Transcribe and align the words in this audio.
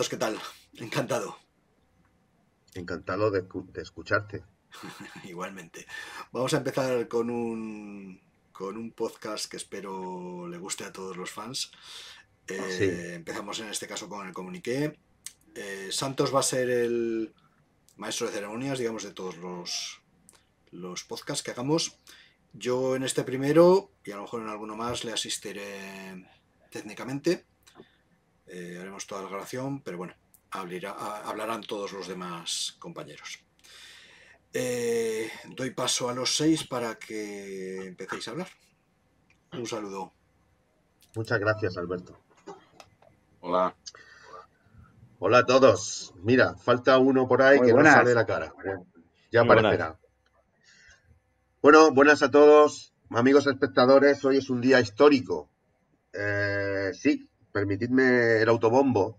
Santos, 0.00 0.08
¿qué 0.08 0.16
tal? 0.16 0.38
Encantado. 0.82 1.36
Encantado 2.72 3.30
de, 3.30 3.44
escucharte. 3.82 4.42
Igualmente. 5.24 5.86
Vamos 6.32 6.54
a 6.54 6.56
empezar 6.56 7.06
con 7.06 7.28
un, 7.28 8.18
con 8.50 8.78
un 8.78 8.92
podcast 8.92 9.50
que 9.50 9.58
espero 9.58 10.48
le 10.48 10.56
guste 10.56 10.84
a 10.84 10.92
todos 10.94 11.18
los 11.18 11.30
fans. 11.30 11.70
Eh, 12.48 13.12
empezamos 13.14 13.60
en 13.60 13.68
este 13.68 13.86
caso 13.86 14.08
con 14.08 14.26
el 14.26 14.32
comuniqué. 14.32 14.98
Eh, 15.54 15.90
Santos 15.92 16.34
va 16.34 16.40
a 16.40 16.44
ser 16.44 16.70
el 16.70 17.34
maestro 17.98 18.26
de 18.26 18.32
ceremonias, 18.32 18.78
digamos, 18.78 19.02
de 19.02 19.12
todos 19.12 19.36
los, 19.36 20.00
los 20.70 21.04
podcasts 21.04 21.42
que 21.42 21.50
hagamos. 21.50 21.98
Yo 22.54 22.96
en 22.96 23.02
este 23.02 23.22
primero, 23.22 23.90
y 24.02 24.12
a 24.12 24.16
lo 24.16 24.22
mejor 24.22 24.40
en 24.40 24.48
alguno 24.48 24.76
más, 24.76 25.04
le 25.04 25.12
asistiré 25.12 26.26
técnicamente. 26.70 27.49
Eh, 28.52 28.78
haremos 28.80 29.06
toda 29.06 29.22
la 29.22 29.28
grabación, 29.28 29.80
pero 29.80 29.96
bueno, 29.96 30.14
hablarán 30.50 31.62
todos 31.62 31.92
los 31.92 32.08
demás 32.08 32.74
compañeros. 32.80 33.38
Eh, 34.52 35.30
doy 35.54 35.70
paso 35.70 36.08
a 36.08 36.14
los 36.14 36.34
seis 36.36 36.66
para 36.66 36.96
que 36.96 37.86
empecéis 37.86 38.26
a 38.26 38.30
hablar. 38.32 38.48
Un 39.52 39.66
saludo. 39.66 40.12
Muchas 41.14 41.38
gracias, 41.38 41.76
Alberto. 41.76 42.18
Hola. 43.40 43.76
Hola 45.20 45.38
a 45.38 45.46
todos. 45.46 46.12
Mira, 46.16 46.56
falta 46.56 46.98
uno 46.98 47.28
por 47.28 47.42
ahí 47.42 47.60
que 47.60 47.72
no 47.72 47.84
sale 47.84 48.14
la 48.14 48.26
cara. 48.26 48.52
Ya 49.30 49.42
aparecerá. 49.42 49.96
Bueno, 51.62 51.92
buenas 51.92 52.22
a 52.24 52.30
todos, 52.32 52.94
amigos 53.10 53.46
espectadores. 53.46 54.24
Hoy 54.24 54.38
es 54.38 54.50
un 54.50 54.60
día 54.60 54.80
histórico. 54.80 55.48
Eh, 56.12 56.90
sí, 56.94 57.29
permitidme 57.52 58.40
el 58.42 58.48
autobombo, 58.48 59.18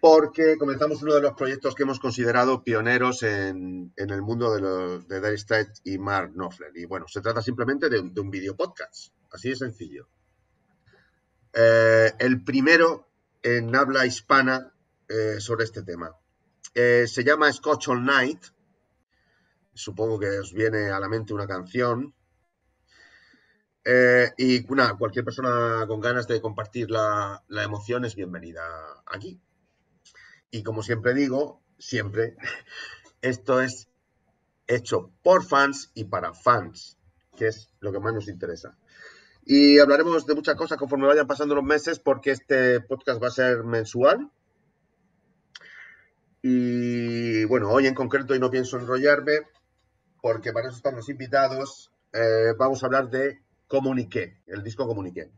porque 0.00 0.56
comenzamos 0.58 1.02
uno 1.02 1.14
de 1.14 1.22
los 1.22 1.32
proyectos 1.32 1.74
que 1.74 1.82
hemos 1.82 1.98
considerado 1.98 2.62
pioneros 2.62 3.22
en, 3.22 3.92
el 3.96 4.22
mundo 4.22 4.52
de, 4.54 4.60
los, 4.60 5.08
de 5.08 5.70
y 5.84 5.98
Mark 5.98 6.32
Knopfler. 6.34 6.76
Y 6.76 6.84
bueno, 6.84 7.06
se 7.08 7.20
trata 7.20 7.42
simplemente 7.42 7.88
de, 7.88 7.98
un 7.98 8.30
video 8.30 8.56
podcast, 8.56 9.12
así 9.32 9.50
de 9.50 9.56
sencillo. 9.56 10.08
Eh, 11.52 12.12
el 12.18 12.44
primero 12.44 13.08
en 13.42 13.74
habla 13.74 14.06
hispana 14.06 14.72
eh, 15.08 15.36
sobre 15.40 15.64
este 15.64 15.82
tema. 15.82 16.14
Eh, 16.74 17.06
se 17.06 17.24
llama 17.24 17.52
Scotch 17.52 17.88
All 17.88 18.04
Night. 18.04 18.44
Supongo 19.74 20.18
que 20.18 20.28
os 20.38 20.52
viene 20.52 20.90
a 20.90 21.00
la 21.00 21.08
mente 21.08 21.34
una 21.34 21.46
canción 21.46 22.14
eh, 23.90 24.34
y 24.36 24.64
cualquier 24.64 25.24
persona 25.24 25.86
con 25.88 26.02
ganas 26.02 26.28
de 26.28 26.42
compartir 26.42 26.90
la, 26.90 27.42
emoción 27.48 28.04
es 28.04 28.16
bienvenida 28.16 28.62
aquí. 29.06 29.40
Y 30.50 30.62
como 30.62 30.82
siempre 30.82 31.14
digo, 31.14 31.62
siempre, 31.78 32.36
esto 33.22 33.62
es 33.62 33.88
hecho 34.66 35.10
por 35.22 35.42
fans 35.42 35.90
y 35.94 36.04
para 36.04 36.34
fans, 36.34 36.98
que 37.34 37.46
es 37.46 37.72
lo 37.80 37.90
que 37.90 37.98
más 37.98 38.12
nos 38.12 38.28
interesa. 38.28 38.76
Y 39.46 39.78
hablaremos 39.78 40.26
de 40.26 40.34
muchas 40.34 40.56
cosas 40.56 40.76
conforme 40.76 41.06
vayan 41.06 41.26
pasando 41.26 41.54
los 41.54 41.64
meses, 41.64 41.98
porque 41.98 42.32
este 42.32 42.82
podcast 42.82 43.22
va 43.22 43.28
a 43.28 43.30
ser 43.30 43.64
mensual. 43.64 44.30
Y 46.42 47.46
bueno, 47.46 47.70
hoy 47.70 47.86
en 47.86 47.94
concreto, 47.94 48.34
y 48.34 48.38
no 48.38 48.50
pienso 48.50 48.78
enrollarme, 48.78 49.46
porque 50.20 50.52
para 50.52 50.68
eso 50.68 50.76
están 50.76 50.96
los 50.96 51.08
invitados, 51.08 51.90
eh, 52.12 52.52
vamos 52.58 52.82
a 52.82 52.86
hablar 52.86 53.08
de 53.08 53.47
Comuniqué, 53.68 54.40
el 54.46 54.62
disco 54.62 54.86
Comuniqué. 54.86 55.30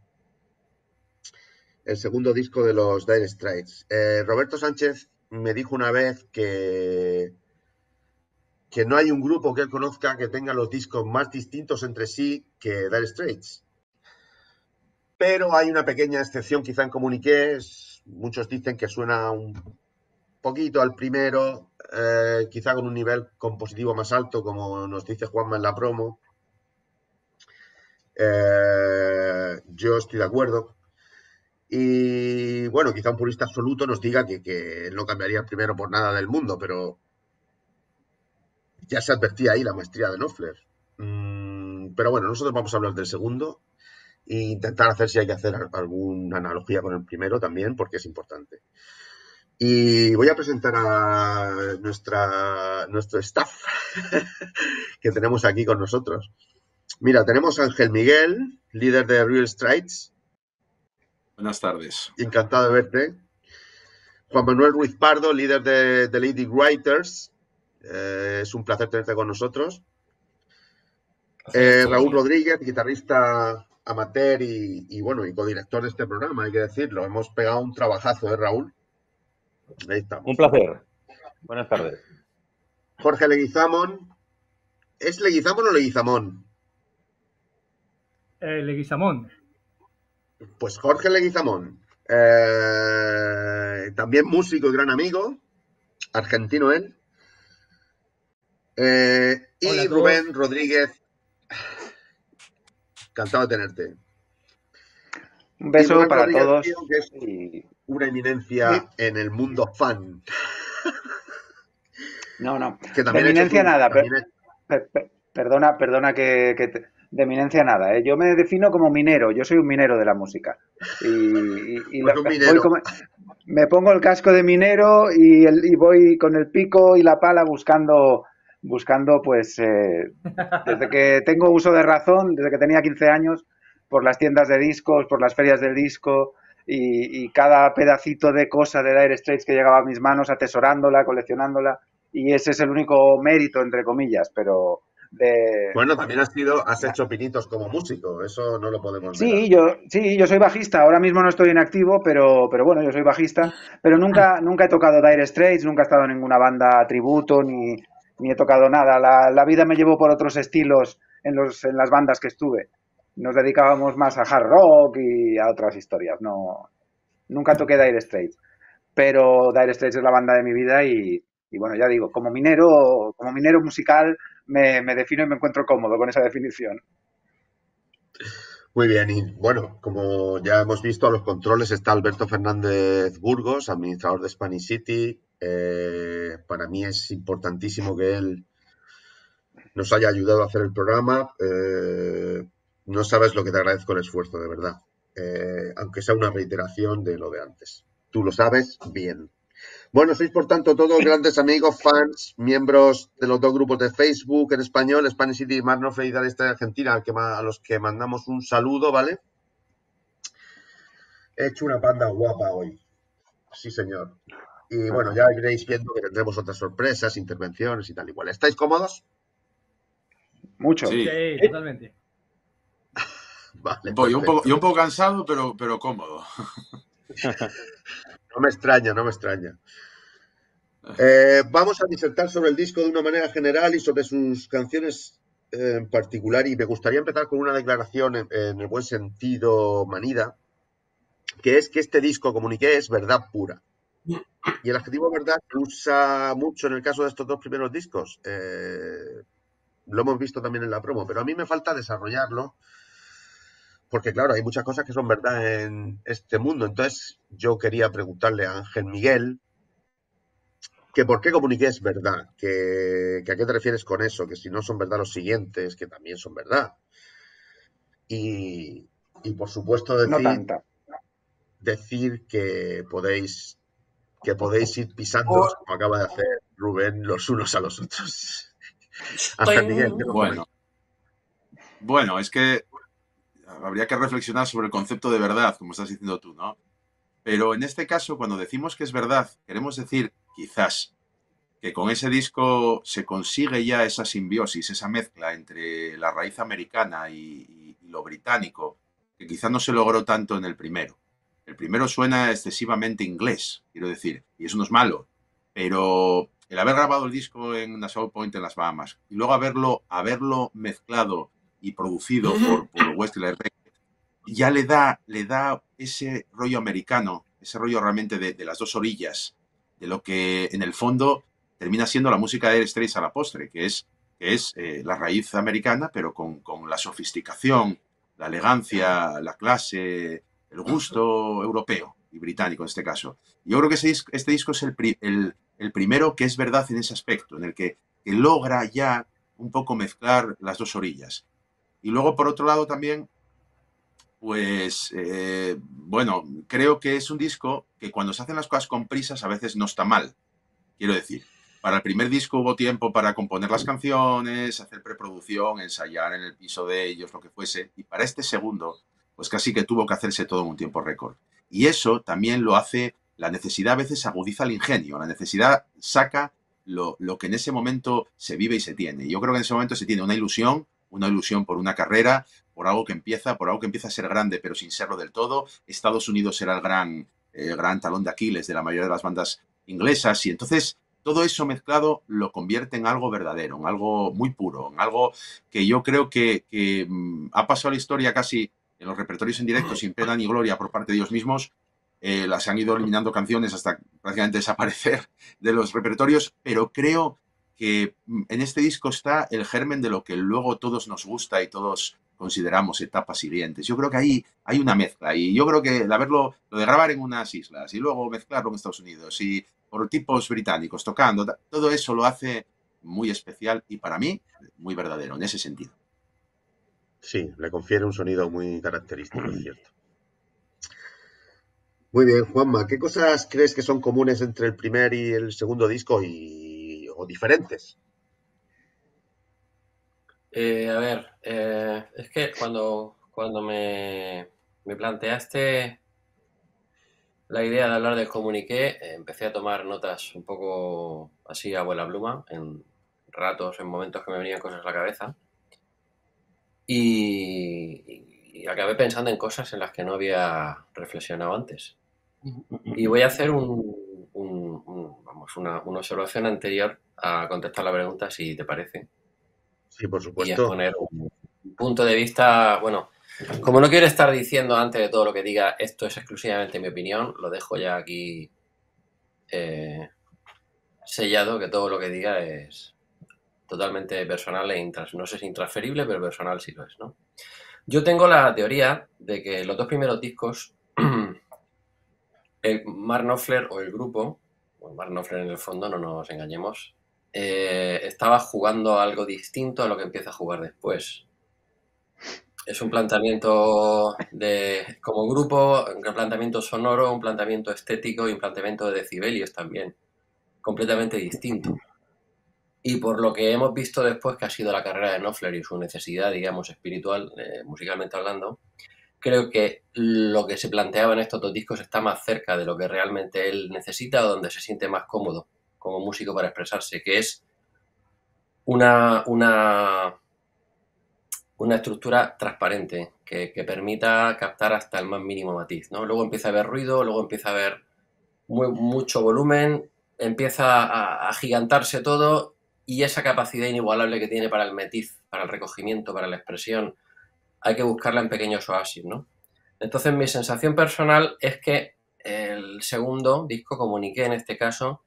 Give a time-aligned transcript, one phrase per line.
[1.85, 3.87] El segundo disco de los Dire Straits.
[3.91, 7.35] Eh, Roberto Sánchez me dijo una vez que,
[8.71, 12.07] que no hay un grupo que él conozca que tenga los discos más distintos entre
[12.07, 13.65] sí que Dire Straits.
[15.19, 17.59] Pero hay una pequeña excepción quizá en Comuniqué.
[18.07, 19.55] Muchos dicen que suena un
[20.41, 25.57] poquito al primero, eh, quizá con un nivel compositivo más alto, como nos dice Juanma
[25.57, 26.21] en la promo.
[28.15, 30.77] Eh, yo estoy de acuerdo.
[31.69, 36.27] Y bueno, quizá un purista absoluto nos diga que, no cambiaría primero por nada del
[36.27, 36.99] mundo, pero
[38.89, 40.57] ya se advertía ahí la maestría de Knopfler.
[40.99, 43.63] Mm, pero bueno, nosotros vamos a hablar del segundo
[44.27, 48.07] e intentar hacer si hay que hacer alguna analogía con el primero también, porque es
[48.07, 48.63] importante.
[49.59, 53.53] Y voy a presentar a nuestra, nuestro staff
[55.01, 56.33] que tenemos aquí con nosotros.
[57.01, 60.13] Mira, tenemos a Ángel Miguel, líder de Real Strides.
[61.35, 62.13] Buenas tardes.
[62.19, 63.15] Encantado de verte.
[64.29, 67.33] Juan Manuel Ruiz Pardo, líder de, Lady Writers.
[67.83, 69.83] Eh, es un placer tenerte con nosotros.
[71.55, 77.07] Eh, Raúl Rodríguez, guitarrista amateur y, bueno, y codirector de este programa, hay que decirlo.
[77.07, 78.75] Hemos pegado un trabajazo, ¿eh, Raúl?
[79.89, 80.27] Ahí estamos.
[80.27, 80.83] Un placer.
[81.41, 81.99] Buenas tardes.
[82.99, 84.15] Jorge Leguizamón.
[84.99, 86.50] ¿Es Leguizamón o Leguizamón?
[88.41, 89.31] Eh, Leguizamón.
[90.59, 91.81] Pues Jorge Leguizamón.
[92.09, 95.39] Eh, también músico y gran amigo,
[96.13, 96.97] argentino él.
[98.77, 100.91] Eh, y Rubén Rodríguez,
[103.11, 103.97] encantado de tenerte.
[105.61, 106.67] Un beso para todos.
[107.87, 110.23] una eminencia en el mundo fan.
[112.39, 112.79] No, no.
[112.95, 113.91] Que eminencia nada.
[115.33, 117.95] perdona, perdona que, te, de eminencia nada.
[117.95, 118.03] ¿eh?
[118.05, 120.57] Yo me defino como minero, yo soy un minero de la música.
[121.03, 122.03] Y,
[123.47, 127.43] me pongo el casco de minero y, y, voy con el pico y la pala
[127.45, 128.25] buscando,
[128.63, 130.13] buscando pues, eh,
[130.67, 133.45] desde que tengo uso de razón, desde que tenía 15 años,
[133.89, 136.35] por las tiendas de discos, por las ferias del disco
[136.65, 141.81] y, cada pedacito de cosa de Dire Straits que llegaba a mis manos, atesorándola, coleccionándola.
[142.13, 144.83] Y ese es el único mérito, entre comillas, pero
[145.75, 149.59] bueno, también has sido, has hecho pinitos como músico, eso no lo podemos Sí, yo,
[149.89, 153.03] sí, yo soy bajista, ahora mismo no estoy en activo, pero, pero bueno, yo soy
[153.03, 153.53] bajista,
[153.83, 157.75] pero nunca, nunca he tocado Dire Straits, nunca he estado en ninguna banda tributo, ni,
[158.21, 159.01] ni he tocado nada.
[159.01, 162.69] La, la, vida me llevó por otros estilos en, los, en las bandas que estuve.
[163.17, 166.69] Nos dedicábamos más a hard rock y a otras historias, no,
[167.29, 168.39] nunca toqué Dire Straits.
[168.95, 171.21] Pero Dire Straits es la banda de mi vida y,
[171.51, 174.17] y bueno, ya digo, como minero, como minero musical
[174.47, 176.81] me, defino y me encuentro cómodo con esa definición.
[178.75, 183.69] Muy bien, y bueno, como ya hemos visto, a los controles está Alberto Fernández Burgos,
[183.69, 185.21] administrador de Spanish City.
[185.41, 188.45] Eh, para mí es importantísimo que él
[189.75, 191.35] nos haya ayudado a hacer el programa.
[191.39, 192.47] Eh,
[192.87, 194.75] no sabes lo que te agradezco el esfuerzo, de verdad.
[195.17, 197.85] Eh, aunque sea una reiteración de lo de antes.
[198.11, 199.31] Tú lo sabes bien.
[199.93, 204.53] Bueno, sois por tanto todos grandes amigos, fans, miembros de los dos grupos de Facebook
[204.53, 208.93] en español, Spanish City y Marno Esta de Argentina, a los que mandamos un saludo,
[208.93, 209.19] ¿vale?
[211.37, 212.79] He hecho una panda guapa hoy.
[213.53, 214.17] Sí, señor.
[214.69, 218.29] Y bueno, ya iréis viendo que tendremos otras sorpresas, intervenciones y tal igual.
[218.29, 219.03] ¿Estáis cómodos?
[220.59, 220.87] Mucho.
[220.87, 221.05] Sí,
[221.43, 221.95] totalmente.
[223.55, 223.91] vale.
[223.93, 226.23] Voy un poco, yo un poco cansado, pero, pero cómodo.
[228.35, 229.59] No me extraña, no me extraña.
[230.99, 235.21] Eh, vamos a disertar sobre el disco de una manera general y sobre sus canciones
[235.53, 236.47] en particular.
[236.47, 240.37] Y me gustaría empezar con una declaración en, el buen sentido manida,
[241.43, 243.63] que es que este disco, comuniqué, es verdad pura.
[244.63, 248.21] Y el adjetivo verdad se usa mucho en el caso de estos dos primeros discos.
[248.25, 249.23] Eh,
[249.87, 252.55] lo hemos visto también en la promo, pero a mí me falta desarrollarlo
[253.91, 256.65] porque claro, hay muchas cosas que son verdad en este mundo.
[256.65, 259.41] Entonces, yo quería preguntarle a Ángel Miguel
[260.95, 264.49] que por qué comuniqué es verdad, que, a qué te refieres con eso, que si
[264.49, 266.75] no son verdad los siguientes, que también son verdad.
[268.07, 268.87] Y,
[269.37, 270.47] por supuesto decir,
[271.61, 273.59] decir que podéis
[274.23, 278.55] que podéis ir pisando, como acaba de hacer Rubén, los unos a los otros.
[279.39, 280.47] Ángel Miguel, bueno.
[281.81, 282.67] Bueno, es que
[283.63, 286.57] habría que reflexionar sobre el concepto de verdad, como estás diciendo tú, ¿no?
[287.23, 290.95] Pero en este caso, cuando decimos que es verdad, queremos decir, quizás,
[291.61, 297.11] que con ese disco se consigue ya esa simbiosis, esa mezcla entre la raíz americana
[297.11, 298.79] y, lo británico,
[299.19, 300.97] que quizás no se logró tanto en el primero.
[301.45, 305.09] El primero suena excesivamente inglés, quiero decir, y eso no es malo,
[305.53, 309.83] pero el haber grabado el disco en Nassau Point en las Bahamas y luego haberlo,
[309.89, 313.37] haberlo mezclado y producido por, por Westler
[314.27, 319.37] ya le da, le da ese rollo americano, ese rollo realmente de, las dos orillas,
[319.79, 321.25] de lo que en el fondo
[321.59, 323.87] termina siendo la música de Straits a la postre, que es,
[324.19, 327.79] que es eh, la raíz americana, pero con, la sofisticación,
[328.19, 333.19] la elegancia, la clase, el gusto europeo y británico en este caso.
[333.45, 337.37] Yo creo que este disco es el, el, primero que es verdad en ese aspecto,
[337.37, 341.25] en el que, que logra ya un poco mezclar las dos orillas.
[341.83, 343.09] Y luego, por otro lado, también,
[344.19, 348.87] pues, eh, bueno, creo que es un disco que cuando se hacen las cosas con
[348.87, 350.15] prisas a veces no está mal.
[350.79, 351.25] Quiero decir,
[351.61, 356.37] para el primer disco hubo tiempo para componer las canciones, hacer preproducción, ensayar en el
[356.37, 357.71] piso de ellos, lo que fuese.
[357.77, 358.79] Y para este segundo,
[359.15, 361.17] pues casi que tuvo que hacerse todo en un tiempo récord.
[361.51, 366.33] Y eso también lo hace, la necesidad a veces agudiza el ingenio, la necesidad saca
[366.65, 369.09] lo, lo que en ese momento se vive y se tiene.
[369.09, 372.27] Yo creo que en ese momento se tiene una ilusión, una ilusión por una carrera,
[372.55, 375.13] por algo que empieza, por algo que empieza a ser grande, pero sin serlo del
[375.13, 375.47] todo.
[375.67, 379.03] Estados Unidos será el gran, el gran talón de Aquiles de la mayoría de las
[379.03, 384.31] bandas inglesas y entonces todo eso mezclado lo convierte en algo verdadero, en algo muy
[384.31, 385.13] puro, en algo
[385.49, 386.45] que yo creo que,
[386.89, 390.59] mm, ha pasado la historia casi en los repertorios en directo sin pena ni gloria
[390.59, 391.53] por parte de ellos mismos.
[392.03, 395.09] Eh, las han ido eliminando canciones hasta prácticamente desaparecer
[395.41, 397.19] de los repertorios, pero creo
[397.61, 401.43] que mm, en este disco está el germen de lo que luego todos nos gusta
[401.43, 403.67] y todos consideramos etapas siguientes.
[403.67, 406.65] Yo creo que ahí hay una mezcla y yo creo que el haberlo, lo de
[406.65, 411.27] grabar en unas islas y luego mezclarlo en Estados Unidos y por tipos británicos tocando,
[411.51, 412.47] todo eso lo hace
[412.81, 414.23] muy especial y para mí
[414.57, 415.73] muy verdadero en ese sentido.
[416.99, 419.69] Sí, le confiere un sonido muy característico, es cierto.
[421.93, 425.69] Muy bien, Juanma, ¿qué cosas crees que son comunes entre el primer y el segundo
[425.69, 426.50] disco y
[427.07, 427.79] diferentes?
[430.33, 434.29] Eh, a ver, eh, es que cuando, cuando me,
[434.65, 435.81] me, planteaste
[437.29, 441.87] la idea de hablar de comuniqué, empecé a tomar notas un poco así a vuela
[441.87, 442.65] pluma, en
[443.09, 445.17] ratos, en momentos que me venían cosas a la cabeza.
[446.67, 448.07] Y,
[448.49, 451.77] acabé pensando en cosas en las que no había reflexionado antes.
[452.65, 453.77] Y voy a hacer un,
[455.05, 458.89] vamos, una, una observación anterior a contestar la pregunta, si te parece.
[459.69, 460.45] Sí, por supuesto.
[460.45, 461.11] Y poner un
[461.57, 462.91] punto de vista, bueno,
[463.41, 466.69] como no quiero estar diciendo antes de todo lo que diga, esto es exclusivamente mi
[466.69, 468.31] opinión, lo dejo ya aquí
[469.31, 469.89] eh,
[470.85, 472.75] sellado, que todo lo que diga es
[473.47, 476.97] totalmente personal e intras, no sé si intransferible, pero personal sí lo es, ¿no?
[477.67, 480.55] Yo tengo la teoría de que los dos primeros discos,
[482.43, 484.19] el Mark Knopfler o el grupo,
[484.59, 486.75] bueno, Mark Knopfler en el fondo, no nos engañemos,
[487.13, 491.07] eh, estaba jugando algo distinto a lo que empieza a jugar después.
[492.47, 498.71] Es un planteamiento de, como grupo, un planteamiento sonoro, un planteamiento estético y un planteamiento
[498.71, 499.77] de decibelios también,
[500.41, 501.57] completamente distinto.
[502.63, 505.43] Y por lo que hemos visto después, que ha sido la carrera de Knopfler y
[505.43, 508.39] su necesidad, digamos, espiritual, eh, musicalmente hablando,
[508.99, 512.57] creo que lo que se planteaba en estos dos discos está más cerca de lo
[512.57, 515.27] que realmente él necesita donde se siente más cómodo
[515.61, 517.25] como músico para expresarse, que es
[518.47, 519.95] una, una,
[521.37, 525.71] una estructura transparente que, permita captar hasta el más mínimo matiz.
[525.71, 525.85] ¿no?
[525.85, 527.63] Luego empieza a haber ruido, luego empieza a haber
[528.27, 532.35] mucho volumen, empieza a, gigantarse todo
[532.67, 536.77] y esa capacidad inigualable que tiene para el metiz, para el recogimiento, para la expresión,
[537.41, 539.07] hay que buscarla en pequeños oasis, ¿no?
[539.59, 544.83] Entonces mi sensación personal es que el segundo disco, Comuniqué en este caso,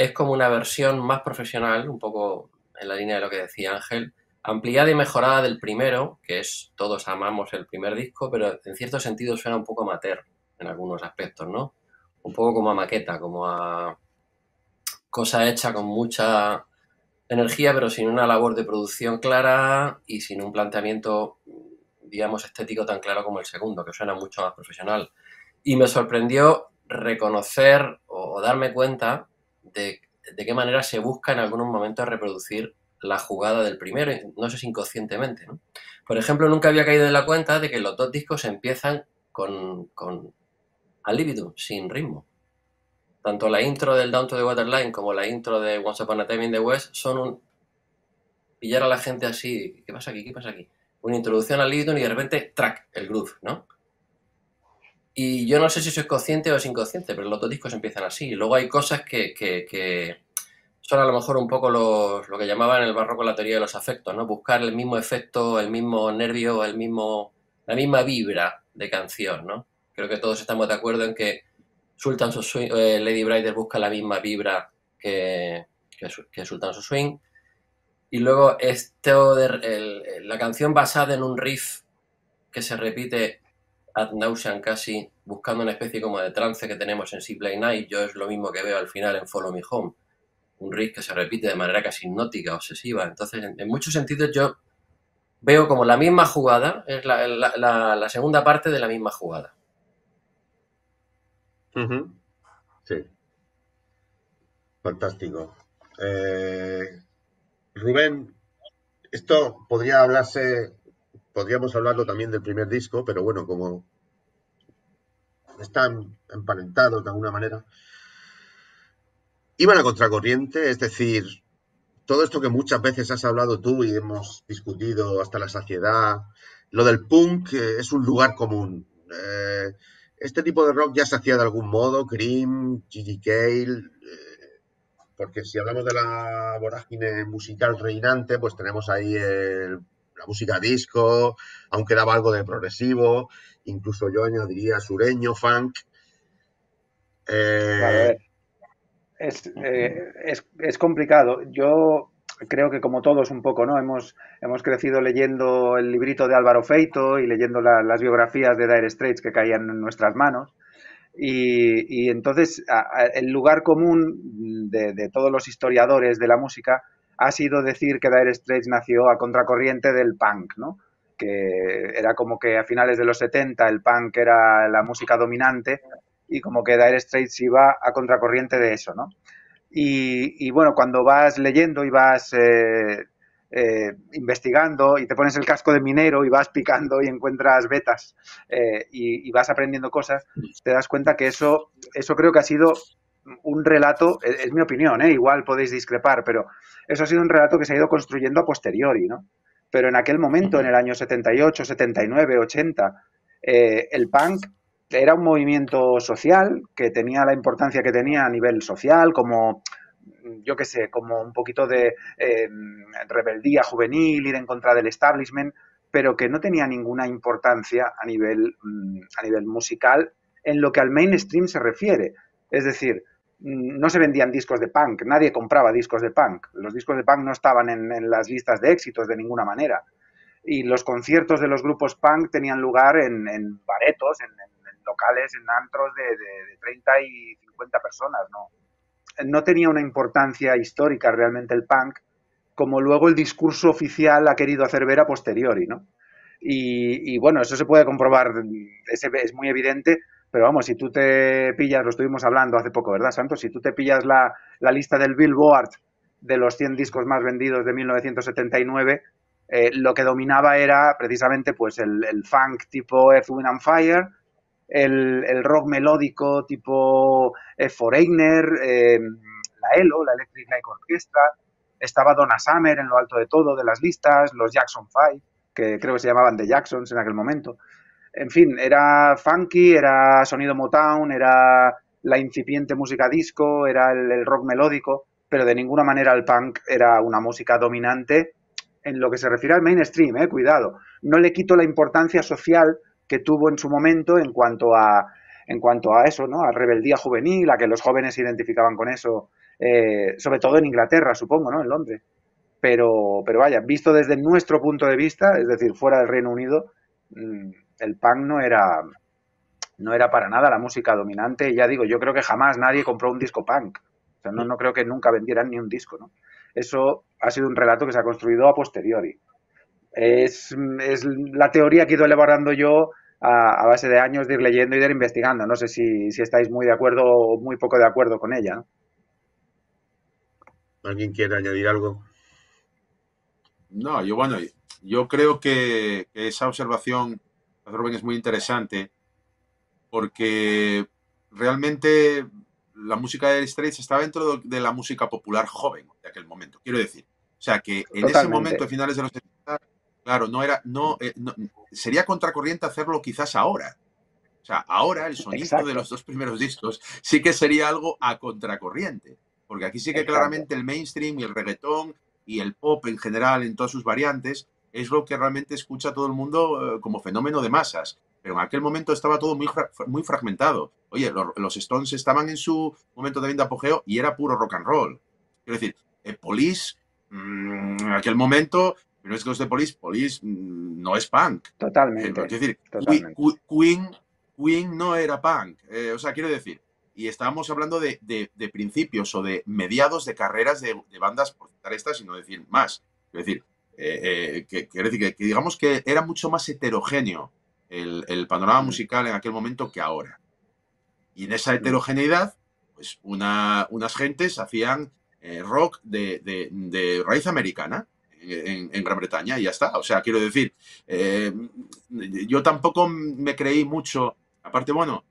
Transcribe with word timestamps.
es 0.00 0.12
como 0.12 0.32
una 0.32 0.48
versión 0.48 0.98
más 1.00 1.20
profesional, 1.20 1.88
un 1.88 1.98
poco 1.98 2.50
en 2.78 2.88
la 2.88 2.94
línea 2.94 3.16
de 3.16 3.20
lo 3.20 3.30
que 3.30 3.42
decía 3.42 3.74
Ángel, 3.74 4.14
ampliada 4.42 4.90
y 4.90 4.94
mejorada 4.94 5.42
del 5.42 5.58
primero, 5.58 6.18
que 6.22 6.40
es 6.40 6.72
todos 6.74 7.06
amamos 7.06 7.52
el 7.52 7.66
primer 7.66 7.94
disco, 7.94 8.30
pero 8.30 8.58
en 8.64 8.74
cierto 8.76 8.98
sentido 8.98 9.36
suena 9.36 9.58
un 9.58 9.64
poco 9.64 9.82
amateur 9.82 10.24
en 10.58 10.68
algunos 10.68 11.02
aspectos, 11.02 11.48
¿no? 11.48 11.74
Un 12.22 12.32
poco 12.32 12.54
como 12.54 12.70
a 12.70 12.74
maqueta, 12.74 13.20
como 13.20 13.46
a 13.46 13.98
cosa 15.10 15.46
hecha 15.46 15.74
con 15.74 15.84
mucha 15.84 16.64
energía, 17.28 17.74
pero 17.74 17.90
sin 17.90 18.08
una 18.08 18.26
labor 18.26 18.54
de 18.54 18.64
producción 18.64 19.18
clara 19.18 20.00
y 20.06 20.22
sin 20.22 20.42
un 20.42 20.50
planteamiento, 20.50 21.38
digamos, 22.02 22.44
estético 22.46 22.86
tan 22.86 23.00
claro 23.00 23.22
como 23.22 23.38
el 23.38 23.44
segundo, 23.44 23.84
que 23.84 23.92
suena 23.92 24.14
mucho 24.14 24.40
más 24.40 24.54
profesional. 24.54 25.10
Y 25.62 25.76
me 25.76 25.86
sorprendió 25.86 26.70
reconocer 26.86 28.00
o, 28.06 28.40
darme 28.40 28.72
cuenta 28.72 29.28
de, 29.62 30.00
qué 30.36 30.54
manera 30.54 30.82
se 30.82 30.98
busca 30.98 31.32
en 31.32 31.38
algunos 31.38 31.66
momentos 31.66 32.06
reproducir 32.06 32.74
la 33.02 33.18
jugada 33.18 33.62
del 33.62 33.78
primero, 33.78 34.12
no 34.36 34.50
sé 34.50 34.58
si 34.58 34.68
inconscientemente. 34.68 35.46
¿no? 35.46 35.60
Por 36.06 36.18
ejemplo, 36.18 36.48
nunca 36.48 36.68
había 36.68 36.84
caído 36.84 37.06
en 37.06 37.12
la 37.12 37.26
cuenta 37.26 37.60
de 37.60 37.70
que 37.70 37.80
los 37.80 37.96
dos 37.96 38.12
discos 38.12 38.44
empiezan 38.44 39.04
con, 39.32 39.86
con 39.86 40.34
al 41.04 41.52
sin 41.56 41.88
ritmo 41.88 42.26
tanto 43.22 43.48
la 43.48 43.60
intro 43.60 43.94
del 43.94 44.10
Down 44.10 44.28
to 44.28 44.36
the 44.36 44.44
Waterline 44.44 44.92
como 44.92 45.12
la 45.12 45.26
intro 45.26 45.60
de 45.60 45.78
Once 45.78 46.02
Upon 46.02 46.20
a 46.20 46.26
Time 46.26 46.46
in 46.46 46.52
the 46.52 46.60
West 46.60 46.90
son 46.92 47.18
un 47.18 47.40
pillar 48.58 48.82
a 48.82 48.88
la 48.88 48.98
gente 48.98 49.26
así, 49.26 49.82
¿qué 49.86 49.92
pasa 49.92 50.10
aquí? 50.10 50.24
¿Qué 50.24 50.32
pasa 50.32 50.50
aquí? 50.50 50.68
Una 51.02 51.16
introducción 51.16 51.60
al 51.60 51.70
Liviton 51.70 51.96
y 51.96 52.02
de 52.02 52.08
repente, 52.08 52.52
track, 52.54 52.88
el 52.92 53.08
groove, 53.08 53.32
¿no? 53.42 53.66
Y 55.14 55.46
yo 55.46 55.58
no 55.58 55.68
sé 55.68 55.82
si 55.82 55.90
soy 55.90 56.06
consciente 56.06 56.52
o 56.52 56.56
es 56.56 56.66
inconsciente, 56.66 57.14
pero 57.14 57.28
los 57.28 57.40
dos 57.40 57.50
discos 57.50 57.72
empiezan 57.72 58.04
así. 58.04 58.30
Luego 58.30 58.54
hay 58.54 58.68
cosas 58.68 59.02
que, 59.02 59.34
que, 59.34 60.18
son 60.80 61.00
a 61.00 61.04
lo 61.04 61.12
mejor 61.12 61.36
un 61.36 61.48
poco 61.48 61.70
los, 61.70 62.28
lo 62.28 62.38
que 62.38 62.46
llamaban 62.46 62.82
en 62.82 62.88
el 62.88 62.94
barroco 62.94 63.24
la 63.24 63.34
teoría 63.34 63.54
de 63.54 63.60
los 63.60 63.74
afectos, 63.74 64.14
¿no? 64.14 64.26
Buscar 64.26 64.62
el 64.62 64.74
mismo 64.74 64.96
efecto, 64.96 65.58
el 65.60 65.70
mismo 65.70 66.10
nervio, 66.12 66.64
el 66.64 66.76
mismo, 66.76 67.32
la 67.66 67.74
misma 67.74 68.02
vibra 68.02 68.62
de 68.74 68.88
canción, 68.88 69.46
¿no? 69.46 69.66
Creo 69.92 70.08
que 70.08 70.18
todos 70.18 70.40
estamos 70.40 70.68
de 70.68 70.74
acuerdo 70.74 71.04
en 71.04 71.14
que 71.14 71.42
Sultan 71.96 72.32
Swing, 72.32 72.70
eh, 72.74 72.98
Lady 72.98 73.24
Brider 73.24 73.52
busca 73.52 73.78
la 73.78 73.90
misma 73.90 74.20
vibra 74.20 74.70
que, 74.98 75.66
que, 76.32 76.44
Sultan 76.46 76.72
Swing. 76.72 77.18
Y 78.10 78.18
luego 78.20 78.56
esto 78.58 79.36
la 79.36 80.38
canción 80.38 80.72
basada 80.72 81.14
en 81.14 81.22
un 81.22 81.36
riff 81.36 81.82
que 82.50 82.62
se 82.62 82.76
repite 82.76 83.42
ad 84.02 84.12
nauseam 84.12 84.60
casi, 84.60 85.10
buscando 85.24 85.62
una 85.62 85.72
especie 85.72 86.00
como 86.00 86.18
de 86.18 86.30
trance 86.30 86.66
que 86.66 86.76
tenemos 86.76 87.12
en 87.12 87.20
Sea 87.20 87.36
Night, 87.58 87.88
yo 87.88 88.00
es 88.00 88.14
lo 88.14 88.26
mismo 88.28 88.50
que 88.50 88.62
veo 88.62 88.78
al 88.78 88.88
final 88.88 89.16
en 89.16 89.26
Follow 89.26 89.52
Me 89.52 89.62
Home. 89.70 89.94
Un 90.58 90.72
riff 90.72 90.94
que 90.94 91.02
se 91.02 91.14
repite 91.14 91.48
de 91.48 91.54
manera 91.54 91.82
casi 91.82 92.06
hipnótica, 92.06 92.54
obsesiva. 92.54 93.04
Entonces, 93.04 93.42
en, 93.56 93.68
muchos 93.68 93.92
sentidos 93.92 94.30
yo 94.32 94.56
veo 95.40 95.66
como 95.66 95.84
la 95.84 95.96
misma 95.96 96.26
jugada, 96.26 96.84
es 96.86 97.04
la 97.04 98.08
segunda 98.08 98.44
parte 98.44 98.70
de 98.70 98.78
la 98.78 98.88
misma 98.88 99.10
jugada. 99.10 99.54
Sí. 102.84 103.04
Fantástico. 104.82 105.54
Eh, 105.98 107.02
Rubén, 107.74 108.34
esto 109.12 109.66
podría 109.68 110.02
hablarse, 110.02 110.74
podríamos 111.32 111.74
hablarlo 111.76 112.04
también 112.06 112.30
del 112.30 112.42
primer 112.42 112.68
disco, 112.68 113.04
pero 113.04 113.22
bueno, 113.22 113.46
como 113.46 113.84
están 115.60 116.16
emparentados 116.28 117.04
de 117.04 117.10
alguna 117.10 117.30
manera, 117.30 117.64
iban 119.56 119.78
a 119.78 119.82
contracorriente, 119.82 120.70
es 120.70 120.78
decir, 120.78 121.24
todo 122.06 122.24
esto 122.24 122.40
que 122.40 122.48
muchas 122.48 122.82
veces 122.82 123.10
has 123.10 123.24
hablado 123.24 123.60
tú 123.60 123.84
y 123.84 123.94
hemos 123.94 124.44
discutido 124.48 125.20
hasta 125.20 125.38
la 125.38 125.48
saciedad, 125.48 126.22
lo 126.70 126.84
del 126.84 127.06
punk 127.06 127.52
eh, 127.52 127.76
es 127.78 127.92
un 127.92 128.04
lugar 128.04 128.34
común. 128.34 128.86
Eh, 129.10 129.74
este 130.18 130.42
tipo 130.42 130.66
de 130.66 130.72
rock 130.72 130.96
ya 130.96 131.06
se 131.06 131.16
hacía 131.16 131.36
de 131.36 131.42
algún 131.42 131.68
modo, 131.68 132.06
Cream, 132.06 132.82
Gigi 132.88 133.20
Cale, 133.20 133.78
eh, 133.78 134.60
porque 135.16 135.44
si 135.44 135.58
hablamos 135.58 135.84
de 135.84 135.94
la 135.94 136.56
vorágine 136.60 137.24
musical 137.24 137.78
reinante, 137.78 138.38
pues 138.38 138.56
tenemos 138.56 138.88
ahí 138.88 139.16
la 140.20 140.26
música 140.26 140.60
disco, 140.60 141.36
aunque 141.70 141.94
daba 141.94 142.14
algo 142.14 142.30
de 142.32 142.44
progresivo, 142.44 143.30
incluso 143.64 144.08
yo 144.14 144.24
añadiría 144.24 144.78
sureño, 144.78 145.34
funk. 145.34 145.72
Eh, 147.26 148.16
eh, 149.18 149.32
es, 150.24 150.44
es, 150.58 150.78
complicado. 150.78 151.42
Yo 151.50 152.10
creo 152.48 152.70
que 152.70 152.80
como 152.80 153.02
todos 153.02 153.30
un 153.30 153.42
poco, 153.42 153.66
¿no? 153.66 153.78
Hemos, 153.78 154.14
hemos 154.40 154.62
crecido 154.62 155.00
leyendo 155.00 155.76
el 155.78 155.90
librito 155.90 156.26
de 156.26 156.34
Álvaro 156.34 156.62
Feito 156.62 157.18
y 157.18 157.26
leyendo 157.26 157.60
las 157.60 158.00
biografías 158.00 158.56
de 158.56 158.66
Dire 158.66 158.90
Straits 158.90 159.22
que 159.22 159.32
caían 159.32 159.68
en 159.70 159.80
nuestras 159.80 160.14
manos. 160.14 160.52
Y, 161.16 162.08
entonces 162.08 162.64
el 163.14 163.26
lugar 163.30 163.62
común 163.62 164.70
de, 164.70 165.10
todos 165.12 165.30
los 165.30 165.48
historiadores 165.48 166.18
de 166.18 166.28
la 166.28 166.36
música 166.36 166.82
ha 167.20 167.30
sido 167.30 167.62
decir 167.62 168.00
que 168.00 168.08
Dire 168.08 168.34
Straits 168.34 168.66
nació 168.66 169.10
a 169.10 169.18
contracorriente 169.18 169.92
del 169.92 170.16
punk, 170.16 170.54
¿no? 170.56 170.78
que 171.18 171.92
era 171.94 172.14
como 172.14 172.38
que 172.38 172.56
a 172.56 172.64
finales 172.64 172.96
de 172.96 173.04
los 173.04 173.18
70 173.18 173.68
el 173.68 173.82
punk 173.82 174.16
era 174.16 174.66
la 174.70 174.82
música 174.82 175.18
dominante 175.18 175.82
y 176.26 176.40
como 176.40 176.64
que 176.64 176.78
Dire 176.78 176.98
Straits 176.98 177.40
iba 177.42 177.76
a 177.80 177.92
contracorriente 177.92 178.58
de 178.58 178.72
eso, 178.72 178.94
¿no? 178.94 179.10
Y, 179.72 180.50
bueno, 180.50 180.72
cuando 180.74 181.04
vas 181.04 181.38
leyendo 181.38 181.84
y 181.84 181.90
vas 181.90 182.32
eh, 182.32 183.04
eh, 183.50 183.92
investigando 184.14 184.98
y 184.98 185.06
te 185.06 185.14
pones 185.14 185.36
el 185.36 185.44
casco 185.44 185.72
de 185.72 185.80
minero 185.80 186.24
y 186.24 186.28
vas 186.28 186.48
picando 186.48 187.00
y 187.00 187.06
encuentras 187.06 187.68
vetas 187.68 188.16
eh, 188.48 188.86
y, 188.90 189.30
vas 189.30 189.48
aprendiendo 189.48 189.90
cosas, 189.90 190.24
te 190.64 190.72
das 190.72 190.88
cuenta 190.88 191.14
que 191.14 191.28
eso, 191.28 191.70
eso 191.94 192.16
creo 192.16 192.32
que 192.32 192.40
ha 192.40 192.42
sido 192.42 192.72
un 193.42 193.64
relato, 193.64 194.18
es, 194.22 194.52
mi 194.52 194.62
opinión, 194.62 195.00
igual 195.02 195.44
podéis 195.44 195.70
discrepar, 195.70 196.22
pero 196.24 196.46
eso 196.88 197.04
ha 197.04 197.06
sido 197.06 197.22
un 197.22 197.28
relato 197.28 197.58
que 197.58 197.64
se 197.64 197.74
ha 197.74 197.76
ido 197.76 197.88
construyendo 197.88 198.40
a 198.40 198.44
posteriori, 198.44 199.06
¿no? 199.06 199.26
Pero 199.70 199.88
en 199.88 199.96
aquel 199.96 200.18
momento, 200.18 200.58
en 200.58 200.66
el 200.66 200.74
año 200.74 200.94
78, 200.94 201.64
79, 201.64 202.38
80, 202.38 202.82
el 203.42 204.08
punk 204.08 204.46
era 204.90 205.14
un 205.14 205.22
movimiento 205.22 206.00
social 206.00 206.62
que 206.74 206.90
tenía 206.90 207.24
la 207.24 207.32
importancia 207.32 207.82
que 207.82 207.92
tenía 207.92 208.24
a 208.24 208.28
nivel 208.28 208.60
social, 208.62 209.12
como 209.12 209.62
yo 210.42 210.56
qué 210.56 210.64
sé, 210.64 210.90
como 210.90 211.22
un 211.22 211.32
poquito 211.32 211.66
de 211.66 211.94
em, 212.16 212.84
rebeldía 213.08 213.62
juvenil, 213.62 214.26
ir 214.26 214.34
en 214.34 214.46
contra 214.46 214.74
del 214.74 214.88
establishment, 214.88 215.54
pero 215.90 216.16
que 216.16 216.28
no 216.28 216.40
tenía 216.40 216.66
ninguna 216.66 217.06
importancia 217.06 217.92
a 218.00 218.06
nivel, 218.06 218.56
mm, 218.62 219.00
a 219.18 219.22
nivel 219.22 219.46
musical 219.46 220.12
en 220.42 220.60
lo 220.60 220.72
que 220.72 220.80
al 220.80 220.90
mainstream 220.90 221.46
se 221.46 221.58
refiere. 221.58 222.14
Es 222.50 222.64
decir, 222.64 223.02
no 223.40 223.88
se 223.88 223.98
vendían 223.98 224.30
discos 224.30 224.60
de 224.60 224.68
punk, 224.68 225.02
nadie 225.04 225.32
compraba 225.32 225.72
discos 225.72 226.02
de 226.02 226.10
punk, 226.10 226.48
los 226.54 226.74
discos 226.74 226.96
de 226.96 227.04
punk 227.04 227.20
no 227.20 227.32
estaban 227.32 227.70
en, 227.70 227.90
en 227.92 228.10
las 228.10 228.28
listas 228.28 228.60
de 228.60 228.72
éxitos 228.72 229.08
de 229.08 229.16
ninguna 229.16 229.44
manera. 229.44 229.82
y 230.42 230.62
los 230.62 230.84
conciertos 230.84 231.40
de 231.40 231.48
los 231.48 231.62
grupos 231.62 231.96
punk 231.96 232.30
tenían 232.30 232.60
lugar 232.60 232.96
en, 232.98 233.24
baretos, 233.64 234.18
en, 234.20 234.30
locales, 234.86 235.32
en 235.34 235.48
antros 235.50 235.94
de, 235.94 236.02
de, 236.02 236.56
30 236.60 237.00
y 237.02 237.36
50 237.36 237.78
personas, 237.80 238.22
¿no? 238.30 239.44
Tenía 239.44 239.68
una 239.68 239.82
importancia 239.82 240.56
histórica 240.56 241.12
realmente 241.12 241.54
el 241.54 241.64
punk, 241.64 241.98
como 242.54 242.80
luego 242.80 243.08
el 243.08 243.14
discurso 243.14 243.70
oficial 243.70 244.28
ha 244.28 244.34
querido 244.34 244.64
hacer 244.64 244.86
ver 244.86 245.00
a 245.00 245.06
posteriori, 245.06 245.66
¿no? 245.66 245.86
Y, 246.42 247.18
bueno, 247.18 247.42
eso 247.42 247.54
se 247.54 247.66
puede 247.66 247.84
comprobar, 247.84 248.32
es 248.90 249.34
muy 249.34 249.48
evidente, 249.48 249.98
pero 250.30 250.44
vamos, 250.44 250.66
si 250.66 250.76
tú 250.76 250.90
te 250.90 251.52
pillas, 251.54 251.82
lo 251.82 251.90
estuvimos 251.90 252.24
hablando 252.24 252.56
hace 252.56 252.70
poco, 252.70 252.92
¿verdad, 252.92 253.10
Santos? 253.10 253.40
Si 253.40 253.50
tú 253.50 253.60
te 253.60 253.72
pillas 253.72 254.04
la, 254.04 254.32
la 254.60 254.70
lista 254.70 254.98
del 254.98 255.14
Billboard 255.14 255.70
de 256.20 256.36
los 256.36 256.56
100 256.56 256.76
discos 256.76 257.06
más 257.06 257.22
vendidos 257.22 257.64
de 257.64 257.72
1979, 257.72 259.02
eh, 259.52 259.70
lo 259.74 259.92
que 259.94 260.04
dominaba 260.04 260.58
era 260.58 260.94
precisamente 260.96 261.54
pues 261.54 261.78
el, 261.78 262.04
funk 262.24 262.64
tipo 262.70 263.12
Earth, 263.12 263.30
Wind 263.30 263.48
and 263.48 263.60
Fire, 263.60 264.08
el, 264.68 265.42
rock 265.42 265.66
melódico 265.66 266.44
tipo 266.46 267.34
eh, 267.56 267.68
Foreigner, 267.68 268.44
eh, 268.62 269.00
la 269.00 269.80
ELO, 269.80 270.04
la 270.04 270.12
Electric 270.12 270.48
Light 270.48 270.64
Orchestra, 270.64 271.22
estaba 271.80 272.14
Donna 272.14 272.38
Summer 272.38 272.78
en 272.78 272.88
lo 272.88 272.96
alto 272.96 273.16
de 273.16 273.26
todo 273.26 273.56
de 273.56 273.64
las 273.64 273.82
listas, 273.82 274.32
los 274.34 274.52
Jackson 274.52 274.86
Five, 274.86 275.20
que 275.52 275.80
creo 275.80 275.94
que 275.94 276.00
se 276.00 276.08
llamaban 276.08 276.36
The 276.36 276.46
Jacksons 276.46 276.92
en 276.92 276.98
aquel 276.98 277.14
momento. 277.14 277.56
En 278.12 278.30
fin, 278.30 278.58
era 278.58 279.16
funky, 279.16 279.72
era 279.72 280.24
sonido 280.24 280.54
Motown, 280.54 281.12
era 281.12 281.74
la 282.02 282.18
incipiente 282.18 282.74
música 282.74 283.08
disco, 283.08 283.66
era 283.66 283.92
el 283.92 284.24
rock 284.26 284.44
melódico, 284.44 285.06
pero 285.28 285.44
de 285.44 285.54
ninguna 285.54 285.84
manera 285.84 286.12
el 286.12 286.24
punk 286.24 286.58
era 286.66 287.00
una 287.00 287.20
música 287.20 287.58
dominante 287.58 288.32
en 288.82 288.98
lo 288.98 289.10
que 289.10 289.18
se 289.18 289.28
refiere 289.28 289.54
al 289.54 289.62
mainstream, 289.62 290.16
eh, 290.16 290.28
cuidado. 290.28 290.78
No 291.02 291.18
le 291.18 291.32
quito 291.32 291.54
la 291.54 291.64
importancia 291.64 292.22
social 292.22 292.78
que 293.06 293.20
tuvo 293.20 293.48
en 293.48 293.58
su 293.58 293.68
momento 293.68 294.18
en 294.18 294.32
cuanto 294.32 294.74
a 294.74 295.06
en 295.46 295.58
cuanto 295.58 295.92
a 295.92 296.04
eso, 296.04 296.28
¿no? 296.28 296.42
A 296.42 296.52
rebeldía 296.52 296.96
juvenil, 296.96 297.50
a 297.50 297.56
que 297.56 297.66
los 297.66 297.80
jóvenes 297.82 298.14
se 298.14 298.22
identificaban 298.22 298.76
con 298.76 298.88
eso, 298.88 299.30
eh, 299.58 300.14
sobre 300.16 300.38
todo 300.38 300.58
en 300.58 300.66
Inglaterra, 300.66 301.12
supongo, 301.12 301.50
¿no? 301.50 301.60
En 301.60 301.68
Londres. 301.68 302.02
Pero, 302.60 303.22
pero 303.26 303.40
vaya, 303.40 303.58
visto 303.58 303.92
desde 303.92 304.16
nuestro 304.16 304.60
punto 304.60 304.86
de 304.86 304.96
vista, 304.96 305.38
es 305.38 305.48
decir, 305.48 305.74
fuera 305.74 305.98
del 305.98 306.06
Reino 306.06 306.30
Unido, 306.30 306.72
mm, 307.10 307.50
el 307.80 307.96
punk 307.96 308.18
no 308.18 308.40
era, 308.40 308.82
no 309.78 309.92
era 309.92 310.10
para 310.10 310.28
nada 310.28 310.50
la 310.50 310.58
música 310.58 310.94
dominante. 310.94 311.50
Y 311.50 311.56
ya 311.56 311.66
digo, 311.66 311.84
yo 311.84 311.98
creo 311.98 312.14
que 312.14 312.22
jamás 312.22 312.56
nadie 312.58 312.84
compró 312.84 313.10
un 313.10 313.18
disco 313.18 313.44
punk. 313.44 313.78
O 314.18 314.22
sea, 314.22 314.32
no, 314.32 314.44
no 314.44 314.56
creo 314.56 314.72
que 314.72 314.84
nunca 314.84 315.10
vendieran 315.10 315.50
ni 315.50 315.58
un 315.58 315.68
disco, 315.68 315.96
¿no? 315.98 316.10
Eso 316.54 317.04
ha 317.20 317.30
sido 317.30 317.46
un 317.46 317.56
relato 317.56 317.86
que 317.86 317.92
se 317.92 317.98
ha 317.98 318.04
construido 318.04 318.48
a 318.48 318.54
posteriori. 318.54 319.18
Es, 319.92 320.54
la 320.56 321.50
teoría 321.50 321.86
que 321.86 321.94
he 321.94 321.96
ido 321.96 322.04
elaborando 322.04 322.52
yo 322.52 322.90
a, 323.20 323.66
base 323.66 323.88
de 323.88 323.98
años 323.98 324.28
de 324.28 324.34
ir 324.34 324.42
leyendo 324.42 324.76
y 324.76 324.78
de 324.78 324.86
ir 324.86 324.90
investigando. 324.92 325.46
No 325.46 325.56
sé 325.56 325.68
si, 325.68 326.08
estáis 326.08 326.50
muy 326.50 326.66
de 326.66 326.72
acuerdo 326.72 327.02
o 327.04 327.40
muy 327.40 327.56
poco 327.56 327.78
de 327.78 327.86
acuerdo 327.86 328.18
con 328.18 328.32
ella. 328.34 328.62
¿Alguien 330.84 331.12
quiere 331.12 331.36
añadir 331.36 331.68
algo? 331.68 332.02
No, 333.70 334.04
yo 334.04 334.16
bueno, 334.16 334.36
yo 334.82 335.08
creo 335.08 335.38
que, 335.40 336.08
esa 336.14 336.48
observación, 336.48 337.20
Es 337.66 338.02
muy 338.02 338.16
interesante 338.16 338.90
porque 339.90 340.86
realmente 341.30 342.26
la 342.74 342.96
música 342.96 343.28
de 343.28 343.46
Straits 343.46 343.80
estaba 343.80 344.02
dentro 344.02 344.38
de 344.38 344.60
la 344.60 344.72
música 344.72 345.08
popular 345.08 345.46
joven 345.46 345.86
de 346.02 346.08
aquel 346.08 346.26
momento, 346.26 346.60
quiero 346.62 346.78
decir. 346.78 347.04
O 347.38 347.42
sea 347.42 347.60
que 347.60 347.84
en 347.92 348.08
ese 348.08 348.28
momento, 348.28 348.64
a 348.64 348.68
finales 348.68 348.96
de 348.96 349.02
los 349.02 349.12
70, 349.12 349.60
claro, 350.04 350.28
no 350.28 350.42
era, 350.42 350.62
eh, 351.00 351.12
no, 351.16 351.34
sería 351.72 352.04
contracorriente 352.04 352.66
hacerlo 352.66 353.00
quizás 353.00 353.34
ahora. 353.34 353.76
O 354.42 354.44
sea, 354.44 354.58
ahora 354.68 355.06
el 355.06 355.16
sonido 355.16 355.64
de 355.64 355.74
los 355.74 355.88
dos 355.88 356.02
primeros 356.02 356.38
discos 356.38 356.80
sí 357.02 357.22
que 357.22 357.32
sería 357.32 357.68
algo 357.68 357.96
a 358.00 358.18
contracorriente. 358.18 359.18
Porque 359.46 359.64
aquí 359.64 359.78
sí 359.78 359.92
que 359.92 360.06
claramente 360.06 360.54
el 360.54 360.64
mainstream 360.64 361.18
y 361.18 361.24
el 361.24 361.34
reggaetón 361.34 361.94
y 362.24 362.40
el 362.40 362.54
pop 362.54 362.86
en 362.86 362.98
general, 362.98 363.42
en 363.42 363.56
todas 363.56 363.72
sus 363.72 363.84
variantes, 363.84 364.48
es 364.72 364.90
lo 364.90 365.04
que 365.04 365.16
realmente 365.16 365.54
escucha 365.54 365.92
todo 365.92 366.06
el 366.06 366.12
mundo 366.12 366.76
eh, 366.76 366.80
como 366.80 367.00
fenómeno 367.00 367.40
de 367.40 367.50
masas 367.50 367.98
pero 368.22 368.34
en 368.34 368.40
aquel 368.40 368.60
momento 368.60 368.92
estaba 368.92 369.18
todo 369.18 369.34
muy, 369.34 369.48
muy 369.86 370.02
fragmentado. 370.02 370.72
Oye, 370.90 371.12
los, 371.36 371.56
Stones 371.56 371.92
estaban 371.92 372.28
en 372.28 372.36
su 372.36 372.74
momento 372.94 373.20
también 373.20 373.36
de 373.36 373.44
apogeo 373.44 373.82
y 373.86 373.98
era 373.98 374.16
puro 374.16 374.36
rock 374.36 374.54
and 374.54 374.66
roll. 374.66 375.00
Quiero 375.44 375.58
decir, 375.58 375.76
eh, 376.04 376.14
Police, 376.14 376.74
mm, 377.10 377.76
en 377.80 377.92
aquel 377.92 378.14
momento, 378.14 378.76
no 379.02 379.14
es 379.14 379.22
que 379.22 379.30
los 379.30 379.38
de 379.38 379.46
Police, 379.46 379.76
Police 379.80 380.20
mm, 380.22 380.80
no 380.80 380.96
es 380.96 381.06
punk. 381.06 381.48
Totalmente. 381.56 382.08
Eh, 382.08 382.26
quiero 382.26 382.40
decir, 382.40 382.58
Queen, 383.48 383.96
Queen 384.36 384.76
no 384.76 384.96
era 384.96 385.20
punk. 385.20 385.58
Eh, 385.70 385.92
o 385.92 385.98
sea, 385.98 386.12
quiero 386.12 386.28
decir, 386.28 386.60
y 386.94 387.08
estábamos 387.08 387.48
hablando 387.48 387.80
de, 387.80 387.98
de, 388.02 388.48
principios 388.50 389.14
o 389.14 389.22
de 389.22 389.42
mediados 389.46 390.04
de 390.04 390.14
carreras 390.14 390.60
de, 390.60 390.74
bandas, 391.00 391.32
por 391.32 391.48
citar 391.48 391.72
estas 391.72 392.00
y 392.00 392.04
no 392.04 392.14
decir 392.14 392.44
más. 392.50 392.82
Quiero 393.10 393.24
decir, 393.24 393.44
que, 393.80 394.68
quiero 394.70 394.90
decir 394.90 395.16
que 395.16 395.24
digamos 395.24 395.56
que 395.56 395.82
era 395.86 396.02
mucho 396.02 396.30
más 396.30 396.48
heterogéneo 396.48 397.32
el, 397.70 398.26
panorama 398.28 398.62
musical 398.62 399.06
en 399.06 399.14
aquel 399.14 399.32
momento 399.32 399.70
que 399.70 399.80
ahora. 399.80 400.20
Y 401.14 401.24
en 401.24 401.32
esa 401.32 401.54
heterogeneidad, 401.54 402.34
pues 402.74 402.98
una, 403.02 403.66
unas 403.70 403.94
gentes 403.94 404.38
hacían 404.38 404.92
eh, 405.20 405.42
rock 405.42 405.80
de, 405.82 407.02
raíz 407.06 407.26
americana 407.26 407.86
en, 408.20 408.84
Gran 408.84 408.98
Bretaña 408.98 409.38
y 409.38 409.44
ya 409.44 409.50
está. 409.50 409.78
O 409.78 409.82
sea, 409.82 410.02
quiero 410.02 410.20
decir, 410.20 410.54
eh, 410.86 411.32
yo 411.88 412.42
tampoco 412.42 412.88
me 412.88 413.36
creí 413.36 413.64
mucho, 413.64 414.16
aparte, 414.42 414.72
bueno, 414.72 415.04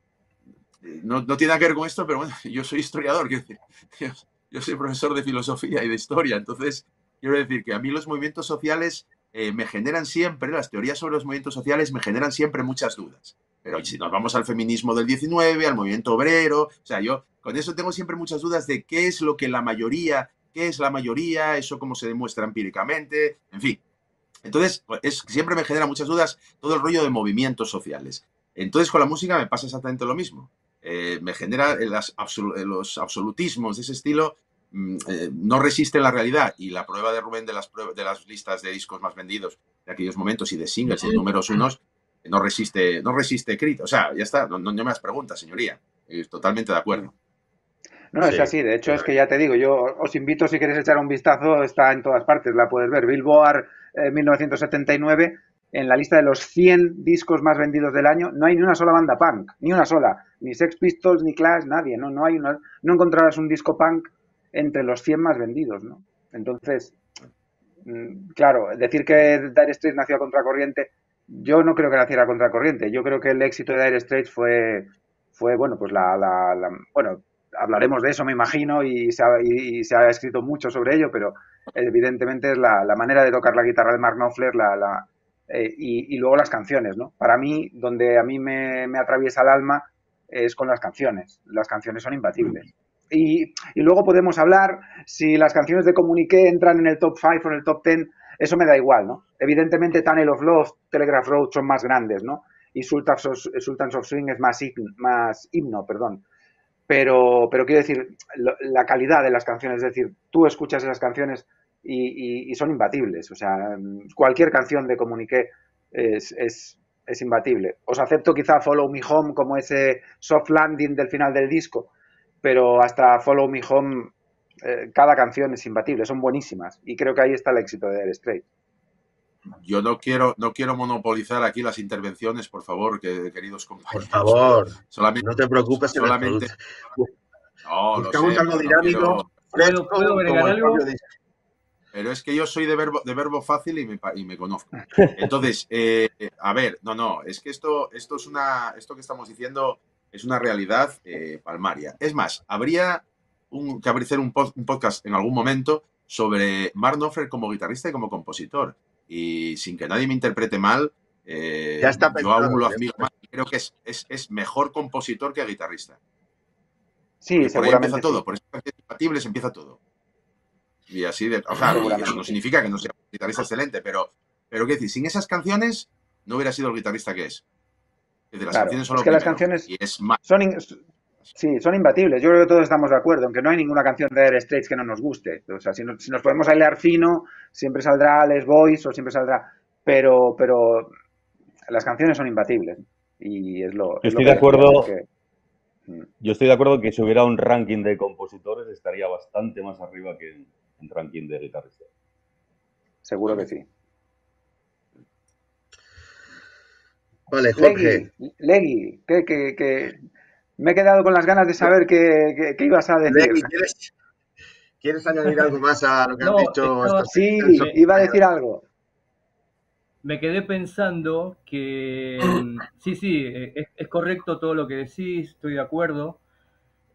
no, 0.82 1.26
tiene 1.26 1.50
nada 1.50 1.60
que 1.60 1.66
ver 1.66 1.76
con 1.76 1.88
esto, 1.88 2.06
pero 2.06 2.20
bueno, 2.20 2.36
yo 2.44 2.64
soy 2.64 2.80
historiador, 2.80 3.30
yo, 4.00 4.10
yo 4.52 4.62
soy 4.62 4.76
profesor 4.76 5.14
de 5.14 5.24
filosofía 5.24 5.84
y 5.84 5.90
de 5.90 5.96
historia, 5.96 6.36
entonces 6.36 6.86
quiero 7.20 7.38
decir 7.38 7.64
que 7.64 7.74
a 7.74 7.80
mí 7.80 7.90
los 7.90 8.08
movimientos 8.08 8.46
sociales 8.46 9.08
eh, 9.34 9.52
me 9.52 9.68
generan 9.68 10.06
siempre, 10.06 10.52
las 10.52 10.70
teorías 10.70 10.98
sobre 10.98 11.14
los 11.14 11.26
movimientos 11.26 11.54
sociales 11.54 11.92
me 11.92 12.02
generan 12.02 12.32
siempre 12.32 12.64
muchas 12.64 12.96
dudas. 12.96 13.38
Pero 13.62 13.84
si 13.84 13.98
nos 13.98 14.12
vamos 14.12 14.36
al 14.36 14.46
feminismo 14.46 14.96
del 14.96 15.06
19, 15.06 15.68
al 15.68 15.76
movimiento 15.76 16.14
obrero, 16.14 16.64
o 16.64 16.86
sea, 16.86 17.02
yo 17.02 17.26
con 17.42 17.56
eso 17.56 17.76
tengo 17.76 17.92
siempre 17.92 18.16
muchas 18.16 18.42
dudas 18.42 18.68
de 18.68 18.84
qué 18.84 19.08
es 19.08 19.22
lo 19.22 19.38
que 19.38 19.48
la 19.48 19.62
mayoría, 19.62 20.30
qué 20.54 20.68
es 20.68 20.80
la 20.80 20.90
mayoría, 20.90 21.58
eso 21.58 21.78
cómo 21.78 21.96
se 21.96 22.08
demuestra 22.08 22.46
empíricamente, 22.46 23.40
en 23.52 23.62
fin. 23.62 23.80
Entonces, 24.44 24.84
pues, 24.86 25.00
es, 25.04 25.24
siempre 25.28 25.56
me 25.56 25.64
genera 25.64 25.86
muchas 25.86 26.08
dudas 26.08 26.40
todo 26.60 26.76
el 26.76 26.82
rollo 26.82 27.04
de 27.04 27.10
movimientos 27.10 27.70
sociales. 27.70 28.26
Entonces, 28.56 28.92
con 28.92 29.02
la 29.02 29.08
música 29.08 29.38
me 29.38 29.48
pasa 29.48 29.68
exactamente 29.68 30.06
lo 30.06 30.16
mismo. 30.16 30.50
Eh, 30.82 31.20
me 31.22 31.34
genera 31.34 31.76
los 31.76 32.98
absolutismos 32.98 33.76
de 33.76 33.84
ese 33.84 33.92
estilo, 33.92 34.38
eh, 34.72 35.30
no 35.34 35.60
resiste 35.60 36.00
la 36.00 36.12
realidad 36.12 36.54
y 36.58 36.70
la 36.70 36.86
prueba 36.86 37.12
de 37.12 37.22
Rubén 37.22 37.46
de 37.46 37.54
las, 37.54 37.72
de 37.96 38.04
las 38.04 38.28
listas 38.28 38.62
de 38.62 38.72
discos 38.72 39.02
más 39.02 39.16
vendidos 39.16 39.60
de 39.86 39.94
aquellos 39.94 40.18
momentos 40.18 40.52
y 40.52 40.58
de 40.58 40.68
singles 40.68 41.04
y 41.04 41.10
números 41.10 41.50
unos 41.50 41.82
no 42.26 42.42
resiste, 42.42 43.02
no 43.02 43.16
resiste 43.16 43.58
crítica. 43.58 43.84
O 43.84 43.88
sea, 43.88 44.14
ya 44.16 44.24
está, 44.24 44.48
no, 44.48 44.60
me 44.60 44.84
las 44.84 45.00
preguntas, 45.00 45.40
señoría. 45.40 45.80
totalmente 46.30 46.72
de 46.72 46.78
acuerdo. 46.78 47.14
No, 48.12 48.26
es 48.26 48.40
así. 48.40 48.62
De 48.62 48.76
hecho, 48.76 48.94
es 48.94 49.04
que 49.04 49.14
ya 49.14 49.28
te 49.28 49.38
digo, 49.38 49.56
yo 49.56 49.76
os 50.00 50.16
invito, 50.16 50.48
si 50.48 50.60
queréis 50.60 50.80
echar 50.80 50.98
un 50.98 51.08
vistazo, 51.08 51.64
está 51.64 51.92
en 51.94 52.02
todas 52.02 52.24
partes, 52.24 52.54
la 52.56 52.68
puedes 52.68 52.90
ver. 52.90 53.06
Billboard 53.06 53.68
1979, 54.12 55.26
eh, 55.26 55.34
en 55.72 55.88
la 55.88 55.96
lista 55.96 56.18
de 56.18 56.24
los 56.24 56.40
100 56.40 57.04
discos 57.04 57.42
más 57.44 57.58
vendidos 57.58 57.94
del 57.94 58.08
año, 58.08 58.32
no 58.34 58.48
hay 58.48 58.56
ni 58.56 58.64
una 58.64 58.74
sola 58.74 58.92
banda 58.92 59.18
punk, 59.18 59.52
ni 59.60 59.72
una 59.72 59.86
sola. 59.86 60.26
Ni 60.40 60.56
Sex 60.56 60.78
Pistols, 60.78 61.22
ni 61.24 61.36
Clash, 61.36 61.66
nadie. 61.66 61.98
No, 61.98 62.10
no, 62.10 62.26
hay 62.26 62.38
una, 62.38 62.58
no 62.82 62.94
encontrarás 62.94 63.38
un 63.38 63.48
disco 63.48 63.78
punk 63.78 64.08
entre 64.52 64.84
los 64.84 65.02
100 65.02 65.22
más 65.22 65.38
vendidos, 65.38 65.84
¿no? 65.84 66.02
Entonces, 66.32 66.94
mm, 67.86 68.30
claro, 68.36 68.68
decir 68.78 69.06
que 69.06 69.40
Dire 69.40 69.74
Straits 69.74 69.96
nació 69.96 70.16
a 70.16 70.20
contracorriente, 70.20 70.92
yo 71.28 71.64
no 71.64 71.76
creo 71.76 71.90
que 71.90 71.98
naciera 71.98 72.24
a 72.24 72.28
contracorriente. 72.28 72.92
Yo 72.92 73.04
creo 73.04 73.20
que 73.20 73.30
el 73.30 73.42
éxito 73.42 73.74
de 73.74 73.84
Dire 73.84 74.00
Straits 74.00 74.32
fue, 74.32 74.88
fue 75.32 75.56
bueno, 75.56 75.78
pues 75.78 75.92
la, 75.92 76.18
la, 76.18 76.70
bueno, 76.94 77.22
hablaremos 77.58 78.02
de 78.02 78.12
eso, 78.12 78.26
me 78.26 78.32
imagino, 78.32 78.84
y 78.84 79.12
se, 79.12 79.24
ha, 79.24 79.28
y, 79.42 79.84
se, 79.84 79.96
ha, 79.96 80.08
escrito 80.10 80.42
mucho 80.42 80.70
sobre 80.70 80.96
ello, 80.96 81.10
pero 81.12 81.34
evidentemente 81.74 82.52
es 82.52 82.58
la, 82.58 82.84
manera 82.98 83.24
de 83.24 83.32
tocar 83.32 83.56
la 83.56 83.64
guitarra 83.64 83.94
de 83.94 84.00
Mark 84.00 84.16
Knopfler 84.16 84.56
la, 84.56 85.06
eh, 85.48 85.74
y, 85.78 86.16
y, 86.16 86.18
luego 86.20 86.36
las 86.36 86.50
canciones, 86.50 86.98
¿no? 86.98 87.14
Para 87.18 87.38
mí, 87.38 87.70
donde 87.74 88.20
a 88.20 88.24
mí 88.24 88.40
me, 88.40 88.88
me 88.88 89.00
atraviesa 89.00 89.42
el 89.42 89.50
alma 89.50 89.84
es 90.28 90.56
con 90.56 90.68
las 90.68 90.80
canciones. 90.80 91.42
Las 91.46 91.68
canciones 91.68 92.04
son 92.04 92.14
imbatibles. 92.14 92.74
Y, 93.10 93.54
luego 93.76 94.04
podemos 94.04 94.38
hablar 94.38 94.80
si 95.06 95.36
las 95.36 95.54
canciones 95.54 95.86
de 95.86 95.94
Comuniqué 95.94 96.48
entran 96.48 96.80
en 96.80 96.88
el 96.88 97.00
top 97.00 97.18
5 97.20 97.34
o 97.44 97.52
en 97.52 97.58
el 97.58 97.64
top 97.64 97.84
10, 97.84 98.08
eso 98.38 98.56
me 98.56 98.66
da 98.66 98.78
igual, 98.78 99.08
¿no? 99.08 99.24
Evidentemente 99.40 100.02
Tunnel 100.02 100.30
of 100.30 100.42
Love, 100.42 100.70
Telegraph 100.90 101.28
Road 101.28 101.50
son 101.52 101.66
más 101.66 101.84
grandes, 101.84 102.24
¿no? 102.24 102.44
Y 102.74 102.84
Sultans 102.84 103.26
of, 103.26 104.06
Swing 104.06 104.30
es 104.30 104.40
más, 104.40 104.62
himno, 104.62 104.94
más 104.98 105.50
himno, 105.52 105.86
perdón. 105.86 106.24
Pero, 106.86 107.48
pero 107.52 107.66
quiero 107.66 107.82
decir, 107.82 107.98
la 108.36 108.86
calidad 108.86 109.24
de 109.24 109.32
las 109.32 109.44
canciones, 109.44 109.78
es 109.84 109.90
decir, 109.90 110.12
tú 110.30 110.46
escuchas 110.46 110.84
esas 110.84 111.00
canciones 111.00 111.46
y, 111.84 112.54
son 112.56 112.72
imbatibles. 112.72 113.32
O 113.32 113.36
sea, 113.36 113.76
cualquier 114.16 114.50
canción 114.50 114.88
de 114.88 114.98
Comuniqué 114.98 115.50
es, 115.92 116.34
es, 116.38 117.22
imbatible. 117.22 117.78
Os 117.86 118.00
acepto 118.00 118.34
quizá 118.34 118.60
Follow 118.60 118.90
Me 118.90 119.02
Home 119.08 119.34
como 119.34 119.58
ese 119.58 120.02
soft 120.20 120.50
landing 120.50 120.96
del 120.96 121.10
final 121.10 121.34
del 121.34 121.50
disco, 121.50 121.90
pero 122.42 122.82
hasta 122.82 123.20
Follow 123.20 123.48
Me 123.48 123.62
Home 123.68 124.12
eh, 124.62 124.92
cada 124.94 125.16
canción 125.16 125.54
es 125.54 125.66
imbatible, 125.66 126.06
son 126.06 126.20
buenísimas 126.20 126.80
y 126.84 126.96
creo 126.96 127.14
que 127.16 127.22
ahí 127.22 127.34
está 127.34 127.52
el 127.52 127.60
éxito 127.60 127.88
de 127.88 128.02
Air 128.02 128.10
Straight. 128.10 128.44
Yo 129.62 129.82
no 129.82 129.98
quiero, 130.00 130.36
no 130.38 130.52
quiero 130.52 130.76
monopolizar 130.76 131.44
aquí 131.44 131.62
las 131.62 131.80
intervenciones, 131.80 132.50
por 132.50 132.64
favor, 132.64 133.00
que, 133.00 133.32
queridos 133.32 133.66
compañeros. 133.66 134.10
Por 134.10 134.12
favor, 134.12 134.68
no 135.24 135.36
te 135.36 135.48
preocupes. 135.48 135.92
Solamente. 135.92 136.48
No, 137.64 138.02
lo 138.02 138.12
sé, 138.12 138.38
algo 138.38 138.58
dinámico. 138.58 139.32
¿Puedo, 139.50 140.14
agregar 140.20 140.50
algo? 140.50 140.78
Pero 141.92 142.12
es 142.12 142.22
que 142.22 142.36
yo 142.36 142.46
soy 142.46 142.66
de 142.66 142.76
verbo, 142.76 143.02
de 143.04 143.14
verbo 143.14 143.42
fácil 143.42 143.80
y 143.80 143.88
me, 143.88 144.00
y 144.16 144.26
me 144.26 144.38
conozco. 144.38 144.70
Entonces, 145.18 145.66
eh, 145.70 146.10
a 146.40 146.54
ver, 146.54 146.78
no, 146.82 146.94
no, 146.94 147.24
es 147.24 147.40
que 147.40 147.50
esto, 147.50 147.92
esto 147.92 148.18
es 148.18 148.28
una, 148.28 148.76
esto 148.78 148.94
que 148.94 149.02
estamos 149.02 149.28
diciendo 149.28 149.80
es 150.12 150.24
una 150.24 150.40
realidad 150.40 151.00
eh, 151.04 151.40
palmaria. 151.44 151.96
Es 152.00 152.14
más, 152.14 152.44
habría 152.48 153.04
un, 153.50 153.82
que 153.82 153.90
hacer 153.90 154.20
un, 154.20 154.34
un, 154.56 154.66
podcast 154.66 155.06
en 155.06 155.14
algún 155.14 155.34
momento 155.34 155.84
sobre 156.06 156.72
Mark 156.76 156.98
Knopfler 156.98 157.30
como 157.30 157.52
guitarrista 157.52 157.90
y 157.90 157.92
como 157.92 158.10
compositor. 158.10 158.76
Y 159.08 159.58
sin 159.58 159.78
que 159.78 159.88
nadie 159.88 160.08
me 160.08 160.14
interprete 160.14 160.60
mal, 160.60 160.92
eh, 161.26 161.82
yo 162.22 162.32
aún 162.32 162.60
lo 162.60 162.66
admiro 162.66 162.94
más. 162.98 163.12
Creo 163.30 163.46
que 163.46 163.58
es, 163.58 163.76
es, 163.86 164.06
es, 164.10 164.32
mejor 164.32 164.72
compositor 164.72 165.34
que 165.34 165.46
guitarrista. 165.46 166.00
Sí, 167.20 167.40
por 167.42 167.50
seguramente. 167.50 167.88
empieza 167.88 168.02
todo, 168.02 168.24
por 168.24 168.34
eso 168.34 168.44
compatibles 168.52 169.26
empieza 169.26 169.52
todo. 169.52 169.80
Y 170.88 171.04
así 171.04 171.28
de. 171.28 171.44
O 171.48 171.56
sea, 171.56 171.74
eso 171.74 172.16
no 172.16 172.24
significa 172.24 172.64
que 172.64 172.70
no 172.70 172.80
sea 172.80 172.92
un 172.96 173.06
guitarrista 173.12 173.44
excelente, 173.44 173.82
pero, 173.82 174.12
pero 174.50 174.66
qué 174.66 174.74
decir, 174.74 174.90
sin 174.90 175.06
esas 175.06 175.28
canciones 175.28 175.90
no 176.26 176.36
hubiera 176.36 176.52
sido 176.52 176.70
el 176.70 176.76
guitarrista 176.76 177.14
que 177.14 177.26
es. 177.26 177.46
Es, 178.32 178.44
las 178.44 178.58
canciones 178.58 178.88
son 178.88 179.04
que 179.04 179.12
las 179.12 179.24
canciones 179.24 179.68
son, 180.22 180.42
Sí, 181.36 181.60
son 181.60 181.76
imbatibles. 181.76 182.22
Yo 182.22 182.30
creo 182.30 182.42
que 182.42 182.48
todos 182.48 182.64
estamos 182.64 182.90
de 182.90 182.98
acuerdo, 182.98 183.26
aunque 183.26 183.42
no 183.42 183.52
hay 183.52 183.58
ninguna 183.58 183.84
canción 183.84 184.10
de 184.12 184.22
Air 184.22 184.42
Straits 184.42 184.68
que 184.68 184.76
no 184.76 184.84
nos 184.84 185.02
guste. 185.02 185.44
O 185.56 185.60
sea, 185.60 185.74
si, 185.74 185.84
si 185.98 186.12
nos 186.12 186.22
podemos 186.22 186.48
ailear 186.48 186.78
fino, 186.78 187.24
siempre 187.52 187.82
saldrá 187.82 188.26
Les 188.26 188.46
Boys 188.46 188.86
o 188.86 188.92
siempre 188.92 189.12
saldrá. 189.12 189.52
Pero, 189.84 190.36
pero 190.38 190.90
las 191.70 191.86
canciones 191.86 192.18
son 192.18 192.28
imbatibles. 192.28 192.80
Y 193.20 193.64
es 193.64 193.74
lo. 193.74 194.02
Yo 194.02 194.10
estoy 194.10 194.26
de 194.26 194.32
acuerdo. 194.32 194.84
Mm. 195.88 196.02
Yo 196.20 196.32
estoy 196.32 196.48
de 196.48 196.54
acuerdo 196.54 196.80
que 196.80 196.92
si 196.92 197.02
hubiera 197.02 197.24
un 197.24 197.38
ranking 197.38 197.84
de 197.84 197.98
compositores 197.98 198.68
estaría 198.68 199.08
bastante 199.08 199.62
más 199.62 199.80
arriba 199.82 200.18
que 200.18 200.30
en, 200.30 200.90
ranking 200.90 201.28
de 201.28 201.40
guitarristas. 201.40 201.88
Seguro 203.02 203.36
que 203.36 203.46
sí. 203.46 203.58
Vale, 207.32 207.54
Jorge. 207.54 208.12
Legui, 208.40 209.02
que, 209.08 209.26
que, 209.26 210.00
me 210.58 210.72
he 210.72 210.76
quedado 210.76 211.04
con 211.04 211.14
las 211.14 211.26
ganas 211.26 211.48
de 211.48 211.54
saber 211.54 211.86
qué, 211.88 212.56
ibas 212.60 212.90
a 212.90 212.98
decir. 213.00 213.44
¿quieres, 214.82 215.06
añadir 215.08 215.40
algo 215.40 215.60
más 215.60 215.84
a 215.84 216.08
lo 216.08 216.18
que 216.18 216.24
has 216.24 216.36
dicho? 216.38 217.06
sí, 217.06 217.40
iba 217.76 217.96
a 217.96 218.00
decir 218.00 218.24
algo. 218.24 218.64
Me 220.02 220.20
quedé 220.20 220.42
pensando 220.42 221.38
que 221.46 222.20
sí, 222.80 222.96
sí, 222.96 223.26
es, 223.26 223.68
es, 223.76 223.88
correcto 223.90 224.40
todo 224.40 224.54
lo 224.54 224.66
que 224.66 224.76
decís, 224.76 225.32
estoy 225.32 225.56
de 225.56 225.60
acuerdo, 225.60 226.20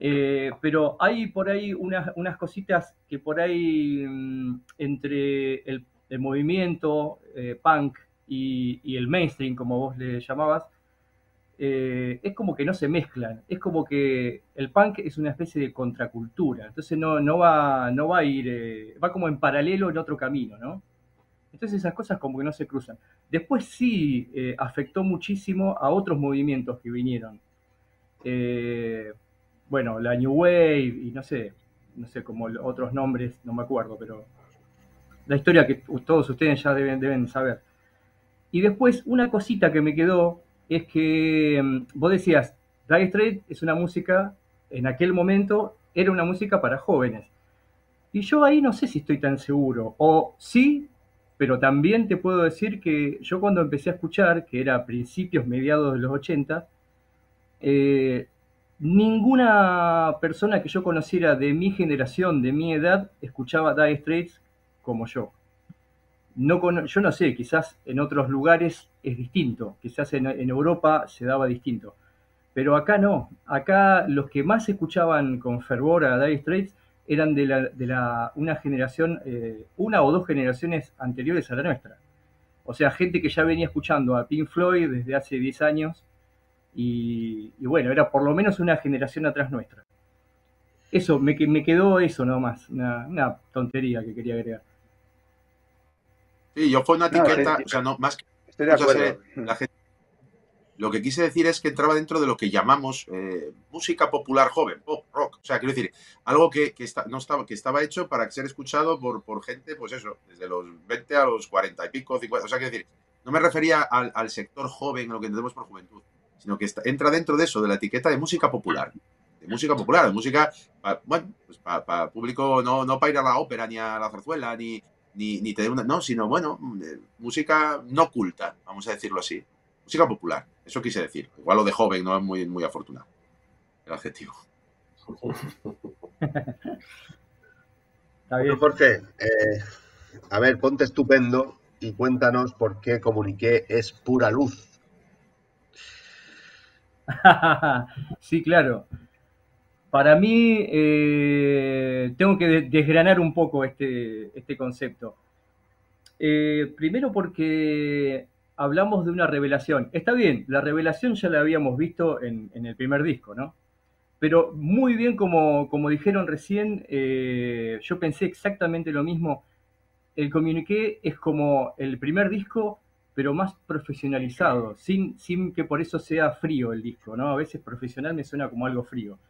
eh, 0.00 0.50
pero 0.60 0.96
hay 1.00 1.28
por 1.28 1.48
ahí 1.48 1.72
unas, 1.72 2.10
unas 2.16 2.36
cositas 2.36 2.94
que 3.08 3.18
por 3.18 3.40
ahí 3.40 4.04
mm, 4.06 4.60
entre 4.78 5.62
el, 5.62 5.86
movimiento 6.18 7.18
eh, 7.34 7.58
punk 7.60 7.98
y, 8.26 8.96
el 8.96 9.08
mainstream, 9.08 9.54
como 9.54 9.78
vos 9.78 9.96
le 9.96 10.20
llamabas, 10.20 10.64
eh, 11.58 12.20
es 12.22 12.34
como 12.34 12.54
que 12.54 12.64
no 12.64 12.74
se 12.74 12.88
mezclan. 12.88 13.42
Es 13.48 13.58
como 13.58 13.84
que 13.84 14.42
el 14.54 14.70
punk 14.70 14.98
es 15.00 15.18
una 15.18 15.30
especie 15.30 15.60
de 15.60 15.72
contracultura. 15.72 16.66
Entonces 16.66 16.98
no, 16.98 17.20
no, 17.20 17.38
va, 17.38 17.90
no 17.90 18.08
va 18.08 18.18
a 18.18 18.24
ir, 18.24 18.48
eh, 18.48 18.96
va 19.02 19.12
como 19.12 19.28
en 19.28 19.38
paralelo 19.38 19.90
en 19.90 19.98
otro 19.98 20.16
camino, 20.16 20.58
¿no? 20.58 20.82
Entonces 21.52 21.78
esas 21.80 21.94
cosas 21.94 22.18
como 22.18 22.38
que 22.38 22.44
no 22.44 22.52
se 22.52 22.66
cruzan. 22.66 22.98
Después 23.30 23.64
sí 23.66 24.28
eh, 24.34 24.56
afectó 24.58 25.04
muchísimo 25.04 25.76
a 25.78 25.90
otros 25.90 26.18
movimientos 26.18 26.80
que 26.80 26.90
vinieron. 26.90 27.40
bueno, 29.68 29.98
la 30.00 30.14
New 30.14 30.32
Wave 30.32 30.80
y 30.80 31.10
no 31.12 31.22
sé, 31.22 31.52
no 31.96 32.06
sé 32.06 32.22
como 32.24 32.46
otros 32.62 32.92
nombres, 32.92 33.34
no 33.44 33.52
me 33.52 33.62
acuerdo, 33.62 33.96
pero 33.98 34.24
la 35.26 35.36
historia 35.36 35.66
que 35.66 35.82
todos 36.04 36.28
ustedes 36.30 36.62
ya 36.62 36.74
deben, 36.74 37.00
deben 37.00 37.28
saber. 37.28 37.60
Y 38.54 38.60
después 38.60 39.02
una 39.04 39.32
cosita 39.32 39.72
que 39.72 39.80
me 39.80 39.96
quedó 39.96 40.40
es 40.68 40.84
que 40.84 41.60
mm, 41.60 41.86
vos 41.98 42.12
decías, 42.12 42.54
Dire 42.88 43.08
Straits 43.08 43.44
es 43.48 43.62
una 43.64 43.74
música, 43.74 44.36
en 44.70 44.86
aquel 44.86 45.12
momento 45.12 45.76
era 45.92 46.12
una 46.12 46.22
música 46.22 46.60
para 46.60 46.78
jóvenes. 46.78 47.26
Y 48.12 48.20
yo 48.20 48.44
ahí 48.44 48.62
no 48.62 48.72
sé 48.72 48.86
si 48.86 49.00
estoy 49.00 49.18
tan 49.18 49.38
seguro. 49.38 49.96
O 49.98 50.36
sí, 50.38 50.88
pero 51.36 51.58
también 51.58 52.06
te 52.06 52.16
puedo 52.16 52.44
decir 52.44 52.80
que 52.80 53.18
yo 53.22 53.40
cuando 53.40 53.60
empecé 53.60 53.90
a 53.90 53.94
escuchar, 53.94 54.46
que 54.46 54.60
era 54.60 54.76
a 54.76 54.86
principios, 54.86 55.48
mediados 55.48 55.94
de 55.94 55.98
los 55.98 56.12
80, 56.12 56.68
eh, 57.60 58.28
ninguna 58.78 60.18
persona 60.20 60.62
que 60.62 60.68
yo 60.68 60.84
conociera 60.84 61.34
de 61.34 61.52
mi 61.54 61.72
generación, 61.72 62.40
de 62.40 62.52
mi 62.52 62.72
edad, 62.72 63.10
escuchaba 63.20 63.74
Dire 63.74 63.96
Straits 63.96 64.40
como 64.80 65.06
yo 65.06 65.32
no 66.36 66.84
yo 66.86 67.00
no 67.00 67.12
sé, 67.12 67.34
quizás 67.34 67.78
en 67.84 68.00
otros 68.00 68.28
lugares 68.28 68.88
es 69.02 69.16
distinto, 69.16 69.76
quizás 69.80 70.12
en, 70.14 70.26
Europa 70.26 71.06
se 71.06 71.24
daba 71.24 71.46
distinto, 71.46 71.94
pero 72.52 72.76
acá 72.76 72.98
no, 72.98 73.30
acá 73.46 74.06
los 74.08 74.30
que 74.30 74.42
más 74.42 74.68
escuchaban 74.68 75.38
con 75.38 75.62
fervor 75.62 76.04
a 76.04 76.24
Dire 76.24 76.38
Straits 76.40 76.74
eran 77.06 77.34
de, 77.34 77.46
la, 77.46 77.60
de 77.62 77.86
la, 77.86 78.32
una 78.36 78.56
generación, 78.56 79.20
eh, 79.24 79.66
una 79.76 80.02
o 80.02 80.10
dos 80.10 80.26
generaciones 80.26 80.92
anteriores 80.98 81.50
a 81.50 81.56
la 81.56 81.62
nuestra. 81.62 81.96
O 82.64 82.72
sea, 82.72 82.90
gente 82.90 83.20
que 83.20 83.28
ya 83.28 83.42
venía 83.42 83.66
escuchando 83.66 84.16
a 84.16 84.26
Pink 84.26 84.48
Floyd 84.48 84.90
desde 84.90 85.14
hace 85.14 85.36
10 85.36 85.62
años 85.62 86.02
y, 86.74 87.52
bueno, 87.58 87.92
era 87.92 88.10
por 88.10 88.22
lo 88.22 88.34
menos 88.34 88.58
una 88.58 88.78
generación 88.78 89.26
atrás 89.26 89.50
nuestra. 89.50 89.84
Eso, 90.90 91.18
me, 91.18 91.36
me 91.46 91.62
quedó 91.62 92.00
eso 92.00 92.24
nomás, 92.24 92.68
una, 92.70 93.06
una 93.06 93.36
tontería 93.52 94.02
que 94.02 94.14
quería 94.14 94.34
agregar. 94.34 94.62
Sí, 96.54 96.70
yo 96.70 96.84
fue 96.84 96.96
una 96.96 97.06
etiqueta, 97.06 97.58
o 97.64 97.68
sea, 97.68 97.82
no, 97.82 97.96
más 97.98 98.16
que... 98.16 98.24
Estoy 98.46 98.66
de 98.66 98.72
acuerdo. 98.72 99.18
lo 100.76 100.90
que 100.90 101.02
quise 101.02 101.22
decir 101.22 101.46
es 101.46 101.60
que 101.60 101.68
entraba 101.68 101.94
dentro 101.94 102.20
de 102.20 102.26
lo 102.26 102.36
que 102.36 102.50
llamamos 102.50 103.06
eh, 103.12 103.52
música 103.70 104.10
popular 104.10 104.48
joven, 104.50 104.80
pop, 104.84 105.04
rock. 105.12 105.38
O 105.42 105.44
sea, 105.44 105.58
quiero 105.58 105.74
decir, 105.74 105.92
algo 106.24 106.50
que, 106.50 106.72
está, 106.78 107.06
no 107.06 107.18
estaba, 107.18 107.44
que 107.44 107.54
estaba 107.54 107.82
hecho 107.82 108.08
para 108.08 108.30
ser 108.30 108.44
escuchado 108.44 109.00
por, 109.00 109.22
por 109.22 109.42
gente, 109.42 109.74
pues 109.74 109.92
eso, 109.92 110.18
desde 110.28 110.48
los 110.48 110.64
20 110.86 111.16
a 111.16 111.24
los 111.24 111.48
40 111.48 111.84
y 111.86 111.88
pico, 111.88 112.18
50. 112.18 112.46
O 112.46 112.48
sea, 112.48 112.58
quiero 112.58 112.70
decir, 112.70 112.86
no 113.24 113.32
me 113.32 113.40
refería 113.40 113.82
al, 113.82 114.30
sector 114.30 114.68
joven, 114.68 115.08
lo 115.08 115.18
que 115.18 115.26
entendemos 115.26 115.54
por 115.54 115.64
juventud, 115.64 116.02
sino 116.38 116.58
que 116.58 116.70
entra 116.84 117.10
dentro 117.10 117.36
de 117.36 117.44
eso, 117.44 117.60
de 117.60 117.68
la 117.68 117.74
etiqueta 117.74 118.10
de 118.10 118.18
música 118.18 118.50
popular. 118.50 118.92
De 119.40 119.48
música 119.48 119.74
popular, 119.74 120.06
de 120.06 120.12
música, 120.12 120.52
bueno, 121.04 121.32
pues 121.46 121.58
para 121.58 122.10
público, 122.10 122.62
no, 122.62 122.84
no 122.84 123.00
para 123.00 123.10
ir 123.10 123.18
a 123.18 123.22
la 123.22 123.38
ópera, 123.38 123.66
ni 123.66 123.78
a 123.78 123.98
la 123.98 124.10
zarzuela, 124.10 124.56
ni, 124.56 124.82
ni, 125.14 125.40
ni 125.40 125.54
tener 125.54 125.70
una. 125.70 125.84
No, 125.84 126.00
sino, 126.00 126.28
bueno, 126.28 126.58
música 127.18 127.82
no 127.86 128.10
culta, 128.10 128.56
vamos 128.64 128.86
a 128.88 128.92
decirlo 128.92 129.20
así. 129.20 129.42
Música 129.84 130.08
popular, 130.08 130.46
eso 130.64 130.80
quise 130.80 131.02
decir. 131.02 131.30
Igual 131.38 131.58
lo 131.58 131.64
de 131.64 131.72
joven 131.72 132.04
no 132.04 132.16
es 132.16 132.22
muy, 132.22 132.46
muy 132.46 132.64
afortunado. 132.64 133.06
El 133.86 133.92
adjetivo. 133.92 134.34
Está 138.24 138.38
bien. 138.38 138.56
Jorge, 138.56 139.02
eh, 139.18 139.62
a 140.30 140.38
ver, 140.40 140.58
ponte 140.58 140.84
estupendo 140.84 141.58
y 141.80 141.92
cuéntanos 141.92 142.54
por 142.54 142.80
qué 142.80 143.00
comuniqué 143.00 143.66
es 143.68 143.92
pura 143.92 144.30
luz. 144.30 144.80
sí, 148.20 148.42
claro. 148.42 148.86
Para 149.94 150.16
mí, 150.16 150.58
eh, 150.70 152.14
tengo 152.18 152.36
que 152.36 152.62
desgranar 152.62 153.20
un 153.20 153.32
poco 153.32 153.62
este, 153.62 154.36
este 154.36 154.56
concepto. 154.56 155.14
Eh, 156.18 156.74
primero 156.76 157.12
porque 157.12 158.26
hablamos 158.56 159.04
de 159.04 159.12
una 159.12 159.28
revelación. 159.28 159.90
Está 159.92 160.10
bien, 160.10 160.46
la 160.48 160.60
revelación 160.60 161.14
ya 161.14 161.28
la 161.28 161.38
habíamos 161.38 161.78
visto 161.78 162.20
en, 162.20 162.50
el 162.54 162.74
primer 162.74 163.04
disco, 163.04 163.36
¿no? 163.36 163.54
Pero 164.18 164.50
muy 164.56 164.94
bien, 164.96 165.14
como, 165.14 165.88
dijeron 165.88 166.26
recién, 166.26 166.84
eh, 166.88 167.78
yo 167.80 168.00
pensé 168.00 168.24
exactamente 168.24 168.90
lo 168.90 169.04
mismo. 169.04 169.44
El 170.16 170.28
Communiqué 170.28 170.98
es 171.04 171.16
como 171.20 171.74
el 171.78 172.00
primer 172.00 172.30
disco, 172.30 172.80
pero 173.14 173.32
más 173.32 173.54
profesionalizado, 173.64 174.74
sin, 174.74 175.16
sin 175.20 175.52
que 175.52 175.62
por 175.62 175.80
eso 175.80 176.00
sea 176.00 176.32
frío 176.32 176.72
el 176.72 176.82
disco, 176.82 177.16
¿no? 177.16 177.28
A 177.28 177.36
veces 177.36 177.60
profesional 177.60 178.12
me 178.12 178.24
suena 178.24 178.48
como 178.50 178.66
algo 178.66 178.82
frío 178.82 179.20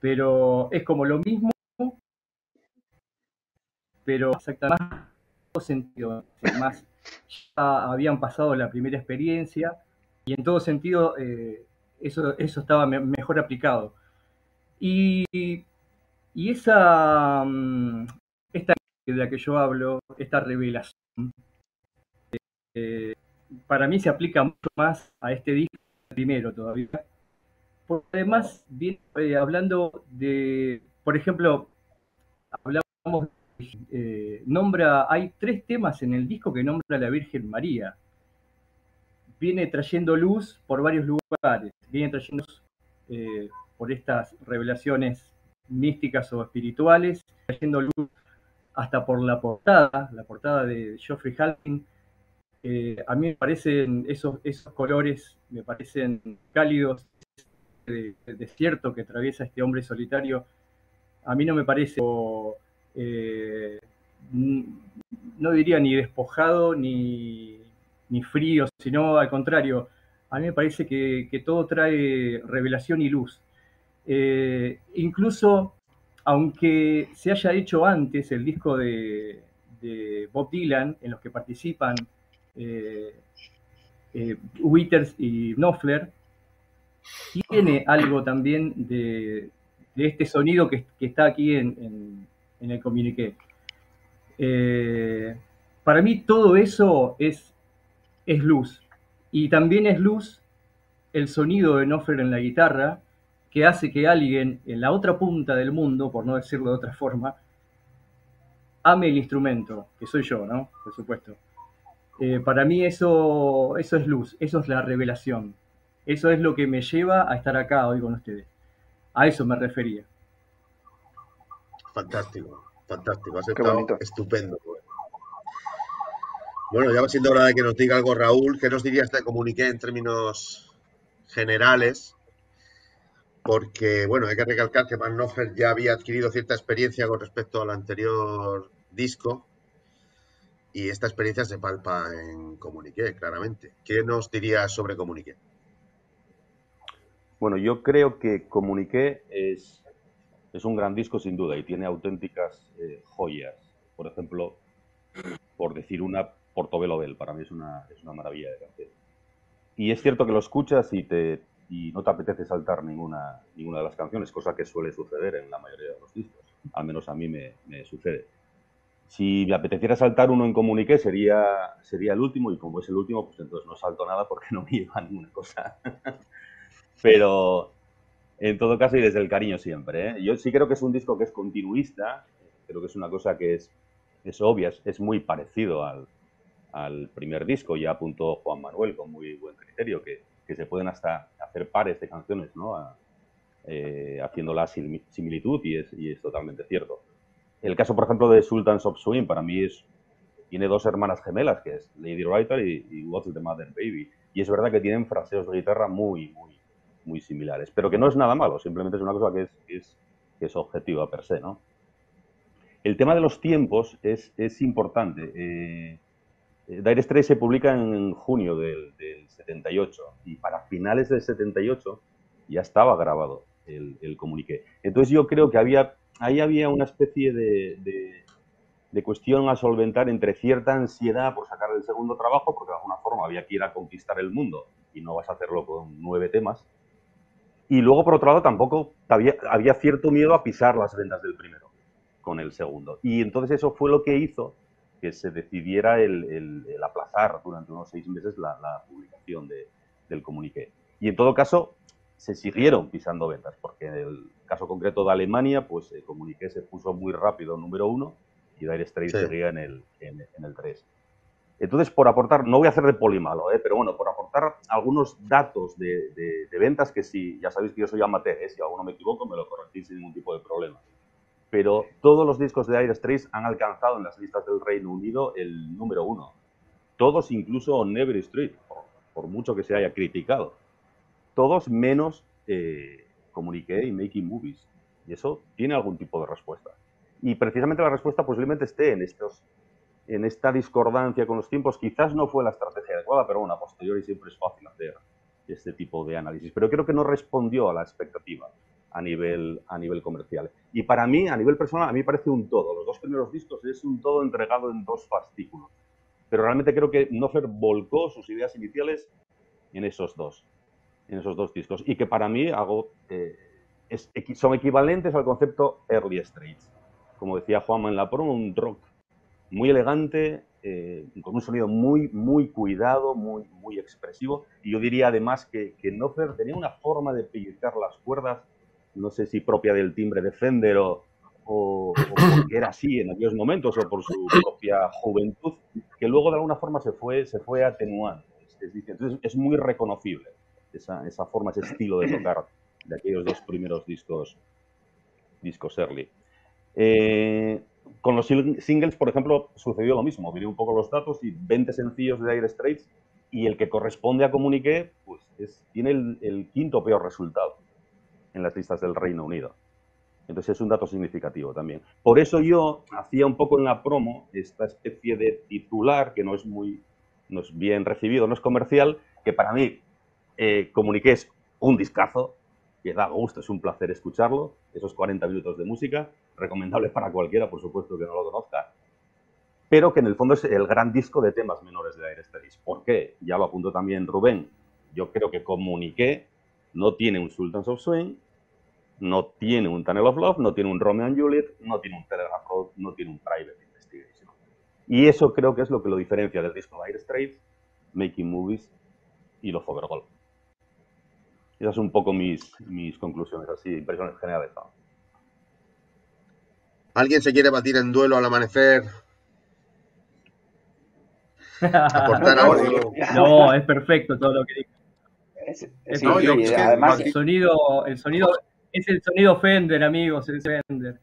pero 0.00 0.68
es 0.72 0.84
como 0.84 1.04
lo 1.04 1.18
mismo, 1.18 1.50
pero 4.04 4.32
exactamente 4.32 4.84
todo 5.52 5.62
sentido, 5.62 6.24
más 6.58 6.84
ya 7.56 7.90
habían 7.90 8.20
pasado 8.20 8.54
la 8.54 8.70
primera 8.70 8.98
experiencia 8.98 9.76
y 10.24 10.34
en 10.34 10.44
todo 10.44 10.60
sentido 10.60 11.16
eh, 11.18 11.66
eso, 12.00 12.38
eso 12.38 12.60
estaba 12.60 12.86
mejor 12.86 13.38
aplicado. 13.38 13.94
Y, 14.80 15.24
y 16.34 16.50
esa, 16.50 17.44
mm, 17.44 18.06
esta 18.52 18.74
de 19.06 19.14
la 19.14 19.28
que 19.28 19.38
yo 19.38 19.58
hablo, 19.58 20.00
esta 20.18 20.40
revelación, 20.40 21.32
eh, 22.74 23.14
para 23.66 23.88
mí 23.88 23.98
se 23.98 24.08
aplica 24.08 24.44
mucho 24.44 24.68
más 24.76 25.10
a 25.20 25.32
este 25.32 25.52
disco 25.52 25.76
primero 26.08 26.52
todavía. 26.52 26.88
Además, 28.12 28.64
viene 28.68 29.00
eh, 29.16 29.36
hablando 29.36 30.04
de, 30.10 30.82
por 31.04 31.16
ejemplo, 31.16 31.68
hablamos, 32.50 33.28
eh, 33.90 34.42
nombra, 34.46 35.06
hay 35.08 35.32
tres 35.38 35.64
temas 35.64 36.02
en 36.02 36.14
el 36.14 36.28
disco 36.28 36.52
que 36.52 36.62
nombra 36.62 36.98
la 36.98 37.10
Virgen 37.10 37.48
María. 37.48 37.96
Viene 39.40 39.66
trayendo 39.68 40.16
luz 40.16 40.60
por 40.66 40.82
varios 40.82 41.06
lugares, 41.06 41.72
viene 41.90 42.10
trayendo 42.10 42.44
luz 42.46 42.62
por 43.76 43.90
estas 43.90 44.34
revelaciones 44.44 45.32
místicas 45.68 46.32
o 46.32 46.42
espirituales, 46.42 47.24
trayendo 47.46 47.80
luz 47.80 48.08
hasta 48.74 49.04
por 49.04 49.20
la 49.22 49.40
portada, 49.40 50.08
la 50.12 50.24
portada 50.24 50.64
de 50.64 50.96
Geoffrey 50.98 51.34
Halpin. 51.36 51.84
Eh, 52.62 53.02
a 53.06 53.14
mí 53.14 53.28
me 53.28 53.34
parecen 53.34 54.04
esos, 54.08 54.40
esos 54.44 54.72
colores, 54.72 55.36
me 55.50 55.62
parecen 55.62 56.38
cálidos, 56.52 57.06
de, 57.88 58.14
desierto 58.26 58.94
que 58.94 59.02
atraviesa 59.02 59.44
este 59.44 59.62
hombre 59.62 59.82
solitario. 59.82 60.44
A 61.24 61.34
mí 61.34 61.44
no 61.44 61.54
me 61.54 61.64
parece, 61.64 62.00
eh, 62.94 63.80
no 64.32 65.52
diría 65.52 65.78
ni 65.78 65.94
despojado 65.94 66.74
ni, 66.74 67.60
frío, 68.30 68.66
sino 68.78 69.18
al 69.18 69.28
contrario, 69.28 69.88
a 70.30 70.38
mí 70.38 70.46
me 70.46 70.52
parece 70.52 70.86
que, 70.86 71.42
todo 71.44 71.66
trae 71.66 72.42
revelación 72.46 73.02
y 73.02 73.08
luz. 73.08 73.40
Eh, 74.06 74.78
incluso, 74.94 75.74
aunque 76.24 77.08
se 77.14 77.30
haya 77.30 77.52
hecho 77.52 77.84
antes 77.84 78.32
el 78.32 78.44
disco 78.44 78.76
de, 78.76 79.42
Bob 80.32 80.50
Dylan, 80.50 80.96
en 81.00 81.10
los 81.12 81.20
que 81.20 81.30
participan 81.30 81.94
eh, 82.56 83.14
eh, 84.14 84.36
y 85.18 85.54
Knopfler, 85.54 86.10
tiene 87.48 87.84
algo 87.86 88.22
también 88.22 88.72
de, 88.76 89.50
este 89.96 90.26
sonido 90.26 90.68
que, 90.68 90.84
está 91.00 91.24
aquí 91.26 91.56
en, 91.56 92.26
el 92.60 92.80
comuniqué. 92.80 93.34
para 95.84 96.02
mí 96.02 96.20
todo 96.20 96.56
eso 96.56 97.16
es, 97.18 97.54
luz. 98.26 98.82
Y 99.30 99.48
también 99.48 99.86
es 99.86 99.98
luz 99.98 100.40
el 101.12 101.28
sonido 101.28 101.76
de 101.76 101.86
Knopfler 101.86 102.20
en 102.20 102.30
la 102.30 102.38
guitarra, 102.38 103.00
que 103.50 103.64
hace 103.64 103.90
que 103.90 104.06
alguien 104.06 104.60
en 104.66 104.80
la 104.80 104.92
otra 104.92 105.18
punta 105.18 105.54
del 105.54 105.72
mundo, 105.72 106.10
por 106.10 106.24
no 106.26 106.36
decirlo 106.36 106.70
de 106.70 106.76
otra 106.76 106.92
forma, 106.92 107.34
ame 108.82 109.08
el 109.08 109.16
instrumento, 109.16 109.88
que 109.98 110.06
soy 110.06 110.22
yo, 110.22 110.46
¿no? 110.46 110.70
Por 110.84 110.94
supuesto. 110.94 111.34
Eh, 112.20 112.40
para 112.40 112.64
mí 112.64 112.84
eso, 112.84 113.76
eso 113.78 113.96
es 113.96 114.06
luz, 114.06 114.36
eso 114.40 114.58
es 114.60 114.68
la 114.68 114.82
revelación. 114.82 115.54
Eso 116.08 116.30
es 116.30 116.40
lo 116.40 116.56
que 116.56 116.66
me 116.66 116.82
lleva 116.82 117.30
a 117.30 117.36
estar 117.36 117.56
acá 117.56 117.86
hoy 117.86 118.00
con 118.00 118.14
ustedes. 118.14 118.46
A 119.14 119.28
eso 119.28 119.44
me 119.44 119.54
refería. 119.54 120.04
Fantástico, 121.94 122.64
fantástico. 122.88 123.38
Has 123.38 123.48
estado 123.48 123.86
estupendo. 124.00 124.58
Bueno, 126.72 126.92
ya 126.92 127.00
va 127.00 127.08
siendo 127.08 127.30
hora 127.30 127.44
de 127.44 127.54
que 127.54 127.62
nos 127.62 127.76
diga 127.76 127.96
algo 127.96 128.14
Raúl. 128.14 128.58
¿Qué 128.58 128.68
nos 128.68 128.82
dirías 128.82 129.10
de 129.10 129.22
comuniqué 129.22 129.68
en 129.68 129.78
términos 129.78 130.74
generales? 131.28 132.16
porque, 133.48 134.04
bueno, 134.04 134.26
hay 134.26 134.36
que 134.36 134.44
recalcar 134.44 134.86
que 134.86 134.96
Van 134.96 135.16
Noffer 135.16 135.54
ya 135.54 135.70
había 135.70 135.94
adquirido 135.94 136.30
cierta 136.30 136.52
experiencia 136.52 137.08
con 137.08 137.18
respecto 137.18 137.62
al 137.62 137.70
anterior 137.70 138.70
disco 138.90 139.46
y 140.74 140.90
esta 140.90 141.06
experiencia 141.06 141.46
se 141.46 141.58
palpa 141.58 142.12
en 142.12 142.56
Comuniqué, 142.56 143.14
claramente. 143.14 143.72
¿Qué 143.86 144.02
nos 144.02 144.30
dirías 144.30 144.70
sobre 144.70 144.96
Comuniqué? 144.96 145.36
Bueno, 147.40 147.56
yo 147.56 147.82
creo 147.82 148.18
que 148.18 148.48
Comuniqué 148.48 149.22
es, 149.30 149.84
un 150.64 150.74
gran 150.74 150.94
disco 150.94 151.20
sin 151.20 151.36
duda 151.36 151.56
y 151.56 151.62
tiene 151.62 151.86
auténticas 151.86 152.72
eh, 152.80 153.00
joyas. 153.04 153.54
Por 153.94 154.08
ejemplo, 154.08 154.56
por 155.56 155.74
decir 155.74 156.02
una, 156.02 156.30
Portobelo 156.52 156.98
Bell, 156.98 157.16
para 157.16 157.32
mí 157.32 157.42
es 157.42 157.50
una, 157.52 157.86
es 157.94 158.02
una 158.02 158.12
maravilla 158.12 158.50
de 158.50 158.58
canción. 158.58 158.88
Y 159.76 159.92
es 159.92 160.02
cierto 160.02 160.26
que 160.26 160.32
lo 160.32 160.40
escuchas 160.40 160.92
y 160.92 161.92
no 161.92 162.02
te 162.02 162.10
apetece 162.10 162.44
saltar 162.44 162.82
ninguna, 162.82 163.42
ninguna 163.54 163.78
de 163.78 163.84
las 163.84 163.94
canciones, 163.94 164.32
cosa 164.32 164.56
que 164.56 164.64
suele 164.64 164.90
suceder 164.90 165.36
en 165.36 165.48
la 165.48 165.60
mayoría 165.60 165.92
de 165.92 166.00
los 166.00 166.12
discos. 166.12 166.42
Al 166.72 166.84
menos 166.84 167.08
a 167.08 167.14
mí 167.14 167.28
me, 167.28 167.84
sucede. 167.84 168.26
Si 169.06 169.46
me 169.46 169.54
apeteciera 169.54 169.94
saltar 169.94 170.32
uno 170.32 170.44
en 170.44 170.52
comuniqué 170.52 170.98
sería, 170.98 171.44
sería 171.82 172.14
el 172.14 172.20
último 172.20 172.50
y 172.50 172.58
como 172.58 172.80
es 172.80 172.88
el 172.88 172.96
último, 172.96 173.26
pues 173.26 173.38
entonces 173.38 173.64
no 173.66 173.76
salto 173.76 174.04
nada 174.04 174.26
porque 174.26 174.48
no 174.50 174.62
me 174.64 174.70
lleva 174.70 175.00
ninguna 175.00 175.30
cosa. 175.30 175.78
Pero 177.02 177.72
en 178.38 178.58
todo 178.58 178.78
caso 178.78 178.96
y 178.96 179.00
desde 179.00 179.20
el 179.20 179.28
cariño 179.28 179.58
siempre. 179.58 180.10
¿eh? 180.10 180.22
Yo 180.22 180.36
sí 180.36 180.52
creo 180.52 180.68
que 180.68 180.74
es 180.74 180.82
un 180.82 180.92
disco 180.92 181.18
que 181.18 181.24
es 181.24 181.32
continuista, 181.32 182.26
creo 182.66 182.80
que 182.80 182.86
es 182.86 182.96
una 182.96 183.08
cosa 183.08 183.36
que 183.36 183.54
es, 183.54 183.70
es 184.24 184.40
obvia, 184.40 184.72
es, 184.84 185.00
muy 185.00 185.20
parecido 185.20 185.84
al, 185.84 186.06
al 186.72 187.08
primer 187.14 187.46
disco, 187.46 187.76
ya 187.76 187.92
apuntó 187.92 188.36
Juan 188.36 188.60
Manuel 188.60 188.96
con 188.96 189.10
muy 189.10 189.34
buen 189.34 189.54
criterio, 189.56 190.02
que 190.02 190.22
que 190.48 190.56
se 190.56 190.64
pueden 190.64 190.88
hasta 190.88 191.28
hacer 191.38 191.70
pares 191.70 192.00
de 192.00 192.08
canciones, 192.08 192.56
¿no? 192.56 192.74
Eh, 193.66 194.18
haciendo 194.24 194.54
la 194.54 194.66
similitud 194.66 195.60
y 195.62 195.76
es, 195.76 195.92
y 195.92 196.10
es 196.10 196.22
totalmente 196.22 196.64
cierto. 196.64 197.02
El 197.60 197.76
caso, 197.76 197.94
por 197.94 198.04
ejemplo, 198.04 198.30
de 198.30 198.40
Sultans 198.40 198.86
of 198.86 198.98
Swing, 198.98 199.26
para 199.26 199.42
mí 199.42 199.62
es, 199.62 199.84
tiene 200.48 200.66
dos 200.66 200.86
hermanas 200.86 201.22
gemelas, 201.22 201.60
que 201.60 201.74
es 201.74 201.90
Lady 201.98 202.24
Writer 202.24 202.66
y, 202.66 203.04
What's 203.04 203.32
the 203.32 203.40
Mother 203.40 203.68
Baby. 203.76 204.10
Y 204.32 204.40
es 204.40 204.48
verdad 204.48 204.72
que 204.72 204.80
tienen 204.80 205.06
fraseos 205.06 205.46
de 205.50 205.58
guitarra 205.58 205.86
muy, 205.86 206.30
muy, 206.30 206.57
muy 207.08 207.20
similares, 207.20 207.72
pero 207.74 207.90
que 207.90 207.98
no 207.98 208.08
es 208.08 208.16
nada 208.16 208.34
malo, 208.34 208.58
simplemente 208.58 208.96
es 208.96 209.02
una 209.02 209.12
cosa 209.12 209.34
que 209.34 209.42
es, 209.42 209.50
es, 209.66 209.96
es 210.40 210.56
objetiva 210.56 211.10
per 211.10 211.24
se, 211.24 211.40
¿no? 211.40 211.60
El 212.84 212.96
tema 212.96 213.14
de 213.14 213.20
los 213.20 213.40
tiempos 213.40 213.98
es, 214.02 214.32
es 214.36 214.62
importante. 214.62 215.32
Eh, 215.34 215.98
eh, 216.68 216.82
Dire 216.82 217.02
Straits 217.02 217.26
se 217.26 217.36
publica 217.36 217.74
en 217.74 218.12
junio 218.12 218.56
del, 218.56 218.94
78 219.28 220.02
y 220.24 220.36
para 220.36 220.60
finales 220.60 221.08
del 221.08 221.20
78 221.22 222.00
ya 222.48 222.60
estaba 222.60 222.96
grabado 222.96 223.44
el, 223.66 223.98
el 224.00 224.16
comuniqué. 224.16 224.64
Entonces 224.82 225.10
yo 225.10 225.26
creo 225.26 225.50
que 225.50 225.58
había, 225.58 225.96
ahí 226.18 226.40
había 226.40 226.68
una 226.68 226.84
especie 226.84 227.32
de, 227.32 227.76
de, 228.92 229.02
cuestión 229.02 229.48
a 229.48 229.54
solventar 229.54 230.08
entre 230.08 230.34
cierta 230.34 230.74
ansiedad 230.74 231.34
por 231.34 231.46
sacar 231.46 231.70
el 231.74 231.84
segundo 231.84 232.16
trabajo, 232.16 232.54
porque 232.54 232.72
de 232.72 232.76
alguna 232.76 232.96
forma 232.96 233.24
había 233.24 233.46
que 233.46 233.54
ir 233.54 233.62
a 233.62 233.72
conquistar 233.72 234.18
el 234.18 234.30
mundo 234.30 234.66
y 234.92 235.00
no 235.00 235.14
vas 235.14 235.30
a 235.30 235.34
hacerlo 235.34 235.64
con 235.64 236.02
nueve 236.02 236.28
temas. 236.28 236.66
Y 237.68 237.80
luego, 237.80 238.04
por 238.04 238.14
otro 238.14 238.28
lado, 238.28 238.42
tampoco 238.42 238.94
había, 239.08 239.36
había 239.50 239.74
cierto 239.74 240.10
miedo 240.10 240.34
a 240.34 240.42
pisar 240.42 240.76
las 240.76 240.96
ventas 240.96 241.22
del 241.22 241.34
primero 241.36 241.68
con 242.22 242.40
el 242.40 242.52
segundo. 242.52 242.98
Y 243.02 243.22
entonces 243.22 243.56
eso 243.56 243.72
fue 243.72 243.90
lo 243.90 244.02
que 244.02 244.16
hizo 244.16 244.54
que 245.00 245.12
se 245.12 245.30
decidiera 245.30 246.00
el, 246.00 246.66
aplazar 246.84 247.40
durante 247.44 247.72
unos 247.72 247.88
seis 247.90 248.06
meses 248.08 248.36
la, 248.36 248.58
publicación 248.88 249.48
del 250.08 250.22
comuniqué. 250.22 250.72
Y 251.00 251.08
en 251.08 251.16
todo 251.16 251.34
caso, 251.34 251.74
se 252.16 252.34
siguieron 252.34 252.90
pisando 252.90 253.28
ventas, 253.28 253.56
porque 253.60 253.86
en 253.86 253.94
el 253.94 254.30
caso 254.46 254.66
concreto 254.66 255.04
de 255.04 255.12
Alemania, 255.12 255.68
pues 255.68 255.92
el 255.92 256.02
comuniqué 256.04 256.50
se 256.50 256.62
puso 256.62 256.92
muy 256.92 257.12
rápido 257.12 257.56
número 257.56 257.86
uno 257.86 258.14
y 258.60 258.66
Dire 258.66 258.84
Straits 258.84 259.12
seguía 259.12 259.48
en 259.48 259.58
el, 259.58 259.84
en, 260.00 260.20
el 260.44 260.54
3. 260.54 260.84
Entonces, 261.60 261.90
por 261.90 262.06
aportar, 262.06 262.46
no 262.46 262.58
voy 262.58 262.66
a 262.66 262.70
hacer 262.70 262.84
de 262.84 262.94
polimalo, 262.94 263.50
¿eh? 263.50 263.58
pero 263.58 263.76
bueno, 263.76 263.96
por 263.96 264.08
aportar 264.08 264.56
algunos 264.68 265.16
datos 265.28 265.76
de, 265.76 266.48
ventas 266.58 266.92
que 266.92 267.02
si, 267.02 267.40
ya 267.40 267.50
sabéis 267.50 267.72
que 267.72 267.80
yo 267.80 267.88
soy 267.88 268.00
amateur, 268.00 268.36
¿eh? 268.40 268.48
si 268.48 268.62
alguno 268.62 268.84
me 268.84 268.92
equivoco 268.92 269.26
me 269.26 269.36
lo 269.36 269.48
corregís 269.48 269.88
sin 269.88 269.98
ningún 269.98 270.14
tipo 270.14 270.34
de 270.34 270.40
problema 270.40 270.80
pero 271.50 271.86
todos 272.02 272.26
los 272.26 272.38
discos 272.38 272.66
de 272.66 272.78
Dire 272.78 272.94
Straits 272.94 273.28
han 273.32 273.46
alcanzado 273.46 273.96
en 273.96 274.04
las 274.04 274.18
listas 274.18 274.44
del 274.46 274.60
Reino 274.60 274.92
Unido 274.92 275.34
el 275.36 275.76
número 275.76 276.04
uno. 276.04 276.34
Todos, 276.96 277.30
incluso 277.30 277.84
Never 277.84 278.16
Street, 278.18 278.52
por, 279.14 279.26
mucho 279.28 279.54
que 279.54 279.62
se 279.62 279.74
haya 279.74 279.92
criticado. 279.92 280.54
Todos 281.34 281.68
menos 281.68 282.24
eh, 282.46 283.06
Comuniqué 283.32 283.86
y 283.86 283.92
Making 283.92 284.28
Movies. 284.28 284.68
Y 285.06 285.14
eso 285.14 285.42
tiene 285.56 285.74
algún 285.74 285.96
tipo 285.96 286.20
de 286.20 286.26
respuesta. 286.26 286.70
Y 287.22 287.34
precisamente 287.34 287.82
la 287.82 287.90
respuesta 287.90 288.26
posiblemente 288.26 288.64
esté 288.64 288.92
en, 288.92 289.02
estos, 289.02 289.42
en 290.08 290.24
esta 290.24 290.50
discordancia 290.50 291.26
con 291.26 291.36
los 291.36 291.48
tiempos. 291.48 291.78
Quizás 291.78 292.14
no 292.14 292.26
fue 292.26 292.42
la 292.42 292.50
estrategia 292.50 292.96
adecuada, 292.96 293.26
pero 293.26 293.40
bueno, 293.40 293.54
a 293.54 293.60
posteriori 293.60 294.02
siempre 294.02 294.30
es 294.30 294.38
fácil 294.38 294.66
hacer 294.66 294.94
este 295.46 295.72
tipo 295.74 296.04
de 296.04 296.16
análisis. 296.16 296.50
Pero 296.52 296.68
creo 296.68 296.84
que 296.84 296.92
no 296.92 297.04
respondió 297.04 297.68
a 297.68 297.74
la 297.74 297.82
expectativa 297.82 298.50
a 298.90 299.02
nivel, 299.02 299.60
a 299.68 299.78
nivel 299.78 300.02
comercial. 300.02 300.50
Y 300.72 300.82
para 300.82 301.06
mí, 301.06 301.28
a 301.28 301.36
nivel 301.36 301.56
personal, 301.56 301.88
a 301.88 301.92
mí 301.92 302.02
parece 302.02 302.30
un 302.30 302.48
todo. 302.48 302.74
Los 302.74 302.86
dos 302.86 302.98
primeros 302.98 303.30
discos 303.30 303.64
es 303.66 303.84
un 303.84 304.00
todo 304.00 304.22
entregado 304.22 304.70
en 304.70 304.84
dos 304.84 305.06
fascículos. 305.08 305.70
Pero 306.30 306.42
realmente 306.42 306.74
creo 306.74 306.90
que 306.90 307.08
Nofer 307.10 307.46
volcó 307.46 308.10
sus 308.10 308.28
ideas 308.30 308.54
iniciales 308.56 309.08
en 309.72 309.84
esos 309.84 310.16
dos, 310.16 310.46
en 311.08 311.18
esos 311.18 311.36
dos 311.36 311.52
discos. 311.52 311.82
Y 311.86 311.96
que 311.96 312.06
para 312.06 312.28
mí 312.28 312.50
hago, 312.50 312.92
eh, 313.10 313.36
son 314.34 314.54
equivalentes 314.54 315.14
al 315.14 315.24
concepto 315.24 315.80
Early 315.88 316.24
Straits. 316.24 316.72
Como 317.18 317.36
decía 317.36 317.60
Juanma 317.60 317.88
en 317.88 317.96
la 317.96 318.08
promo, 318.08 318.32
un 318.32 318.54
rock 318.54 318.78
muy 319.50 319.70
elegante, 319.70 320.44
eh, 320.62 321.06
con 321.22 321.34
un 321.34 321.40
sonido 321.40 321.68
muy, 321.68 322.08
muy 322.08 322.48
cuidado, 322.48 323.14
muy, 323.14 323.44
muy 323.60 323.78
expresivo. 323.78 324.44
Y 324.62 324.72
yo 324.72 324.80
diría 324.80 325.08
además 325.08 325.46
que, 325.46 325.74
que 325.80 325.96
tenía 326.36 326.56
una 326.56 326.70
forma 326.70 327.12
de 327.12 327.24
pellizcar 327.24 327.74
las 327.76 327.96
cuerdas 327.98 328.38
no 328.98 329.10
sé 329.10 329.26
si 329.26 329.40
propia 329.40 329.72
del 329.72 329.94
timbre 329.94 330.20
de 330.20 330.32
Fender 330.32 330.76
o, 330.76 331.04
o, 331.44 331.92
porque 331.94 332.56
era 332.56 332.68
así 332.68 333.00
en 333.00 333.10
aquellos 333.10 333.34
momentos 333.34 333.76
o 333.78 333.88
por 333.88 334.02
su 334.02 334.26
propia 334.42 334.90
juventud, 334.92 335.54
que 335.98 336.08
luego 336.08 336.30
de 336.30 336.36
alguna 336.36 336.56
forma 336.56 336.80
se 336.80 336.92
fue, 336.92 337.26
se 337.26 337.38
fue 337.38 337.64
atenuando. 337.64 338.24
Es, 338.60 338.74
entonces 338.74 339.18
es 339.22 339.36
muy 339.36 339.56
reconocible 339.56 340.30
esa, 340.72 341.06
esa, 341.06 341.26
forma, 341.26 341.52
ese 341.52 341.60
estilo 341.60 342.00
de 342.00 342.16
tocar 342.16 342.46
de 342.84 342.96
aquellos 342.96 343.24
dos 343.24 343.40
primeros 343.42 343.86
discos, 343.86 344.36
discos 345.40 345.78
early. 345.78 346.08
Eh, 346.74 347.62
con 348.08 348.16
los 348.16 348.26
singles, 348.26 348.96
por 348.96 349.10
ejemplo, 349.10 349.50
sucedió 349.54 349.94
lo 349.94 350.02
mismo. 350.02 350.32
Miré 350.32 350.46
un 350.46 350.56
poco 350.56 350.74
los 350.74 350.90
datos 350.90 351.22
y 351.22 351.30
20 351.30 351.74
sencillos 351.74 352.18
de 352.18 352.32
Dire 352.32 352.48
Straits 352.48 352.88
y 353.30 353.46
el 353.46 353.58
que 353.58 353.68
corresponde 353.68 354.24
a 354.24 354.30
Comuniqué, 354.30 354.92
pues 355.04 355.20
es, 355.38 355.62
tiene 355.74 355.90
el, 355.90 356.18
el 356.22 356.48
quinto 356.48 356.82
peor 356.82 357.02
resultado 357.02 357.58
en 358.32 358.42
las 358.42 358.56
listas 358.56 358.80
del 358.80 358.94
Reino 358.94 359.26
Unido. 359.26 359.54
Entonces 360.26 360.56
es 360.56 360.60
un 360.62 360.70
dato 360.70 360.86
significativo 360.86 361.52
también. 361.52 361.82
Por 362.02 362.18
eso 362.18 362.40
yo 362.40 362.82
hacía 362.92 363.26
un 363.26 363.36
poco 363.36 363.58
en 363.58 363.64
la 363.64 363.82
promo 363.82 364.26
esta 364.32 364.64
especie 364.64 365.18
de 365.18 365.42
titular 365.46 366.14
que 366.14 366.24
no 366.24 366.34
es 366.34 366.46
muy 366.46 366.80
no 367.28 367.42
es 367.42 367.58
bien 367.58 367.84
recibido, 367.84 368.26
no 368.26 368.32
es 368.32 368.40
comercial, 368.40 368.96
que 369.22 369.34
para 369.34 369.52
mí 369.52 369.80
eh, 370.38 370.70
comuniqué 370.72 371.12
es 371.12 371.30
un 371.58 371.76
discazo, 371.76 372.36
que 372.88 372.94
da 372.94 373.06
gusto, 373.08 373.40
es 373.40 373.50
un 373.50 373.60
placer 373.60 373.90
escucharlo, 373.90 374.54
esos 374.72 374.94
40 374.94 375.26
minutos 375.28 375.58
de 375.58 375.64
música, 375.66 376.08
recomendable 376.36 376.88
para 376.88 377.12
cualquiera, 377.12 377.50
por 377.50 377.60
supuesto, 377.60 377.98
que 377.98 378.06
no 378.06 378.14
lo 378.14 378.24
conozca, 378.30 378.72
pero 379.68 379.92
que 379.92 380.00
en 380.00 380.06
el 380.06 380.14
fondo 380.14 380.32
es 380.32 380.44
el 380.44 380.66
gran 380.66 380.90
disco 380.90 381.20
de 381.20 381.32
temas 381.32 381.62
menores 381.62 381.98
de 381.98 382.08
Air 382.08 382.24
¿Por 382.64 382.84
qué? 382.84 383.16
Ya 383.20 383.36
lo 383.36 383.44
apuntó 383.44 383.70
también 383.72 384.06
Rubén. 384.06 384.48
Yo 384.94 385.12
creo 385.12 385.30
que 385.30 385.44
comuniqué 385.44 386.26
no 386.72 386.94
tiene 386.94 387.18
un 387.18 387.28
Sultans 387.28 387.68
of 387.68 387.80
Swing, 387.80 388.14
no 389.00 389.26
tiene 389.26 389.68
un 389.68 389.84
Tunnel 389.84 390.06
of 390.06 390.16
Love, 390.16 390.38
no 390.38 390.54
tiene 390.54 390.70
un 390.70 390.80
Romeo 390.80 391.04
and 391.04 391.20
Juliet, 391.20 391.60
no 391.60 391.80
tiene 391.80 391.98
un 391.98 392.08
Telegraph 392.08 392.48
Road, 392.48 392.68
no 392.76 392.94
tiene 392.94 393.10
un 393.10 393.18
Private 393.18 393.62
Investigation. 393.62 394.30
Y 394.86 395.06
eso 395.08 395.34
creo 395.34 395.54
que 395.54 395.60
es 395.60 395.68
lo 395.68 395.82
que 395.82 395.90
lo 395.90 395.96
diferencia 395.96 396.40
del 396.40 396.54
disco 396.54 396.82
Dire 396.86 396.98
Straits, 396.98 397.38
Making 397.92 398.30
Movies 398.30 398.70
y 399.42 399.52
los 399.52 399.62
Overgolf. 399.66 400.06
Esas 401.58 401.74
son 401.74 401.86
un 401.86 401.92
poco 401.92 402.12
mis, 402.12 402.52
mis 402.60 402.96
conclusiones, 402.98 403.48
así, 403.48 403.70
impresiones 403.70 404.16
generales. 404.18 404.50
¿Alguien 406.94 407.20
se 407.20 407.32
quiere 407.32 407.50
batir 407.50 407.76
en 407.76 407.92
duelo 407.92 408.16
al 408.16 408.24
amanecer? 408.24 408.82
No, 413.14 413.52
es 413.52 413.64
perfecto 413.64 414.16
todo 414.16 414.32
lo 414.32 414.44
que 414.44 414.54
digo 414.58 414.78
además, 416.56 417.00
el 417.00 417.12
sonido, 417.12 417.86
el 417.86 417.98
sonido 417.98 418.28
es 418.72 418.88
el 418.88 419.02
sonido 419.02 419.40
Fender, 419.40 419.82
amigos, 419.82 420.28
el 420.28 420.42
Fender. 420.42 421.00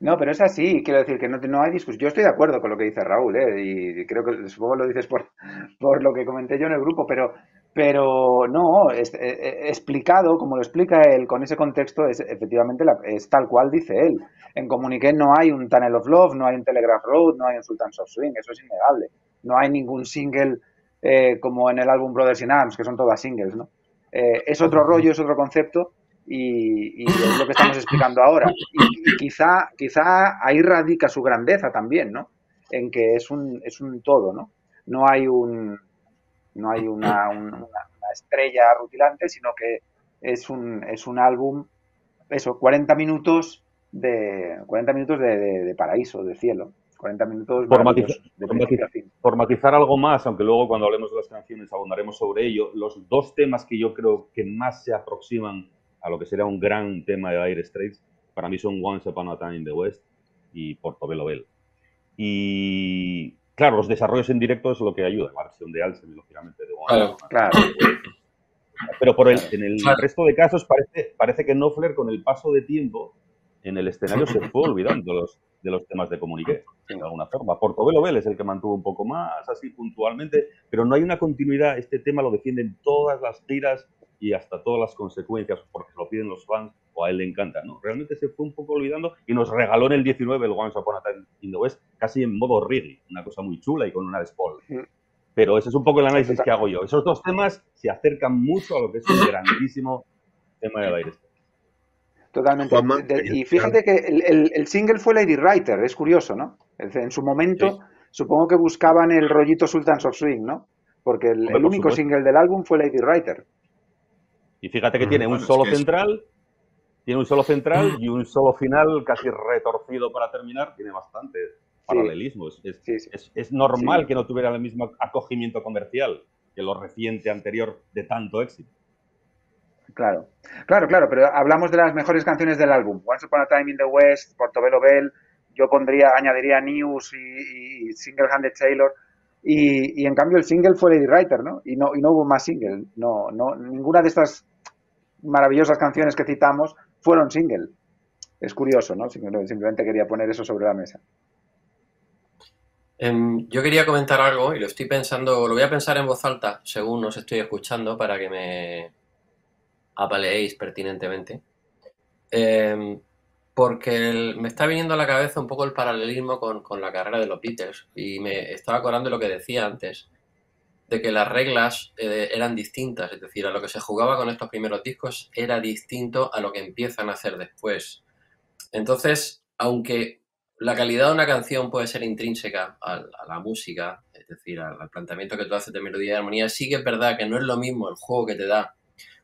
No, 0.00 0.18
pero 0.18 0.30
es 0.30 0.40
así, 0.40 0.82
quiero 0.84 1.00
decir 1.00 1.18
que 1.18 1.28
no, 1.28 1.38
no 1.38 1.62
hay 1.62 1.72
discusión. 1.72 2.00
Yo 2.00 2.08
estoy 2.08 2.24
de 2.24 2.30
acuerdo 2.30 2.60
con 2.60 2.70
lo 2.70 2.76
que 2.76 2.84
dice 2.84 3.02
Raúl, 3.02 3.36
¿eh? 3.36 3.62
y 3.62 4.06
creo 4.06 4.24
que 4.24 4.48
supongo 4.48 4.76
lo 4.76 4.86
dices 4.86 5.06
por, 5.06 5.30
por 5.78 6.02
lo 6.02 6.12
que 6.12 6.26
comenté 6.26 6.58
yo 6.58 6.66
en 6.66 6.72
el 6.72 6.80
grupo, 6.80 7.06
pero, 7.06 7.32
pero 7.76 8.48
no, 8.48 8.90
eh, 8.90 9.02
eh, 9.20 9.68
explicado, 9.68 10.38
como 10.38 10.56
lo 10.56 10.62
explica 10.62 11.02
él 11.02 11.26
con 11.26 11.42
ese 11.42 11.56
contexto, 11.56 12.06
es 12.06 12.20
efectivamente 12.20 12.86
es 13.04 13.28
tal 13.28 13.46
cual 13.48 13.70
dice 13.70 13.94
él. 13.98 14.18
En 14.54 14.66
Comuniqué 14.66 15.12
no 15.12 15.34
hay 15.38 15.50
un 15.50 15.68
Tunnel 15.68 15.94
of 15.94 16.06
Love, 16.06 16.36
no 16.36 16.46
hay 16.46 16.54
un 16.54 16.64
Telegraph 16.64 17.04
Road, 17.04 17.36
no 17.36 17.46
hay 17.46 17.58
un 17.58 17.62
Sultans 17.62 17.98
of 17.98 18.08
Swing, 18.08 18.32
eso 18.34 18.52
es 18.52 18.62
innegable. 18.62 19.08
No 19.42 19.58
hay 19.58 19.68
ningún 19.68 20.06
single 20.06 20.56
eh, 21.02 21.38
como 21.38 21.68
en 21.70 21.78
el 21.78 21.90
álbum 21.90 22.14
Brothers 22.14 22.40
in 22.40 22.50
Arms, 22.50 22.78
que 22.78 22.82
son 22.82 22.96
todas 22.96 23.20
singles, 23.20 23.54
¿no? 23.54 23.68
Eh, 24.10 24.44
es 24.46 24.62
otro 24.62 24.82
rollo, 24.82 25.10
es 25.10 25.20
otro 25.20 25.36
concepto 25.36 25.92
y, 26.26 27.04
es 27.04 27.38
lo 27.38 27.44
que 27.44 27.52
estamos 27.52 27.76
explicando 27.76 28.22
ahora. 28.22 28.50
Y, 28.72 29.16
quizá, 29.18 29.68
quizá 29.76 30.42
ahí 30.42 30.62
radica 30.62 31.08
su 31.08 31.20
grandeza 31.20 31.70
también, 31.70 32.10
¿no? 32.10 32.30
En 32.70 32.90
que 32.90 33.16
es 33.16 33.30
un, 33.30 33.60
es 33.62 33.82
un 33.82 34.00
todo, 34.00 34.32
¿no? 34.32 34.52
No 34.86 35.04
hay 35.06 35.28
un 35.28 35.78
no 36.56 36.70
hay 36.70 36.86
una, 36.88 37.30
estrella 38.12 38.74
rutilante, 38.78 39.28
sino 39.28 39.50
que 39.56 39.80
es 40.20 40.48
un, 40.48 40.84
es 40.84 41.06
un 41.06 41.18
álbum, 41.18 41.66
eso, 42.30 42.58
40 42.58 42.94
minutos 42.94 43.62
de 43.92 44.58
40 44.66 44.92
minutos 44.92 45.20
de 45.20 45.74
paraíso, 45.76 46.24
de 46.24 46.34
cielo. 46.34 46.72
40 46.96 47.26
minutos 47.26 47.66
por 49.20 49.36
matizar, 49.36 49.74
algo 49.74 49.96
más, 49.96 50.26
aunque 50.26 50.44
luego 50.44 50.68
cuando 50.68 50.86
hablemos 50.86 51.10
de 51.10 51.16
las 51.16 51.28
canciones 51.28 51.72
abundaremos 51.72 52.16
sobre 52.16 52.46
ello, 52.46 52.70
los 52.74 53.08
dos 53.08 53.34
temas 53.34 53.64
que 53.66 53.78
yo 53.78 53.92
creo 53.92 54.28
que 54.32 54.44
más 54.44 54.84
se 54.84 54.94
aproximan 54.94 55.68
a 56.00 56.10
lo 56.10 56.18
que 56.18 56.26
sería 56.26 56.44
un 56.44 56.58
gran 56.58 57.04
tema 57.04 57.30
de 57.30 57.36
Air 57.36 57.64
Straits, 57.64 58.02
para 58.34 58.48
mí 58.48 58.58
son 58.58 58.80
Once 58.82 59.08
Upon 59.08 59.28
a 59.28 59.38
Time 59.38 59.56
in 59.56 59.64
the 59.64 59.72
West 59.72 60.04
y 60.52 60.74
Portobello 60.76 61.24
Bell. 61.24 61.46
Y 62.16 63.36
claro, 63.56 63.78
los 63.78 63.88
desarrollos 63.88 64.30
en 64.30 64.38
directo 64.38 64.70
es 64.70 64.78
lo 64.78 64.94
que 64.94 65.04
ayuda, 65.04 65.32
la 65.34 65.44
versión 65.44 65.72
de 65.72 65.82
Alcem, 65.82 66.14
lógicamente, 66.14 66.62
de 66.64 66.72
Claro, 66.86 67.16
claro. 67.28 67.58
Pero 69.00 69.16
por 69.16 69.28
el, 69.28 69.40
en 69.50 69.64
el 69.64 69.78
resto 69.98 70.24
de 70.24 70.34
casos 70.34 70.64
parece, 70.64 71.14
parece 71.16 71.44
que 71.44 71.54
Knopfler 71.54 71.94
con 71.94 72.10
el 72.10 72.22
paso 72.22 72.52
de 72.52 72.62
tiempo 72.62 73.14
en 73.68 73.76
el 73.78 73.88
escenario 73.88 74.26
se 74.26 74.40
fue 74.48 74.62
olvidando 74.70 75.12
los, 75.12 75.40
de 75.62 75.70
los 75.70 75.86
temas 75.86 76.08
de 76.08 76.18
comuniqué, 76.20 76.64
de 76.88 77.02
alguna 77.02 77.26
forma. 77.26 77.58
Portobelo 77.58 78.00
Bell 78.00 78.16
es 78.16 78.26
el 78.26 78.36
que 78.36 78.44
mantuvo 78.44 78.74
un 78.74 78.82
poco 78.82 79.04
más, 79.04 79.48
así 79.48 79.70
puntualmente, 79.70 80.48
pero 80.70 80.84
no 80.84 80.94
hay 80.94 81.02
una 81.02 81.18
continuidad. 81.18 81.76
Este 81.76 81.98
tema 81.98 82.22
lo 82.22 82.30
defienden 82.30 82.78
todas 82.82 83.20
las 83.20 83.44
tiras 83.44 83.88
y 84.20 84.32
hasta 84.32 84.62
todas 84.62 84.80
las 84.80 84.94
consecuencias, 84.94 85.58
porque 85.72 85.92
lo 85.96 86.08
piden 86.08 86.28
los 86.28 86.46
fans 86.46 86.72
o 86.94 87.04
a 87.04 87.10
él 87.10 87.18
le 87.18 87.28
encanta, 87.28 87.62
¿no? 87.64 87.80
Realmente 87.82 88.16
se 88.16 88.28
fue 88.28 88.46
un 88.46 88.52
poco 88.52 88.74
olvidando 88.74 89.14
y 89.26 89.34
nos 89.34 89.50
regaló 89.50 89.86
en 89.86 89.92
el 89.92 90.04
19 90.04 90.46
el 90.46 90.52
Once 90.52 90.78
Upon 90.78 90.96
a 90.96 91.02
Time 91.02 91.26
in 91.40 91.50
the 91.50 91.58
West 91.58 91.82
casi 91.98 92.22
en 92.22 92.38
modo 92.38 92.66
reggae, 92.66 93.02
una 93.10 93.24
cosa 93.24 93.42
muy 93.42 93.60
chula 93.60 93.86
y 93.86 93.92
con 93.92 94.06
una 94.06 94.22
Paul. 94.36 94.62
Pero 95.34 95.58
ese 95.58 95.68
es 95.68 95.74
un 95.74 95.84
poco 95.84 96.00
el 96.00 96.06
análisis 96.06 96.40
que 96.40 96.50
hago 96.50 96.68
yo. 96.68 96.84
Esos 96.84 97.04
dos 97.04 97.20
temas 97.22 97.62
se 97.74 97.90
acercan 97.90 98.40
mucho 98.40 98.76
a 98.76 98.80
lo 98.80 98.92
que 98.92 98.98
es 98.98 99.10
un 99.10 99.26
grandísimo 99.26 100.06
tema 100.60 100.80
de 100.80 100.94
aire. 100.94 101.12
Totalmente. 102.36 103.22
y 103.32 103.44
fíjate 103.44 103.82
que 103.82 103.94
el, 103.96 104.66
single 104.66 104.98
fue 104.98 105.14
Lady 105.14 105.36
Writer, 105.36 105.82
es 105.82 105.96
curioso, 105.96 106.36
¿no? 106.36 106.58
En 106.78 107.10
su 107.10 107.22
momento, 107.22 107.78
supongo 108.10 108.46
que 108.46 108.56
buscaban 108.56 109.10
el 109.10 109.28
rollito 109.28 109.66
Sultans 109.66 110.04
of 110.04 110.14
Swing, 110.14 110.42
¿no? 110.42 110.68
Porque 111.02 111.28
el, 111.28 111.64
único 111.64 111.90
single 111.90 112.22
del 112.22 112.36
álbum 112.36 112.62
fue 112.62 112.76
Lady 112.76 112.98
Writer. 112.98 113.46
Y 114.60 114.68
fíjate 114.68 114.98
que 114.98 115.06
tiene 115.06 115.26
un 115.26 115.40
solo 115.40 115.64
central, 115.64 116.24
tiene 117.04 117.20
un 117.20 117.26
solo 117.26 117.42
central 117.42 117.96
y 118.00 118.08
un 118.08 118.26
solo 118.26 118.52
final 118.52 119.02
casi 119.06 119.28
retorcido 119.30 120.12
para 120.12 120.30
terminar. 120.30 120.74
Tiene 120.76 120.90
bastante 120.90 121.38
paralelismo. 121.86 122.48
Es, 122.64 123.52
normal 123.52 124.06
que 124.06 124.14
no 124.14 124.26
tuviera 124.26 124.54
el 124.54 124.60
mismo 124.60 124.92
acogimiento 124.98 125.62
comercial 125.62 126.22
que 126.54 126.62
lo 126.62 126.78
reciente 126.78 127.30
anterior 127.30 127.80
de 127.94 128.04
tanto 128.04 128.42
éxito. 128.42 128.70
Claro, 129.94 130.28
claro, 130.66 130.86
claro, 130.86 131.08
pero 131.08 131.26
hablamos 131.26 131.70
de 131.70 131.78
las 131.78 131.94
mejores 131.94 132.24
canciones 132.24 132.58
del 132.58 132.72
álbum. 132.72 133.00
Once 133.04 133.26
Upon 133.26 133.40
a 133.40 133.46
Time 133.46 133.70
in 133.70 133.76
the 133.76 133.84
West, 133.84 134.36
Portobello 134.36 134.80
Bell, 134.80 135.12
yo 135.54 135.68
pondría, 135.68 136.10
añadiría 136.16 136.60
News 136.60 137.12
y, 137.14 137.92
Single 137.92 138.28
Handed 138.30 138.52
Taylor. 138.58 138.92
Y, 139.42 140.04
en 140.04 140.14
cambio 140.14 140.38
el 140.38 140.44
single 140.44 140.74
fue 140.74 140.94
Lady 140.94 141.06
Writer, 141.06 141.42
¿no? 141.42 141.62
Y 141.64 141.76
no, 141.76 141.94
y 141.94 142.00
no 142.00 142.10
hubo 142.10 142.24
más 142.24 142.44
single. 142.44 142.84
No, 142.96 143.30
no, 143.30 143.54
ninguna 143.56 144.02
de 144.02 144.08
estas 144.08 144.44
maravillosas 145.22 145.78
canciones 145.78 146.14
que 146.14 146.24
citamos 146.24 146.74
fueron 147.00 147.30
single. 147.30 147.68
Es 148.40 148.52
curioso, 148.54 148.94
¿no? 148.94 149.08
Simplemente 149.08 149.84
quería 149.84 150.06
poner 150.06 150.28
eso 150.28 150.44
sobre 150.44 150.66
la 150.66 150.74
mesa. 150.74 151.00
Em, 152.98 153.46
yo 153.48 153.62
quería 153.62 153.86
comentar 153.86 154.20
algo 154.20 154.54
y 154.54 154.58
lo 154.58 154.66
estoy 154.66 154.86
pensando, 154.86 155.46
lo 155.46 155.54
voy 155.54 155.62
a 155.62 155.70
pensar 155.70 155.96
en 155.98 156.06
voz 156.06 156.24
alta 156.24 156.60
según 156.64 157.04
os 157.04 157.16
estoy 157.16 157.40
escuchando 157.40 157.96
para 157.96 158.18
que 158.18 158.30
me, 158.30 158.90
apaleéis 159.96 160.54
pertinentemente. 160.54 161.42
Em, 162.30 163.00
porque 163.54 164.34
me 164.36 164.48
está 164.48 164.66
viniendo 164.66 164.94
a 164.94 164.96
la 164.98 165.06
cabeza 165.06 165.40
un 165.40 165.46
poco 165.46 165.64
el 165.64 165.72
paralelismo 165.72 166.38
con, 166.38 166.80
la 166.80 166.92
carrera 166.92 167.18
de 167.18 167.26
los 167.26 167.40
Beatles 167.40 167.88
y 167.94 168.20
me 168.20 168.52
estaba 168.52 168.78
acordando 168.78 169.08
de 169.08 169.16
lo 169.16 169.20
que 169.20 169.28
decía 169.28 169.66
antes. 169.66 170.10
de 170.88 171.02
que 171.02 171.10
las 171.10 171.28
reglas 171.28 171.92
eh, 171.96 172.28
eran 172.32 172.54
distintas, 172.54 173.12
es 173.12 173.20
decir, 173.20 173.44
a 173.44 173.50
lo 173.50 173.60
que 173.60 173.68
se 173.68 173.80
jugaba 173.80 174.16
con 174.16 174.28
estos 174.28 174.48
primeros 174.48 174.84
discos 174.84 175.30
era 175.34 175.58
distinto 175.58 176.32
a 176.32 176.40
lo 176.40 176.52
que 176.52 176.60
empiezan 176.60 177.08
a 177.08 177.14
hacer 177.14 177.38
después. 177.38 178.04
Entonces, 178.70 179.42
aunque 179.58 180.20
la 180.58 180.74
calidad 180.74 181.08
de 181.08 181.14
una 181.14 181.26
canción 181.26 181.70
puede 181.70 181.86
ser 181.86 182.02
intrínseca 182.02 182.78
a, 182.80 183.04
la 183.26 183.40
música, 183.40 184.02
es 184.12 184.26
decir, 184.26 184.60
al, 184.60 184.88
planteamiento 184.90 185.36
que 185.36 185.44
tú 185.44 185.54
haces 185.54 185.72
de 185.72 185.80
melodía 185.80 186.12
y 186.12 186.16
armonía, 186.16 186.48
sí 186.48 186.68
que 186.68 186.76
es 186.76 186.84
verdad 186.84 187.18
que 187.18 187.26
no 187.26 187.36
es 187.36 187.42
lo 187.42 187.56
mismo 187.56 187.88
el 187.88 187.96
juego 187.96 188.26
que 188.26 188.36
te 188.36 188.46
da 188.46 188.75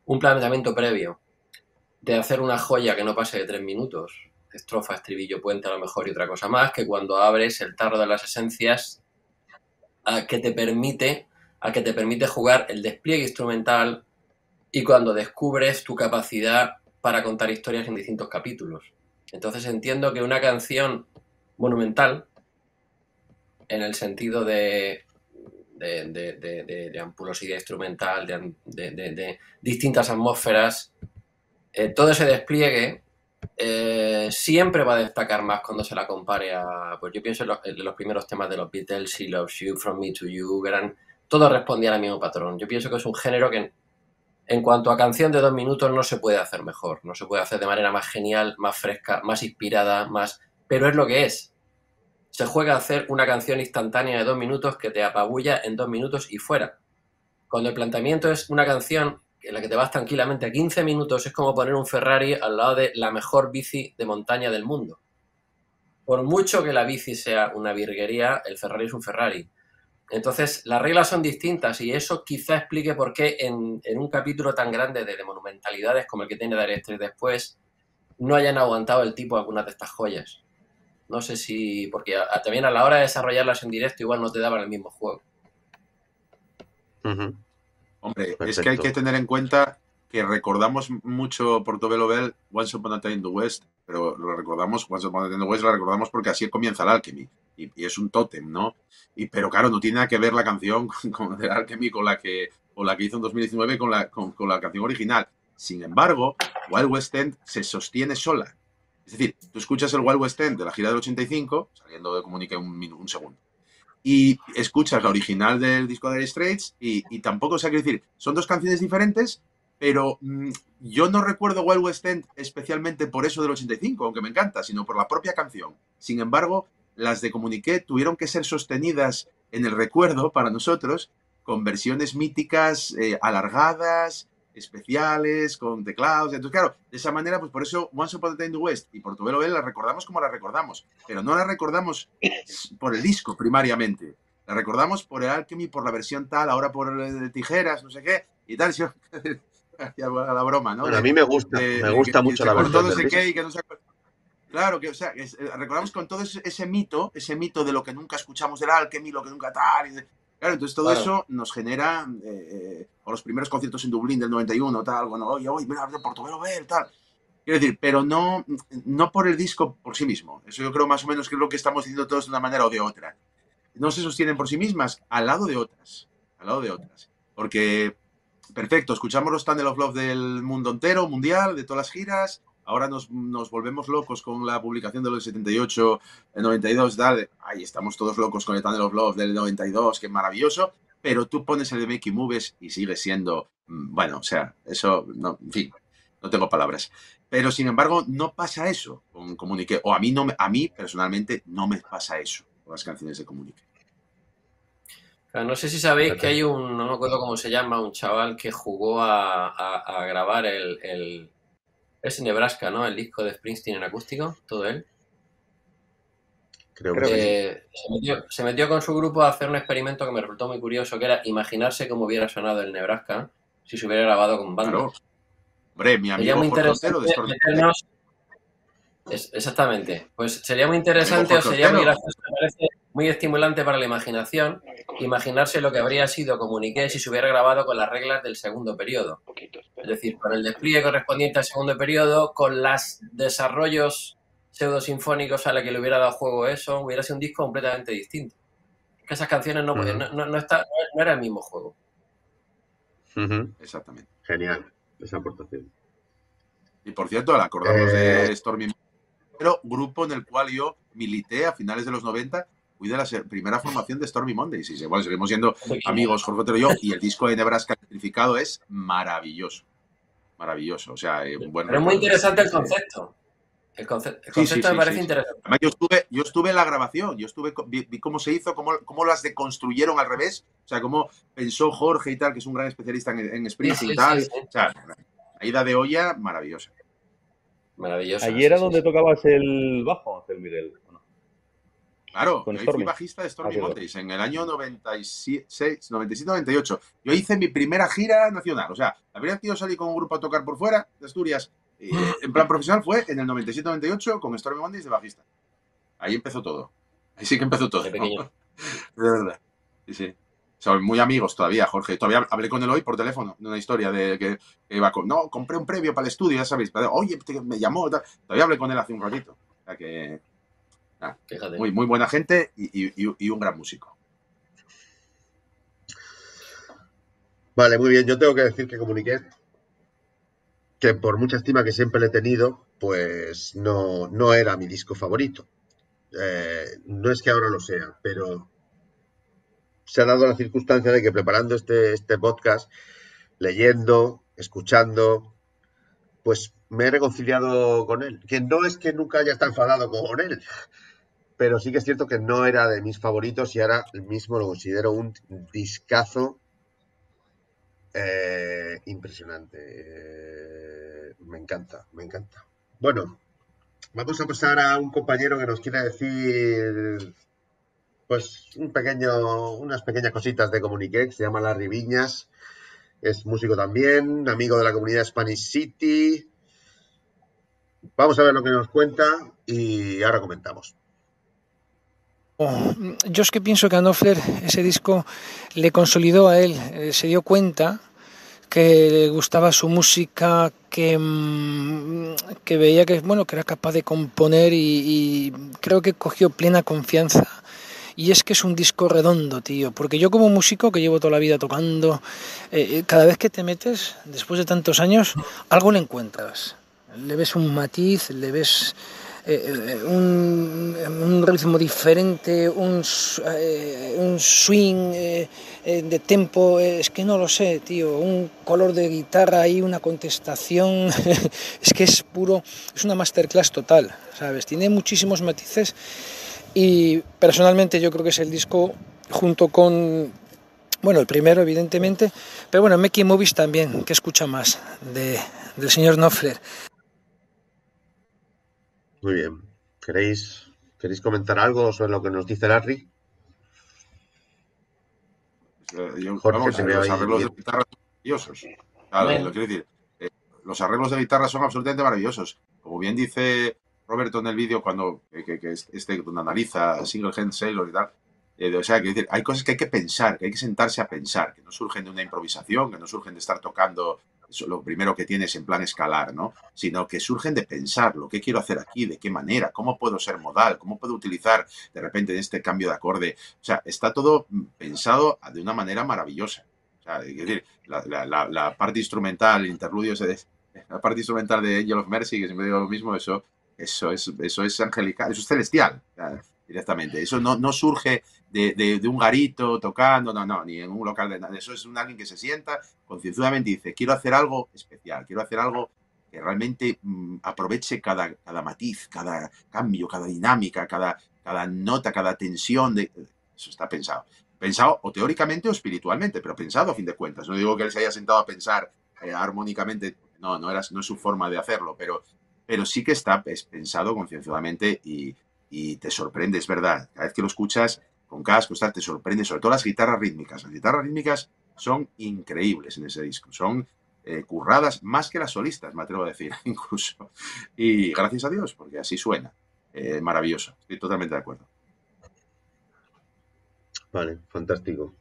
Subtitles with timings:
[0.07, 1.21] un planteamiento previo
[2.01, 4.13] de hacer una joya que no pase de tres minutos,
[4.53, 7.99] estrofa, estribillo, puente a lo mejor y otra cosa más, que cuando abres el tarro
[7.99, 9.03] de las esencias
[10.05, 11.27] a que te permite
[11.63, 14.05] a que te permite jugar el despliegue instrumental
[14.73, 18.83] y cuando descubres tu capacidad para contar historias en distintos capítulos.
[19.31, 21.07] Entonces entiendo que una canción
[21.59, 22.27] monumental,
[23.69, 25.05] en el sentido de,
[25.83, 28.27] de, ampulosidad instrumental,
[28.65, 30.93] de, distintas atmósferas,
[31.73, 33.03] eh, todo ese despliegue
[33.57, 37.85] eh, siempre va a destacar más cuando se la compare a, pues yo pienso en
[37.85, 41.49] los, primeros temas de los Beatles, She Loves You, From Me to You, eran, todo
[41.49, 42.59] respondía al mismo patrón.
[42.59, 43.73] Yo pienso que es un género que
[44.47, 47.43] en cuanto a canción de dos minutos no se puede hacer mejor, no se puede
[47.43, 50.41] hacer de manera más genial, más fresca, más inspirada, más...
[50.69, 51.52] Pero es lo que es.
[52.33, 55.89] Se juega a hacer una canción instantánea de dos minutos que te apabulla en dos
[55.89, 56.79] minutos y fuera.
[57.47, 61.27] Cuando el planteamiento es una canción en la que te vas tranquilamente a 15 minutos
[61.27, 65.01] es como poner un Ferrari al lado de la mejor bici de montaña del mundo.
[66.07, 69.51] Por mucho que la bici sea una virguería, el Ferrari es un Ferrari.
[70.11, 74.73] Entonces, las reglas son distintas y eso quizá explique por qué en, un capítulo tan
[74.73, 77.59] grande de, monumentalidades como el que tiene Dire Straits después,
[78.19, 80.42] no hayan aguantado el tipo algunas de estas joyas.
[81.13, 84.39] No sé si, porque también a la hora de desarrollarlas en directo igual no te
[84.39, 85.21] daban el mismo juego.
[88.01, 89.79] Hombre, es que hay que tener en cuenta
[90.11, 94.87] que recordamos mucho Portobello Bell, Once Upon a Time in the West, pero lo recordamos,
[94.89, 97.71] Once Upon a Time in the West, lo recordamos porque así comienza el Alchemy, y,
[97.77, 98.75] es un tótem, ¿no?
[99.15, 102.19] Y, pero claro, no tiene nada que ver la canción con, el Alchemy con la
[102.19, 105.29] que, con la que hizo en 2019 con la, con, la canción original.
[105.57, 106.37] Sin embargo,
[106.71, 108.57] Wild West End se sostiene sola.
[109.07, 112.23] Es decir, tú escuchas el Wild West End de la gira del 85, saliendo de
[112.23, 113.39] comunique un, un segundo,
[114.03, 118.03] y escuchas la original del disco de Straits y, y tampoco, o sea, quiero decir,
[118.17, 119.43] son dos canciones diferentes,
[119.79, 120.51] pero mm,
[120.81, 124.85] yo no recuerdo Wild West End especialmente por eso del 85, aunque me encanta, sino
[124.85, 125.75] por la propia canción.
[125.99, 131.11] Sin embargo, las de Comuniqué tuvieron que ser sostenidas en el recuerdo para nosotros
[131.43, 136.33] con versiones míticas eh, alargadas, especiales, con teclados.
[136.33, 138.95] Entonces, claro, de esa manera, pues por eso Once Upon a Time in the West
[138.95, 142.09] y Portobello Bell las recordamos como las recordamos, pero no las recordamos
[142.79, 144.17] por el disco primariamente.
[144.47, 147.91] La recordamos por el Alchemy, por la versión tal, ahora por el de tijeras, no
[147.91, 148.73] sé qué, y tal.
[149.97, 150.87] la broma, ¿no?
[150.87, 152.85] a mí me gusta, me gusta mucho la versión.
[154.53, 155.27] Claro, que, o sea, eh,
[155.57, 159.23] recordamos con todo ese, mito, ese mito de lo que nunca escuchamos del Alchemy, lo
[159.23, 160.07] que nunca tal.
[160.43, 164.29] Claro, entonces todo eso nos genera, eh, eh, o los primeros conciertos en Dublín del
[164.29, 166.89] 91, tal, bueno, oye, oye, mira, de Portobelo Bell, tal.
[167.45, 168.45] Quiero decir, pero no,
[168.85, 170.43] no por el disco por sí mismo.
[170.45, 172.41] Eso yo creo más o menos que es lo que estamos diciendo todos de una
[172.41, 173.17] manera o de otra.
[173.75, 176.09] No se sostienen por sí mismas al lado de otras.
[176.41, 177.09] Al lado de otras.
[177.37, 177.97] Porque,
[178.53, 182.89] perfecto, escuchamos los Tunnel of Love del mundo entero, mundial, de todas las giras, Ahora
[182.89, 183.09] nos,
[183.51, 186.01] volvemos locos con la publicación de los 78,
[186.35, 187.29] el 92, tal.
[187.41, 190.73] Ahí estamos todos locos con el Tunnel of Love del 92, que maravilloso.
[191.01, 195.05] Pero tú pones el de Making Movies y sigue siendo, mm, bueno, o sea, eso,
[195.15, 195.73] no, en fin,
[196.23, 196.93] no tengo palabras.
[197.29, 199.81] Pero sin embargo, no pasa eso con Comunique.
[199.83, 203.25] O a mí, no, a mí personalmente no me pasa eso con las canciones de
[203.25, 203.63] Comunique.
[205.35, 208.37] No sé si sabéis que hay un, no me acuerdo cómo se llama, un chaval
[208.37, 211.31] que jugó a, grabar el
[212.03, 212.87] es Nebraska, ¿no?
[212.87, 214.85] El disco de Springsteen en acústico, todo él.
[216.75, 217.65] Creo que
[218.29, 221.05] se, metió, con su grupo a hacer un experimento que me resultó muy curioso, que
[221.05, 223.31] era imaginarse cómo hubiera sonado el Nebraska
[223.65, 224.91] si se hubiera grabado con banda.
[225.75, 227.13] Hombre, mi amigo muy interesante
[229.11, 230.09] exactamente.
[230.15, 234.63] Pues sería muy interesante o sería muy gracioso, me parece muy estimulante para la imaginación
[235.01, 238.77] imaginarse lo que habría sido Comuniqué si se hubiera grabado con las reglas del segundo
[238.77, 239.23] periodo.
[239.77, 244.19] Es decir, con el despliegue correspondiente al segundo periodo, con los desarrollos
[244.51, 248.37] pseudo-sinfónicos a la que le hubiera dado juego eso, hubiera sido un disco completamente distinto.
[249.07, 251.75] que esas canciones no, no, está, no, era el mismo juego.
[253.61, 254.11] Exactamente.
[254.23, 254.71] Genial,
[255.01, 255.71] esa aportación.
[256.85, 258.69] Y por cierto, acordamos de eh, Stormy
[259.39, 262.47] pero grupo en el cual yo milité a finales de los 90
[262.83, 264.71] fui de la primera formación de Stormy Mondays.
[264.71, 265.55] Y bueno, seguimos siendo
[265.85, 269.65] amigos, Jorge Otero y yo, y el disco de Nebraska electrificado es maravilloso.
[270.37, 270.95] Maravilloso.
[270.95, 271.69] O sea, eh, bueno.
[271.69, 273.15] Pero es muy interesante el concepto.
[273.77, 275.41] El, concepto me parece interesante.
[275.61, 279.07] yo estuve, yo estuve en la grabación, yo estuve, vi, cómo se hizo, cómo, cómo,
[279.07, 282.67] las deconstruyeron al revés, o sea, cómo pensó Jorge y tal, que es un gran
[282.67, 284.19] especialista en, en y tal.
[284.19, 284.75] O sea,
[285.41, 286.71] la ida de olla maravillosa.
[287.77, 288.27] Maravillosa.
[288.27, 290.75] Allí era donde tocabas el bajo, Ángel Miguel.
[292.13, 295.47] Claro, yo fui bajista de Stormy Mondays en el año 96,
[295.91, 296.81] 97-98.
[297.05, 298.71] Yo hice mi primera gira nacional.
[298.71, 300.87] O sea, la primera vez que yo salí con un grupo a tocar por fuera
[301.01, 301.91] de Asturias, eh,
[302.23, 305.25] en plan profesional, fue en el 97-98 con Stormy Mondays de bajista.
[305.99, 306.71] Ahí empezó todo.
[307.17, 307.83] Ahí sí que empezó todo.
[307.83, 308.31] De, de
[308.97, 309.41] verdad.
[309.87, 310.15] Sí, sí.
[310.59, 311.97] Son muy amigos todavía, Jorge.
[311.97, 314.39] Todavía hablé con él hoy por teléfono de una historia de que,
[314.69, 315.09] iba con.
[315.09, 316.71] No, compré un previo para el estudio, ya sabéis.
[316.93, 317.89] Oye, me llamó.
[317.89, 319.33] Todavía hablé con él hace un ratito.
[319.33, 320.21] O sea que
[321.57, 323.97] muy, muy buena gente y, un gran músico.
[327.55, 328.07] Vale, muy bien.
[328.07, 329.21] Yo tengo que decir que comuniqué
[330.83, 334.97] que por mucha estima que siempre le he tenido, pues no, no era mi disco
[334.97, 335.47] favorito.
[336.21, 338.51] Eh, no es que ahora lo sea, pero
[339.85, 342.69] se ha dado la circunstancia de que preparando este, este podcast,
[343.39, 345.33] leyendo, escuchando,
[346.25, 348.19] pues me he reconciliado con él.
[348.27, 350.43] Que no es que nunca haya estado enfadado con él,
[351.43, 354.47] pero sí que es cierto que no era de mis favoritos y ahora mismo lo
[354.47, 355.13] considero un
[355.53, 356.39] discazo
[357.93, 359.59] eh, impresionante.
[359.61, 362.47] Eh, me encanta, me encanta.
[362.79, 363.19] Bueno,
[363.93, 367.13] vamos a pasar a un compañero que nos quiere decir
[368.07, 372.29] pues un pequeño, unas pequeñas cositas de Comunique, que se llama Larry Viñas.
[373.01, 376.31] Es músico también, amigo de la comunidad Spanish City.
[377.97, 379.03] Vamos a ver lo que nos cuenta
[379.45, 380.77] y ahora comentamos.
[383.09, 385.05] Yo es que pienso que a Knopfler ese disco
[385.55, 387.81] le consolidó a él, eh, se dio cuenta
[388.53, 392.15] que le gustaba su música, que, mm,
[392.45, 397.27] veía que, bueno, que era capaz de componer y, creo que cogió plena confianza.
[397.97, 401.13] Y es que es un disco redondo, tío, porque yo como músico que llevo toda
[401.13, 402.03] la vida tocando,
[402.51, 405.15] eh, eh, cada vez que te metes, después de tantos años,
[405.49, 406.57] algo le encuentras.
[407.07, 408.75] Le ves un matiz, le ves
[409.25, 412.83] eh, eh, un, ritmo diferente, un,
[413.25, 414.93] eh, swing
[415.65, 420.89] de tempo, es que no lo sé, tío, un color de guitarra y una contestación,
[421.63, 422.43] es que es puro,
[422.75, 424.45] es una masterclass total, ¿sabes?
[424.45, 425.77] Tiene muchísimos matices
[426.53, 428.75] y personalmente yo creo que es el disco
[429.09, 430.13] junto con
[430.83, 432.11] bueno, el primero, evidentemente,
[432.51, 434.59] pero bueno, Mickey Movies también, que escucha más
[434.93, 435.17] de,
[435.57, 436.41] del señor Knopfler.
[439.03, 439.43] Muy bien.
[439.81, 442.89] ¿Queréis, ¿Queréis comentar algo sobre lo que nos dice Larry?
[446.21, 448.47] Jorge, los arreglos de guitarra son maravillosos.
[449.25, 449.67] lo quiero decir.
[449.99, 450.09] Eh,
[450.45, 452.39] los arreglos de guitarra son absolutamente maravillosos.
[452.61, 453.57] Como bien dice
[453.89, 455.41] Roberto en el vídeo, cuando que,
[455.73, 457.91] este, donde analiza Single Hand Sailor y tal,
[458.39, 460.81] eh, o sea, que decir, hay cosas que hay que pensar, que hay que sentarse
[460.81, 464.01] a pensar, que no surgen de una improvisación, que no surgen de estar tocando
[464.43, 466.35] lo primero que tienes en plan escalar, ¿no?
[466.55, 469.99] Sino que surgen de pensar lo que quiero hacer aquí, de qué manera, cómo puedo
[469.99, 473.17] ser modal, cómo puedo utilizar de repente este cambio de acorde.
[473.41, 474.27] O sea, está todo
[474.59, 476.45] pensado de una manera maravillosa.
[476.81, 479.95] O sea, decir, la, parte instrumental, el interludio,
[480.69, 483.25] la parte instrumental de Angel of Mercy, que siempre digo lo mismo, eso,
[483.57, 485.81] eso, es, eso es angelical, eso es celestial
[486.47, 487.01] directamente.
[487.01, 488.03] Eso no, no surge
[488.33, 491.37] de, un garito tocando, no, no, ni en un local de nada.
[491.37, 495.23] Eso es un alguien que se sienta concienzudamente y dice, quiero hacer algo especial, quiero
[495.23, 495.71] hacer algo
[496.11, 502.17] que realmente mm, aproveche cada, cada matiz, cada cambio, cada dinámica, cada, cada nota, cada
[502.17, 502.75] tensión.
[502.75, 502.91] De...
[503.37, 504.05] Eso está pensado.
[504.39, 507.29] Pensado o teóricamente o espiritualmente, pero pensado a fin de cuentas.
[507.29, 508.73] No digo que él se haya sentado a pensar
[509.03, 512.03] eh, armónicamente, no, no, era, no es su forma de hacerlo, pero,
[512.47, 515.15] pero sí que está pensado concienzudamente y,
[515.49, 516.89] y te sorprende, es verdad.
[516.95, 517.81] Cada vez que lo escuchas
[518.13, 520.43] con cascos, te sorprende, sobre todo las guitarras rítmicas.
[520.43, 523.67] Las guitarras rítmicas son increíbles en ese disco, son
[524.05, 527.11] eh, curradas más que las solistas, me atrevo a decir, incluso.
[527.57, 529.33] Y gracias a Dios, porque así suena.
[529.73, 531.47] Eh, maravilloso, estoy totalmente de acuerdo.
[533.91, 534.93] Vale, fantástico.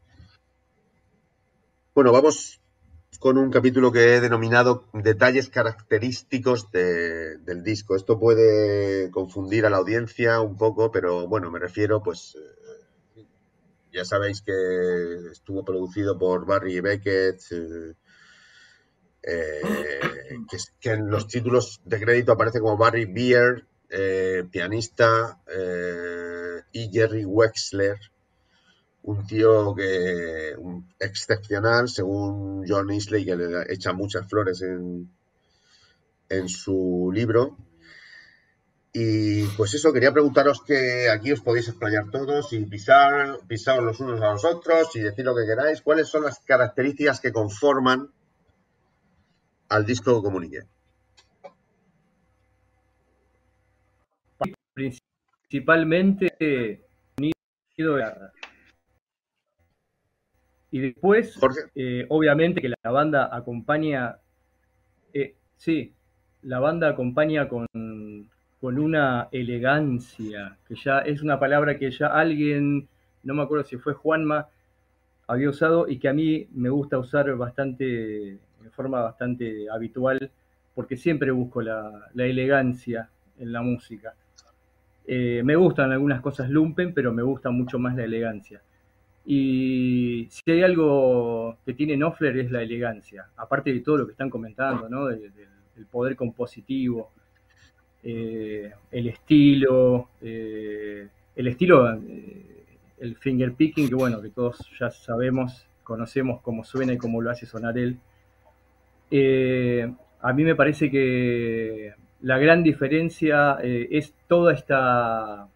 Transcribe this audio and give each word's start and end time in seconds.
Bueno, 1.93 2.13
vamos 2.13 2.61
con 3.19 3.37
un 3.37 3.51
capítulo 3.51 3.91
que 3.91 4.15
he 4.15 4.21
denominado 4.21 4.85
Detalles 4.93 5.49
característicos 5.49 6.71
del 6.71 7.61
disco. 7.61 7.97
Esto 7.97 8.17
puede 8.17 9.11
confundir 9.11 9.65
a 9.65 9.69
la 9.69 9.77
audiencia 9.77 10.39
un 10.39 10.55
poco, 10.55 10.91
pero 10.91 11.27
bueno, 11.27 11.51
me 11.51 11.59
refiero, 11.59 12.01
pues, 12.01 12.37
eh, 12.39 12.60
ya 13.91 14.05
sabéis 14.05 14.41
que 14.41 15.31
estuvo 15.31 15.63
producido 15.63 16.17
por 16.17 16.45
Barry 16.45 16.79
Beckett, 16.79 17.41
eh, 17.51 17.93
eh, 19.23 19.99
que, 20.79 20.89
en 20.91 21.09
los 21.09 21.27
títulos 21.27 21.81
de 21.85 21.99
crédito 21.99 22.31
aparece 22.31 22.59
como 22.59 22.77
Barry 22.77 23.05
Beer, 23.05 23.65
pianista, 24.49 25.37
y 26.71 26.89
Jerry 26.89 27.25
Wexler, 27.25 27.97
un 29.03 29.25
tío 29.25 29.75
que 29.75 30.55
excepcional, 30.99 31.89
según 31.89 32.63
John 32.67 32.91
Isley, 32.91 33.25
que 33.25 33.35
le 33.35 33.73
echa 33.73 33.93
muchas 33.93 34.27
flores 34.29 34.61
en, 34.61 35.09
en 36.29 36.49
su 36.49 37.11
libro. 37.13 37.57
Y 38.93 39.45
pues 39.55 39.73
eso, 39.73 39.93
quería 39.93 40.11
preguntaros 40.11 40.61
que 40.63 41.09
aquí 41.09 41.31
os 41.31 41.41
podéis 41.41 41.69
explayar 41.69 42.09
todos 42.11 42.51
y 42.51 42.65
pisar, 42.65 43.39
pisar 43.47 43.81
los 43.81 43.99
unos 44.01 44.21
a 44.21 44.33
los 44.33 44.43
otros 44.43 44.93
y 44.95 44.99
decir 44.99 45.23
lo 45.23 45.35
que 45.35 45.45
queráis. 45.45 45.81
¿Cuáles 45.81 46.09
son 46.09 46.23
las 46.23 46.39
características 46.39 47.21
que 47.21 47.31
conforman 47.31 48.09
al 49.69 49.85
disco 49.85 50.21
Comunique? 50.21 50.63
Principalmente 54.73 56.33
y 60.71 60.79
después, 60.79 61.37
eh, 61.75 62.05
obviamente 62.07 62.61
que 62.61 62.69
la 62.69 62.91
banda 62.91 63.29
acompaña, 63.35 64.17
eh, 65.13 65.35
sí, 65.57 65.93
la 66.43 66.59
banda 66.59 66.89
acompaña 66.89 67.49
con 67.49 67.67
con 68.61 68.77
una 68.77 69.27
elegancia, 69.31 70.55
que 70.67 70.75
ya 70.75 70.99
es 70.99 71.23
una 71.23 71.39
palabra 71.39 71.79
que 71.79 71.89
ya 71.89 72.07
alguien, 72.07 72.87
no 73.23 73.33
me 73.33 73.41
acuerdo 73.41 73.65
si 73.65 73.77
fue 73.77 73.95
Juanma, 73.95 74.49
había 75.27 75.49
usado 75.49 75.89
y 75.89 75.97
que 75.97 76.07
a 76.07 76.13
mí 76.13 76.47
me 76.53 76.69
gusta 76.69 76.99
usar 76.99 77.35
bastante, 77.35 77.85
de 77.85 78.69
forma 78.69 79.01
bastante 79.01 79.67
habitual, 79.67 80.29
porque 80.75 80.95
siempre 80.95 81.31
busco 81.31 81.63
la, 81.63 82.11
elegancia 82.15 83.09
en 83.39 83.51
la 83.51 83.63
música. 83.63 84.13
Eh, 85.07 85.41
me 85.43 85.55
gustan 85.55 85.91
algunas 85.91 86.21
cosas 86.21 86.47
lumpen, 86.47 86.93
pero 86.93 87.11
me 87.11 87.23
gusta 87.23 87.49
mucho 87.49 87.79
más 87.79 87.95
la 87.95 88.03
elegancia. 88.03 88.61
Y 89.25 90.27
si 90.29 90.51
hay 90.51 90.61
algo 90.61 91.57
que 91.65 91.73
tiene 91.73 91.95
Knopfler 91.95 92.37
es 92.37 92.51
la 92.51 92.61
elegancia, 92.61 93.25
aparte 93.37 93.73
de 93.73 93.79
todo 93.79 93.97
lo 93.97 94.05
que 94.05 94.11
están 94.11 94.29
comentando, 94.29 94.87
¿no? 94.87 95.07
del 95.07 95.31
poder 95.89 96.15
compositivo, 96.15 97.11
eh, 98.03 98.71
el 98.91 99.07
estilo, 99.07 100.09
eh, 100.21 101.07
el 101.35 101.47
estilo, 101.47 101.93
eh, 101.93 102.45
el 102.99 103.15
finger 103.15 103.53
picking, 103.53 103.89
que 103.89 103.95
bueno, 103.95 104.21
que 104.21 104.29
todos 104.29 104.57
ya 104.79 104.89
sabemos, 104.89 105.65
conocemos 105.83 106.41
cómo 106.41 106.63
suena 106.63 106.93
y 106.93 106.97
cómo 106.97 107.21
lo 107.21 107.29
hace 107.29 107.45
sonar 107.45 107.77
él. 107.77 107.97
a 110.21 110.33
mí 110.33 110.43
me 110.43 110.55
parece 110.55 110.89
que 110.89 111.93
la 112.21 112.37
gran 112.37 112.63
diferencia 112.63 113.57
es 113.61 114.13
toda 114.27 114.53
esta, 114.53 115.47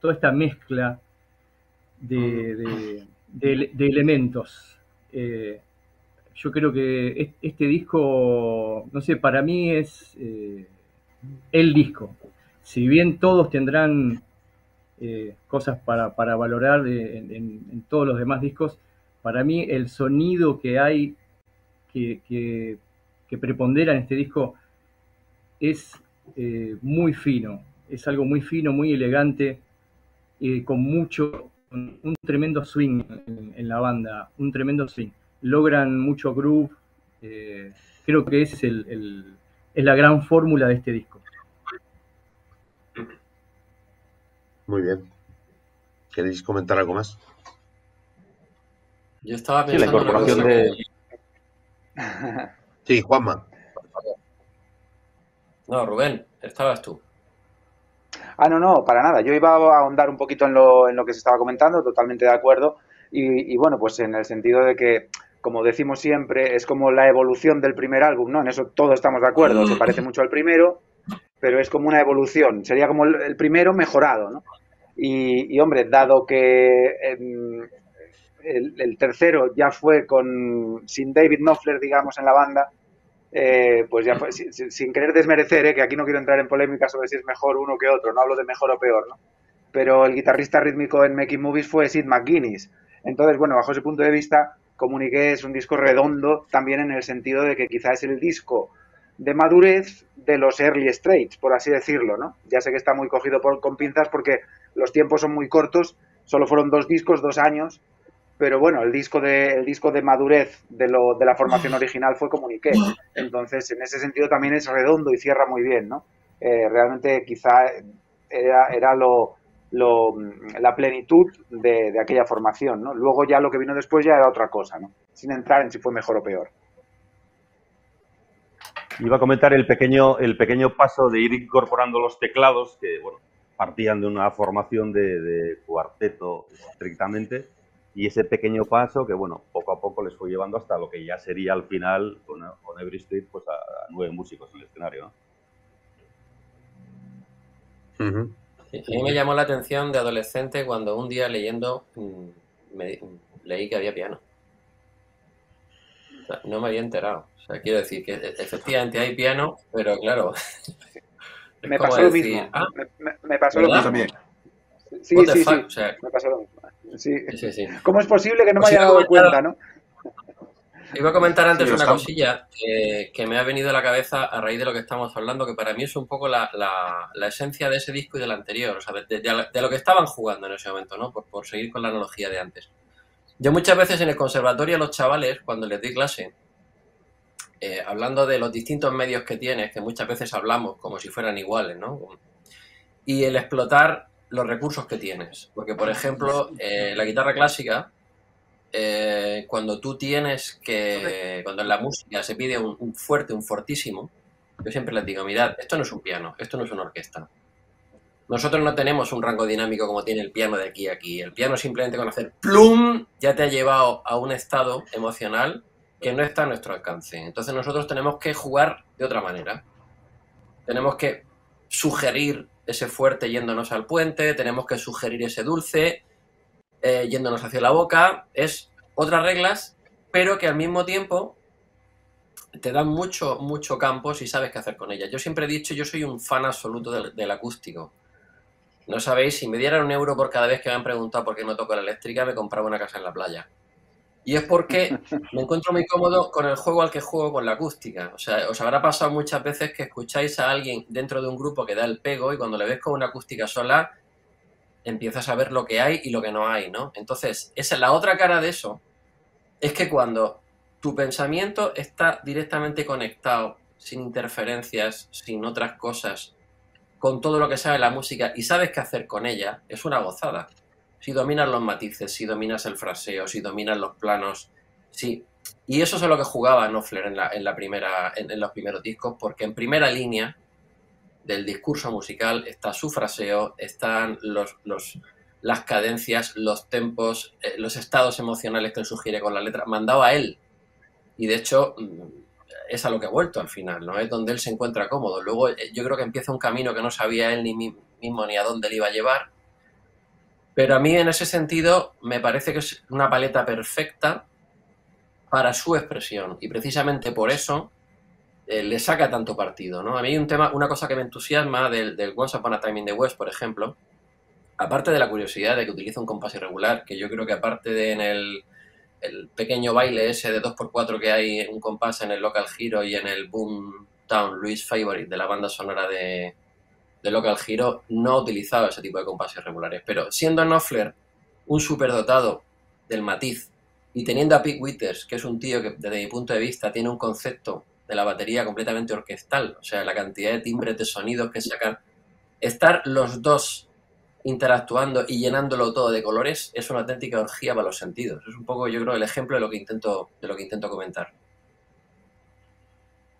toda 0.00 0.14
esta 0.14 0.32
mezcla 0.32 1.00
de, 2.00 3.04
elementos. 3.78 4.78
yo 5.12 6.50
creo 6.52 6.72
que 6.72 7.32
este 7.42 7.64
disco, 7.66 8.88
no 8.92 9.00
sé, 9.00 9.16
para 9.16 9.42
mí 9.42 9.70
es 9.70 10.16
el 11.52 11.72
disco. 11.74 12.14
Si 12.62 12.88
bien 12.88 13.18
todos 13.18 13.50
tendrán 13.50 14.22
eh, 15.00 15.34
cosas 15.48 15.78
para, 15.84 16.08
valorar 16.08 16.86
en, 16.86 17.84
todos 17.88 18.06
los 18.06 18.18
demás 18.18 18.40
discos, 18.40 18.78
para 19.22 19.44
mí 19.44 19.66
el 19.68 19.88
sonido 19.88 20.60
que 20.60 20.78
hay 20.78 21.14
que, 21.92 22.20
que, 22.28 22.78
prepondera 23.38 23.92
en 23.92 23.98
este 23.98 24.14
disco 24.14 24.54
es 25.58 25.92
eh, 26.36 26.76
muy 26.82 27.12
fino, 27.12 27.60
es 27.88 28.06
algo 28.06 28.24
muy 28.24 28.40
fino, 28.40 28.72
muy 28.72 28.92
elegante, 28.92 29.58
eh, 30.40 30.62
con 30.62 30.80
mucho, 30.80 31.50
un 31.72 32.14
tremendo 32.24 32.64
swing 32.64 33.02
en, 33.56 33.68
la 33.68 33.80
banda, 33.80 34.30
un 34.38 34.52
tremendo 34.52 34.86
swing. 34.86 35.10
Logran 35.42 35.98
mucho 35.98 36.32
groove, 36.32 36.70
creo 37.20 38.24
que 38.24 38.42
es 38.42 38.62
el 38.62 39.34
es 39.74 39.84
la 39.84 39.94
gran 39.94 40.22
fórmula 40.22 40.68
de 40.68 40.74
este 40.74 40.92
disco. 40.92 41.20
Muy 44.66 44.82
bien. 44.82 45.10
¿Queréis 46.14 46.42
comentar 46.42 46.78
algo 46.78 46.94
más? 46.94 47.18
Yo 49.22 49.36
estaba 49.36 49.66
pensando 49.66 49.86
sí, 49.86 49.92
la 49.92 50.02
incorporación 50.02 50.46
de... 50.46 50.86
sí, 52.84 53.00
Juanma. 53.02 53.46
No, 55.66 55.86
Rubén, 55.86 56.24
estabas 56.42 56.82
tú. 56.82 57.00
Ah, 58.36 58.48
no, 58.48 58.58
no, 58.58 58.84
para 58.84 59.02
nada. 59.02 59.22
Yo 59.22 59.32
iba 59.32 59.50
a 59.50 59.78
ahondar 59.80 60.08
un 60.10 60.16
poquito 60.16 60.44
en 60.44 60.54
lo, 60.54 60.88
en 60.88 60.96
lo 60.96 61.04
que 61.04 61.12
se 61.12 61.18
estaba 61.18 61.38
comentando, 61.38 61.82
totalmente 61.82 62.24
de 62.24 62.32
acuerdo. 62.32 62.78
y, 63.10 63.56
bueno, 63.56 63.78
pues 63.78 63.98
en 64.00 64.14
el 64.14 64.24
sentido 64.24 64.64
de 64.64 64.76
que 64.76 65.08
como 65.44 65.62
decimos 65.62 66.00
siempre, 66.00 66.56
es 66.56 66.64
como 66.64 66.90
la 66.90 67.06
evolución 67.06 67.60
del 67.60 67.74
primer 67.74 68.02
álbum, 68.02 68.32
¿no? 68.32 68.40
En 68.40 68.48
eso 68.48 68.72
todos 68.74 68.94
estamos 68.94 69.20
de 69.20 69.28
acuerdo, 69.28 69.66
se 69.66 69.76
parece 69.76 70.00
mucho 70.00 70.22
al 70.22 70.30
primero, 70.30 70.80
pero 71.38 71.60
es 71.60 71.68
como 71.68 71.86
una 71.86 72.00
evolución, 72.00 72.64
sería 72.64 72.88
como 72.88 73.04
el, 73.04 73.36
primero 73.36 73.74
mejorado, 73.74 74.30
¿no? 74.30 74.42
Y, 74.96 75.60
hombre, 75.60 75.84
dado 75.84 76.24
que 76.24 76.96
em, 77.02 77.60
el, 78.42 78.96
tercero 78.96 79.54
ya 79.54 79.70
fue 79.70 80.06
con 80.06 80.80
sin 80.86 81.12
David 81.12 81.40
Knopfler, 81.40 81.78
digamos, 81.78 82.16
en 82.16 82.24
la 82.24 82.32
banda, 82.32 82.70
eh, 83.30 83.84
pues 83.90 84.06
ya 84.06 84.14
fue, 84.14 84.32
sin, 84.32 84.94
querer 84.94 85.12
desmerecer, 85.12 85.66
¿eh? 85.66 85.74
que 85.74 85.82
aquí 85.82 85.94
no 85.94 86.04
quiero 86.04 86.20
entrar 86.20 86.40
en 86.40 86.48
polémica 86.48 86.88
sobre 86.88 87.06
si 87.06 87.16
es 87.16 87.24
mejor 87.26 87.58
uno 87.58 87.76
que 87.78 87.90
otro, 87.90 88.14
no 88.14 88.22
hablo 88.22 88.34
de 88.34 88.44
mejor 88.44 88.70
o 88.70 88.78
peor, 88.78 89.06
¿no? 89.10 89.16
Pero 89.72 90.06
el 90.06 90.14
guitarrista 90.14 90.58
rítmico 90.60 91.04
en 91.04 91.14
Making 91.14 91.42
Movies 91.42 91.68
fue 91.68 91.90
Sid 91.90 92.06
McGuinness. 92.06 92.70
Entonces, 93.04 93.36
bueno, 93.36 93.56
bajo 93.56 93.72
ese 93.72 93.82
punto 93.82 94.02
de 94.02 94.10
vista, 94.10 94.56
Comuniqué 94.76 95.32
es 95.32 95.44
un 95.44 95.52
disco 95.52 95.76
redondo 95.76 96.46
también 96.50 96.80
en 96.80 96.92
el 96.92 97.02
sentido 97.02 97.42
de 97.42 97.56
que 97.56 97.68
quizá 97.68 97.92
es 97.92 98.02
el 98.02 98.18
disco 98.18 98.70
de 99.18 99.34
madurez 99.34 100.04
de 100.16 100.38
los 100.38 100.58
early 100.60 100.92
straights, 100.92 101.36
por 101.36 101.54
así 101.54 101.70
decirlo, 101.70 102.16
¿no? 102.16 102.34
Ya 102.50 102.60
sé 102.60 102.70
que 102.70 102.76
está 102.76 102.94
muy 102.94 103.08
cogido 103.08 103.40
por, 103.40 103.60
con 103.60 103.76
pinzas 103.76 104.08
porque 104.08 104.40
los 104.74 104.92
tiempos 104.92 105.20
son 105.20 105.34
muy 105.34 105.48
cortos, 105.48 105.96
solo 106.24 106.46
fueron 106.46 106.70
dos 106.70 106.88
discos, 106.88 107.22
dos 107.22 107.38
años, 107.38 107.80
pero 108.36 108.58
bueno, 108.58 108.82
el 108.82 108.90
disco 108.90 109.20
de, 109.20 109.54
el 109.54 109.64
disco 109.64 109.92
de 109.92 110.02
madurez 110.02 110.64
de, 110.68 110.88
lo, 110.88 111.16
de 111.16 111.24
la 111.24 111.36
formación 111.36 111.74
original 111.74 112.16
fue 112.16 112.28
Comuniqué. 112.28 112.72
Entonces, 113.14 113.70
en 113.70 113.82
ese 113.82 114.00
sentido 114.00 114.28
también 114.28 114.54
es 114.54 114.66
redondo 114.66 115.12
y 115.12 115.18
cierra 115.18 115.46
muy 115.46 115.62
bien, 115.62 115.88
¿no? 115.88 116.04
Eh, 116.40 116.68
realmente 116.68 117.22
quizá 117.24 117.66
era, 118.28 118.66
era 118.74 118.96
lo, 118.96 119.36
la 119.74 120.74
plenitud 120.74 121.26
de, 121.50 121.98
aquella 122.00 122.24
formación, 122.24 122.82
¿no? 122.82 122.94
Luego 122.94 123.24
ya 123.24 123.40
lo 123.40 123.50
que 123.50 123.58
vino 123.58 123.74
después 123.74 124.04
ya 124.04 124.14
era 124.14 124.28
otra 124.28 124.48
cosa, 124.48 124.78
¿no? 124.78 124.90
Sin 125.12 125.32
entrar 125.32 125.62
en 125.62 125.70
si 125.70 125.78
fue 125.78 125.92
mejor 125.92 126.18
o 126.18 126.22
peor. 126.22 126.48
Iba 129.00 129.16
a 129.16 129.18
comentar 129.18 129.52
el 129.52 129.66
pequeño, 129.66 130.18
el 130.18 130.36
pequeño 130.36 130.76
paso 130.76 131.08
de 131.08 131.20
ir 131.20 131.32
incorporando 131.32 131.98
los 131.98 132.18
teclados, 132.20 132.78
que 132.80 133.00
bueno, 133.00 133.18
partían 133.56 134.00
de 134.00 134.06
una 134.06 134.30
formación 134.30 134.92
de, 134.92 135.58
cuarteto 135.66 136.46
estrictamente, 136.70 137.48
y 137.96 138.06
ese 138.06 138.24
pequeño 138.24 138.64
paso 138.64 139.06
que 139.06 139.14
bueno, 139.14 139.42
poco 139.52 139.72
a 139.72 139.80
poco 139.80 140.04
les 140.04 140.16
fue 140.16 140.30
llevando 140.30 140.56
hasta 140.56 140.78
lo 140.78 140.88
que 140.90 141.04
ya 141.04 141.18
sería 141.18 141.52
al 141.52 141.64
final 141.64 142.18
con, 142.26 142.42
Every 142.80 142.98
Street, 142.98 143.24
pues 143.30 143.44
a, 143.48 143.86
nueve 143.90 144.12
músicos 144.12 144.50
en 144.52 144.60
el 144.60 144.66
escenario. 144.66 145.12
¿no? 147.98 148.34
A 148.78 148.90
mí 148.90 149.02
me 149.02 149.14
llamó 149.14 149.34
la 149.34 149.42
atención 149.42 149.92
de 149.92 149.98
adolescente 149.98 150.64
cuando 150.64 150.96
un 150.96 151.08
día 151.08 151.28
leyendo 151.28 151.84
mm, 151.94 152.28
leí 153.44 153.68
que 153.68 153.76
había 153.76 153.94
piano. 153.94 154.20
no 156.44 156.60
me 156.60 156.68
había 156.68 156.80
enterado. 156.80 157.26
O 157.36 157.46
sea, 157.46 157.60
quiero 157.60 157.78
decir 157.78 158.04
que 158.04 158.14
e, 158.14 158.34
efectivamente 158.38 158.98
hay 158.98 159.14
piano, 159.14 159.58
pero 159.72 159.98
claro. 159.98 160.32
me 161.62 161.78
pasó 161.78 162.02
lo 162.02 162.10
mismo. 162.10 162.48
Ah, 162.52 162.66
me, 163.22 163.38
pasó 163.38 163.60
lo 163.60 163.68
mismo. 163.68 163.82
También. 163.82 164.08
Sí, 165.02 165.16
sí, 165.26 165.44
sí. 165.44 165.80
me 166.02 166.10
pasó 166.10 166.30
lo 166.30 166.38
mismo. 166.38 166.54
Sí. 166.96 167.26
Sí, 167.36 167.66
¿Cómo 167.82 168.00
es 168.00 168.06
posible 168.06 168.44
que 168.44 168.52
no 168.52 168.60
me 168.60 168.68
haya 168.68 168.82
dado 168.82 169.04
cuenta, 169.06 169.42
no? 169.42 169.56
Iba 170.94 171.10
a 171.10 171.12
comentar 171.12 171.48
antes 171.48 171.70
una 171.70 171.86
cosilla 171.86 172.48
que, 172.52 173.26
me 173.26 173.38
ha 173.38 173.42
venido 173.42 173.70
a 173.70 173.72
la 173.72 173.82
cabeza 173.82 174.24
a 174.24 174.40
raíz 174.40 174.58
de 174.58 174.64
lo 174.64 174.72
que 174.72 174.80
estamos 174.80 175.16
hablando, 175.16 175.46
que 175.46 175.54
para 175.54 175.72
mí 175.72 175.84
es 175.84 175.96
un 175.96 176.06
poco 176.06 176.28
la, 176.28 176.50
esencia 177.26 177.70
de 177.70 177.76
ese 177.76 177.92
disco 177.92 178.18
y 178.18 178.20
del 178.20 178.30
anterior, 178.30 178.76
o 178.76 178.80
sea, 178.80 178.94
de, 178.94 179.60
lo 179.62 179.70
que 179.70 179.76
estaban 179.76 180.06
jugando 180.06 180.46
en 180.46 180.54
ese 180.54 180.68
momento, 180.68 180.96
¿no? 180.96 181.12
Por, 181.12 181.46
seguir 181.46 181.72
con 181.72 181.82
la 181.82 181.88
analogía 181.88 182.28
de 182.28 182.38
antes. 182.38 182.70
Yo 183.38 183.50
muchas 183.50 183.76
veces 183.76 184.00
en 184.00 184.08
el 184.08 184.16
conservatorio 184.16 184.76
a 184.76 184.78
los 184.78 184.90
chavales, 184.90 185.40
cuando 185.44 185.66
les 185.66 185.80
doy 185.80 185.94
clase, 185.94 186.34
eh, 187.60 187.82
hablando 187.84 188.26
de 188.26 188.38
los 188.38 188.52
distintos 188.52 188.92
medios 188.92 189.22
que 189.24 189.36
tienes, 189.36 189.72
que 189.72 189.80
muchas 189.80 190.06
veces 190.06 190.32
hablamos 190.34 190.76
como 190.78 190.98
si 190.98 191.08
fueran 191.08 191.36
iguales, 191.38 191.76
¿no? 191.76 192.00
Y 193.04 193.24
el 193.24 193.36
explotar 193.36 194.08
los 194.28 194.46
recursos 194.46 194.86
que 194.86 194.98
tienes. 194.98 195.50
Porque, 195.54 195.74
por 195.74 195.88
ejemplo, 195.88 196.50
eh, 196.58 196.94
la 196.96 197.04
guitarra 197.04 197.34
clásica 197.34 197.90
eh, 198.76 199.44
cuando 199.46 199.78
tú 199.78 199.96
tienes 199.96 200.58
que, 200.60 201.42
cuando 201.44 201.62
en 201.62 201.68
la 201.68 201.78
música 201.78 202.24
se 202.24 202.34
pide 202.34 202.58
un, 202.58 202.92
fuerte, 202.92 203.32
un 203.32 203.44
fortísimo, 203.44 204.10
yo 204.64 204.72
siempre 204.72 204.92
les 204.92 205.06
digo, 205.06 205.24
mirad, 205.24 205.54
esto 205.60 205.76
no 205.76 205.84
es 205.84 205.92
un 205.92 206.00
piano, 206.00 206.34
esto 206.38 206.56
no 206.56 206.64
es 206.64 206.72
una 206.72 206.82
orquesta. 206.82 207.28
Nosotros 208.26 208.64
no 208.64 208.74
tenemos 208.74 209.12
un 209.12 209.22
rango 209.22 209.46
dinámico 209.46 209.86
como 209.86 210.02
tiene 210.02 210.22
el 210.22 210.32
piano 210.32 210.56
de 210.56 210.68
aquí 210.68 210.88
a 210.88 210.94
aquí. 210.94 211.20
El 211.20 211.32
piano 211.32 211.56
simplemente 211.56 211.96
con 211.96 212.08
hacer 212.08 212.32
plum 212.40 213.06
ya 213.20 213.36
te 213.36 213.44
ha 213.44 213.46
llevado 213.46 214.02
a 214.04 214.18
un 214.18 214.32
estado 214.32 214.82
emocional 214.90 215.62
que 216.00 216.12
no 216.12 216.24
está 216.24 216.42
a 216.42 216.46
nuestro 216.46 216.74
alcance. 216.74 217.18
Entonces 217.18 217.54
nosotros 217.54 217.86
tenemos 217.86 218.18
que 218.18 218.34
jugar 218.34 218.84
de 218.98 219.04
otra 219.04 219.20
manera. 219.20 219.62
Tenemos 220.66 220.96
que 220.96 221.22
sugerir 221.68 222.48
ese 222.66 222.88
fuerte 222.88 223.30
yéndonos 223.30 223.70
al 223.70 223.86
puente, 223.86 224.34
tenemos 224.34 224.66
que 224.66 224.78
sugerir 224.78 225.22
ese 225.22 225.44
dulce 225.44 226.02
eh, 226.86 227.08
yéndonos 227.08 227.42
hacia 227.42 227.62
la 227.62 227.70
boca. 227.70 228.26
Es 228.34 228.70
otras 228.94 229.22
reglas, 229.22 229.74
pero 230.12 230.36
que 230.36 230.46
al 230.46 230.54
mismo 230.54 230.84
tiempo 230.84 231.34
te 232.60 232.72
dan 232.72 232.88
mucho, 232.88 233.38
mucho 233.40 233.78
campo 233.78 234.12
si 234.12 234.26
sabes 234.26 234.52
qué 234.52 234.58
hacer 234.58 234.76
con 234.76 234.92
ellas. 234.92 235.10
Yo 235.10 235.18
siempre 235.18 235.46
he 235.46 235.48
dicho, 235.48 235.72
yo 235.72 235.86
soy 235.86 236.04
un 236.04 236.20
fan 236.20 236.44
absoluto 236.44 237.10
del, 237.10 237.30
acústico. 237.30 237.90
No 238.86 239.00
sabéis, 239.00 239.38
si 239.38 239.48
me 239.48 239.56
dieran 239.56 239.82
un 239.82 239.92
euro 239.92 240.14
por 240.14 240.28
cada 240.28 240.46
vez 240.46 240.60
que 240.60 240.68
me 240.68 240.74
han 240.74 240.84
preguntado 240.84 241.24
por 241.24 241.34
qué 241.34 241.42
no 241.42 241.56
toco 241.56 241.74
la 241.74 241.80
eléctrica, 241.80 242.26
me 242.26 242.34
compraba 242.34 242.66
una 242.66 242.78
casa 242.78 242.98
en 242.98 243.04
la 243.04 243.14
playa. 243.14 243.48
Y 244.26 244.36
es 244.36 244.42
porque 244.42 244.98
me 245.32 245.40
encuentro 245.40 245.72
muy 245.72 245.86
cómodo 245.86 246.30
con 246.30 246.44
el 246.44 246.56
juego 246.56 246.82
al 246.82 246.90
que 246.90 247.00
juego 247.00 247.32
con 247.32 247.46
la 247.46 247.52
acústica. 247.52 248.12
O 248.14 248.18
sea, 248.18 248.46
os 248.50 248.60
habrá 248.60 248.82
pasado 248.82 249.10
muchas 249.10 249.42
veces 249.42 249.72
que 249.72 249.84
escucháis 249.84 250.38
a 250.38 250.50
alguien 250.50 250.84
dentro 250.90 251.22
de 251.22 251.28
un 251.28 251.36
grupo 251.36 251.64
que 251.64 251.74
da 251.74 251.86
el 251.86 252.00
pego 252.00 252.30
y 252.34 252.36
cuando 252.36 252.58
le 252.58 252.66
ves 252.66 252.78
con 252.78 252.92
una 252.92 253.06
acústica 253.06 253.46
sola, 253.46 253.90
empiezas 254.84 255.28
a 255.28 255.34
ver 255.34 255.52
lo 255.52 255.64
que 255.64 255.80
hay 255.80 256.00
y 256.04 256.10
lo 256.10 256.22
que 256.22 256.32
no 256.32 256.46
hay, 256.46 256.70
¿no? 256.70 256.92
Entonces, 256.94 257.52
esa 257.56 257.74
es 257.74 257.80
la 257.80 257.92
otra 257.92 258.16
cara 258.16 258.40
de 258.40 258.50
eso. 258.50 258.80
Es 259.60 259.72
que 259.72 259.88
cuando 259.88 260.40
tu 260.80 260.94
pensamiento 260.94 261.74
está 261.74 262.20
directamente 262.24 262.84
conectado, 262.84 263.56
sin 263.78 264.00
interferencias, 264.00 265.08
sin 265.10 265.44
otras 265.44 265.78
cosas, 265.78 266.34
con 266.98 267.20
todo 267.20 267.38
lo 267.38 267.48
que 267.48 267.56
sabe 267.56 267.78
la 267.78 267.90
música 267.90 268.32
y 268.34 268.42
sabes 268.42 268.70
qué 268.70 268.80
hacer 268.80 269.06
con 269.06 269.26
ella, 269.26 269.62
es 269.68 269.84
una 269.84 269.98
gozada 270.00 270.48
si 271.04 271.12
dominas 271.12 271.46
los 271.50 271.60
matices, 271.60 272.10
si 272.14 272.24
dominas 272.24 272.64
el 272.64 272.78
fraseo, 272.78 273.28
si 273.28 273.42
dominas 273.42 273.76
los 273.76 273.94
planos, 273.96 274.50
sí. 274.90 275.22
Y 275.66 275.82
eso 275.82 275.96
es 275.96 276.02
lo 276.02 276.16
que 276.16 276.24
jugaba 276.24 276.66
Knopfler 276.66 277.04
en, 277.04 277.16
la, 277.16 277.28
en, 277.28 277.44
la 277.44 277.54
primera, 277.54 278.14
en, 278.16 278.40
los 278.40 278.52
primeros 278.52 278.82
discos, 278.82 279.16
porque 279.20 279.44
en 279.44 279.52
primera 279.52 279.90
línea 279.90 280.34
del 281.24 281.44
discurso 281.44 281.90
musical 281.90 282.44
está 282.46 282.72
su 282.72 282.90
fraseo, 282.90 283.54
están 283.58 284.18
los, 284.22 284.56
los 284.64 284.98
las 285.40 285.64
cadencias, 285.64 286.36
los 286.36 286.70
tempos, 286.70 287.34
eh, 287.42 287.56
los 287.58 287.76
estados 287.76 288.18
emocionales 288.18 288.72
que 288.72 288.80
él 288.80 288.86
sugiere 288.86 289.20
con 289.20 289.34
la 289.34 289.42
letra, 289.42 289.64
mandado 289.66 290.02
a 290.02 290.14
él. 290.14 290.38
Y 291.18 291.26
de 291.26 291.34
hecho, 291.34 291.74
mm, 291.76 292.00
es 292.70 292.84
a 292.86 292.90
lo 292.90 292.98
que 292.98 293.06
ha 293.06 293.10
vuelto 293.10 293.40
al 293.40 293.50
final, 293.50 293.84
¿no? 293.84 293.98
Es 293.98 294.08
donde 294.08 294.32
él 294.32 294.38
se 294.38 294.48
encuentra 294.48 294.88
cómodo. 294.88 295.22
Luego 295.22 295.50
eh, 295.50 295.70
yo 295.74 295.84
creo 295.84 295.98
que 295.98 296.02
empieza 296.02 296.32
un 296.32 296.38
camino 296.38 296.74
que 296.74 296.80
no 296.80 296.90
sabía 296.90 297.32
él 297.32 297.42
ni 297.42 297.54
mismo 297.54 298.26
ni 298.26 298.38
a 298.38 298.42
dónde 298.42 298.70
le 298.70 298.76
iba 298.76 298.86
a 298.86 298.90
llevar, 298.90 299.30
pero 300.54 300.76
a 300.76 300.78
mí 300.78 300.96
en 300.96 301.08
ese 301.08 301.26
sentido 301.26 301.94
me 302.00 302.20
parece 302.20 302.52
que 302.52 302.60
es 302.60 302.82
una 302.88 303.10
paleta 303.10 303.44
perfecta 303.44 304.26
para 305.28 305.52
su 305.52 305.74
expresión 305.74 306.38
y 306.40 306.48
precisamente 306.48 307.12
por 307.12 307.30
eso 307.30 307.70
eh, 308.46 308.62
le 308.62 308.78
saca 308.78 309.10
tanto 309.10 309.36
partido. 309.36 309.82
¿no? 309.82 309.96
A 309.96 310.02
mí 310.02 310.16
un 310.16 310.26
tema, 310.26 310.52
una 310.52 310.68
cosa 310.68 310.88
que 310.88 310.96
me 310.96 311.02
entusiasma 311.02 311.70
del, 311.70 311.96
del 311.96 312.12
Once 312.16 312.36
Upon 312.36 312.54
a 312.54 312.60
Time 312.60 312.80
in 312.80 312.86
the 312.86 312.92
West, 312.92 313.16
por 313.16 313.28
ejemplo, 313.28 313.76
aparte 314.56 314.90
de 314.90 314.98
la 314.98 315.08
curiosidad 315.08 315.56
de 315.56 315.64
que 315.64 315.72
utiliza 315.72 316.00
un 316.00 316.06
compás 316.06 316.34
irregular, 316.34 316.84
que 316.84 316.98
yo 316.98 317.08
creo 317.08 317.26
que 317.26 317.32
aparte 317.32 317.70
de 317.70 317.92
en 317.92 318.00
el, 318.00 318.44
el 319.00 319.28
pequeño 319.28 319.74
baile 319.74 320.10
ese 320.10 320.30
de 320.30 320.42
2x4 320.42 321.00
que 321.00 321.12
hay 321.12 321.46
un 321.48 321.60
compás 321.60 322.02
en 322.02 322.10
el 322.10 322.20
Local 322.20 322.46
Hero 322.58 322.84
y 322.84 322.94
en 322.94 323.06
el 323.06 323.28
Boom 323.28 323.86
Town 324.06 324.38
Louis 324.40 324.66
Favorite 324.66 325.08
de 325.08 325.16
la 325.16 325.26
banda 325.26 325.48
sonora 325.48 325.88
de, 325.88 326.34
de 327.02 327.10
Local 327.10 327.36
Hero 327.46 327.84
no 327.90 328.12
ha 328.12 328.22
utilizado 328.22 328.68
ese 328.68 328.82
tipo 328.82 328.98
de 328.98 329.04
compases 329.04 329.44
regulares. 329.44 329.82
Pero 329.84 330.10
siendo 330.10 330.44
Knopfler 330.44 330.94
un 331.46 331.60
superdotado 331.60 332.42
del 332.88 333.02
matiz 333.02 333.50
y 333.92 334.04
teniendo 334.04 334.34
a 334.34 334.42
Pete 334.42 334.58
Withers, 334.60 335.04
que 335.04 335.16
es 335.16 335.24
un 335.24 335.38
tío 335.38 335.62
que 335.62 335.74
desde 335.78 336.02
mi 336.02 336.06
punto 336.06 336.32
de 336.32 336.40
vista 336.40 336.72
tiene 336.72 336.88
un 336.88 336.98
concepto 336.98 337.64
de 337.86 337.94
la 337.94 338.04
batería 338.04 338.44
completamente 338.44 338.92
orquestal, 338.92 339.56
o 339.60 339.62
sea, 339.62 339.84
la 339.84 339.94
cantidad 339.94 340.32
de 340.32 340.40
timbres 340.40 340.76
de 340.78 340.84
sonidos 340.84 341.30
que 341.30 341.40
sacan, 341.40 341.78
estar 342.40 342.82
los 342.84 343.20
dos 343.22 343.68
interactuando 344.24 345.04
y 345.06 345.18
llenándolo 345.18 345.74
todo 345.74 345.90
de 345.90 346.02
colores 346.02 346.50
es 346.54 346.70
una 346.70 346.80
auténtica 346.80 347.20
orgía 347.20 347.54
para 347.54 347.66
los 347.66 347.76
sentidos. 347.76 348.24
Es 348.26 348.34
un 348.34 348.44
poco, 348.44 348.68
yo 348.68 348.80
creo, 348.80 348.94
el 348.94 349.02
ejemplo 349.02 349.36
de 349.36 349.40
lo 349.40 349.50
que 349.50 349.58
intento, 349.58 350.08
de 350.20 350.28
lo 350.28 350.36
que 350.36 350.44
intento 350.44 350.70
comentar. 350.70 351.12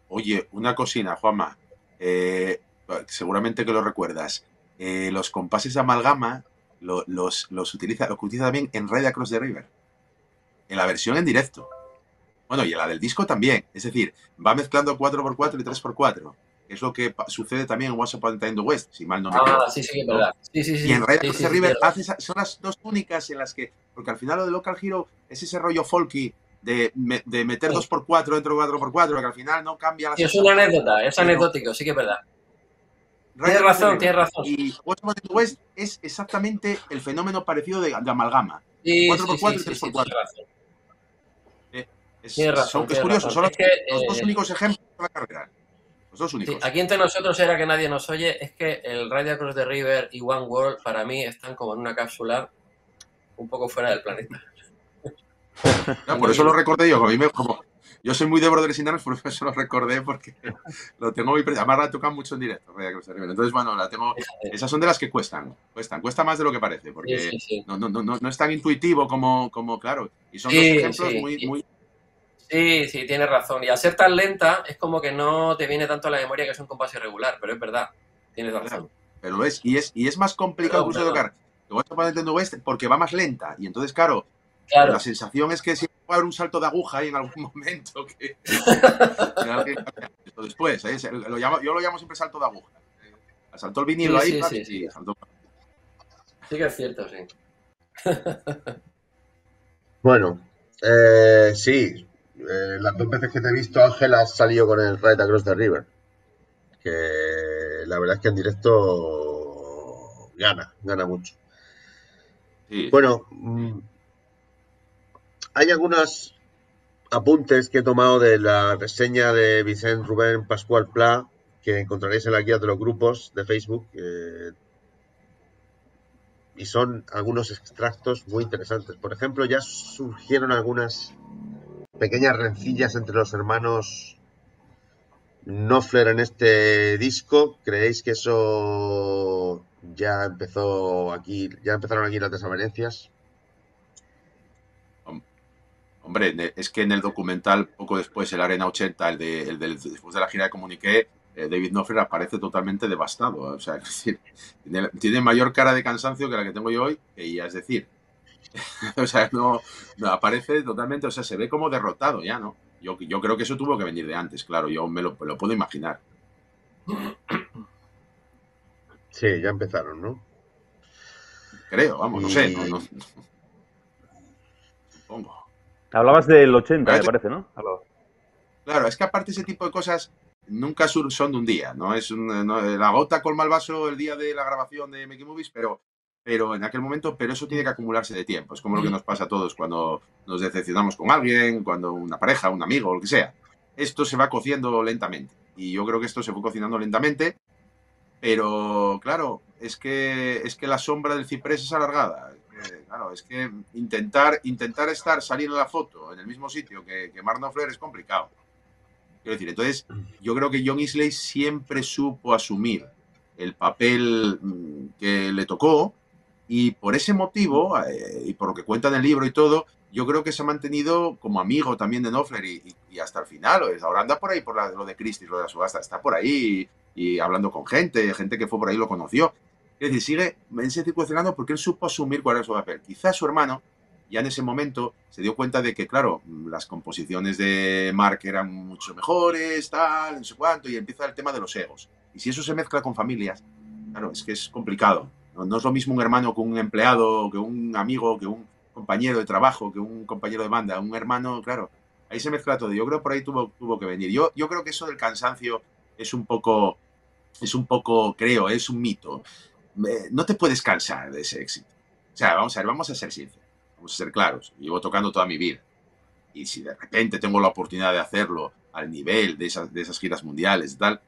Oye, 0.09 0.49
una 0.53 0.75
cocina, 0.75 1.17
Juanma. 1.17 1.59
Eh, 1.99 2.61
seguramente 3.07 3.65
que 3.65 3.73
lo 3.73 3.83
recuerdas, 3.83 4.45
eh, 4.79 5.11
los 5.13 5.31
compases 5.31 5.77
amalgama 5.77 6.45
los, 6.81 7.47
los, 7.51 7.75
utiliza, 7.75 8.09
los 8.09 8.23
utiliza 8.23 8.45
también 8.45 8.71
en 8.73 8.89
Ride 8.89 9.09
Across 9.09 9.31
the 9.31 9.39
River, 9.39 9.67
en 10.69 10.77
la 10.77 10.87
versión 10.87 11.17
en 11.17 11.25
directo. 11.25 11.69
Bueno, 12.55 12.69
y 12.69 12.75
la 12.75 12.87
del 12.87 13.01
disco 13.01 13.27
también. 13.27 13.65
Es 13.75 13.83
decir, 13.83 14.15
va 14.45 14.55
mezclando 14.55 14.97
4x4 14.97 15.61
y 15.61 15.65
3x4. 15.65 16.35
Es 16.69 16.81
lo 16.81 16.93
que 16.93 17.15
sucede 17.27 17.67
también 17.67 17.93
en 17.93 17.99
What's 17.99 18.15
Up 18.15 18.39
in 18.43 18.55
the 18.55 18.61
West, 18.61 18.93
si 18.93 19.05
mal 19.05 19.23
no 19.23 19.31
me 19.31 19.39
Ah, 19.39 19.67
sí, 19.69 19.83
sí, 19.83 20.01
es 20.01 20.07
verdad. 20.07 20.35
Sí, 20.41 20.65
sí, 20.65 20.79
sí, 20.79 20.89
y 20.89 20.93
en 20.93 21.03
Across 21.03 21.39
the 21.39 21.49
River 21.49 21.77
son 22.19 22.37
las 22.37 22.61
dos 22.61 22.79
únicas 22.85 23.29
en 23.31 23.39
las 23.39 23.53
que, 23.53 23.73
porque 23.93 24.13
al 24.13 24.19
final 24.19 24.39
lo 24.39 24.47
de 24.47 24.53
Local 24.53 24.77
Hero 24.81 25.09
es 25.29 25.43
ese 25.43 25.59
rollo 25.59 25.85
folky 25.85 26.33
de, 26.63 26.93
de 26.95 27.45
meter 27.45 27.73
2x4 27.73 28.35
dentro 28.35 28.55
de 28.57 28.73
4x4, 28.73 29.21
que 29.21 29.27
al 29.27 29.35
final 29.35 29.65
no 29.65 29.77
cambia 29.77 30.11
la... 30.11 30.17
Sí, 30.17 30.23
es 30.23 30.35
una 30.37 30.53
anécdota, 30.53 31.05
es 31.05 31.19
anecdótico, 31.19 31.75
sí 31.75 31.85
que 31.85 31.91
es 31.91 31.97
verdad. 31.97 32.19
Tienes 33.35 33.63
razón, 33.63 33.99
tienes 33.99 34.17
razón. 34.17 34.45
Y 34.47 34.75
What's 34.85 35.03
West 35.29 35.61
es 35.75 35.99
exactamente 36.03 36.79
el 36.89 37.01
fenómeno 37.01 37.45
parecido 37.45 37.81
de, 37.81 37.95
amalgama. 37.95 38.63
4x4 38.85 39.55
y 39.55 39.65
3x4. 39.65 40.07
Eh, 42.25 42.49
es, 42.49 42.55
razón, 42.55 42.87
es 42.89 43.01
curioso, 43.01 43.31
son 43.31 43.43
los, 43.43 43.53
dos 44.07 44.19
eh, 44.19 44.25
únicos 44.25 44.51
ejemplos 44.51 44.81
de 44.97 45.03
la 45.03 45.09
carrera. 45.11 45.51
Los 46.11 46.19
dos 46.19 46.35
únicos. 46.35 46.57
aquí 46.63 46.81
entre 46.81 46.97
nosotros 46.97 47.39
era 47.39 47.57
que 47.57 47.67
nadie 47.67 47.89
nos 47.89 48.09
oye, 48.09 48.43
es 48.43 48.53
que 48.53 48.81
el 48.83 49.11
Radio 49.11 49.37
Cross 49.37 49.55
the 49.55 49.65
River 49.65 50.09
y 50.11 50.21
One 50.23 50.47
World 50.47 50.83
para 50.83 51.05
mí 51.05 51.23
están 51.23 51.55
como 51.55 51.75
en 51.75 51.81
una 51.81 51.95
cápsula 51.95 52.49
un 53.37 53.49
poco 53.49 53.69
fuera 53.69 53.91
del 53.91 54.03
planeta. 54.03 54.43
por 56.19 56.31
eso 56.31 56.45
lo 56.45 56.53
recordé 56.53 56.89
yo, 56.89 57.05
a 57.05 57.09
mí 57.09 57.19
me, 57.19 57.29
como, 57.29 57.61
yo 58.05 58.13
soy 58.13 58.27
muy 58.27 58.39
de 58.39 58.51
Brothers 58.51 58.79
in 58.79 58.87
Arms, 58.87 59.03
por 59.03 59.19
eso 59.25 59.47
lo 59.47 59.53
recordé 59.53 60.03
porque 60.03 60.35
lo 60.99 61.15
tengo 61.15 61.33
muy 61.33 61.43
presente. 61.43 61.61
Además, 61.61 61.87
la 61.87 61.91
tocan 61.91 62.15
mucho 62.15 62.35
en 62.35 62.43
directo. 62.43 62.75
Entonces, 62.79 63.51
bueno, 63.51 63.75
la 63.75 63.89
tengo. 63.89 64.15
Esas 64.43 64.71
son 64.71 64.79
de 64.81 64.87
las 64.87 64.99
que 64.99 65.09
cuestan. 65.09 65.57
Cuestan. 65.73 66.03
Cuesta 66.03 66.23
más 66.23 66.37
de 66.37 66.45
lo 66.45 66.53
que 66.53 66.61
parece. 66.61 66.93
Porque 66.93 67.31
No, 67.67 67.79
no, 67.79 67.89
no, 67.89 68.03
no, 68.03 68.29
es 68.29 68.37
tan 68.37 68.53
intuitivo 68.53 69.09
como, 69.09 69.51
como 69.51 69.81
claro. 69.81 70.11
Y 70.31 70.39
son 70.39 70.53
dos 70.53 70.63
ejemplos 70.63 71.15
muy, 71.15 71.47
muy. 71.47 71.65
Sí, 72.55 72.89
sí, 72.89 73.05
tienes 73.05 73.29
razón. 73.29 73.65
Y 73.65 73.69
al 73.69 73.77
ser 73.77 73.97
tan 73.97 74.15
lenta, 74.15 74.63
es 74.69 74.77
como 74.77 75.01
que 75.01 75.11
no 75.11 75.57
te 75.57 75.67
viene 75.67 75.89
tanto 75.89 76.07
a 76.07 76.11
la 76.13 76.19
memoria 76.19 76.45
que 76.45 76.53
es 76.53 76.61
un 76.61 76.69
compás 76.69 76.95
irregular, 76.95 77.37
pero 77.41 77.53
es 77.53 77.59
verdad. 77.59 77.91
Tienes 78.33 78.55
razón. 78.55 78.89
pero 79.21 79.37
lo 79.39 79.45
es. 79.45 79.61
Y 79.65 79.77
es, 79.77 79.91
y 79.93 80.07
es 80.07 80.17
más 80.17 80.35
complicado 80.35 80.85
incluso 80.87 81.05
tocar. 81.05 81.35
Lo 81.69 81.75
voy 81.75 81.83
a 81.85 81.89
poner 81.89 82.07
Nintendo 82.07 82.35
West 82.35 82.55
porque 82.63 82.87
va 82.87 82.97
más 82.97 83.13
lenta. 83.13 83.57
Y 83.59 83.67
entonces, 83.67 83.93
claro, 83.93 84.25
la 84.73 85.01
sensación 85.01 85.51
es 85.51 85.63
que 85.63 85.75
siempre 85.75 85.99
va 86.09 86.15
a 86.15 86.19
haber 86.19 86.27
un 86.27 86.33
salto 86.33 86.61
de 86.61 86.67
aguja 86.69 86.99
ahí 86.99 87.09
en 87.09 87.17
algún 87.17 87.33
momento. 87.55 88.07
Que, 88.07 88.37
después, 90.41 90.85
¿eh? 90.85 90.97
yo 90.97 91.11
lo 91.11 91.81
llamo 91.81 91.99
siempre 91.99 92.15
salto 92.15 92.39
de 92.39 92.45
aguja. 92.45 92.71
Saltó 93.57 93.81
el 93.81 93.87
vinilo 93.87 94.17
ahí 94.17 94.41
sí, 94.45 94.65
sí, 94.65 94.65
sí, 94.65 96.57
que 96.57 96.67
es 96.67 96.77
cierto, 96.77 97.09
sí. 97.09 97.17
bueno, 100.03 100.39
eh, 100.81 101.53
sí. 101.57 102.07
Eh, 102.49 102.79
las 102.81 102.97
dos 102.97 103.09
veces 103.09 103.33
que 103.33 103.41
te 103.41 103.49
he 103.49 103.53
visto, 103.53 103.83
Ángel, 103.83 104.15
has 104.15 104.37
salido 104.37 104.67
con 104.67 104.81
el 104.81 104.97
Ride 104.99 105.23
Across 105.23 105.45
the 105.45 105.55
River. 105.55 105.85
Que 106.83 107.85
la 107.87 107.99
verdad 107.99 108.17
es 108.17 108.21
que 108.21 108.29
en 108.29 108.35
directo 108.35 110.31
gana, 110.37 110.75
gana 110.83 111.07
mucho. 111.07 111.35
Bueno, 112.91 113.27
mm, 113.31 113.79
hay 115.55 115.71
algunos 115.71 116.35
apuntes 117.11 117.69
que 117.69 117.79
he 117.79 117.83
tomado 117.83 118.19
de 118.19 118.39
la 118.39 118.77
reseña 118.77 119.33
de 119.33 119.63
Vicente 119.63 120.07
Rubén 120.07 120.47
Pascual 120.47 120.89
Pla, 120.89 121.29
que 121.63 121.79
encontraréis 121.79 122.27
en 122.27 122.33
la 122.33 122.41
guía 122.41 122.59
de 122.59 122.67
los 122.67 122.79
grupos 122.79 123.33
de 123.35 123.45
Facebook. 123.45 123.87
Eh, 123.95 124.53
y 126.57 126.67
son 126.67 127.05
algunos 127.13 127.51
extractos 127.51 128.27
muy 128.29 128.45
interesantes. 128.45 128.97
Por 128.97 129.13
ejemplo, 129.13 129.45
ya 129.45 129.61
surgieron 129.61 130.53
algunas 130.53 131.13
pequeñas 131.99 132.37
rencillas 132.37 132.95
entre 132.97 133.15
los 133.15 133.33
hermanos 133.35 134.19
Knopfler 135.45 136.09
en 136.09 136.21
este 136.21 136.99
disco. 136.99 137.59
¿Creéis 137.65 138.03
que 138.03 138.13
eso 138.13 139.65
ya 139.95 140.25
empezó 140.25 141.13
aquí, 141.13 141.51
ya 141.63 141.75
empezaron 141.75 142.07
aquí 142.07 142.19
las 142.19 142.31
desavenencias? 142.31 143.11
Hombre, 146.03 146.53
es 146.57 146.69
que 146.69 146.83
en 146.83 146.93
el 146.93 147.01
documental, 147.01 147.69
poco 147.69 147.97
después, 147.97 148.31
el 148.35 148.43
Arena 148.43 148.67
80, 148.67 149.09
el, 149.09 149.19
de, 149.19 149.57
después 149.59 150.15
de 150.15 150.21
la 150.21 150.29
gira 150.29 150.45
de 150.45 150.51
Comuniqué, 150.51 151.09
eh, 151.35 151.49
David 151.49 151.71
Knopfler 151.71 152.01
aparece 152.01 152.39
totalmente 152.39 152.89
devastado. 152.89 153.39
O 153.41 153.59
sea, 153.61 153.81
tiene, 155.01 155.21
mayor 155.23 155.53
cara 155.55 155.73
de 155.73 155.83
cansancio 155.83 156.29
que 156.29 156.37
la 156.37 156.45
que 156.45 156.53
tengo 156.53 156.71
yo 156.71 156.85
hoy, 156.85 156.99
y 157.17 157.39
es 157.39 157.55
decir, 157.55 157.87
o 158.97 159.07
sea, 159.07 159.29
no, 159.33 159.61
aparece 160.07 160.63
totalmente, 160.63 161.07
o 161.07 161.11
sea, 161.11 161.23
se 161.23 161.37
ve 161.37 161.49
como 161.49 161.71
derrotado 161.71 162.23
ya, 162.23 162.39
¿no? 162.39 162.57
Yo, 162.81 162.99
yo 163.01 163.21
creo 163.21 163.37
que 163.37 163.45
eso 163.45 163.57
tuvo 163.57 163.79
que 163.79 163.85
venir 163.85 164.07
de 164.07 164.15
antes, 164.15 164.45
claro, 164.45 164.69
yo 164.69 164.87
me 164.87 165.03
lo, 165.03 165.17
lo 165.21 165.39
puedo 165.39 165.53
imaginar. 165.53 166.01
Sí, 169.11 169.41
ya 169.41 169.49
empezaron, 169.49 170.03
¿no? 170.03 170.21
Creo, 171.71 171.99
vamos, 171.99 172.23
no 172.23 172.29
sé. 172.29 172.55
No, 172.69 172.81
Supongo. 174.89 175.45
Hablabas 175.93 176.27
del 176.27 176.55
80, 176.55 176.93
me 176.93 177.03
parece, 177.03 177.29
¿no? 177.29 177.47
Claro, 178.65 178.89
es 178.89 178.97
que 178.97 179.05
aparte 179.05 179.31
ese 179.31 179.45
tipo 179.45 179.65
de 179.65 179.71
cosas 179.71 180.13
nunca 180.49 180.89
son 180.89 181.33
de 181.33 181.39
un 181.39 181.47
día, 181.47 181.75
¿no? 181.75 181.95
Es 181.95 182.11
la 182.11 182.91
gota 182.91 183.23
colma 183.23 183.45
el 183.45 183.51
vaso 183.51 183.89
el 183.89 183.97
día 183.97 184.17
de 184.17 184.35
la 184.35 184.45
grabación 184.45 184.91
de 184.91 185.07
Making 185.07 185.27
Movies, 185.27 185.51
pero, 185.51 185.81
pero 186.25 186.55
en 186.55 186.65
aquel 186.65 186.81
momento, 186.81 187.17
pero 187.17 187.35
eso 187.35 187.47
tiene 187.47 187.63
que 187.63 187.69
acumularse 187.69 188.15
de 188.15 188.25
tiempo. 188.25 188.55
Es 188.55 188.63
como 188.63 188.77
lo 188.77 188.83
que 188.83 188.91
nos 188.91 189.03
pasa 189.03 189.25
a 189.25 189.29
todos 189.29 189.55
cuando 189.55 190.01
nos 190.27 190.41
decepcionamos 190.41 190.97
con 190.97 191.11
alguien, 191.11 191.63
cuando 191.63 191.93
una 191.93 192.19
pareja, 192.19 192.49
un 192.49 192.63
amigo, 192.63 192.95
lo 192.95 193.01
que 193.01 193.07
sea. 193.07 193.35
Esto 193.77 194.07
se 194.07 194.17
va 194.17 194.31
cociendo 194.31 194.83
lentamente. 194.83 195.35
Y 195.57 195.73
yo 195.73 195.85
creo 195.85 196.01
que 196.01 196.07
esto 196.07 196.23
se 196.23 196.33
fue 196.33 196.41
cocinando 196.41 196.79
lentamente, 196.79 197.37
pero 198.21 198.99
claro, 199.03 199.43
es 199.61 199.77
que, 199.77 200.41
es 200.45 200.57
que 200.57 200.67
la 200.67 200.79
sombra 200.79 201.15
del 201.15 201.27
ciprés 201.27 201.63
es 201.63 201.73
alargada. 201.75 202.33
claro, 202.89 203.13
es 203.13 203.23
que 203.23 203.51
intentar, 203.75 204.41
intentar 204.45 204.89
estar, 204.89 205.21
salir 205.21 205.49
en 205.49 205.57
la 205.57 205.67
foto 205.67 206.11
en 206.11 206.21
el 206.21 206.27
mismo 206.27 206.49
sitio 206.49 206.83
que, 206.87 207.11
que 207.13 207.23
Mark 207.23 207.41
es 207.69 207.77
complicado. 207.77 208.31
Quiero 209.23 209.35
decir, 209.35 209.51
entonces 209.51 209.87
yo 210.23 210.35
creo 210.35 210.51
que 210.51 210.63
John 210.67 210.81
Isley 210.81 211.13
siempre 211.13 211.83
supo 211.83 212.33
asumir 212.33 212.87
el 213.37 213.55
papel 213.55 214.39
mm, 214.41 214.99
que 214.99 215.31
le 215.33 215.45
tocó 215.45 215.95
y 216.57 216.71
por 216.71 216.95
ese 216.95 217.13
motivo, 217.13 217.77
eh, 217.81 218.23
y 218.27 218.35
por 218.35 218.47
lo 218.47 218.55
que 218.55 218.63
cuenta 218.63 218.87
en 218.87 218.95
el 218.95 219.03
libro 219.03 219.27
y 219.27 219.33
todo, 219.33 219.67
yo 219.91 220.07
creo 220.07 220.23
que 220.23 220.31
se 220.31 220.43
ha 220.43 220.45
mantenido 220.45 221.17
como 221.17 221.41
amigo 221.41 221.77
también 221.77 222.05
de 222.05 222.11
Knopfler 222.11 222.45
y, 222.45 222.77
hasta 223.01 223.19
el 223.19 223.27
final. 223.27 223.63
Ahora 223.83 224.03
anda 224.03 224.21
por 224.21 224.31
ahí 224.31 224.41
por 224.41 224.55
lo 224.55 224.85
de 224.85 224.95
Christie, 224.95 225.27
lo 225.27 225.39
de 225.39 225.43
la 225.43 225.49
subasta, 225.49 225.81
está 225.81 226.01
por 226.01 226.15
ahí 226.15 226.69
y, 226.95 227.19
hablando 227.19 227.51
con 227.51 227.67
gente, 227.67 228.15
gente 228.15 228.39
que 228.39 228.47
fue 228.47 228.61
por 228.61 228.69
ahí 228.69 228.77
lo 228.77 228.87
conoció. 228.87 229.35
Es 229.81 229.89
decir, 229.89 230.01
sigue 230.01 230.37
en 230.53 230.61
ese 230.61 230.85
circunstanciando 230.85 231.35
porque 231.35 231.55
él 231.55 231.59
supo 231.59 231.87
asumir 231.87 232.23
cuál 232.23 232.37
era 232.37 232.45
su 232.45 232.53
papel. 232.53 232.81
Quizás 232.83 233.17
su 233.17 233.27
hermano 233.27 233.61
ya 234.09 234.21
en 234.21 234.27
ese 234.27 234.43
momento 234.43 234.95
se 235.11 235.23
dio 235.23 235.35
cuenta 235.35 235.61
de 235.61 235.75
que, 235.75 235.89
claro, 235.89 236.23
las 236.47 236.67
composiciones 236.67 237.37
de 237.37 237.91
Mark 237.93 238.21
eran 238.23 238.55
mucho 238.55 238.95
mejores, 238.95 239.69
tal, 239.71 240.19
no 240.19 240.25
sé 240.25 240.37
cuánto, 240.37 240.69
y 240.69 240.77
empieza 240.77 241.05
el 241.05 241.15
tema 241.15 241.33
de 241.33 241.41
los 241.41 241.57
egos. 241.57 241.89
Y 242.15 242.21
si 242.21 242.31
eso 242.31 242.45
se 242.45 242.55
mezcla 242.55 242.81
con 242.81 242.95
familias, 242.95 243.43
claro, 243.91 244.13
es 244.13 244.23
que 244.23 244.31
es 244.31 244.49
complicado. 244.49 245.11
No, 245.37 245.57
es 245.57 245.65
lo 245.65 245.73
mismo 245.73 245.95
un 245.95 246.01
hermano 246.01 246.35
que 246.35 246.41
un 246.41 246.59
empleado, 246.59 247.31
que 247.31 247.39
un 247.39 247.75
amigo, 247.77 248.19
que 248.19 248.27
un 248.27 248.47
compañero 248.73 249.19
de 249.19 249.25
trabajo, 249.25 249.73
que 249.73 249.81
un 249.81 250.07
compañero 250.07 250.43
de 250.43 250.49
banda. 250.49 250.79
Un 250.79 250.95
hermano, 250.95 251.43
claro, 251.43 251.71
ahí 252.09 252.21
se 252.21 252.31
mezcla 252.31 252.59
todo. 252.59 252.73
Yo 252.73 252.87
creo 252.87 252.99
que 252.99 253.03
por 253.03 253.13
ahí 253.13 253.23
tuvo, 253.23 253.51
tuvo 253.59 253.79
que 253.79 253.87
venir. 253.87 254.11
Yo, 254.11 254.33
yo 254.35 254.49
creo 254.49 254.63
que 254.63 254.71
eso 254.71 254.87
del 254.87 254.97
cansancio 254.97 255.63
es 255.99 256.15
un 256.15 256.25
poco, 256.27 256.79
es 257.41 257.55
un 257.55 257.67
poco, 257.67 258.15
creo, 258.15 258.49
es 258.49 258.69
un 258.69 258.81
mito. 258.81 259.23
No 260.13 260.25
te 260.25 260.35
puedes 260.35 260.63
cansar 260.63 261.11
de 261.11 261.23
ese 261.23 261.43
éxito. 261.43 261.67
O 262.13 262.17
sea, 262.17 262.35
vamos 262.35 262.57
a 262.57 262.61
ver, 262.61 262.67
vamos 262.69 262.89
a 262.91 262.95
ser 262.95 263.11
sinceros 263.11 263.45
vamos 263.85 263.93
a 263.93 263.97
ser 263.97 264.13
claros, 264.13 264.55
llevo 264.59 264.81
tocando 264.81 265.13
toda 265.13 265.27
mi 265.27 265.37
vida. 265.37 265.61
Y 266.33 266.47
si 266.47 266.63
de 266.63 266.75
repente 266.75 267.19
tengo 267.19 267.39
la 267.39 267.49
oportunidad 267.49 267.93
de 267.93 267.99
hacerlo 267.99 268.53
al 268.73 268.91
nivel 268.91 269.37
de 269.37 269.47
esas, 269.47 269.73
de 269.73 269.83
esas 269.83 269.99
giras 269.99 270.25
mundiales 270.25 270.79
tal, 270.79 271.03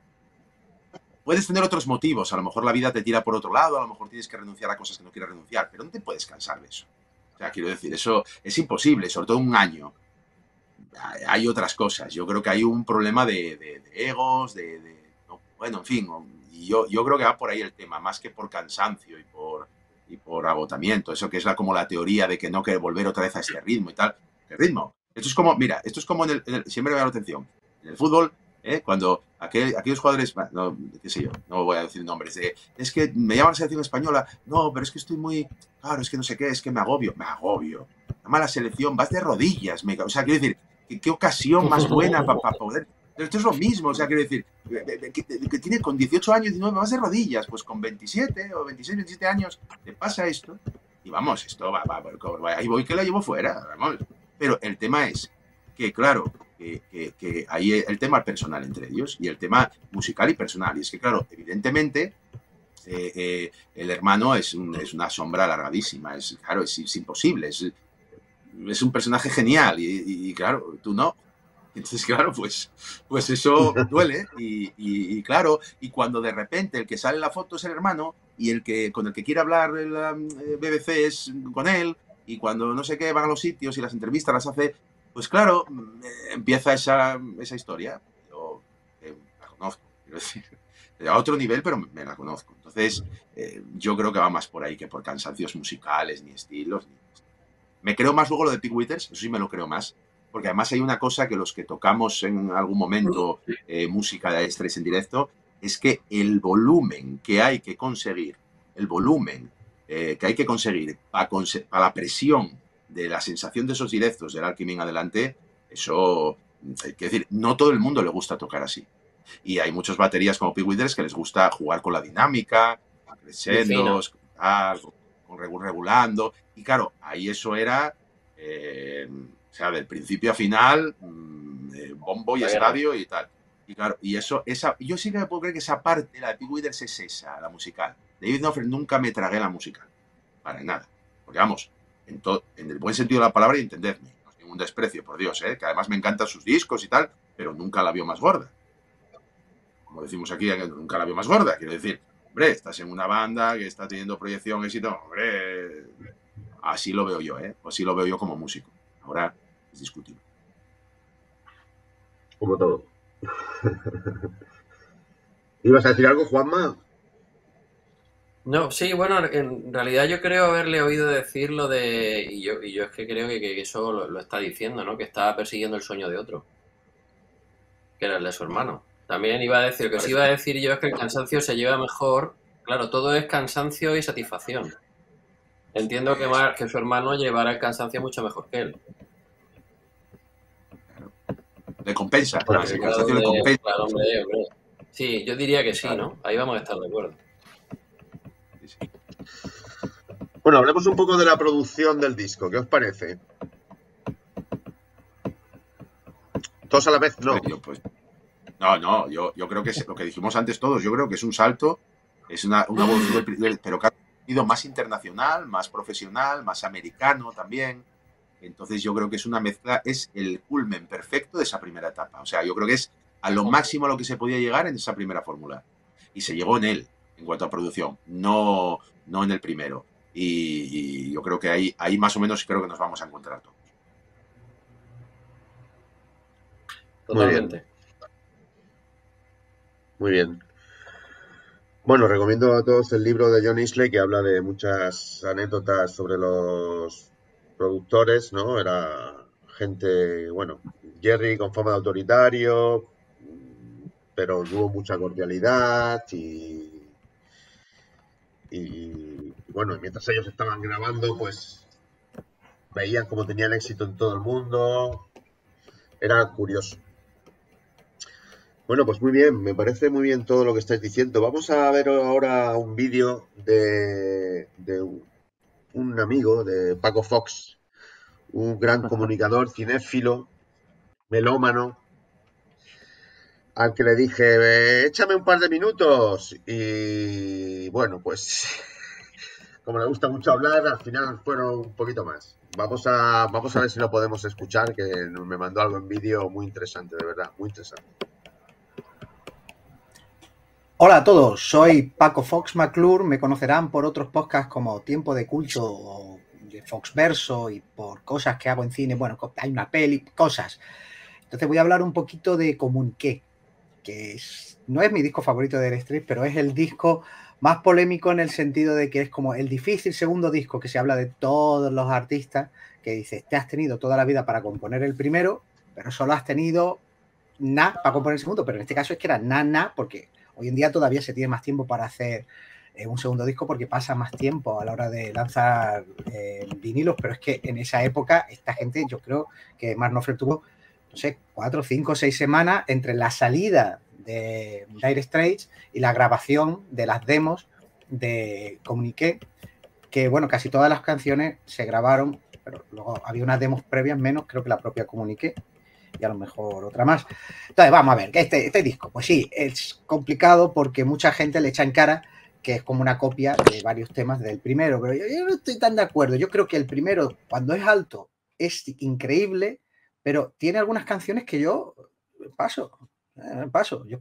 puedes 1.27 1.45
tener 1.45 1.65
otros 1.65 1.89
motivos. 1.89 2.33
A 2.33 2.37
lo 2.37 2.45
mejor 2.45 2.65
la 2.65 2.71
vida 2.71 2.93
te 2.93 3.03
tira 3.03 3.25
por 3.25 3.35
otro 3.35 3.53
lado, 3.53 3.79
a 3.79 3.81
lo 3.81 3.89
mejor 3.89 4.09
tienes 4.09 4.29
que 4.29 4.37
renunciar 4.37 4.71
a 4.71 4.77
cosas 4.77 4.97
que 4.97 5.03
no 5.03 5.11
quieres 5.11 5.31
renunciar, 5.31 5.69
pero 5.73 5.83
no 5.83 5.91
te 5.91 6.01
puedes 6.01 6.25
cansar 6.25 6.61
de 6.61 6.69
eso. 6.69 6.87
O 7.35 7.39
sea, 7.39 7.51
quiero 7.51 7.69
decir, 7.69 7.93
eso 7.93 8.25
es 8.45 8.57
imposible, 8.59 9.11
sobre 9.11 9.27
todo 9.27 9.39
un 9.39 9.55
año. 9.57 9.93
Hay 11.27 11.49
otras 11.49 11.75
cosas. 11.75 12.15
Yo 12.15 12.29
creo 12.29 12.41
que 12.41 12.51
hay 12.51 12.63
un 12.63 12.85
problema 12.85 13.27
de, 13.27 13.83
egos, 13.93 14.55
de, 14.55 14.81
bueno, 15.59 15.79
en 15.79 15.85
fin. 15.85 16.09
Yo, 16.53 16.87
yo 16.87 17.05
creo 17.05 17.19
que 17.19 17.25
va 17.25 17.37
por 17.37 17.51
ahí 17.51 17.61
el 17.61 17.73
tema, 17.73 17.99
más 17.99 18.21
que 18.21 18.31
por 18.31 18.49
cansancio 18.49 19.19
y 19.19 19.25
por, 19.25 19.67
y 20.09 20.21
agotamiento. 20.47 21.13
Eso 21.13 21.29
que 21.29 21.39
es 21.39 21.45
la, 21.45 21.57
como 21.57 21.75
la 21.75 21.89
teoría 21.89 22.29
de 22.29 22.39
que 22.39 22.51
no 22.51 22.63
quiere 22.63 22.79
volver 22.79 23.05
otra 23.09 23.25
vez 23.25 23.35
a 23.35 23.41
ese 23.41 23.61
ritmo 23.61 23.91
y 23.91 23.95
tal. 23.95 24.15
¿Qué 24.49 24.57
ritmo? 24.57 24.95
Esto 25.13 25.29
es 25.29 25.35
como, 25.35 25.57
mira, 25.57 25.81
esto 25.83 25.99
es 25.99 26.07
como 26.07 26.25
en 26.25 26.43
el, 26.47 26.65
siempre 26.67 26.95
me 26.95 27.01
da 27.01 27.07
la 27.07 27.11
atención. 27.11 27.49
En 27.83 27.89
el 27.89 27.97
fútbol, 27.97 28.33
¿eh? 28.63 28.81
cuando 28.81 29.25
aquellos 29.47 29.99
jugadores, 29.99 30.35
no, 30.53 30.77
qué 31.03 31.11
sé 31.11 31.25
yo, 31.25 31.31
no 31.49 31.65
voy 31.65 31.77
a 31.77 31.83
decir 31.83 32.05
nombres, 32.05 32.39
es 32.77 32.93
que 32.93 33.13
me 33.15 33.37
llaman 33.37 33.49
a 33.49 33.53
la 33.53 33.57
selección 33.57 33.81
española, 33.81 34.27
no, 34.47 34.73
pero 34.73 34.85
es 34.85 34.91
que 34.91 34.99
estoy 34.99 35.17
muy, 35.17 35.49
claro, 35.81 36.03
es 36.03 36.11
que 36.11 36.17
no 36.17 36.23
sé 36.23 36.37
qué, 36.37 36.49
es 36.49 36.63
que 36.63 36.71
me 36.71 36.81
agobio, 36.81 37.15
me 37.17 37.25
agobio. 37.25 37.87
La 38.29 38.39
la 38.39 38.49
selección, 38.49 38.97
vas 38.97 39.11
de 39.11 39.21
rodillas, 39.21 39.85
me, 39.85 40.01
o 40.01 40.09
sea, 40.09 40.25
quiero 40.25 40.41
decir, 40.41 40.59
qué, 41.01 41.11
ocasión 41.11 41.69
más 41.69 41.89
buena 41.89 42.25
para 42.25 42.53
poder 42.53 42.87
pero 43.17 43.25
esto 43.25 43.39
es 43.39 43.45
lo 43.45 43.53
mismo, 43.55 43.89
o 43.89 43.95
sea, 43.95 44.07
quiero 44.07 44.21
decir, 44.21 44.45
que, 44.69 45.59
tiene 45.59 45.81
con 45.81 45.97
18 45.97 46.35
años, 46.35 46.49
19, 46.49 46.77
vas 46.77 46.91
de 46.91 46.99
rodillas, 46.99 47.47
pues 47.47 47.63
con 47.63 47.81
27 47.81 48.55
o 48.55 48.67
26, 48.67 48.97
27 48.97 49.27
años, 49.27 49.59
te 49.83 49.95
pasa 49.95 50.27
esto, 50.27 50.59
y 51.03 51.09
vamos, 51.09 51.47
esto 51.47 51.73
va, 51.73 51.83
va, 51.89 52.01
va 52.01 52.57
ahí 52.57 52.69
voy 52.69 52.85
que 52.85 52.95
la 52.95 53.05
llevo 53.05 53.23
fuera, 53.23 53.67
vamos. 53.79 53.97
Pero 54.39 54.59
el 54.61 54.77
tema 54.77 55.09
es 55.09 55.31
que, 55.75 55.95
claro, 55.95 56.31
que, 56.59 56.83
que, 57.19 57.47
hay 57.49 57.73
el 57.73 57.99
tema 57.99 58.25
personal 58.25 58.65
entre 58.65 58.89
ellos 58.89 59.17
y 59.21 59.29
el 59.29 59.37
tema 59.37 59.71
musical 59.93 60.31
y 60.31 60.35
personal. 60.35 60.77
Y 60.79 60.81
es 60.81 60.91
que, 60.91 60.99
claro, 60.99 61.27
evidentemente, 61.31 62.15
eh, 62.87 63.13
eh, 63.15 63.51
el 63.75 63.91
hermano 63.91 64.35
es, 64.35 64.57
es, 64.81 64.95
una 64.95 65.11
sombra 65.11 65.45
alargadísima, 65.45 66.17
es, 66.17 66.39
claro, 66.41 66.63
es, 66.63 66.97
imposible, 66.97 67.49
es, 67.49 67.67
es, 68.69 68.83
un 68.83 68.93
personaje 68.93 69.29
genial 69.29 69.81
y, 69.81 70.29
y, 70.29 70.35
claro, 70.35 70.79
tú 70.83 70.95
no. 70.95 71.17
Entonces, 71.75 72.07
claro, 72.07 72.33
pues, 72.33 72.71
pues 73.09 73.29
eso 73.29 73.75
duele 73.91 74.27
y, 74.39 75.23
claro, 75.23 75.61
y 75.81 75.91
cuando 75.91 76.21
de 76.21 76.33
repente 76.33 76.79
el 76.79 76.87
que 76.87 76.97
sale 76.97 77.17
en 77.17 77.23
la 77.23 77.31
foto 77.31 77.57
es 77.57 77.65
el 77.65 77.73
hermano 77.73 78.15
y 78.39 78.51
el 78.51 78.63
que 78.63 78.93
con 78.93 79.07
el 79.09 79.13
que 79.13 79.25
quiere 79.25 79.41
hablar 79.41 79.77
el 79.77 79.95
eh, 79.95 80.57
BBC 80.57 80.89
es 81.07 81.33
con 81.53 81.69
él 81.69 81.97
y 82.27 82.39
cuando 82.39 82.73
no 82.73 82.85
sé 82.85 82.97
qué 82.97 83.13
van 83.13 83.25
a 83.25 83.29
los 83.29 83.41
sitios 83.41 83.77
y 83.77 83.81
las 83.81 83.93
entrevistas 83.93 84.33
las 84.33 84.47
hace, 84.47 84.75
pues 85.17 85.31
claro, 85.31 85.65
mm, 85.67 86.01
empieza 86.33 86.75
esa, 86.75 87.19
esa 87.41 87.57
historia. 87.57 87.99
Yo 88.29 88.61
eh, 89.01 89.17
la 89.41 89.47
conozco, 89.47 89.81
quiero 90.05 90.19
decir, 90.19 90.45
a 91.09 91.17
otro 91.17 91.39
nivel, 91.39 91.63
pero 91.63 91.79
me, 91.79 92.05
la 92.05 92.15
conozco. 92.15 92.53
Entonces, 92.55 93.03
eh, 93.35 93.63
yo 93.79 93.97
creo 93.97 94.13
que 94.13 94.19
va 94.19 94.29
más 94.29 94.47
por 94.47 94.63
ahí 94.63 94.77
que 94.77 94.89
por 94.89 95.03
cansancios 95.03 95.57
musicales, 95.57 96.23
ni 96.23 96.33
estilos. 96.33 96.87
Me 97.81 97.97
creo 97.97 98.13
más 98.13 98.29
luego 98.29 98.45
lo 98.45 98.51
de 98.51 98.59
Pig 98.59 98.75
Withers, 98.75 99.07
eso 99.07 99.15
sí 99.15 99.31
me 99.31 99.39
lo 99.39 99.49
creo 99.49 99.67
más, 99.67 99.95
porque 100.31 100.49
además 100.49 100.71
hay 100.73 100.81
una 100.81 100.99
cosa 100.99 101.27
que 101.27 101.37
los 101.37 101.55
que 101.55 101.65
tocamos 101.65 102.23
en 102.23 102.51
algún 102.51 102.77
momento 102.77 103.41
eh, 103.67 103.89
música 103.89 104.31
de 104.31 104.45
estrés 104.45 104.77
en 104.77 104.85
directo, 104.85 105.31
es 105.63 105.79
que 105.79 106.03
el 106.11 106.41
volumen 106.41 107.21
que 107.23 107.41
hay 107.41 107.61
que 107.61 107.75
conseguir, 107.75 108.37
el 108.75 108.87
volumen 108.87 109.51
que 109.87 110.19
hay 110.21 110.35
que 110.35 110.45
conseguir 110.45 110.99
para, 111.11 111.31
la 111.71 111.95
presión 111.95 112.59
de 112.89 113.09
la 113.09 113.21
sensación 113.21 113.67
de 113.67 113.73
esos 113.73 113.91
directos 113.91 114.33
del 114.33 114.45
Alchemy 114.45 114.75
en 114.75 114.81
adelante, 114.81 115.37
eso, 115.71 116.37
hay 116.85 116.95
que 116.95 117.07
decir, 117.07 117.27
no 117.31 117.57
todo 117.57 117.71
el 117.71 117.79
mundo 117.79 118.03
le 118.03 118.11
gusta 118.11 118.39
tocar 118.39 118.63
así. 118.63 118.87
Y 119.45 119.59
hay 119.59 119.73
muchas 119.73 119.97
baterías 119.97 120.39
como 120.39 120.55
Pig 120.55 120.67
que 120.95 121.03
les 121.03 121.15
gusta 121.15 121.51
jugar 121.51 121.83
con 121.83 121.93
la 121.93 122.01
dinámica, 122.01 122.79
creciendo, 123.23 124.01
con 125.27 125.61
regulando. 125.61 126.33
Y 126.55 126.63
claro, 126.63 126.93
ahí 127.01 127.29
eso 127.29 127.57
era 127.57 127.93
eh, 128.37 129.09
o 129.11 129.55
sea, 129.55 129.71
del 129.71 129.87
principio 129.87 130.31
a 130.31 130.35
final, 130.35 130.95
mm, 131.01 131.75
eh, 131.75 131.93
bombo 131.95 132.37
y 132.37 132.45
estadio 132.45 132.95
y 132.95 133.07
tal. 133.07 133.29
Y 133.67 133.75
claro, 133.75 133.99
y 134.01 134.17
eso, 134.17 134.43
esa, 134.47 134.77
yo 134.79 134.97
sí 134.97 135.11
que 135.11 135.19
me 135.19 135.27
puedo 135.27 135.41
creer 135.41 135.55
que 135.55 135.59
esa 135.61 135.83
parte, 135.83 136.21
la 136.21 136.29
de 136.29 136.35
Pig 136.37 136.67
es 136.67 137.01
esa, 137.01 137.41
la 137.41 137.49
musical. 137.49 137.97
David 138.21 138.41
Knopfler 138.41 138.67
nunca 138.67 138.99
me 138.99 139.13
tragué 139.13 139.41
la 139.41 139.49
musical, 139.49 139.87
para 140.43 140.63
nada. 140.63 140.87
Porque 141.25 141.39
vamos, 141.39 141.71
en, 142.07 142.23
en 142.57 142.71
el 142.71 142.79
buen 142.79 142.95
sentido 142.95 143.21
de 143.21 143.27
la 143.27 143.33
palabra 143.33 143.59
y 143.59 143.63
entendedme, 143.63 144.11
no 144.25 144.31
es 144.31 144.39
ningún 144.39 144.59
desprecio, 144.59 145.05
por 145.05 145.19
Dios, 145.19 145.43
¿eh? 145.43 145.57
que 145.59 145.65
además 145.65 145.89
me 145.89 145.97
encantan 145.97 146.27
sus 146.27 146.45
discos 146.45 146.85
y 146.85 146.89
tal, 146.89 147.11
pero 147.37 147.53
nunca 147.53 147.83
la 147.83 147.93
vio 147.93 148.05
más 148.05 148.21
gorda. 148.21 148.51
Como 149.85 150.03
decimos 150.03 150.31
aquí, 150.31 150.51
nunca 150.69 150.99
la 150.99 151.05
vio 151.05 151.15
más 151.15 151.27
gorda. 151.27 151.57
Quiero 151.57 151.73
decir, 151.73 152.01
hombre, 152.27 152.51
estás 152.51 152.79
en 152.81 152.91
una 152.91 153.07
banda 153.07 153.57
que 153.57 153.67
está 153.67 153.89
teniendo 153.89 154.19
proyección, 154.19 154.65
éxito, 154.65 154.99
hombre, 155.05 155.87
así 156.63 156.93
lo 156.93 157.05
veo 157.05 157.21
yo, 157.21 157.39
¿eh? 157.39 157.57
Así 157.65 157.85
lo 157.85 157.95
veo 157.95 158.07
yo 158.07 158.19
como 158.19 158.37
músico. 158.37 158.71
Ahora, 159.03 159.35
discutible. 159.73 160.21
Como 162.39 162.57
todo. 162.57 162.85
¿Ibas 165.63 165.87
a 165.87 165.91
decir 165.91 166.07
algo, 166.07 166.25
Juanma? 166.27 166.77
No, 168.47 168.71
sí, 168.71 168.93
bueno, 168.93 169.25
en 169.25 169.73
realidad 169.73 170.05
yo 170.05 170.23
creo 170.23 170.47
haberle 170.47 170.81
oído 170.81 171.09
decir 171.09 171.51
lo 171.51 171.69
de. 171.69 172.27
Y 172.31 172.43
yo, 172.43 172.63
y 172.63 172.73
yo 172.73 172.85
es 172.85 172.91
que 172.91 173.07
creo 173.07 173.29
que, 173.29 173.61
eso 173.61 173.93
lo, 173.93 174.21
está 174.21 174.39
diciendo, 174.39 174.85
¿no? 174.85 174.97
Que 174.97 175.05
estaba 175.05 175.37
persiguiendo 175.37 175.77
el 175.77 175.83
sueño 175.83 176.09
de 176.09 176.17
otro. 176.17 176.45
Que 177.99 178.07
era 178.07 178.17
el 178.17 178.25
de 178.25 178.33
su 178.33 178.45
hermano. 178.45 178.83
También 179.07 179.43
iba 179.43 179.59
a 179.59 179.63
decir, 179.63 179.91
que 179.91 180.01
si 180.01 180.13
iba 180.13 180.25
a 180.25 180.29
decir 180.29 180.59
yo 180.61 180.73
es 180.73 180.79
que 180.79 180.87
el 180.87 180.95
cansancio 180.95 181.41
se 181.41 181.57
lleva 181.57 181.77
mejor. 181.77 182.35
Claro, 182.63 182.89
todo 182.89 183.15
es 183.15 183.27
cansancio 183.27 183.97
y 183.97 184.03
satisfacción. 184.03 184.75
Entiendo 185.75 186.17
que, 186.17 186.27
que 186.57 186.69
su 186.69 186.79
hermano 186.79 187.15
llevara 187.15 187.53
el 187.53 187.59
cansancio 187.59 188.01
mucho 188.01 188.23
mejor 188.23 188.49
que 188.51 188.59
él 188.59 188.77
le 191.87 191.95
compensa. 191.95 192.39
le 192.39 192.75
Sí, 194.91 195.25
yo 195.25 195.37
diría 195.37 195.63
que 195.63 195.73
sí, 195.75 195.89
¿no? 195.97 196.19
Ahí 196.25 196.37
vamos 196.37 196.57
a 196.57 196.63
estar 196.63 196.77
de 196.77 196.87
acuerdo. 196.87 197.15
Bueno, 200.43 200.59
hablemos 200.59 200.87
un 200.87 200.97
poco 200.97 201.17
de 201.17 201.25
la 201.25 201.37
producción 201.37 202.01
del 202.01 202.15
disco. 202.15 202.49
¿Qué 202.51 202.59
os 202.59 202.67
parece? 202.67 203.19
Todos 206.69 206.87
a 206.87 206.91
la 206.91 206.99
vez, 206.99 207.19
no. 207.21 207.41
Pues, 207.41 207.81
no, 208.61 208.79
no, 208.79 209.11
yo, 209.11 209.33
yo 209.35 209.49
creo 209.49 209.63
que 209.63 209.71
es 209.71 209.87
lo 209.87 209.95
que 209.95 210.05
dijimos 210.05 210.37
antes 210.37 210.59
todos. 210.61 210.83
Yo 210.83 210.93
creo 210.93 211.09
que 211.09 211.17
es 211.17 211.23
un 211.23 211.33
salto, 211.33 211.81
es 212.29 212.45
una, 212.45 212.65
una 212.69 212.85
voz, 212.85 213.01
pero 213.63 213.79
que 213.79 213.87
ha 213.89 213.93
sido 214.27 214.47
más 214.47 214.65
internacional, 214.65 215.47
más 215.47 215.69
profesional, 215.69 216.45
más 216.45 216.65
americano 216.65 217.33
también. 217.33 217.85
Entonces 218.41 218.83
yo 218.83 218.95
creo 218.95 219.11
que 219.11 219.17
es 219.17 219.27
una 219.27 219.41
mezcla, 219.41 219.83
es 219.85 220.11
el 220.15 220.41
culmen 220.41 220.87
perfecto 220.87 221.39
de 221.39 221.45
esa 221.45 221.61
primera 221.61 221.89
etapa. 221.89 222.21
O 222.21 222.27
sea, 222.27 222.45
yo 222.45 222.55
creo 222.55 222.67
que 222.67 222.75
es 222.75 222.91
a 223.23 223.31
lo 223.31 223.45
máximo 223.45 223.87
a 223.87 223.89
lo 223.89 223.97
que 223.97 224.05
se 224.05 224.17
podía 224.17 224.39
llegar 224.39 224.67
en 224.67 224.77
esa 224.77 224.95
primera 224.95 225.23
fórmula. 225.23 225.65
Y 226.15 226.21
se 226.21 226.35
llegó 226.35 226.57
en 226.57 226.65
él, 226.65 226.89
en 227.19 227.25
cuanto 227.25 227.45
a 227.45 227.51
producción, 227.51 227.99
no, 228.07 228.79
no 229.07 229.25
en 229.25 229.31
el 229.31 229.41
primero. 229.41 229.85
Y, 230.15 231.13
yo 231.13 231.23
creo 231.23 231.39
que 231.39 231.51
ahí, 231.51 231.75
ahí 231.79 231.99
más 231.99 232.17
o 232.17 232.21
menos 232.21 232.45
creo 232.45 232.63
que 232.63 232.69
nos 232.69 232.79
vamos 232.79 233.03
a 233.03 233.07
encontrar 233.07 233.43
todos. 233.43 233.57
Totalmente. 237.07 237.65
Muy 239.99 240.11
bien. 240.11 240.43
Bueno, 241.85 242.09
recomiendo 242.09 242.55
a 242.55 242.65
todos 242.65 242.93
el 242.93 243.05
libro 243.05 243.31
de 243.31 243.47
John 243.47 243.59
Isley 243.59 243.91
que 243.91 244.01
habla 244.01 244.21
de 244.21 244.41
muchas 244.41 245.23
anécdotas 245.25 245.95
sobre 245.95 246.19
los 246.19 247.13
productores, 247.57 248.33
¿no? 248.33 248.59
Era 248.59 249.15
gente, 249.57 250.31
bueno, 250.31 250.61
Jerry 251.01 251.39
con 251.39 251.55
fama 251.55 251.71
de 251.71 251.77
autoritario, 251.77 252.87
pero 254.15 254.41
hubo 254.41 254.69
mucha 254.69 254.99
cordialidad 254.99 256.03
y, 256.11 256.76
y 258.51 259.33
bueno, 259.49 259.79
mientras 259.81 260.09
ellos 260.09 260.27
estaban 260.27 260.61
grabando, 260.61 261.17
pues 261.17 261.65
veían 262.75 263.07
cómo 263.07 263.27
tenían 263.27 263.53
éxito 263.55 263.85
en 263.85 263.97
todo 263.97 264.15
el 264.15 264.21
mundo. 264.21 265.07
Era 266.01 266.27
curioso. 266.33 266.77
Bueno, 268.67 268.85
pues 268.85 269.01
muy 269.01 269.13
bien, 269.13 269.43
me 269.43 269.55
parece 269.55 269.91
muy 269.91 270.03
bien 270.03 270.27
todo 270.27 270.45
lo 270.45 270.53
que 270.53 270.59
estáis 270.59 270.81
diciendo. 270.81 271.23
Vamos 271.23 271.51
a 271.51 271.71
ver 271.71 271.89
ahora 271.89 272.57
un 272.57 272.77
vídeo 272.77 273.29
de, 273.37 274.49
de 274.59 274.83
un 275.73 276.01
amigo 276.01 276.45
de 276.45 276.75
Paco 276.75 277.03
Fox, 277.03 277.59
un 278.33 278.59
gran 278.59 278.83
comunicador, 278.89 279.51
cinéfilo, 279.51 280.29
melómano, 281.09 281.79
al 283.57 283.73
que 283.73 283.83
le 283.83 283.97
dije, 283.97 284.87
échame 284.87 285.15
un 285.17 285.25
par 285.25 285.39
de 285.39 285.49
minutos. 285.49 286.37
Y 286.47 287.69
bueno, 287.71 288.01
pues 288.01 288.47
como 289.65 289.79
le 289.79 289.87
gusta 289.87 290.09
mucho 290.09 290.33
hablar, 290.33 290.67
al 290.67 290.79
final 290.79 291.21
fueron 291.25 291.61
un 291.61 291.73
poquito 291.73 292.05
más. 292.05 292.39
Vamos 292.57 292.87
a, 292.87 293.27
vamos 293.33 293.57
a 293.57 293.61
ver 293.61 293.71
si 293.71 293.81
lo 293.81 293.91
podemos 293.91 294.25
escuchar, 294.25 294.75
que 294.75 294.85
me 295.11 295.37
mandó 295.37 295.63
algo 295.63 295.79
en 295.79 295.89
vídeo 295.89 296.29
muy 296.29 296.47
interesante, 296.47 296.97
de 296.97 297.07
verdad, 297.07 297.31
muy 297.39 297.49
interesante. 297.49 297.85
Hola 300.79 300.99
a 300.99 301.05
todos, 301.05 301.49
soy 301.49 301.83
Paco 301.85 302.23
Fox 302.23 302.55
McClure, 302.55 303.05
me 303.05 303.19
conocerán 303.19 303.71
por 303.71 303.87
otros 303.87 304.09
podcasts 304.09 304.53
como 304.53 304.81
Tiempo 304.83 305.15
de 305.15 305.27
Culto 305.27 306.19
de 306.43 306.63
Foxverso 306.63 307.49
y 307.49 307.61
por 307.61 308.03
cosas 308.03 308.37
que 308.37 308.51
hago 308.51 308.63
en 308.63 308.71
cine, 308.71 308.95
bueno, 308.95 309.19
hay 309.39 309.51
una 309.51 309.71
peli, 309.71 310.01
cosas. 310.15 310.61
Entonces 311.23 311.49
voy 311.49 311.57
a 311.57 311.63
hablar 311.63 311.83
un 311.83 311.95
poquito 311.95 312.37
de 312.37 312.59
Comuniqué, 312.59 313.23
que 313.87 314.21
no 314.67 314.83
es 314.83 314.93
mi 314.93 315.01
disco 315.01 315.23
favorito 315.23 315.59
de 315.59 315.75
Street, 315.77 316.05
pero 316.07 316.25
es 316.25 316.37
el 316.37 316.53
disco 316.53 317.03
más 317.41 317.59
polémico 317.59 318.11
en 318.11 318.21
el 318.21 318.31
sentido 318.31 318.75
de 318.75 318.91
que 318.91 319.01
es 319.03 319.09
como 319.09 319.35
el 319.35 319.49
difícil 319.49 319.95
segundo 319.95 320.31
disco 320.31 320.59
que 320.59 320.69
se 320.69 320.79
habla 320.79 320.97
de 320.97 321.07
todos 321.07 321.73
los 321.73 321.91
artistas, 321.91 322.51
que 322.83 322.93
dices, 322.93 323.25
te 323.29 323.37
has 323.37 323.47
tenido 323.47 323.79
toda 323.79 323.97
la 323.97 324.05
vida 324.05 324.27
para 324.27 324.43
componer 324.43 324.83
el 324.83 324.95
primero, 324.95 325.43
pero 325.75 325.91
solo 325.91 326.13
has 326.13 326.25
tenido 326.25 326.81
na 327.39 327.75
para 327.83 327.93
componer 327.93 328.15
el 328.15 328.21
segundo, 328.21 328.45
pero 328.45 328.57
en 328.57 328.63
este 328.63 328.75
caso 328.75 328.93
es 328.93 328.99
que 328.99 329.07
era 329.07 329.19
na, 329.19 329.45
na, 329.45 329.73
porque 329.77 330.09
Hoy 330.37 330.49
en 330.49 330.55
día 330.55 330.71
todavía 330.71 331.01
se 331.01 331.15
tiene 331.15 331.29
más 331.29 331.43
tiempo 331.43 331.67
para 331.67 331.87
hacer 331.87 332.27
eh, 332.75 332.87
un 332.87 332.99
segundo 332.99 333.25
disco 333.25 333.47
porque 333.47 333.67
pasa 333.67 333.95
más 333.95 334.11
tiempo 334.13 334.61
a 334.61 334.67
la 334.67 334.73
hora 334.73 334.91
de 334.91 335.13
lanzar 335.13 335.85
eh, 336.13 336.47
vinilos, 336.59 336.95
pero 337.01 337.15
es 337.15 337.19
que 337.19 337.41
en 337.43 337.57
esa 337.57 337.83
época 337.83 338.27
esta 338.31 338.53
gente, 338.53 338.85
yo 338.87 338.99
creo 338.99 339.29
que 339.57 339.75
Mark 339.77 339.95
tuvo, 340.19 340.43
no 340.97 341.01
sé, 341.01 341.19
cuatro, 341.35 341.63
cinco, 341.63 341.95
seis 341.95 342.17
semanas 342.17 342.65
entre 342.69 342.95
la 342.95 343.11
salida 343.11 343.81
de 343.99 344.67
Dire 344.83 345.03
Straits 345.03 345.51
y 345.75 345.81
la 345.81 345.93
grabación 345.93 346.63
de 346.71 346.87
las 346.87 347.05
demos 347.05 347.49
de 347.91 348.59
Comuniqué, 348.65 349.21
que 349.91 350.09
bueno, 350.09 350.27
casi 350.27 350.49
todas 350.49 350.71
las 350.71 350.81
canciones 350.81 351.37
se 351.45 351.67
grabaron, 351.67 352.19
pero 352.43 352.65
luego 352.71 352.99
había 353.05 353.25
unas 353.25 353.39
demos 353.39 353.63
previas 353.63 353.99
menos, 353.99 354.25
creo 354.27 354.43
que 354.43 354.49
la 354.49 354.57
propia 354.57 354.87
Comuniqué, 354.87 355.35
y 356.01 356.05
a 356.05 356.09
lo 356.09 356.15
mejor 356.15 356.65
otra 356.65 356.87
más. 356.87 357.05
Entonces, 357.51 357.71
vamos 357.71 357.93
a 357.93 357.97
ver, 357.97 358.11
este, 358.15 358.47
este 358.47 358.63
disco, 358.63 358.91
pues 358.91 359.05
sí, 359.05 359.29
es 359.33 359.83
complicado 359.85 360.55
porque 360.55 360.87
mucha 360.87 361.13
gente 361.13 361.43
le 361.43 361.51
echa 361.51 361.63
en 361.63 361.73
cara 361.73 362.05
que 362.43 362.55
es 362.55 362.63
como 362.63 362.81
una 362.81 362.97
copia 362.97 363.37
de 363.51 363.61
varios 363.61 363.91
temas 363.91 364.21
del 364.21 364.41
primero, 364.41 364.81
pero 364.81 364.95
yo, 364.95 365.27
no 365.27 365.35
estoy 365.35 365.59
tan 365.59 365.77
de 365.77 365.83
acuerdo. 365.83 366.17
Yo 366.17 366.29
creo 366.29 366.47
que 366.47 366.57
el 366.57 366.65
primero, 366.65 367.19
cuando 367.29 367.53
es 367.55 367.63
alto, 367.65 368.09
es 368.39 368.65
increíble, 368.79 369.61
pero 370.07 370.37
tiene 370.39 370.61
algunas 370.61 370.85
canciones 370.85 371.25
que 371.25 371.41
yo 371.41 371.75
paso, 372.37 372.71
eh, 373.17 373.49
paso. 373.51 373.85
Yo 373.89 373.99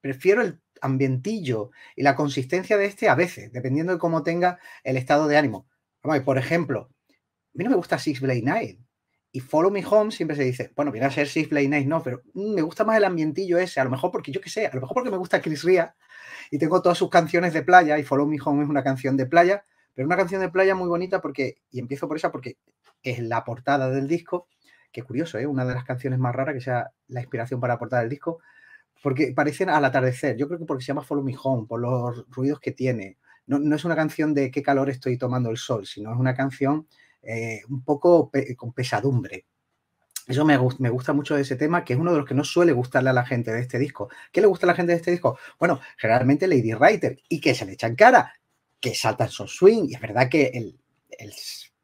prefiero 0.00 0.40
el 0.40 0.60
ambientillo 0.80 1.72
y 1.96 2.04
la 2.04 2.14
consistencia 2.14 2.78
de 2.78 2.84
este 2.84 3.08
a 3.08 3.16
veces, 3.16 3.52
dependiendo 3.52 3.92
de 3.92 3.98
cómo 3.98 4.22
tenga 4.22 4.60
el 4.84 4.96
estado 4.96 5.26
de 5.26 5.36
ánimo. 5.36 5.66
por 6.24 6.38
ejemplo, 6.38 6.92
a 7.08 7.12
mí 7.54 7.64
no 7.64 7.70
me 7.70 7.76
gusta 7.76 7.98
Six 7.98 8.20
Blade 8.20 8.42
Night. 8.42 8.80
Y 9.32 9.40
Follow 9.40 9.72
Me 9.72 9.84
Home 9.84 10.12
siempre 10.12 10.36
se 10.36 10.44
dice, 10.44 10.72
bueno, 10.76 10.92
viene 10.92 11.08
a 11.08 11.10
ser 11.10 11.26
Six 11.26 11.48
Play 11.48 11.66
Night, 11.66 11.88
no, 11.88 12.04
pero 12.04 12.22
mm, 12.34 12.54
me 12.54 12.62
gusta 12.62 12.84
más 12.84 12.96
el 12.96 13.04
ambientillo 13.04 13.58
ese, 13.58 13.80
a 13.80 13.84
lo 13.84 13.90
mejor 13.90 14.12
porque 14.12 14.30
yo 14.30 14.40
qué 14.40 14.50
sé, 14.50 14.64
a 14.64 14.74
lo 14.74 14.80
mejor 14.80 14.94
porque 14.94 15.10
me 15.10 15.16
gusta 15.16 15.42
Chris 15.42 15.64
Ria 15.64 15.96
y 16.52 16.58
tengo 16.58 16.80
todas 16.82 16.98
sus 16.98 17.10
canciones 17.10 17.52
de 17.52 17.62
playa 17.62 17.98
y 17.98 18.04
Follow 18.04 18.28
Me 18.28 18.38
Home 18.44 18.62
es 18.62 18.70
una 18.70 18.84
canción 18.84 19.16
de 19.16 19.26
playa, 19.26 19.64
pero 19.92 20.06
una 20.06 20.16
canción 20.16 20.40
de 20.40 20.50
playa 20.50 20.76
muy 20.76 20.86
bonita 20.86 21.20
porque, 21.20 21.58
y 21.72 21.80
empiezo 21.80 22.06
por 22.06 22.16
esa 22.16 22.30
porque 22.30 22.58
es 23.02 23.18
la 23.18 23.42
portada 23.42 23.90
del 23.90 24.06
disco, 24.06 24.46
que 24.92 25.02
curioso, 25.02 25.38
¿eh? 25.38 25.46
una 25.46 25.64
de 25.64 25.74
las 25.74 25.84
canciones 25.84 26.18
más 26.18 26.34
raras 26.34 26.54
que 26.54 26.60
sea 26.60 26.90
la 27.08 27.20
inspiración 27.20 27.60
para 27.60 27.74
la 27.74 27.78
portada 27.78 28.02
del 28.02 28.10
disco, 28.10 28.40
porque 29.02 29.32
parecen 29.34 29.68
al 29.70 29.84
atardecer, 29.84 30.36
yo 30.36 30.48
creo 30.48 30.58
que 30.58 30.64
porque 30.64 30.82
se 30.82 30.88
llama 30.88 31.02
Follow 31.02 31.24
Me 31.24 31.36
Home, 31.42 31.66
por 31.68 31.80
los 31.80 32.28
ruidos 32.30 32.60
que 32.60 32.72
tiene. 32.72 33.18
No, 33.46 33.58
no 33.58 33.76
es 33.76 33.84
una 33.84 33.96
canción 33.96 34.34
de 34.34 34.50
qué 34.50 34.62
calor 34.62 34.90
estoy 34.90 35.16
tomando 35.16 35.50
el 35.50 35.56
sol, 35.56 35.86
sino 35.86 36.12
es 36.12 36.18
una 36.18 36.34
canción 36.34 36.86
eh, 37.22 37.62
un 37.68 37.82
poco 37.84 38.30
con 38.56 38.72
pesadumbre. 38.72 39.46
Eso 40.26 40.44
me, 40.44 40.58
me, 40.78 40.90
gusta 40.90 41.14
mucho 41.14 41.34
de 41.34 41.42
ese 41.42 41.56
tema, 41.56 41.84
que 41.84 41.94
es 41.94 41.98
uno 41.98 42.12
de 42.12 42.18
los 42.18 42.26
que 42.26 42.34
no 42.34 42.44
suele 42.44 42.72
gustarle 42.72 43.10
a 43.10 43.14
la 43.14 43.24
gente 43.24 43.50
de 43.50 43.60
este 43.60 43.78
disco. 43.78 44.10
¿Qué 44.30 44.42
le 44.42 44.46
gusta 44.46 44.66
a 44.66 44.68
la 44.68 44.74
gente 44.74 44.92
de 44.92 44.98
este 44.98 45.10
disco? 45.10 45.38
Bueno, 45.58 45.80
generalmente 45.96 46.46
Lady 46.46 46.74
Writer. 46.74 47.18
¿Y 47.30 47.40
que 47.40 47.54
se 47.54 47.64
le 47.64 47.72
echan 47.72 47.96
cara? 47.96 48.34
Que 48.78 48.94
saltan 48.94 49.30
son 49.30 49.48
swing. 49.48 49.88
Y 49.88 49.94
es 49.94 50.00
verdad 50.00 50.28
que 50.28 50.48
el, 50.48 50.78
el, 51.10 51.32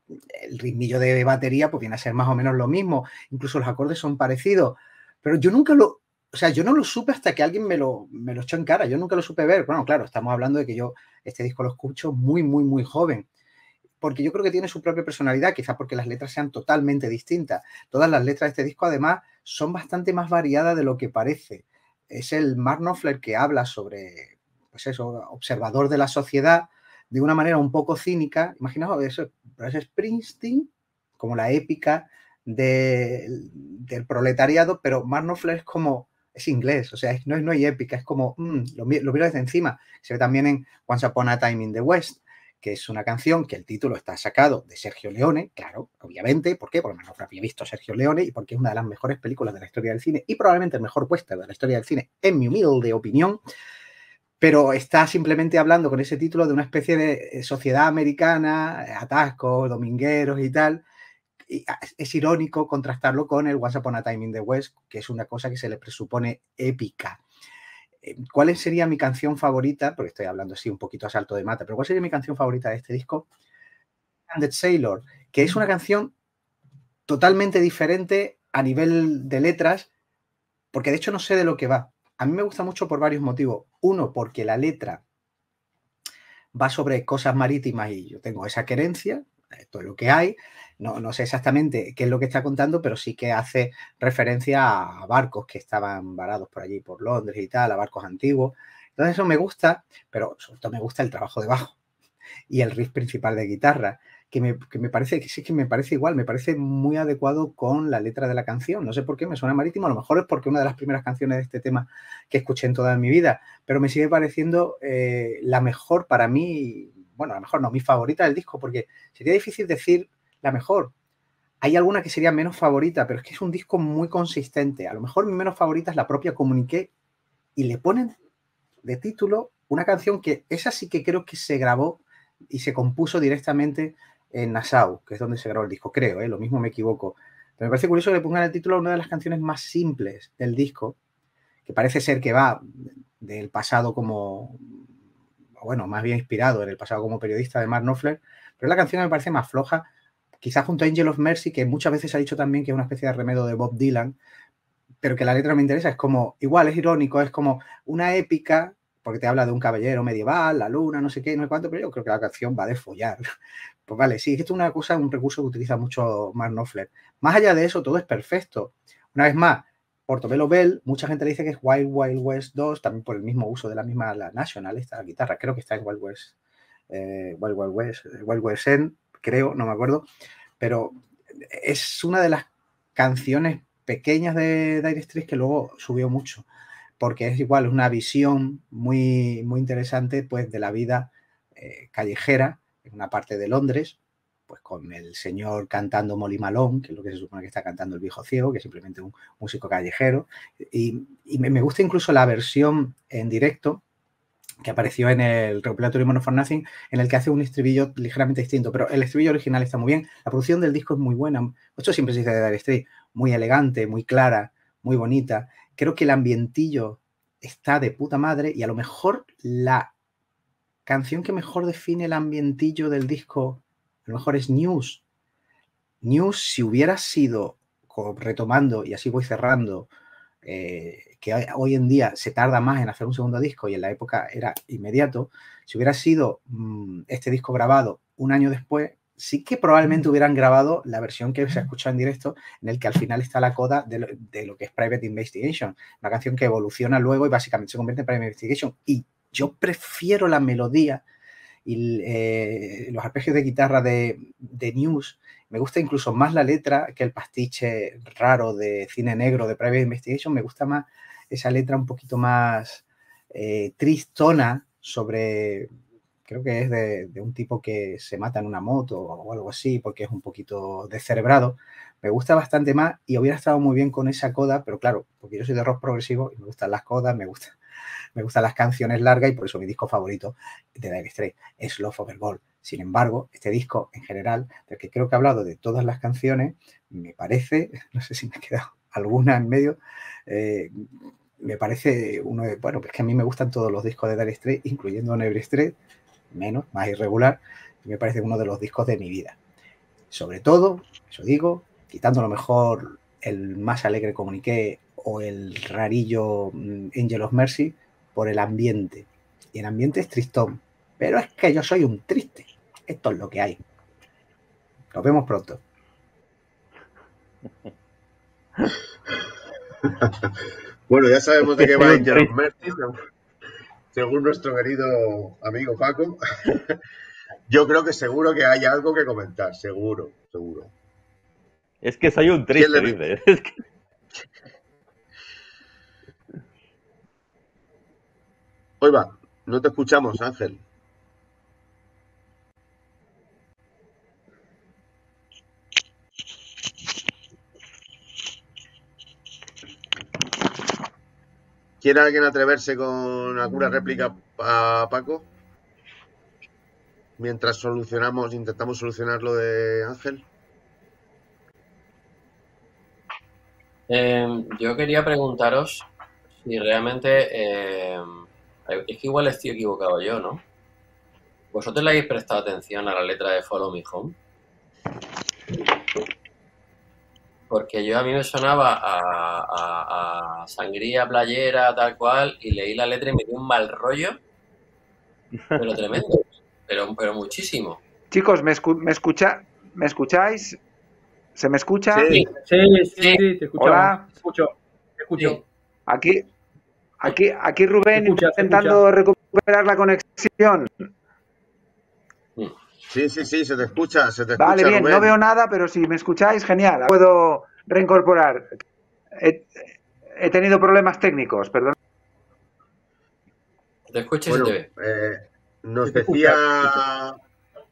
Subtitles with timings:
[0.09, 3.07] el, ritmillo de batería pues viene a ser más o menos lo mismo.
[3.31, 4.77] Incluso los acordes son parecidos.
[5.21, 6.03] Pero yo nunca lo...
[6.33, 8.65] O sea, yo no lo supe hasta que alguien me lo, me lo echó en
[8.65, 8.87] cara.
[8.87, 9.65] Yo nunca lo supe ver.
[9.67, 13.29] Bueno, claro, estamos hablando de que yo este disco lo escucho muy, muy, muy joven
[14.05, 17.63] porque yo creo que tiene su propia personalidad, quizás porque las letras sean totalmente distintas.
[17.89, 21.65] Todas las letras de este disco, además, son bastante más variadas de lo que parece.
[22.07, 24.37] Es el Mark Knopfler que habla sobre,
[24.71, 26.69] pues eso, observador de la sociedad
[27.15, 28.57] de una manera un poco cínica.
[28.59, 30.69] Imaginaos eso, es Springsteen,
[31.17, 32.09] como la épica
[32.45, 37.95] del proletariado, pero Mark Knopfler es como es inglés, o sea, no, no hay épica,
[37.95, 39.79] es como, mm, lo, lo, desde encima.
[40.03, 42.19] Se ve también en Once Upon a Time in the West
[42.61, 46.71] que es una canción que el título está sacado de Sergio Leone, claro, obviamente, ¿por
[46.71, 46.81] qué?
[46.81, 49.67] Porque había visto Sergio Leone y porque es una de las mejores películas de la
[49.67, 52.49] historia del cine y probablemente el mejor western de la historia del cine, en mi
[52.49, 53.39] humilde opinión,
[54.39, 58.93] pero está simplemente hablando con ese título de una especie de eh, sociedad americana, eh,
[58.93, 60.85] atascos, domingueros y tal.
[61.69, 65.11] Ah, es irónico contrastarlo con el Once Upon a Time in the West, que es
[65.11, 67.21] una cosa que se le presupone épica.
[68.03, 69.97] Eh, ¿Cuál sería mi canción favorita?
[69.97, 72.37] Porque estoy hablando así un poquito a salto de mata, pero ¿cuál sería mi canción
[72.37, 73.29] favorita de este disco?
[74.25, 76.15] Stranded Sailor, que es una canción
[77.07, 79.91] totalmente diferente a nivel de letras,
[80.73, 81.94] porque de hecho no sé de lo que va.
[82.19, 83.67] A mí me gusta mucho por varios motivos.
[83.81, 85.05] Uno, porque la letra
[86.61, 89.25] va sobre cosas marítimas y yo tengo esa querencia,
[89.59, 90.37] esto es lo que hay.
[90.79, 94.83] No, no, sé exactamente qué es lo que está contando, pero sí que hace referencia
[94.83, 98.55] a barcos que estaban varados por allí, por Londres y tal, a barcos antiguos.
[98.91, 101.77] Entonces eso me gusta, pero sobre todo me gusta el trabajo de bajo
[102.49, 104.01] y el riff principal de guitarra
[104.35, 108.01] que me, parece que sí que me parece igual, me parece muy adecuado con la
[108.01, 108.85] letra de la canción.
[108.85, 110.75] No sé por qué me suena marítimo, a lo mejor es porque una de las
[110.75, 111.87] primeras canciones de este tema
[112.29, 116.91] que escuché en toda mi vida, pero me sigue pareciendo eh, la mejor para mí,
[117.15, 120.11] bueno, a lo mejor no, mi favorita del disco, porque sería difícil decir
[120.43, 120.93] la mejor.
[121.61, 124.89] Hay alguna que sería menos favorita, pero es que es un disco muy consistente.
[124.89, 126.91] A lo mejor mi menos favorita es la propia Comuniqué
[127.55, 128.17] y le ponen
[128.83, 132.01] de título una canción que esa sí que creo que se grabó
[132.49, 133.95] y se compuso directamente
[134.35, 136.27] en Nassau, que es donde se grabó el disco, creo, ¿eh?
[136.27, 137.15] lo mismo me equivoco.
[137.57, 140.33] Pero me parece curioso que pongan el título a una de las canciones más simples
[140.37, 140.97] del disco,
[141.65, 142.61] que parece ser que va
[143.21, 144.59] del pasado como,
[145.63, 148.21] bueno, más bien inspirado en el pasado como periodista de Mark Knopfler,
[148.59, 149.85] pero la canción me parece más floja,
[150.41, 152.83] quizás junto a Angel of Mercy, que muchas veces ha dicho también que es una
[152.83, 154.19] especie de remedio de Bob Dylan,
[154.99, 158.75] pero que la letra me interesa, es como, igual es irónico, es como una épica
[159.05, 161.69] porque te habla de un caballero medieval, la luna, no sé qué, no sé cuánto,
[161.71, 163.19] pero yo creo que la canción va de follar.
[163.85, 166.91] Pues vale, sí, esto es una cosa, un recurso que utiliza mucho Mark Knopfler.
[167.21, 168.73] Más allá de eso, todo es perfecto.
[169.15, 169.65] Una vez más,
[170.07, 173.23] Portobello Bell, mucha gente le dice que es Wild Wild West 2, también por el
[173.23, 176.35] mismo uso de la misma la National, esta guitarra, creo que está en Wild West,
[176.89, 180.05] eh, Wild Wild West, Wild West End, creo, no me acuerdo,
[180.59, 180.93] pero
[181.63, 182.47] es una de las
[182.93, 186.45] canciones pequeñas de Dire Straits que luego subió mucho
[186.99, 191.13] porque es igual una visión muy, muy interesante pues, de la vida
[191.55, 193.99] eh, callejera en una parte de Londres,
[194.47, 197.63] pues con el señor cantando Molly Malone, que es lo que se supone que está
[197.63, 200.29] cantando el viejo ciego, que es simplemente un músico callejero.
[200.71, 201.07] Y,
[201.39, 203.83] me, gusta incluso la versión en directo
[204.63, 208.43] que apareció en el Recuperatory Mono for Nothing, en el que hace un estribillo ligeramente
[208.43, 210.09] distinto, pero el estribillo original está muy bien.
[210.25, 211.53] La producción del disco es muy buena.
[211.77, 216.05] Esto siempre se dice de Dire Straits, muy elegante, muy clara, muy bonita creo que
[216.05, 217.01] el ambientillo
[217.41, 219.94] está de puta madre y a lo mejor la
[220.85, 223.63] canción que mejor define el ambientillo del disco,
[224.07, 225.05] a lo mejor es News.
[226.01, 227.59] News, si hubiera sido,
[228.17, 229.89] retomando, y así voy cerrando,
[230.43, 233.81] eh, que hoy en día se tarda más en hacer un segundo disco y en
[233.81, 235.31] la época era inmediato,
[235.65, 240.83] si hubiera sido mm, este disco grabado un año después, sí que probablemente hubieran grabado
[240.85, 243.55] la versión que se ha escuchado en directo, en el que al final está la
[243.55, 243.99] coda de
[244.47, 248.07] lo, que es Private Investigation, una canción que evoluciona luego y básicamente se convierte en
[248.07, 248.77] Private Investigation.
[248.85, 251.05] Y yo prefiero la melodía
[251.65, 254.19] y eh, los arpegios de guitarra de,
[254.75, 255.19] News.
[255.51, 259.83] Me gusta incluso más la letra que el pastiche raro de cine negro de Private
[259.83, 260.33] Investigation.
[260.33, 260.87] Me gusta más
[261.29, 262.87] esa letra un poquito más
[263.31, 265.69] eh, tristona sobre
[266.25, 269.79] creo que es de, un tipo que se mata en una moto o algo así,
[269.79, 271.57] porque es un poquito descerebrado.
[272.03, 275.39] Me gusta bastante más y hubiera estado muy bien con esa coda, pero claro, porque
[275.39, 277.59] yo soy de rock progresivo y me gustan las codas, me, gusta,
[278.15, 280.37] me gustan las canciones largas y por eso mi disco favorito
[280.75, 282.41] de Dire Straits es Love Over Gold.
[282.61, 286.01] Sin embargo, este disco en general, del que creo que he hablado de todas las
[286.01, 286.55] canciones,
[286.91, 289.79] me parece, no sé si me ha quedado alguna en medio,
[290.27, 290.71] eh,
[291.41, 294.17] me parece uno de, bueno, es que a mí me gustan todos los discos de
[294.17, 295.77] Dire Straits, incluyendo Never Straits,
[296.33, 297.41] menos, más irregular,
[297.85, 299.37] me parece uno de los discos de mi vida.
[300.09, 300.81] Sobre todo,
[301.11, 307.33] eso digo, quitando lo mejor el más alegre comuniqué o el rarillo mm, Angel of
[307.33, 307.75] Mercy
[308.15, 309.07] por el ambiente.
[309.53, 310.61] Y el ambiente es tristón.
[310.99, 312.47] Pero es que yo soy un triste.
[312.87, 313.59] Esto es lo que hay.
[314.95, 315.59] Nos vemos pronto.
[320.89, 322.71] bueno, ya sabemos de qué va Angel of Mercy
[323.95, 326.19] según nuestro querido amigo Paco,
[327.49, 330.67] yo creo que seguro que hay algo que comentar, seguro, seguro.
[331.85, 333.23] Es que soy un triste, dice.
[338.79, 339.11] Oiga,
[339.45, 340.59] no te escuchamos, Ángel.
[351.83, 355.23] ¿Quiere alguien atreverse con alguna réplica a Paco?
[357.19, 360.25] Mientras solucionamos, intentamos solucionar lo de Ángel.
[363.89, 365.85] Eh, yo quería preguntaros
[366.45, 367.93] si realmente.
[367.93, 368.25] Em,
[368.87, 370.41] es que igual estoy equivocado yo, ¿no?
[371.53, 374.15] ¿Vosotros le habéis prestado atención a la letra de Follow Me Home?
[377.47, 383.11] Porque yo a mí me sonaba a, sangría, playera, tal cual, y leí la letra
[383.11, 384.19] y me dio un mal rollo,
[385.49, 386.23] pero tremendo,
[386.67, 387.81] pero, pero muchísimo.
[388.11, 389.45] Chicos, ¿me, escu me, escucha
[389.75, 390.59] ¿me escucháis?
[391.35, 391.97] ¿Se me escucha?
[392.09, 393.65] Sí, sí, sí, te escucho.
[393.65, 394.07] Hola.
[394.09, 394.49] Te escucho,
[394.97, 395.45] te escucho.
[395.87, 396.25] Aquí,
[397.01, 400.69] aquí, aquí Rubén intentando recuperar la conexión.
[402.89, 405.81] Sí, sí, sí, se te escucha, se te Vale, bien, no veo nada, pero si
[405.81, 406.85] me escucháis, genial.
[406.87, 408.49] Puedo reincorporar.
[409.21, 411.75] He, tenido problemas técnicos, perdón.
[413.93, 414.71] Te escuchas y te ve.
[414.81, 415.29] Eh,
[415.65, 417.17] nos decía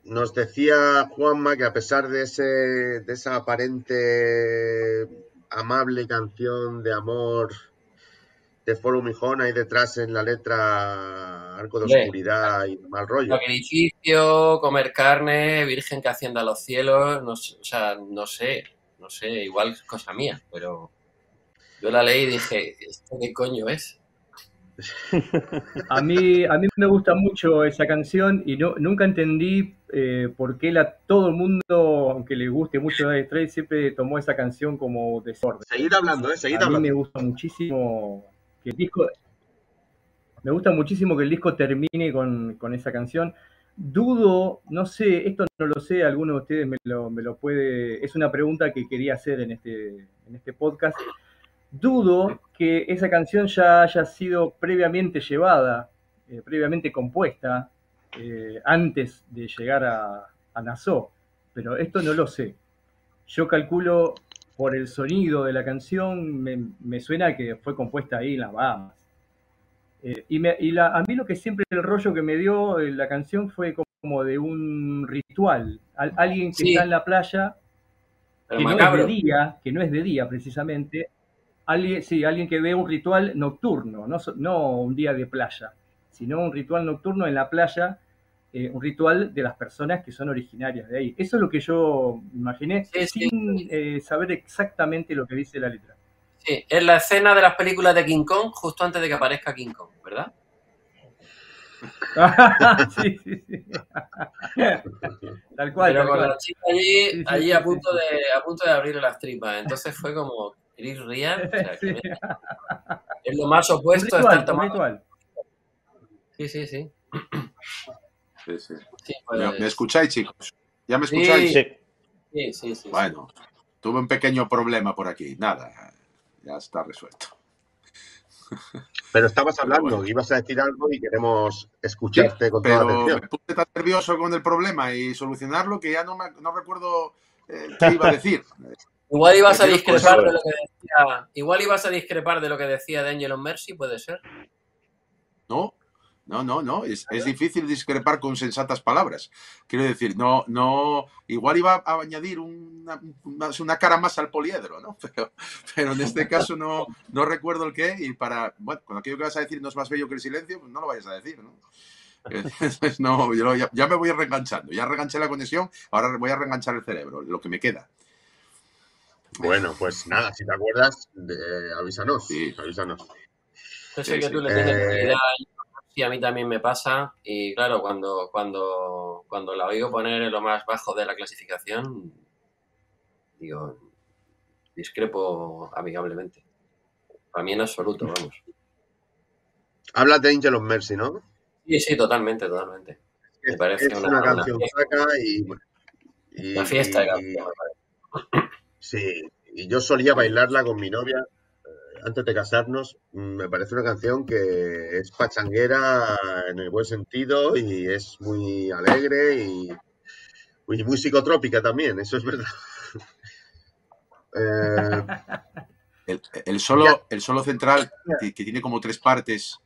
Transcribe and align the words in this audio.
nos 0.05 0.35
decía 0.35 1.09
Juanma 1.11 1.57
que 1.57 1.65
a 1.65 1.73
pesar 1.73 2.09
de 2.09 2.23
ese 2.23 2.43
de 2.43 3.13
esa 3.13 3.37
aparente 3.37 5.09
amable 5.51 6.07
canción 6.07 6.83
de 6.83 6.93
amor 6.93 7.53
de 8.65 8.79
Me 9.03 9.13
Home 9.21 9.45
ahí 9.45 9.53
detrás 9.53 9.99
en 9.99 10.13
la 10.13 10.23
letra 10.23 11.57
Arco 11.57 11.81
de 11.81 11.87
Oscuridad 11.87 12.65
y 12.67 12.77
mal 12.89 13.09
rollo. 13.09 13.35
Sacrificio, 13.35 14.61
comer 14.61 14.93
carne, 14.93 15.65
Virgen 15.65 16.01
que 16.01 16.09
ascienda 16.09 16.43
a 16.43 16.45
los 16.45 16.61
cielos, 16.61 17.23
no, 17.23 17.33
o 17.33 17.37
sea, 17.37 17.97
no 17.97 18.27
sé, 18.27 18.65
no 18.99 19.11
sé, 19.11 19.31
igual 19.31 19.73
es 19.73 19.83
cosa 19.83 20.13
mía, 20.13 20.41
pero 20.51 20.91
yo 21.81 21.91
la 21.91 22.03
leí 22.03 22.23
y 22.23 22.27
dije, 22.27 22.77
¿esto 22.81 23.17
qué 23.21 23.33
coño 23.33 23.69
es? 23.69 23.99
A 25.89 26.01
mí, 26.01 26.45
a 26.45 26.59
mí 26.59 26.67
me 26.77 26.87
gusta 26.87 27.15
mucho 27.15 27.65
esa 27.65 27.87
canción 27.87 28.43
y 28.47 28.57
no, 28.57 28.75
nunca 28.79 29.05
entendí 29.05 29.75
eh, 29.93 30.33
por 30.37 30.59
qué 30.59 30.73
la, 30.73 30.97
todo 31.07 31.29
el 31.29 31.35
mundo, 31.35 32.11
aunque 32.11 32.35
le 32.35 32.49
guste 32.49 32.79
mucho 32.79 33.11
Dire 33.11 33.27
Straits, 33.27 33.53
siempre 33.53 33.91
tomó 33.93 34.19
esa 34.19 34.35
canción 34.35 34.79
como 34.79 35.21
desorden. 35.21 35.63
Seguir 35.69 35.95
hablando, 35.95 36.33
¿eh? 36.33 36.37
Seguir 36.37 36.63
a 36.63 36.71
mí 36.71 36.81
me 36.81 36.93
gusta 36.93 37.21
muchísimo 37.21 38.25
que 38.63 38.71
el 38.71 38.77
disco... 38.77 39.07
Me 40.43 40.51
gusta 40.51 40.73
muchísimo 40.73 41.17
que 41.17 41.23
el 41.23 41.31
disco 41.31 41.55
termine 41.55 42.13
con, 42.13 42.55
con 42.55 42.75
esa 42.75 42.91
canción. 42.91 43.33
Dudo, 43.77 44.63
no 44.71 44.87
sé, 44.87 45.29
esto 45.29 45.47
no 45.59 45.67
lo 45.67 45.81
sé, 45.81 46.03
alguno 46.03 46.35
de 46.35 46.41
ustedes 46.41 46.67
me 46.67 46.79
lo, 46.85 47.11
me 47.11 47.23
lo 47.23 47.37
puede... 47.37 48.05
Es 48.05 48.17
una 48.17 48.33
pregunta 48.33 48.73
que 48.73 48.89
quería 48.89 49.15
hacer 49.15 49.41
en 49.41 49.53
este, 49.53 49.89
en 50.27 50.35
este 50.35 50.53
podcast 50.53 50.97
dudo 51.73 52.41
que 52.57 52.85
esa 52.89 53.11
canción 53.11 53.47
ya 53.49 53.83
haya 53.83 54.05
sido 54.05 54.51
previamente 54.51 55.21
llevada, 55.21 55.91
eh, 56.29 56.43
previamente 56.45 56.93
compuesta, 56.93 57.71
eh, 58.19 58.61
antes 58.65 59.25
de 59.31 59.49
llegar 59.49 59.85
a, 59.85 60.27
a 60.55 60.63
Nassau, 60.63 61.09
pero 61.53 61.77
esto 61.77 62.03
no 62.03 62.13
lo 62.13 62.27
sé. 62.27 62.55
Yo 63.27 63.49
calculo 63.49 64.15
por 64.57 64.77
el 64.77 64.87
sonido 64.87 65.45
de 65.45 65.53
la 65.53 65.65
canción, 65.65 66.43
me, 66.43 67.01
suena 67.01 67.37
que 67.37 67.57
fue 67.57 67.75
compuesta 67.75 68.19
ahí 68.19 68.35
en 68.35 68.41
las 68.41 68.53
Bahamas. 68.53 68.95
Eh, 70.03 70.25
y, 70.29 70.77
a 70.79 71.03
mí 71.07 71.15
lo 71.15 71.25
que 71.25 71.37
siempre 71.37 71.65
el 71.71 71.83
rollo 71.83 72.13
que 72.13 72.23
me 72.23 72.37
dio 72.37 72.79
la 72.79 73.09
canción 73.09 73.51
fue 73.51 73.75
como 73.75 74.25
de 74.25 74.39
un 74.39 75.07
ritual. 75.09 75.81
alguien 75.97 76.53
que 76.53 76.71
está 76.71 76.85
en 76.85 76.91
la 76.91 77.05
playa, 77.05 77.57
que 78.49 78.63
no 78.63 78.71
es 78.71 78.93
de 78.93 79.07
día, 79.07 79.57
que 79.65 79.73
no 79.73 79.83
es 79.83 79.91
de 79.91 80.03
día 80.03 80.29
precisamente, 80.29 81.09
Alguien, 81.67 82.03
sí, 82.03 82.25
alguien 82.25 82.49
que 82.49 82.61
ve 82.61 82.75
un 82.75 82.89
ritual 82.89 83.33
nocturno, 83.37 84.07
no, 84.07 84.19
no 84.37 84.81
un 84.81 84.97
día 84.97 85.13
de 85.13 85.27
playa, 85.27 85.73
sino 86.11 86.41
un 86.41 86.53
ritual 86.53 86.85
nocturno 86.85 87.27
en 87.27 87.35
la 87.35 87.49
playa, 87.49 87.99
eh, 88.53 88.69
un 88.71 88.83
ritual 88.83 89.33
de 89.33 89.43
las 89.43 89.57
personas 89.57 90.05
que 90.05 90.13
son 90.13 90.29
originarias 90.29 90.89
de 90.89 90.99
ahí. 90.99 91.15
Eso 91.17 91.37
es 91.37 91.41
lo 91.41 91.49
que 91.49 91.61
yo 91.61 92.21
imaginé, 92.35 92.85
sin 92.85 93.69
eh, 93.71 94.01
saber 94.01 94.33
exactamente 94.33 95.15
lo 95.15 95.27
que 95.27 95.37
dice 95.37 95.61
la 95.61 95.69
letra. 95.69 95.95
Sí, 96.39 96.65
es 96.69 96.83
la 96.83 96.97
escena 96.97 97.35
de 97.35 97.43
las 97.43 97.55
películas 97.55 97.95
de 97.95 98.05
King 98.05 98.25
Kong 98.25 98.51
justo 98.53 98.85
antes 98.85 99.01
de 99.01 99.09
que 99.09 99.15
aparezca 99.15 99.55
King 99.55 99.73
Kong, 99.73 99.91
¿verdad? 100.05 100.33
sí, 103.01 103.19
sí, 103.25 103.45
sí. 103.47 103.65
tal 105.57 105.73
cual. 105.73 105.93
Pero 105.93 106.09
con 106.09 106.21
la 106.21 106.37
chica 106.39 106.61
allí, 106.71 107.25
allí 107.27 107.53
a, 107.53 107.63
punto 107.63 107.93
de, 107.93 108.33
a 108.37 108.43
punto 108.43 108.65
de 108.65 108.73
abrir 108.73 108.97
las 108.97 109.19
tripas. 109.19 109.63
Entonces 109.63 109.97
fue 109.97 110.15
como, 110.15 110.55
Chris 110.83 110.99
Ryan. 110.99 111.51
Es 113.25 113.39
lo 113.39 113.47
más 113.47 113.71
opuesto 113.71 114.17
a 114.17 114.19
estar 114.19 114.45
tomando. 114.45 115.01
Sí, 116.37 116.49
sí, 116.49 116.67
sí. 116.67 116.91
Sí, 118.45 118.59
sí. 118.59 118.75
Pues 119.25 119.61
¿Me, 119.61 119.67
escucháis, 119.69 120.09
chicos? 120.09 120.53
¿Ya 120.89 120.99
me 120.99 121.05
escucháis? 121.05 121.53
Sí, 121.53 122.53
sí, 122.53 122.75
sí. 122.75 122.89
Bueno, 122.91 123.29
tuve 123.81 124.01
un 124.01 124.09
pequeño 124.09 124.49
problema 124.49 124.93
por 124.97 125.07
aquí. 125.07 125.37
Nada, 125.39 125.93
ya 126.43 126.57
está 126.57 126.83
resuelto. 126.83 127.29
Pero 129.13 129.29
estabas 129.29 129.57
hablando, 129.61 130.05
ibas 130.05 130.33
a 130.33 130.41
decir 130.41 130.61
algo 130.61 130.89
y 130.91 131.01
queremos 131.01 131.71
escucharte 131.81 132.51
con 132.51 132.61
toda 132.61 132.83
atención. 132.83 133.21
Me 133.21 133.29
puse 133.29 133.55
tan 133.55 133.67
nervioso 133.73 134.19
con 134.19 134.35
el 134.35 134.43
problema 134.43 134.93
y 134.93 135.15
solucionarlo 135.15 135.79
que 135.79 135.93
ya 135.93 136.03
no, 136.03 136.17
me, 136.17 136.33
no 136.41 136.53
recuerdo 136.53 137.15
eh, 137.47 137.69
qué 137.79 137.93
iba 137.93 138.09
a 138.09 138.13
decir. 138.13 138.43
Igual 139.13 139.37
ibas 139.37 139.61
a 139.61 139.67
discrepar 139.67 140.23
de 140.23 140.33
lo 140.33 140.41
que 140.41 140.51
decía. 140.51 141.29
Igual 141.35 141.61
ibas 141.61 141.85
a 141.85 141.91
discrepar 141.91 142.41
de 142.41 142.49
lo 142.49 142.57
que 142.57 142.65
decía 142.65 143.03
de 143.03 143.37
Mercy, 143.37 143.75
puede 143.75 143.99
ser. 143.99 144.23
No, 145.51 145.75
no, 146.25 146.43
no, 146.43 146.63
no. 146.63 146.85
Es, 146.85 147.07
difícil 147.23 147.67
discrepar 147.67 148.21
con 148.21 148.37
sensatas 148.37 148.81
palabras. 148.81 149.31
Quiero 149.67 149.85
decir, 149.85 150.17
no, 150.17 150.45
no. 150.47 151.05
Igual 151.27 151.59
iba 151.59 151.83
a 151.85 152.01
añadir 152.01 152.39
una, 152.39 152.99
una 153.61 153.77
cara 153.77 153.99
más 153.99 154.19
al 154.19 154.31
poliedro, 154.31 154.81
¿no? 154.81 154.97
Pero, 155.75 155.93
en 155.93 156.01
este 156.01 156.27
caso 156.27 156.57
no, 156.57 156.87
no 157.11 157.27
recuerdo 157.27 157.67
el 157.67 157.75
qué. 157.75 157.97
Y 157.99 158.15
para. 158.15 158.55
Bueno, 158.57 158.81
con 158.83 158.97
aquello 158.97 159.19
que 159.19 159.25
vas 159.25 159.37
a 159.37 159.41
decir 159.41 159.61
no 159.61 159.69
es 159.69 159.77
más 159.77 159.91
bello 159.91 160.09
que 160.09 160.15
el 160.15 160.21
silencio, 160.21 160.59
pues 160.59 160.73
no 160.73 160.81
lo 160.81 160.87
vayas 160.87 161.07
a 161.07 161.15
decir, 161.15 161.39
¿no? 161.43 161.55
no, 162.99 163.35
yo 163.35 163.55
ya, 163.57 163.69
ya, 163.73 163.87
me 163.89 163.97
voy 163.97 164.11
reenganchando. 164.11 164.73
Ya 164.73 164.87
reganché 164.87 165.19
la 165.19 165.29
conexión, 165.29 165.71
ahora 165.91 166.17
voy 166.17 166.31
a 166.31 166.37
reenganchar 166.37 166.77
el 166.77 166.85
cerebro, 166.85 167.21
lo 167.21 167.41
que 167.41 167.51
me 167.51 167.61
queda. 167.61 167.91
Bueno, 169.39 169.75
pues 169.79 170.07
nada, 170.07 170.33
si 170.33 170.45
te 170.45 170.55
acuerdas, 170.55 171.09
avísanos. 171.79 172.27
Sí, 172.27 172.55
avísanos. 172.59 173.09
Yo 173.97 174.05
sé 174.05 174.21
que 174.21 174.31
tú 174.31 174.41
le 174.41 174.55
tienes 174.55 174.77
eh... 174.77 175.15
y 175.95 176.03
a 176.03 176.09
mí 176.09 176.21
también 176.21 176.49
me 176.49 176.61
pasa. 176.61 177.15
Y 177.23 177.55
claro, 177.55 177.81
cuando, 177.81 178.29
cuando, 178.31 179.25
cuando 179.29 179.55
la 179.55 179.67
oigo 179.67 179.91
poner 179.91 180.23
en 180.23 180.33
lo 180.33 180.41
más 180.41 180.65
bajo 180.67 180.95
de 180.95 181.07
la 181.07 181.15
clasificación, 181.15 182.13
digo, 183.39 183.79
discrepo 184.75 185.71
amigablemente. 185.75 186.45
Para 187.31 187.45
mí 187.45 187.53
en 187.53 187.63
absoluto, 187.63 188.07
vamos. 188.07 188.35
Hablas 189.95 190.23
de 190.23 190.31
Angel 190.31 190.55
of 190.55 190.63
Mercy, 190.63 190.97
¿no? 190.97 191.23
Sí, 191.67 191.81
sí, 191.81 191.97
totalmente, 191.97 192.49
totalmente. 192.49 192.99
me 193.43 193.57
parece 193.57 193.89
una, 193.97 194.09
una, 194.09 194.23
canción 194.23 194.61
saca 194.75 195.07
y, 195.23 195.45
y, 196.33 196.53
Una 196.53 196.65
fiesta 196.67 197.01
de 197.01 197.07
canción, 197.07 197.33
me 197.33 198.33
parece. 198.33 198.52
Sí, 198.83 199.23
y 199.55 199.69
yo 199.69 199.81
solía 199.81 200.13
bailarla 200.13 200.65
con 200.65 200.75
mi 200.75 200.91
novia 200.91 201.25
eh, 201.65 202.01
antes 202.05 202.25
de 202.25 202.35
casarnos. 202.35 202.99
Me 203.13 203.49
parece 203.49 203.77
una 203.77 203.85
canción 203.85 204.27
que 204.27 204.99
es 204.99 205.13
pachanguera 205.13 206.19
en 206.49 206.59
el 206.59 206.69
buen 206.69 206.85
sentido 206.85 207.57
y 207.57 207.87
es 207.87 208.21
muy 208.21 208.73
alegre 208.73 209.37
y 209.37 209.69
muy, 210.67 210.99
psicotrópica 210.99 211.63
también, 211.63 212.01
eso 212.01 212.17
es 212.19 212.25
verdad. 212.25 212.45
Eh, 214.35 216.19
el, 216.47 216.59
solo, 216.59 217.07
el 217.11 217.21
solo 217.21 217.45
central, 217.45 217.93
que, 218.19 218.33
tiene 218.33 218.63
como 218.63 218.81
tres 218.81 218.99
partes, 218.99 219.59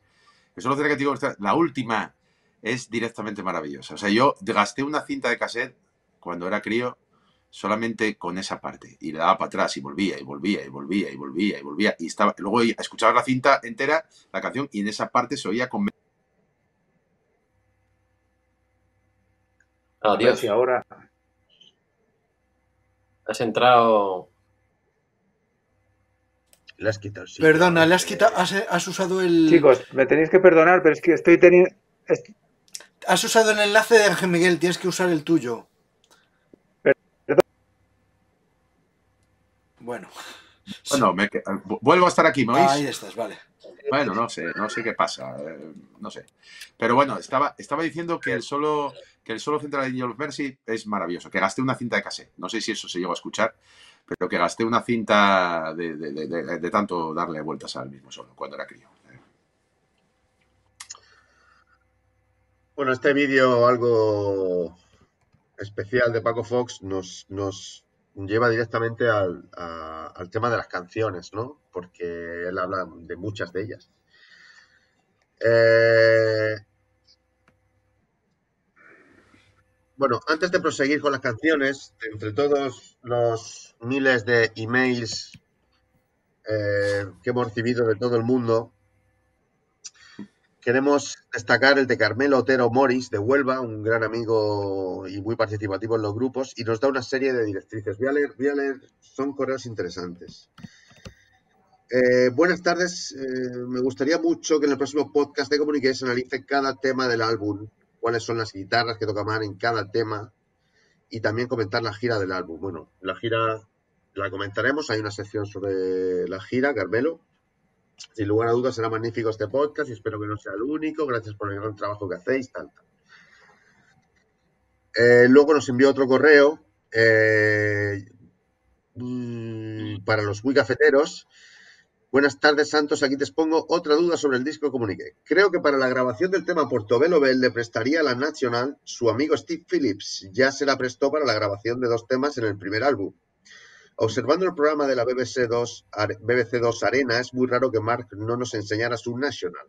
el 0.57 0.61
solo 0.61 0.75
central 0.75 0.97
que 0.97 1.05
tiene 1.05 1.35
la 1.39 1.53
última 1.53 2.13
es 2.61 2.89
directamente 2.89 3.41
maravillosa. 3.43 3.93
O 3.93 3.97
sea, 3.97 4.09
yo 4.09 4.35
gasté 4.41 4.83
una 4.83 5.05
cinta 5.05 5.29
de 5.29 5.37
cassette 5.37 5.77
cuando 6.19 6.47
era 6.47 6.61
crío 6.61 6.97
solamente 7.49 8.17
con 8.17 8.37
esa 8.37 8.59
parte. 8.59 8.97
Y 8.99 9.11
le 9.11 9.19
daba 9.19 9.37
para 9.37 9.47
atrás 9.47 9.77
y 9.77 9.81
volvía 9.81 10.19
y 10.19 10.23
volvía 10.23 10.65
y 10.65 10.69
volvía 10.69 11.11
y 11.11 11.15
volvía 11.15 11.59
y 11.59 11.63
volvía. 11.63 11.95
Y 11.99 12.07
estaba, 12.07 12.35
luego 12.37 12.61
escuchaba 12.61 13.13
la 13.13 13.23
cinta 13.23 13.59
entera, 13.63 14.05
la 14.31 14.41
canción, 14.41 14.69
y 14.71 14.81
en 14.81 14.87
esa 14.87 15.09
parte 15.09 15.37
se 15.37 15.47
oía 15.47 15.69
con... 15.69 15.87
Oh, 20.01 20.17
Dios. 20.17 20.43
Y 20.43 20.47
ahora... 20.47 20.85
Has 23.25 23.41
entrado... 23.41 24.29
Le 26.77 26.89
has 26.89 26.99
quitado, 26.99 27.25
Perdona, 27.39 27.87
le 27.87 27.95
has 27.95 28.05
quitado, 28.05 28.37
has, 28.37 28.87
usado 28.87 29.21
el... 29.21 29.49
Chicos, 29.49 29.83
me 29.93 30.05
tenéis 30.05 30.29
que 30.29 30.39
perdonar, 30.39 30.83
pero 30.83 30.93
es 30.93 31.01
que 31.01 31.13
estoy 31.13 31.39
teniendo... 31.39 31.71
Has 33.07 33.23
usado 33.23 33.51
el 33.51 33.59
enlace 33.59 33.95
de 33.95 34.03
Ángel 34.03 34.29
Miguel, 34.29 34.59
tienes 34.59 34.77
que 34.77 34.87
usar 34.87 35.09
el 35.09 35.23
tuyo. 35.23 35.67
Bueno. 39.87 40.09
Bueno, 40.89 41.13
me, 41.13 41.29
vuelvo 41.79 42.07
a 42.07 42.09
estar 42.09 42.25
aquí, 42.25 42.45
¿me 42.45 42.55
oís? 42.55 42.69
Ahí 42.69 42.87
estás, 42.87 43.15
vale. 43.15 43.39
Bueno, 43.89 44.13
no 44.13 44.27
sé, 44.27 44.43
no 44.53 44.69
sé 44.69 44.83
qué 44.83 44.91
pasa, 44.91 45.37
eh, 45.39 45.71
no 46.01 46.11
sé. 46.11 46.25
Pero 46.77 46.93
bueno, 46.93 47.17
estaba, 47.17 47.55
estaba 47.57 47.83
diciendo 47.83 48.19
que 48.19 48.33
el 48.33 48.43
solo 48.43 48.93
que 49.23 49.31
el 49.31 49.39
solo 49.39 49.61
central 49.61 49.83
de 49.83 49.87
Angel 49.91 50.11
of 50.11 50.17
Mercy 50.19 50.57
es 50.65 50.87
maravilloso, 50.87 51.31
que 51.31 51.39
gasté 51.39 51.61
una 51.61 51.75
cinta 51.75 51.95
de 51.95 52.03
cassette. 52.03 52.33
No 52.35 52.49
sé 52.49 52.59
si 52.59 52.73
eso 52.73 52.89
se 52.89 52.99
llegó 52.99 53.11
a 53.11 53.13
escuchar, 53.13 53.55
pero 54.05 54.27
que 54.27 54.37
gasté 54.37 54.65
una 54.65 54.83
cinta 54.83 55.73
de, 55.73 56.69
tanto 56.69 57.13
darle 57.13 57.39
vueltas 57.39 57.77
al 57.77 57.89
mismo 57.89 58.11
solo 58.11 58.33
cuando 58.35 58.57
era 58.57 58.67
crío. 58.67 58.89
Bueno, 62.75 62.91
este 62.91 63.13
vídeo 63.13 63.65
algo 63.65 64.77
especial 65.57 66.11
de 66.11 66.19
Paco 66.19 66.43
Fox 66.43 66.81
nos, 66.81 67.25
nos 67.29 67.86
lleva 68.17 68.49
directamente 68.49 69.07
al, 69.09 69.49
al, 69.53 70.29
tema 70.29 70.49
de 70.49 70.57
las 70.57 70.67
canciones, 70.67 71.33
¿no? 71.33 71.61
Porque 71.71 72.47
él 72.47 72.57
habla 72.57 72.87
de 72.89 73.15
muchas 73.15 73.53
de 73.53 73.63
ellas. 73.63 73.89
Eh, 75.39 76.55
Bueno, 79.97 80.21
antes 80.27 80.51
de 80.51 80.59
proseguir 80.59 81.01
con 81.01 81.11
las 81.11 81.21
canciones, 81.21 81.95
entre 82.11 82.31
todos 82.31 82.99
los 83.01 83.75
miles 83.81 84.25
de 84.25 84.51
emails 84.55 85.31
eh, 86.47 87.07
que 87.23 87.31
hemos 87.31 87.47
recibido 87.47 87.87
de 87.87 87.95
todo 87.95 88.15
el 88.15 88.21
mundo, 88.21 88.71
queremos 90.61 91.17
destacar 91.33 91.79
el 91.79 91.87
de 91.87 91.97
Carmelo 91.97 92.39
Otero 92.39 92.69
Morris 92.69 93.09
de 93.09 93.19
Huelva, 93.19 93.61
un 93.61 93.83
gran 93.83 94.03
amigo 94.03 95.07
y 95.07 95.21
muy 95.21 95.35
participativo 95.35 95.95
en 95.95 96.01
los 96.01 96.13
grupos, 96.13 96.53
y 96.57 96.63
nos 96.63 96.79
da 96.79 96.87
una 96.87 97.01
serie 97.01 97.33
de 97.33 97.45
directrices. 97.45 97.97
Voy 97.97 98.07
a 98.07 98.11
leer, 98.11 98.33
voy 98.37 98.47
a 98.47 98.55
leer 98.55 98.81
son 98.99 99.33
correos 99.33 99.65
interesantes. 99.65 100.49
Eh, 101.89 102.29
buenas 102.33 102.61
tardes, 102.61 103.13
eh, 103.13 103.57
me 103.67 103.79
gustaría 103.79 104.19
mucho 104.19 104.59
que 104.59 104.65
en 104.65 104.73
el 104.73 104.77
próximo 104.77 105.11
podcast 105.11 105.49
de 105.49 105.57
Comunique 105.57 105.93
se 105.93 106.05
analice 106.05 106.45
cada 106.45 106.75
tema 106.75 107.07
del 107.07 107.21
álbum 107.21 107.69
cuáles 107.99 108.23
son 108.23 108.37
las 108.37 108.53
guitarras 108.53 108.97
que 108.97 109.05
toca 109.05 109.25
más 109.25 109.41
en 109.41 109.55
cada 109.55 109.91
tema 109.91 110.31
y 111.09 111.19
también 111.19 111.47
comentar 111.47 111.83
la 111.83 111.93
gira 111.93 112.17
del 112.19 112.31
álbum. 112.31 112.59
Bueno, 112.59 112.91
la 113.01 113.15
gira 113.15 113.67
la 114.13 114.31
comentaremos, 114.31 114.89
hay 114.89 114.99
una 115.01 115.11
sección 115.11 115.45
sobre 115.45 116.25
la 116.27 116.41
gira, 116.41 116.73
Carmelo. 116.73 117.19
Sin 118.13 118.27
lugar 118.27 118.49
a 118.49 118.51
dudas 118.51 118.75
será 118.75 118.89
magnífico 118.89 119.29
este 119.29 119.47
podcast 119.47 119.89
y 119.89 119.93
espero 119.93 120.19
que 120.19 120.27
no 120.27 120.37
sea 120.37 120.53
el 120.53 120.61
único. 120.61 121.05
Gracias 121.05 121.35
por 121.35 121.51
el 121.51 121.59
gran 121.59 121.75
trabajo 121.75 122.07
que 122.07 122.15
hacéis. 122.15 122.51
Eh, 124.95 125.27
luego 125.29 125.53
nos 125.53 125.67
envió 125.69 125.89
otro 125.89 126.07
correo 126.07 126.59
eh, 126.91 128.05
mm, 128.95 130.03
para 130.03 130.23
los 130.23 130.43
muy 130.43 130.53
cafeteros 130.53 131.27
Buenas 132.09 132.39
tardes, 132.39 132.69
Santos. 132.69 133.03
Aquí 133.03 133.17
te 133.17 133.25
expongo 133.25 133.65
otra 133.67 133.95
duda 133.95 134.15
sobre 134.15 134.37
el 134.37 134.45
disco 134.45 134.71
Comunique. 134.71 135.17
Creo 135.25 135.51
que 135.51 135.59
para 135.59 135.77
la 135.77 135.89
grabación 135.89 136.31
del 136.31 136.45
tema 136.45 136.69
Portobello 136.69 137.19
Bell 137.19 137.41
le 137.41 137.51
prestaría 137.51 137.99
a 137.99 138.03
la 138.03 138.15
National 138.15 138.77
su 138.85 139.09
amigo 139.09 139.35
Steve 139.35 139.65
Phillips. 139.69 140.29
Ya 140.31 140.53
se 140.53 140.65
la 140.65 140.77
prestó 140.77 141.11
para 141.11 141.25
la 141.25 141.33
grabación 141.33 141.81
de 141.81 141.89
dos 141.89 142.07
temas 142.07 142.37
en 142.37 142.45
el 142.45 142.57
primer 142.57 142.85
álbum. 142.85 143.13
Observando 143.99 144.45
el 144.45 144.53
programa 144.53 144.85
de 144.85 144.95
la 144.95 145.03
BBC 145.03 145.47
2, 145.49 145.87
BBC 146.21 146.59
2 146.61 146.83
Arena, 146.83 147.19
es 147.19 147.33
muy 147.33 147.47
raro 147.47 147.71
que 147.71 147.79
Mark 147.79 148.09
no 148.11 148.37
nos 148.37 148.53
enseñara 148.53 148.95
su 148.95 149.17
National. 149.17 149.65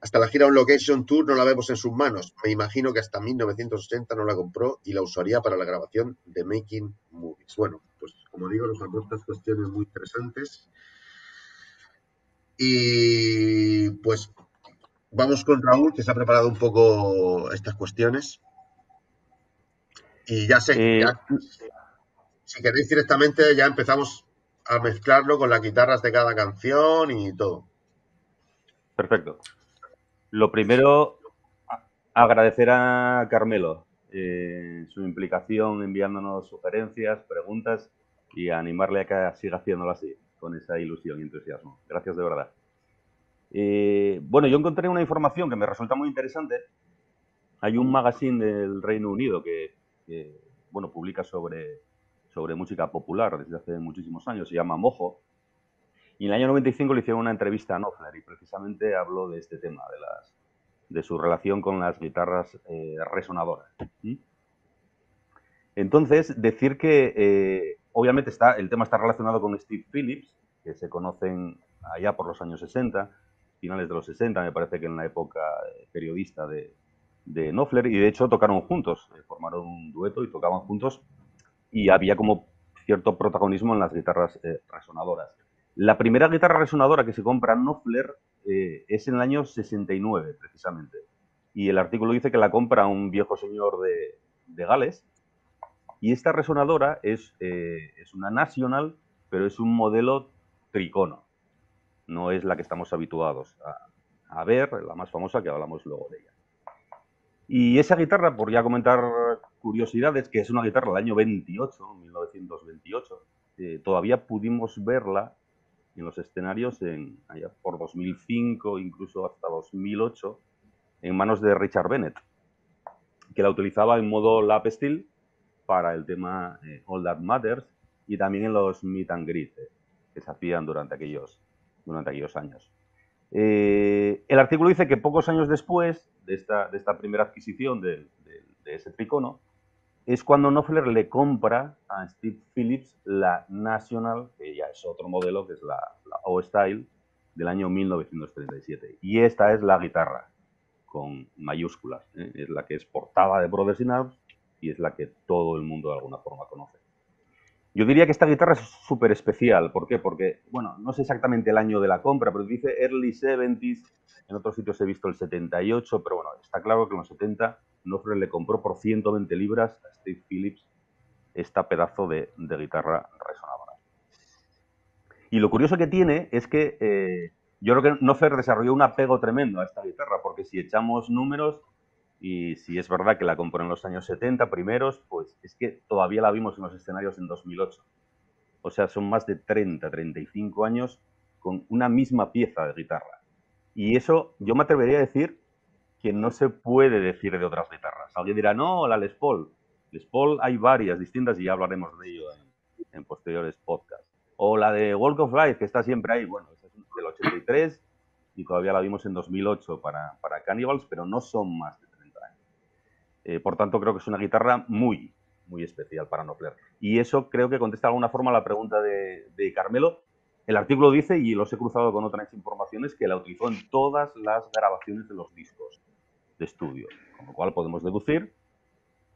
Hasta 0.00 0.18
la 0.18 0.26
gira 0.26 0.46
On 0.46 0.54
Location 0.54 1.06
Tour 1.06 1.26
no 1.26 1.36
la 1.36 1.44
vemos 1.44 1.70
en 1.70 1.76
sus 1.76 1.92
manos. 1.92 2.34
Me 2.44 2.50
imagino 2.50 2.92
que 2.92 2.98
hasta 2.98 3.20
1980 3.20 4.16
no 4.16 4.24
la 4.24 4.34
compró 4.34 4.80
y 4.82 4.92
la 4.92 5.02
usaría 5.02 5.40
para 5.40 5.56
la 5.56 5.64
grabación 5.64 6.18
de 6.24 6.44
Making 6.44 6.92
Movies. 7.12 7.54
Bueno, 7.56 7.82
pues 8.00 8.14
como 8.32 8.48
digo, 8.48 8.66
nos 8.66 8.82
aportas 8.82 9.24
cuestiones 9.24 9.68
muy 9.68 9.84
interesantes. 9.84 10.68
Y 12.58 13.90
pues 13.90 14.32
vamos 15.12 15.44
con 15.44 15.62
Raúl, 15.62 15.94
que 15.94 16.02
se 16.02 16.10
ha 16.10 16.14
preparado 16.14 16.48
un 16.48 16.56
poco 16.56 17.52
estas 17.52 17.76
cuestiones. 17.76 18.40
Y 20.26 20.48
ya 20.48 20.60
sé, 20.60 21.00
eh, 21.00 21.04
si 22.46 22.62
queréis 22.62 22.88
directamente, 22.88 23.54
ya 23.56 23.66
empezamos 23.66 24.24
a 24.64 24.78
mezclarlo 24.78 25.36
con 25.36 25.50
las 25.50 25.60
guitarras 25.60 26.00
de 26.00 26.12
cada 26.12 26.34
canción 26.34 27.10
y 27.10 27.36
todo. 27.36 27.66
Perfecto. 28.94 29.38
Lo 30.30 30.50
primero, 30.50 31.18
agradecer 32.14 32.70
a 32.70 33.26
Carmelo 33.28 33.84
eh, 34.12 34.86
su 34.88 35.02
implicación 35.02 35.82
enviándonos 35.82 36.48
sugerencias, 36.48 37.18
preguntas 37.28 37.90
y 38.34 38.50
animarle 38.50 39.00
a 39.00 39.06
que 39.06 39.36
siga 39.36 39.58
haciéndolo 39.58 39.90
así 39.90 40.14
con 40.38 40.54
esa 40.56 40.78
ilusión 40.78 41.18
y 41.18 41.22
entusiasmo. 41.22 41.80
Gracias 41.88 42.16
de 42.16 42.22
verdad. 42.22 42.50
Eh, 43.50 44.20
bueno, 44.22 44.46
yo 44.46 44.56
encontré 44.56 44.88
una 44.88 45.00
información 45.00 45.50
que 45.50 45.56
me 45.56 45.66
resulta 45.66 45.96
muy 45.96 46.08
interesante. 46.08 46.60
Hay 47.60 47.76
un 47.76 47.90
magazine 47.90 48.44
del 48.44 48.82
Reino 48.82 49.10
Unido 49.10 49.42
que, 49.42 49.74
bueno, 50.70 50.92
publica 50.92 51.24
sobre, 51.24 51.80
sobre 52.36 52.54
música 52.54 52.90
popular 52.90 53.38
desde 53.38 53.56
hace 53.56 53.78
muchísimos 53.78 54.28
años, 54.28 54.50
se 54.50 54.54
llama 54.54 54.76
Mojo. 54.76 55.22
Y 56.18 56.26
en 56.26 56.32
el 56.32 56.34
año 56.34 56.48
95 56.48 56.92
le 56.92 57.00
hicieron 57.00 57.20
una 57.20 57.30
entrevista 57.30 57.74
a 57.74 57.78
Knopfler 57.78 58.14
y 58.14 58.20
precisamente 58.20 58.94
habló 58.94 59.30
de 59.30 59.38
este 59.38 59.56
tema, 59.56 59.82
de, 59.90 60.00
las, 60.00 60.36
de 60.90 61.02
su 61.02 61.16
relación 61.16 61.62
con 61.62 61.80
las 61.80 61.98
guitarras 61.98 62.60
eh, 62.68 62.96
resonadoras. 63.10 63.74
Entonces, 65.76 66.38
decir 66.38 66.76
que 66.76 67.14
eh, 67.16 67.78
obviamente 67.92 68.28
está, 68.28 68.52
el 68.52 68.68
tema 68.68 68.84
está 68.84 68.98
relacionado 68.98 69.40
con 69.40 69.58
Steve 69.58 69.86
Phillips, 69.90 70.36
que 70.62 70.74
se 70.74 70.90
conocen 70.90 71.58
allá 71.94 72.18
por 72.18 72.26
los 72.26 72.42
años 72.42 72.60
60, 72.60 73.10
finales 73.60 73.88
de 73.88 73.94
los 73.94 74.04
60, 74.04 74.42
me 74.42 74.52
parece 74.52 74.78
que 74.78 74.84
en 74.84 74.96
la 74.96 75.06
época 75.06 75.40
eh, 75.74 75.88
periodista 75.90 76.46
de, 76.46 76.74
de 77.24 77.50
Knopfler, 77.50 77.86
y 77.86 77.98
de 77.98 78.08
hecho 78.08 78.28
tocaron 78.28 78.60
juntos, 78.60 79.08
formaron 79.26 79.66
un 79.66 79.92
dueto 79.92 80.22
y 80.22 80.30
tocaban 80.30 80.60
juntos, 80.60 81.02
y 81.70 81.88
había 81.88 82.16
como 82.16 82.46
cierto 82.84 83.18
protagonismo 83.18 83.74
en 83.74 83.80
las 83.80 83.92
guitarras 83.92 84.38
eh, 84.42 84.60
resonadoras. 84.68 85.28
La 85.74 85.98
primera 85.98 86.28
guitarra 86.28 86.58
resonadora 86.58 87.04
que 87.04 87.12
se 87.12 87.22
compra 87.22 87.54
Knopfler 87.54 88.14
es 88.46 89.08
en 89.08 89.16
el 89.16 89.20
año 89.20 89.44
69, 89.44 90.36
precisamente. 90.38 90.98
Y 91.52 91.68
el 91.68 91.78
artículo 91.78 92.12
dice 92.12 92.30
que 92.30 92.38
la 92.38 92.52
compra 92.52 92.86
un 92.86 93.10
viejo 93.10 93.36
señor 93.36 93.80
de, 93.80 94.20
de 94.46 94.64
Gales, 94.64 95.04
y 96.00 96.12
esta 96.12 96.32
resonadora 96.32 97.00
es, 97.02 97.34
eh, 97.40 97.92
es 97.98 98.14
una 98.14 98.30
National, 98.30 98.96
pero 99.30 99.46
es 99.46 99.58
un 99.58 99.74
modelo 99.74 100.30
tricono. 100.70 101.24
No 102.06 102.30
es 102.30 102.44
la 102.44 102.56
que 102.56 102.62
estamos 102.62 102.92
habituados 102.92 103.56
a, 104.28 104.44
ver, 104.44 104.72
la 104.86 104.94
más 104.94 105.10
famosa 105.10 105.42
que 105.42 105.48
hablamos 105.48 105.84
luego 105.86 106.06
de 106.10 106.18
ella. 106.18 106.30
Y 107.48 107.78
esa 107.78 107.96
guitarra, 107.96 108.36
por 108.36 108.50
ya 108.50 108.62
comentar 108.62 109.00
curiosidades, 109.60 110.28
que 110.28 110.40
es 110.40 110.50
una 110.50 110.62
guitarra 110.62 110.88
del 110.88 111.04
año 111.04 111.14
28, 111.14 111.94
1928, 111.94 113.22
eh, 113.58 113.80
todavía 113.82 114.26
pudimos 114.26 114.84
verla 114.84 115.34
en 115.94 116.04
los 116.04 116.18
escenarios 116.18 116.82
en, 116.82 117.18
allá 117.28 117.50
por 117.62 117.78
2005, 117.78 118.78
incluso 118.78 119.26
hasta 119.26 119.48
2008, 119.48 120.40
en 121.02 121.16
manos 121.16 121.40
de 121.40 121.54
Richard 121.54 121.88
Bennett, 121.88 122.16
que 123.34 123.42
la 123.42 123.50
utilizaba 123.50 123.98
en 123.98 124.08
modo 124.08 124.42
lap 124.42 124.66
steel 124.66 125.06
para 125.66 125.94
el 125.94 126.04
tema 126.04 126.58
eh, 126.64 126.82
All 126.86 127.04
That 127.04 127.20
Matters 127.20 127.66
y 128.06 128.18
también 128.18 128.44
en 128.44 128.52
los 128.52 128.84
meet 128.84 129.10
and 129.10 129.26
greet 129.26 129.56
eh, 129.58 129.68
que 130.14 130.20
se 130.20 130.30
hacían 130.30 130.66
durante 130.66 130.94
aquellos, 130.94 131.40
durante 131.84 132.10
aquellos 132.10 132.36
años. 132.36 132.75
Eh, 133.30 134.24
el 134.28 134.38
artículo 134.38 134.68
dice 134.68 134.86
que 134.86 134.96
pocos 134.96 135.28
años 135.28 135.48
después 135.48 136.10
de 136.24 136.34
esta, 136.34 136.98
primera 136.98 137.24
adquisición 137.24 137.80
de, 137.80 138.08
ese 138.64 138.90
tricono, 138.90 139.40
es 140.06 140.22
cuando 140.22 140.50
Knopfler 140.50 140.86
le 140.86 141.08
compra 141.08 141.78
a 141.88 142.08
Steve 142.08 142.38
Phillips 142.54 143.00
la 143.04 143.44
National, 143.48 144.30
que 144.38 144.54
ya 144.54 144.66
es 144.66 144.84
otro 144.84 145.08
modelo, 145.08 145.46
que 145.46 145.54
es 145.54 145.62
la, 145.62 145.80
O-Style 146.24 146.86
del 147.34 147.48
año 147.48 147.68
1937. 147.68 148.98
Y 149.00 149.20
esta 149.20 149.52
es 149.52 149.62
la 149.62 149.78
guitarra, 149.78 150.30
con 150.84 151.28
mayúsculas. 151.36 152.08
Es 152.14 152.48
la 152.48 152.64
que 152.66 152.76
es 152.76 152.84
portada 152.84 153.40
de 153.40 153.48
Brothers 153.48 153.80
in 153.80 153.90
y 154.60 154.70
es 154.70 154.78
la 154.78 154.94
que 154.94 155.06
todo 155.26 155.56
el 155.56 155.62
mundo 155.62 155.90
de 155.90 155.96
alguna 155.96 156.18
forma 156.18 156.46
conoce. 156.48 156.78
Yo 157.76 157.84
diría 157.84 158.06
que 158.06 158.12
esta 158.12 158.24
guitarra 158.24 158.54
es 158.54 158.60
súper 158.88 159.12
especial. 159.12 159.70
¿Por 159.70 159.86
qué? 159.86 159.98
Porque, 159.98 160.40
bueno, 160.50 160.78
no 160.78 160.94
sé 160.94 161.02
exactamente 161.02 161.50
el 161.50 161.58
año 161.58 161.78
de 161.78 161.88
la 161.88 162.00
compra, 162.00 162.32
pero 162.32 162.46
dice 162.46 162.74
early 162.82 163.12
70s. 163.12 163.82
En 164.28 164.36
otros 164.36 164.54
sitios 164.54 164.80
he 164.80 164.86
visto 164.86 165.08
el 165.08 165.14
78, 165.14 166.02
pero 166.02 166.16
bueno, 166.16 166.30
está 166.42 166.62
claro 166.62 166.88
que 166.88 166.94
en 166.94 167.00
los 167.00 167.08
70 167.08 167.58
Nofre 167.84 168.16
le 168.16 168.30
compró 168.30 168.62
por 168.62 168.78
120 168.78 169.36
libras 169.36 169.72
a 169.84 169.92
Steve 169.92 170.22
Phillips 170.26 170.66
esta 171.34 171.68
pedazo 171.68 172.08
de, 172.08 172.30
guitarra 172.38 173.10
resonadora. 173.28 173.72
Y 175.28 175.38
lo 175.38 175.50
curioso 175.50 175.76
que 175.76 175.86
tiene 175.86 176.30
es 176.32 176.48
que 176.48 176.78
eh, 176.80 177.34
yo 177.60 177.74
creo 177.74 177.98
que 177.98 178.02
Nofler 178.02 178.36
desarrolló 178.36 178.72
un 178.72 178.80
apego 178.80 179.20
tremendo 179.20 179.60
a 179.60 179.64
esta 179.64 179.82
guitarra, 179.82 180.22
porque 180.22 180.46
si 180.46 180.58
echamos 180.58 181.10
números, 181.10 181.60
y 182.20 182.56
si 182.56 182.78
es 182.78 182.88
verdad 182.88 183.18
que 183.18 183.24
la 183.24 183.36
compró 183.36 183.62
en 183.62 183.68
los 183.68 183.84
años 183.84 184.06
70 184.06 184.50
primeros, 184.50 185.02
pues 185.08 185.38
es 185.42 185.54
que 185.54 185.82
todavía 185.88 186.22
la 186.22 186.30
vimos 186.30 186.56
en 186.56 186.64
los 186.64 186.74
escenarios 186.74 187.18
en 187.18 187.26
2008. 187.26 187.84
O 188.62 188.70
sea, 188.70 188.88
son 188.88 189.08
más 189.08 189.26
de 189.26 189.36
30, 189.36 189.90
35 189.90 190.64
años 190.64 191.00
con 191.38 191.64
una 191.68 191.88
misma 191.88 192.32
pieza 192.32 192.66
de 192.66 192.72
guitarra. 192.72 193.22
Y 193.74 193.96
eso 193.96 194.34
yo 194.38 194.54
me 194.54 194.64
atrevería 194.64 194.96
a 194.96 195.02
decir 195.02 195.38
que 196.00 196.12
no 196.12 196.30
se 196.30 196.48
puede 196.48 197.00
decir 197.00 197.38
de 197.38 197.44
otras 197.44 197.68
guitarras. 197.70 198.10
Alguien 198.14 198.36
dirá, 198.36 198.54
no, 198.54 198.88
la 198.88 198.96
Les 198.96 199.14
Paul. 199.14 199.50
Les 199.92 200.04
Paul 200.06 200.38
hay 200.40 200.56
varias 200.56 200.98
distintas 200.98 201.38
y 201.38 201.44
ya 201.44 201.52
hablaremos 201.52 201.96
de 201.98 202.10
ello 202.10 202.24
en, 202.92 203.04
posteriores 203.04 203.56
podcasts. 203.56 204.06
O 204.36 204.56
la 204.56 204.72
de 204.72 204.94
Walk 204.94 205.20
of 205.20 205.32
Life, 205.32 205.58
que 205.58 205.64
está 205.64 205.82
siempre 205.82 206.14
ahí. 206.14 206.24
Bueno, 206.24 206.48
esa 206.52 206.66
es 206.66 206.72
del 206.74 207.06
83 207.06 207.80
y 208.34 208.44
todavía 208.44 208.72
la 208.72 208.80
vimos 208.80 209.06
en 209.06 209.14
2008 209.14 209.80
para, 209.80 210.18
para 210.20 210.42
Cannibals, 210.42 210.86
pero 210.86 211.06
no 211.06 211.20
son 211.20 211.58
más 211.58 211.80
de 211.80 211.85
30 211.85 211.85
años. 211.85 211.85
Eh, 213.28 213.40
por 213.40 213.56
tanto, 213.56 213.80
creo 213.80 213.92
que 213.92 213.98
es 213.98 214.06
una 214.06 214.18
guitarra 214.18 214.64
muy, 214.68 215.12
muy 215.48 215.64
especial 215.64 216.06
para 216.06 216.22
Knopfler. 216.22 216.54
Y 216.78 217.00
eso 217.00 217.28
creo 217.28 217.48
que 217.48 217.58
contesta 217.58 217.88
de 217.88 217.90
alguna 217.90 218.08
forma 218.08 218.30
la 218.30 218.44
pregunta 218.44 218.80
de, 218.80 219.28
de 219.36 219.52
Carmelo. 219.52 220.02
El 220.46 220.56
artículo 220.56 220.92
dice, 220.92 221.18
y 221.18 221.34
los 221.34 221.52
he 221.52 221.58
cruzado 221.58 221.92
con 221.92 222.04
otras 222.04 222.32
informaciones, 222.32 222.94
que 222.94 223.08
la 223.08 223.16
utilizó 223.16 223.48
en 223.48 223.68
todas 223.68 224.14
las 224.14 224.44
grabaciones 224.52 225.08
de 225.08 225.16
los 225.16 225.34
discos 225.34 225.80
de 226.38 226.44
estudio, 226.44 226.86
con 227.16 227.26
lo 227.26 227.32
cual 227.32 227.52
podemos 227.52 227.82
deducir 227.82 228.32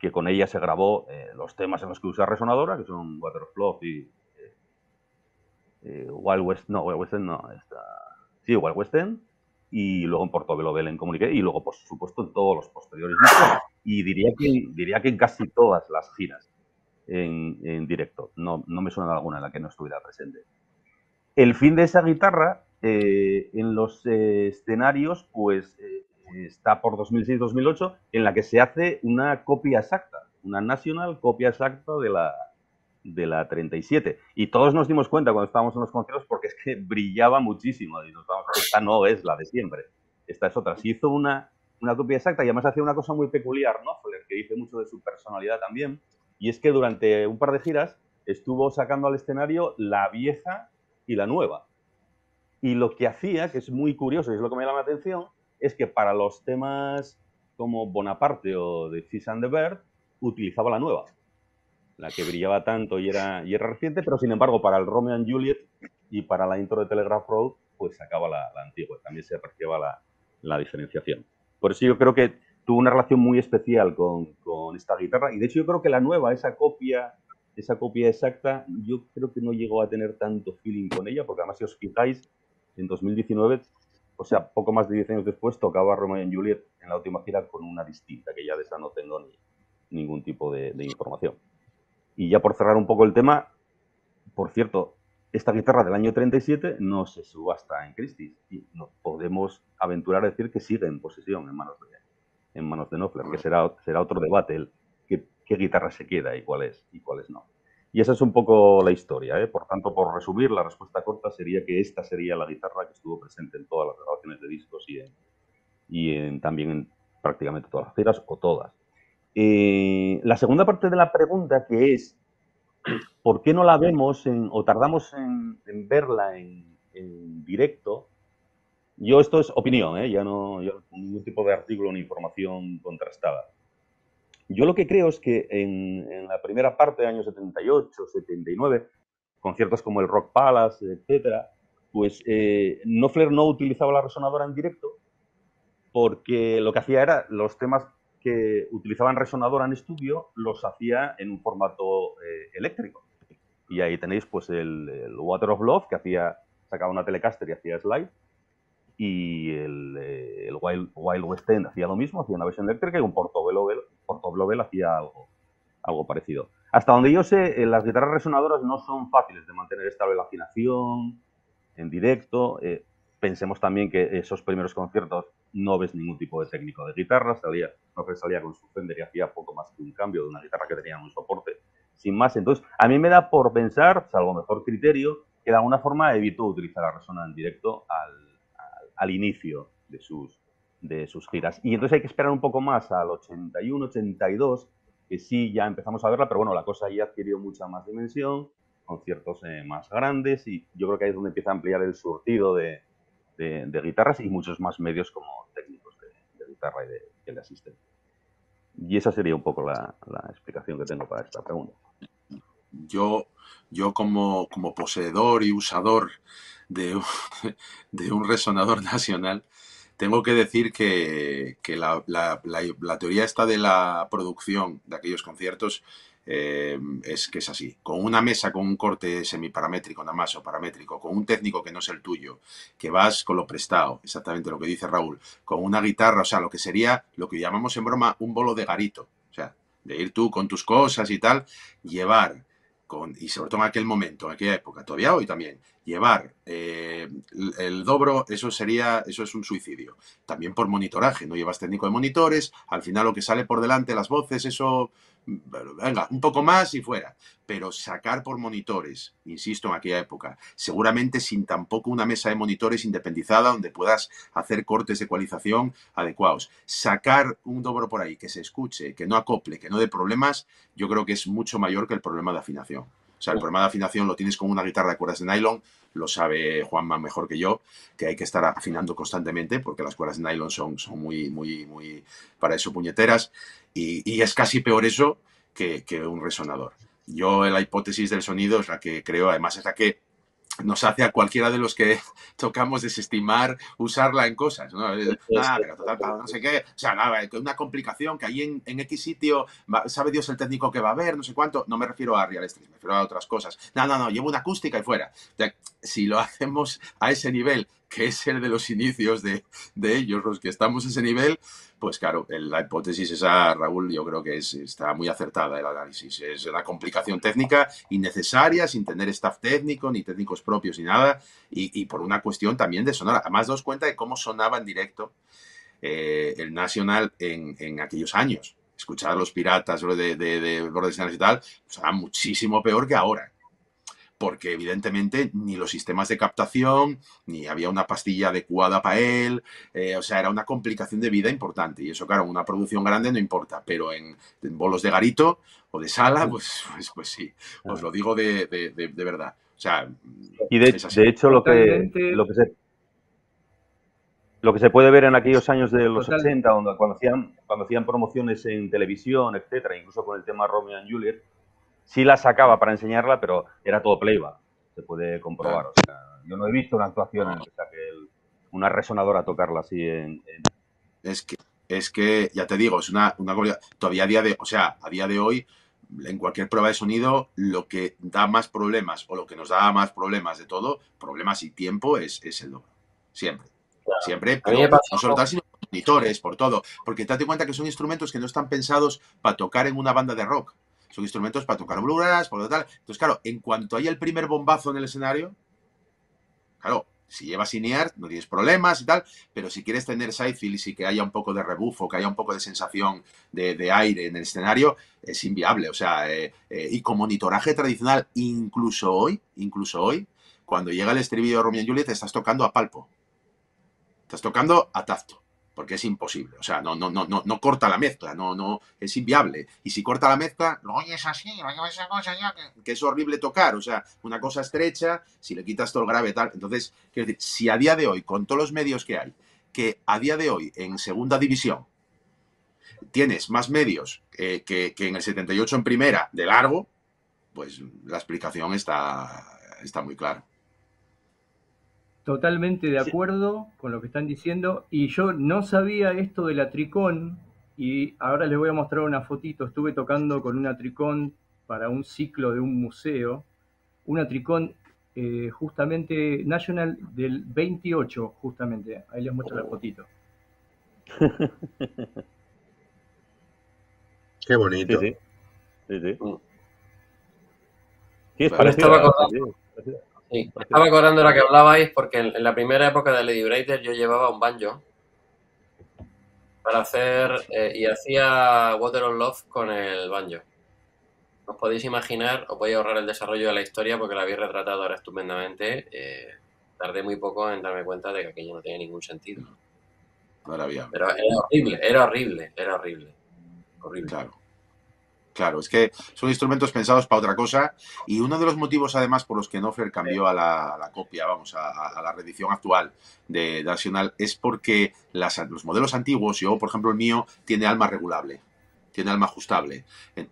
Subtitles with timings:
[0.01, 3.21] que con ella se grabó eh, los temas en los que usa resonadora, que son
[3.23, 3.43] Water
[3.83, 4.09] y eh,
[5.83, 7.77] eh, Wild West, no, Wild West no, está,
[8.43, 8.95] sí, Wild West
[9.71, 13.17] y luego en Portobello Bell en Comunique, y luego, por supuesto, en todos los posteriores
[13.21, 16.51] discos, y diría que, diría que en casi todas las giras
[17.07, 18.33] en, directo.
[18.37, 20.41] No, no me suena alguna en la que no estuviera presente.
[21.37, 25.79] El fin de esa guitarra en los escenarios, pues
[26.35, 31.93] está por 2006-2008, en la que se hace una copia exacta, una nacional copia exacta
[32.01, 32.33] de la,
[33.05, 34.19] de la 37.
[34.35, 38.03] Y todos nos dimos cuenta cuando estábamos en los conciertos porque es que brillaba muchísimo.
[38.05, 39.85] Y nos vamos, esta no es la de siempre,
[40.27, 40.77] esta es otra.
[40.77, 41.51] Se hizo una,
[41.81, 43.93] una copia exacta y además hacía una cosa muy peculiar, ¿no?
[44.31, 46.01] que dice mucho de su personalidad también,
[46.39, 50.71] y es que durante un par de giras estuvo sacando al escenario la vieja
[51.07, 51.67] y la nueva.
[52.63, 54.83] Y lo que hacía, que es muy curioso y es lo que me llama la
[54.83, 55.27] atención,
[55.59, 57.21] es que para los temas
[57.57, 59.79] como Bonaparte o de Fish and the
[60.21, 61.07] utilizaba la nueva,
[62.01, 65.15] la que brillaba tanto y era, y era reciente, pero sin embargo para el Romeo
[65.15, 65.59] and Juliet
[66.11, 70.03] y para la intro de Telegraph Road, pues sacaba la, antigua, también se apreciaba la,
[70.43, 71.25] la, diferenciación.
[71.59, 74.35] Por eso yo creo que tuvo una relación muy especial con,
[74.75, 77.15] esta guitarra, y de hecho yo creo que la nueva, esa copia,
[77.55, 81.43] esa copia exacta, yo creo que no llegó a tener tanto feeling con ella, porque
[81.43, 82.31] además si os fijáis,
[82.77, 83.61] en 2019
[84.17, 87.23] o sea, poco más de 10 años después tocaba Romeo y Juliet en la última
[87.23, 89.33] gira con una distinta, que ya de esa no tengo ni,
[89.91, 91.35] ningún tipo de, información.
[92.21, 93.49] Y ya por cerrar un poco el tema,
[94.35, 94.99] por cierto,
[95.33, 100.29] esta guitarra del año 37 no se subasta en Christie's y nos podemos aventurar a
[100.29, 101.87] decir que sigue en posesión en manos de,
[102.59, 104.71] en manos de Knopfler, que será, será otro debate el
[105.09, 105.25] qué,
[105.57, 107.47] guitarra se queda y cuáles y cuáles no.
[107.91, 109.41] Y esa es un poco la historia.
[109.41, 109.47] ¿eh?
[109.47, 113.19] Por tanto, por resumir, la respuesta corta sería que esta sería la guitarra que estuvo
[113.19, 115.15] presente en todas las grabaciones de discos y, en,
[115.89, 116.91] y también en
[117.23, 118.80] prácticamente todas las giras o todas.
[119.35, 122.19] Eh, la segunda parte de la pregunta que es,
[123.23, 126.77] ¿por qué no la vemos o tardamos en, verla en,
[127.45, 128.09] directo?
[128.97, 130.11] Yo esto es opinión, ¿eh?
[130.11, 133.49] ya no yo, ningún tipo de artículo ni información contrastada.
[134.49, 138.89] Yo lo que creo es que en, la primera parte de años 78, 79,
[139.39, 141.51] conciertos como el Rock Palace, etcétera,
[141.93, 144.89] pues eh, Knopfler no utilizaba la resonadora en directo
[145.93, 147.87] porque lo que hacía era los temas
[148.21, 153.03] que utilizaban resonadora en estudio los hacía en un formato eh, eléctrico.
[153.69, 156.37] Y ahí tenéis pues el, Water of Love que hacía
[156.69, 158.09] sacaba una Telecaster y hacía slide
[158.97, 163.15] y el, eh, Wild, West End hacía lo mismo, hacía una versión eléctrica y un
[163.15, 163.65] Portobello
[164.47, 165.29] Bell hacía algo,
[165.83, 166.51] algo parecido.
[166.73, 170.25] Hasta donde yo sé, eh, las guitarras resonadoras no son fáciles de mantener estable la
[170.25, 171.21] afinación
[171.77, 172.61] en directo.
[172.63, 172.85] Eh,
[173.19, 177.71] pensemos también que esos primeros conciertos no ves ningún tipo de técnico de guitarra, salía,
[177.97, 180.67] no salía con su Fender y hacía poco más que un cambio de una guitarra
[180.69, 181.59] que tenía un soporte,
[181.97, 182.37] sin más.
[182.37, 186.45] Entonces, a mí me da por pensar, salvo mejor criterio, que de alguna forma evitó
[186.45, 188.31] utilizar la resonadora en directo al
[189.01, 190.39] al inicio de sus,
[190.83, 191.59] de sus giras.
[191.65, 194.69] Y entonces hay que esperar un poco más al 81, 82,
[195.09, 198.51] que sí ya empezamos a verla, pero bueno, la cosa ya adquirió mucha más dimensión,
[198.85, 201.95] conciertos eh, más grandes y yo creo que ahí es donde empieza a ampliar el
[201.95, 202.83] surtido de,
[203.41, 207.75] de, guitarras y muchos más medios como técnicos de, guitarra y de, que le asisten.
[208.77, 209.95] Y esa sería un poco la,
[210.31, 211.75] explicación que tengo para esta pregunta.
[212.71, 213.27] Yo,
[213.71, 216.11] yo como, como poseedor y usador
[216.69, 217.01] de,
[217.93, 219.45] de un resonador nacional,
[219.97, 225.83] tengo que decir que, la, la, teoría esta de la producción de aquellos conciertos
[226.27, 227.77] eh, es que es así.
[227.83, 231.73] Con una mesa con un corte semiparamétrico nada más o paramétrico, con un técnico que
[231.73, 232.41] no es el tuyo,
[232.79, 236.41] que vas con lo prestado, exactamente lo que dice Raúl, con una guitarra, o sea,
[236.41, 239.09] lo que sería lo que llamamos en broma un bolo de garito.
[239.31, 241.47] O sea, de ir tú con tus cosas y tal,
[241.83, 242.45] llevar,
[242.87, 245.61] con, y sobre todo en aquel momento, en aquella época, todavía hoy también,
[245.91, 247.09] llevar eh,
[247.59, 249.97] el dobro, eso sería, eso es un suicidio.
[250.25, 253.95] También por monitoraje, no llevas técnico de monitores, al final lo que sale por delante,
[253.95, 254.91] las voces, eso,
[255.27, 257.17] venga, un poco más y fuera.
[257.45, 262.85] Pero sacar por monitores, insisto, en aquella época, seguramente sin tampoco una mesa de monitores
[262.85, 266.51] independizada donde puedas hacer cortes de ecualización adecuados.
[266.65, 270.47] Sacar un dobro por ahí que se escuche, que no acople, que no dé problemas,
[270.77, 272.87] yo creo que es mucho mayor que el problema de afinación.
[273.21, 275.63] O sea, el problema de afinación lo tienes con una guitarra de cuerdas de nylon,
[275.95, 277.61] lo sabe Juanma mejor que yo,
[277.97, 282.05] que hay que estar afinando constantemente porque las cuerdas de nylon son, muy, muy, muy,
[282.39, 283.33] para eso puñeteras.
[283.75, 285.19] Y, es casi peor eso
[285.55, 286.73] que, que un resonador.
[287.07, 290.01] Yo la hipótesis del sonido es la que creo, además es la que
[290.65, 292.01] nos hace a cualquiera de los que
[292.37, 294.73] tocamos desestimar usarla en cosas.
[294.73, 294.87] ¿no?
[294.87, 296.65] Ah, pero total, no sé qué.
[296.67, 299.47] O sea, nada, una complicación que ahí en, en, X sitio
[299.87, 301.65] sabe Dios el técnico que va a haber, no sé cuánto.
[301.69, 303.59] No me refiero a Real Street, me refiero a otras cosas.
[303.75, 305.13] No, no, no, llevo una acústica y fuera.
[305.15, 309.45] O sea, si lo hacemos a ese nivel, que es el de los inicios de,
[309.75, 311.39] de ellos, los que estamos a ese nivel,
[311.79, 316.21] pues claro, la hipótesis esa, Raúl, yo creo que es, está muy acertada el análisis.
[316.21, 321.85] Es una complicación técnica innecesaria, sin tener staff técnico, ni técnicos propios, ni nada, y,
[321.87, 323.17] por una cuestión también de sonar.
[323.17, 325.13] Además, dos cuenta de cómo sonaba en directo
[325.83, 328.57] eh, el National en, en, aquellos años.
[328.79, 333.33] Escuchar a los piratas de, de, de, y tal, sonaba muchísimo peor que ahora
[334.21, 339.43] porque evidentemente ni los sistemas de captación, ni había una pastilla adecuada para él,
[339.73, 341.83] eh, o sea, era una complicación de vida importante.
[341.83, 345.39] Y eso, claro, una producción grande no importa, pero en, bolos de garito
[345.71, 347.33] o de sala, pues, pues, pues sí,
[347.65, 348.47] os lo digo de,
[348.95, 349.35] verdad.
[349.57, 349.89] O sea,
[350.51, 352.53] y de, hecho lo que, lo que se
[354.43, 357.65] lo que se puede ver en aquellos años de los 80, donde, cuando, hacían, cuando
[357.65, 361.23] hacían promociones en televisión, etcétera, incluso con el tema Romeo and Juliet,
[361.91, 364.37] sí la sacaba para enseñarla, pero era todo playback.
[364.77, 365.67] Se puede comprobar.
[365.67, 367.77] O sea, yo no he visto una actuación en la que saque
[368.53, 370.23] una resonadora a tocarla así en,
[371.03, 371.35] Es que,
[371.69, 373.35] es que, ya te digo, es una, una
[373.79, 375.47] todavía a día de, o sea, a día de hoy,
[376.05, 379.73] en cualquier prueba de sonido, lo que da más problemas o lo que nos da
[379.73, 382.69] más problemas de todo, problemas y tiempo, es, es el dobro.
[383.13, 383.49] Siempre.
[384.03, 385.43] Siempre, pero no solo tal, sino
[385.73, 386.63] monitores, por todo.
[386.85, 389.93] Porque te das cuenta que son instrumentos que no están pensados para tocar en una
[389.93, 390.55] banda de rock
[390.91, 392.67] son instrumentos para tocar bluegrass, por lo tal.
[392.69, 395.35] Entonces, claro, en cuanto hay el primer bombazo en el escenario,
[396.59, 400.75] claro, si llevas INEAR no tienes problemas y tal, pero si quieres tener sidefill y
[400.75, 403.03] que haya un poco de rebufo, que haya un poco de sensación
[403.33, 405.69] de, aire en el escenario, es inviable.
[405.69, 410.07] O sea, eh, eh, y con monitoraje tradicional, incluso hoy, incluso hoy,
[410.45, 412.89] cuando llega el estribillo de Romeo y Juliet, estás tocando a palpo.
[414.03, 415.21] Estás tocando a tacto
[415.61, 416.39] porque es imposible.
[416.39, 419.47] O sea, no, no, no, no, no corta la mezcla, no, no, es inviable.
[419.63, 422.35] Y si corta la mezcla, lo oyes así, lo oyes esa cosa ya,
[422.65, 423.55] que, es horrible tocar.
[423.57, 426.31] O sea, una cosa estrecha, si le quitas todo el grave tal.
[426.33, 429.13] Entonces, quiero decir, si a día de hoy, con todos los medios que hay,
[429.53, 431.67] que a día de hoy en segunda división
[432.91, 436.71] tienes más medios que, que en el 78 en primera de largo,
[437.35, 440.25] pues la explicación está, está muy clara.
[442.05, 444.67] Totalmente de acuerdo con lo que están diciendo.
[444.71, 447.19] Y yo no sabía esto de la Tricón.
[447.57, 449.45] Y ahora les voy a mostrar una fotito.
[449.45, 451.15] Estuve tocando con una Tricón
[451.47, 453.25] para un ciclo de un museo.
[453.85, 454.55] Una Tricón
[454.95, 458.85] eh, justamente National del 28, justamente.
[458.91, 459.85] Ahí les muestro la fotito.
[464.27, 464.81] Qué bonito.
[464.81, 464.95] Sí,
[465.69, 465.81] sí.
[465.81, 465.99] sí, sí.
[468.19, 468.83] estaba
[470.11, 473.73] Sí, estaba acordando la que hablabais porque en, la primera época de Lady Brader yo
[473.73, 474.61] llevaba un banjo
[476.43, 480.21] para hacer eh, y hacía Water of Love con el banjo.
[481.27, 484.19] Os podéis imaginar, os voy a ahorrar el desarrollo de la historia porque la habéis
[484.19, 485.69] retratado ahora estupendamente.
[485.71, 486.09] Eh,
[486.59, 489.23] tardé muy poco en darme cuenta de que aquello no tenía ningún sentido.
[490.27, 490.69] Maravilla.
[490.73, 492.95] Pero era horrible, era horrible, era horrible.
[493.61, 493.89] Horrible.
[493.89, 494.20] Claro.
[495.13, 497.55] Claro, es que son instrumentos pensados para otra cosa
[497.87, 501.35] y uno de los motivos además por los que Nofler cambió a la, copia, vamos,
[501.35, 502.73] a, la reedición actual
[503.09, 508.21] de National es porque los modelos antiguos, yo por ejemplo el mío, tiene alma regulable,
[508.73, 509.65] tiene alma ajustable,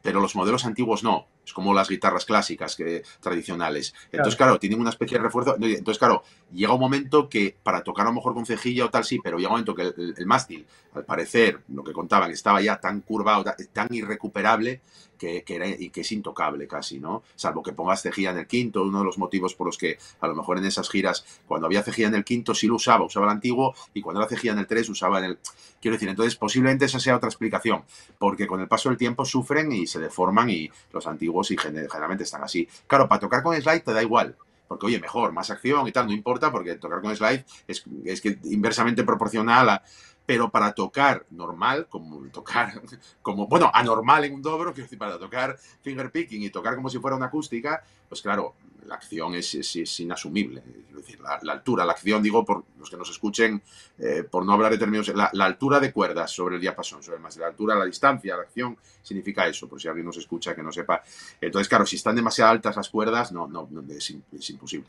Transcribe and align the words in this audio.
pero 0.03 0.21
los 0.21 0.35
modelos 0.35 0.65
antiguos 0.65 1.05
no. 1.05 1.27
Es 1.49 1.55
como 1.55 1.73
las 1.73 1.89
guitarras 1.89 2.27
clásicas 2.27 2.77
que, 2.77 3.03
tradicionales. 3.21 3.95
Entonces, 4.13 4.37
claro. 4.37 4.59
tienen 4.59 4.79
una 4.79 4.91
especie 4.91 5.17
de 5.17 5.25
refuerzo. 5.25 5.57
Entonces, 5.59 5.99
claro, 5.99 6.23
llega 6.53 6.75
un 6.75 6.81
momento 6.81 7.27
que 7.27 7.57
para 7.63 7.83
tocar 7.83 8.07
a 8.07 8.11
lo 8.11 8.17
mejor 8.17 8.35
con 8.35 8.45
cejilla 8.45 8.85
o 8.85 8.91
tal, 8.91 9.05
sí, 9.05 9.19
pero 9.25 9.39
llega 9.39 9.49
un 9.49 9.55
momento 9.55 9.75
que 9.75 10.13
el, 10.15 10.27
mástil, 10.27 10.67
al 10.93 11.07
parecer, 11.07 11.63
lo 11.69 11.83
que 11.83 11.95
contaban, 11.95 12.31
estaba 12.31 12.61
ya 12.61 12.79
tan 12.79 13.01
curvado, 13.01 13.45
tan 13.73 13.89
irrecuperable, 13.91 14.83
que, 15.19 15.45
era, 15.49 15.69
y 15.69 15.91
que 15.91 16.03
es 16.03 16.13
intocable 16.13 16.67
casi, 16.67 16.99
¿no? 17.01 17.23
Salvo 17.35 17.63
que 17.63 17.73
pongas 17.73 18.03
cejilla 18.03 18.31
en 18.31 18.39
el 18.39 18.47
quinto, 18.47 18.83
uno 18.83 19.01
de 19.01 19.05
los 19.05 19.19
motivos 19.19 19.55
por 19.55 19.67
los 19.67 19.77
que 19.77 19.99
a 20.21 20.29
lo 20.29 20.35
mejor 20.35 20.59
en 20.59 20.65
esas 20.65 20.89
giras, 20.89 21.25
cuando 21.47 21.67
había 21.67 21.83
cejilla 21.83 22.09
en 22.09 22.15
el 22.15 22.25
quinto 22.25 22.55
sí 22.55 22.67
lo 22.67 22.77
usaba, 22.77 23.05
usaba 23.05 23.27
el 23.27 23.33
antiguo, 23.33 23.75
y 23.93 24.01
cuando 24.01 24.21
era 24.21 24.29
cejilla 24.29 24.53
en 24.53 24.61
el 24.61 24.67
tres 24.67 24.89
usaba 24.89 25.19
en 25.19 25.25
el... 25.25 25.39
Quiero 25.81 25.97
decir, 25.97 26.09
entonces 26.09 26.37
posiblemente 26.37 26.87
esa 26.87 26.99
sea 26.99 27.17
otra 27.17 27.29
explicación, 27.29 27.85
porque 28.19 28.47
con 28.47 28.61
el 28.61 28.69
paso 28.69 28.89
del 28.89 28.99
tiempo 28.99 29.25
sufren 29.25 29.71
y 29.73 29.87
se 29.87 29.99
deforman 29.99 30.51
y 30.51 30.71
los 30.93 31.07
antiguos 31.07 31.38
y 31.51 31.57
generalmente 31.57 32.25
están 32.25 32.43
así. 32.43 32.69
Claro, 32.87 33.09
para 33.09 33.21
tocar 33.21 33.43
con 33.43 33.61
slide 33.61 33.81
te 33.81 33.93
da 33.93 34.03
igual, 34.03 34.37
porque 34.67 34.87
oye, 34.87 35.01
mejor, 35.01 35.33
más 35.33 35.51
acción 35.51 35.87
y 35.89 35.93
tal, 35.93 36.07
no 36.07 36.13
importa, 36.13 36.51
porque 36.51 36.75
tocar 36.77 37.01
con 37.01 37.15
slide 37.15 37.45
es, 37.67 37.85
es 38.05 38.21
que 38.21 38.39
inversamente 38.45 39.05
proporcional 39.05 39.69
a, 39.69 39.83
pero 40.29 40.51
para 40.51 40.75
tocar 40.75 41.25
normal, 41.31 41.87
como 41.89 42.21
tocar, 42.29 42.83
como, 43.23 43.47
bueno, 43.47 43.71
anormal 43.73 44.27
en 44.27 44.35
un 44.35 44.43
dobro, 44.43 44.75
decir, 44.75 44.99
para 44.99 45.19
tocar 45.19 45.59
finger 45.81 46.13
picking 46.13 46.43
y 46.43 46.51
tocar 46.51 46.75
como 46.75 46.91
si 46.91 46.99
fuera 46.99 47.17
una 47.17 47.27
acústica, 47.29 47.83
pues 48.11 48.21
claro, 48.21 48.53
la 48.85 48.97
acción 48.97 49.35
es, 49.35 49.55
es, 49.55 50.01
inasumible. 50.01 50.63
Es 50.91 50.97
decir, 50.97 51.19
la, 51.21 51.51
altura, 51.51 51.87
la 51.87 51.93
acción, 51.93 52.23
digo, 52.23 52.45
por 52.45 52.63
los 52.79 52.91
que 52.91 52.99
nos 52.99 53.09
escuchen, 53.09 53.63
eh, 53.99 54.23
por 54.31 54.45
no 54.45 54.53
hablar 54.53 54.73
de 54.73 54.77
términos, 54.77 55.09
la, 55.09 55.31
altura 55.47 55.81
de 55.81 55.95
cuerdas 55.95 56.31
sobre 56.31 56.57
el 56.57 56.61
diapasón, 56.61 57.03
sobre 57.03 57.19
más 57.19 57.39
la 57.39 57.47
altura, 57.47 57.75
la 57.75 57.87
distancia, 57.87 58.37
la 58.37 58.43
acción, 58.43 58.77
significa 59.01 59.47
eso, 59.47 59.67
por 59.67 59.81
si 59.81 59.89
alguien 59.89 60.05
nos 60.05 60.19
escucha 60.19 60.55
que 60.55 60.63
no 60.63 60.71
sepa. 60.71 61.03
Entonces, 61.41 61.71
claro, 61.71 61.87
si 61.87 61.97
están 61.97 62.17
demasiado 62.17 62.51
altas 62.51 62.77
las 62.77 62.91
cuerdas, 62.91 63.33
no, 63.33 63.47
no, 63.47 63.67
es, 63.89 64.15
es 64.31 64.51
imposible. 64.51 64.89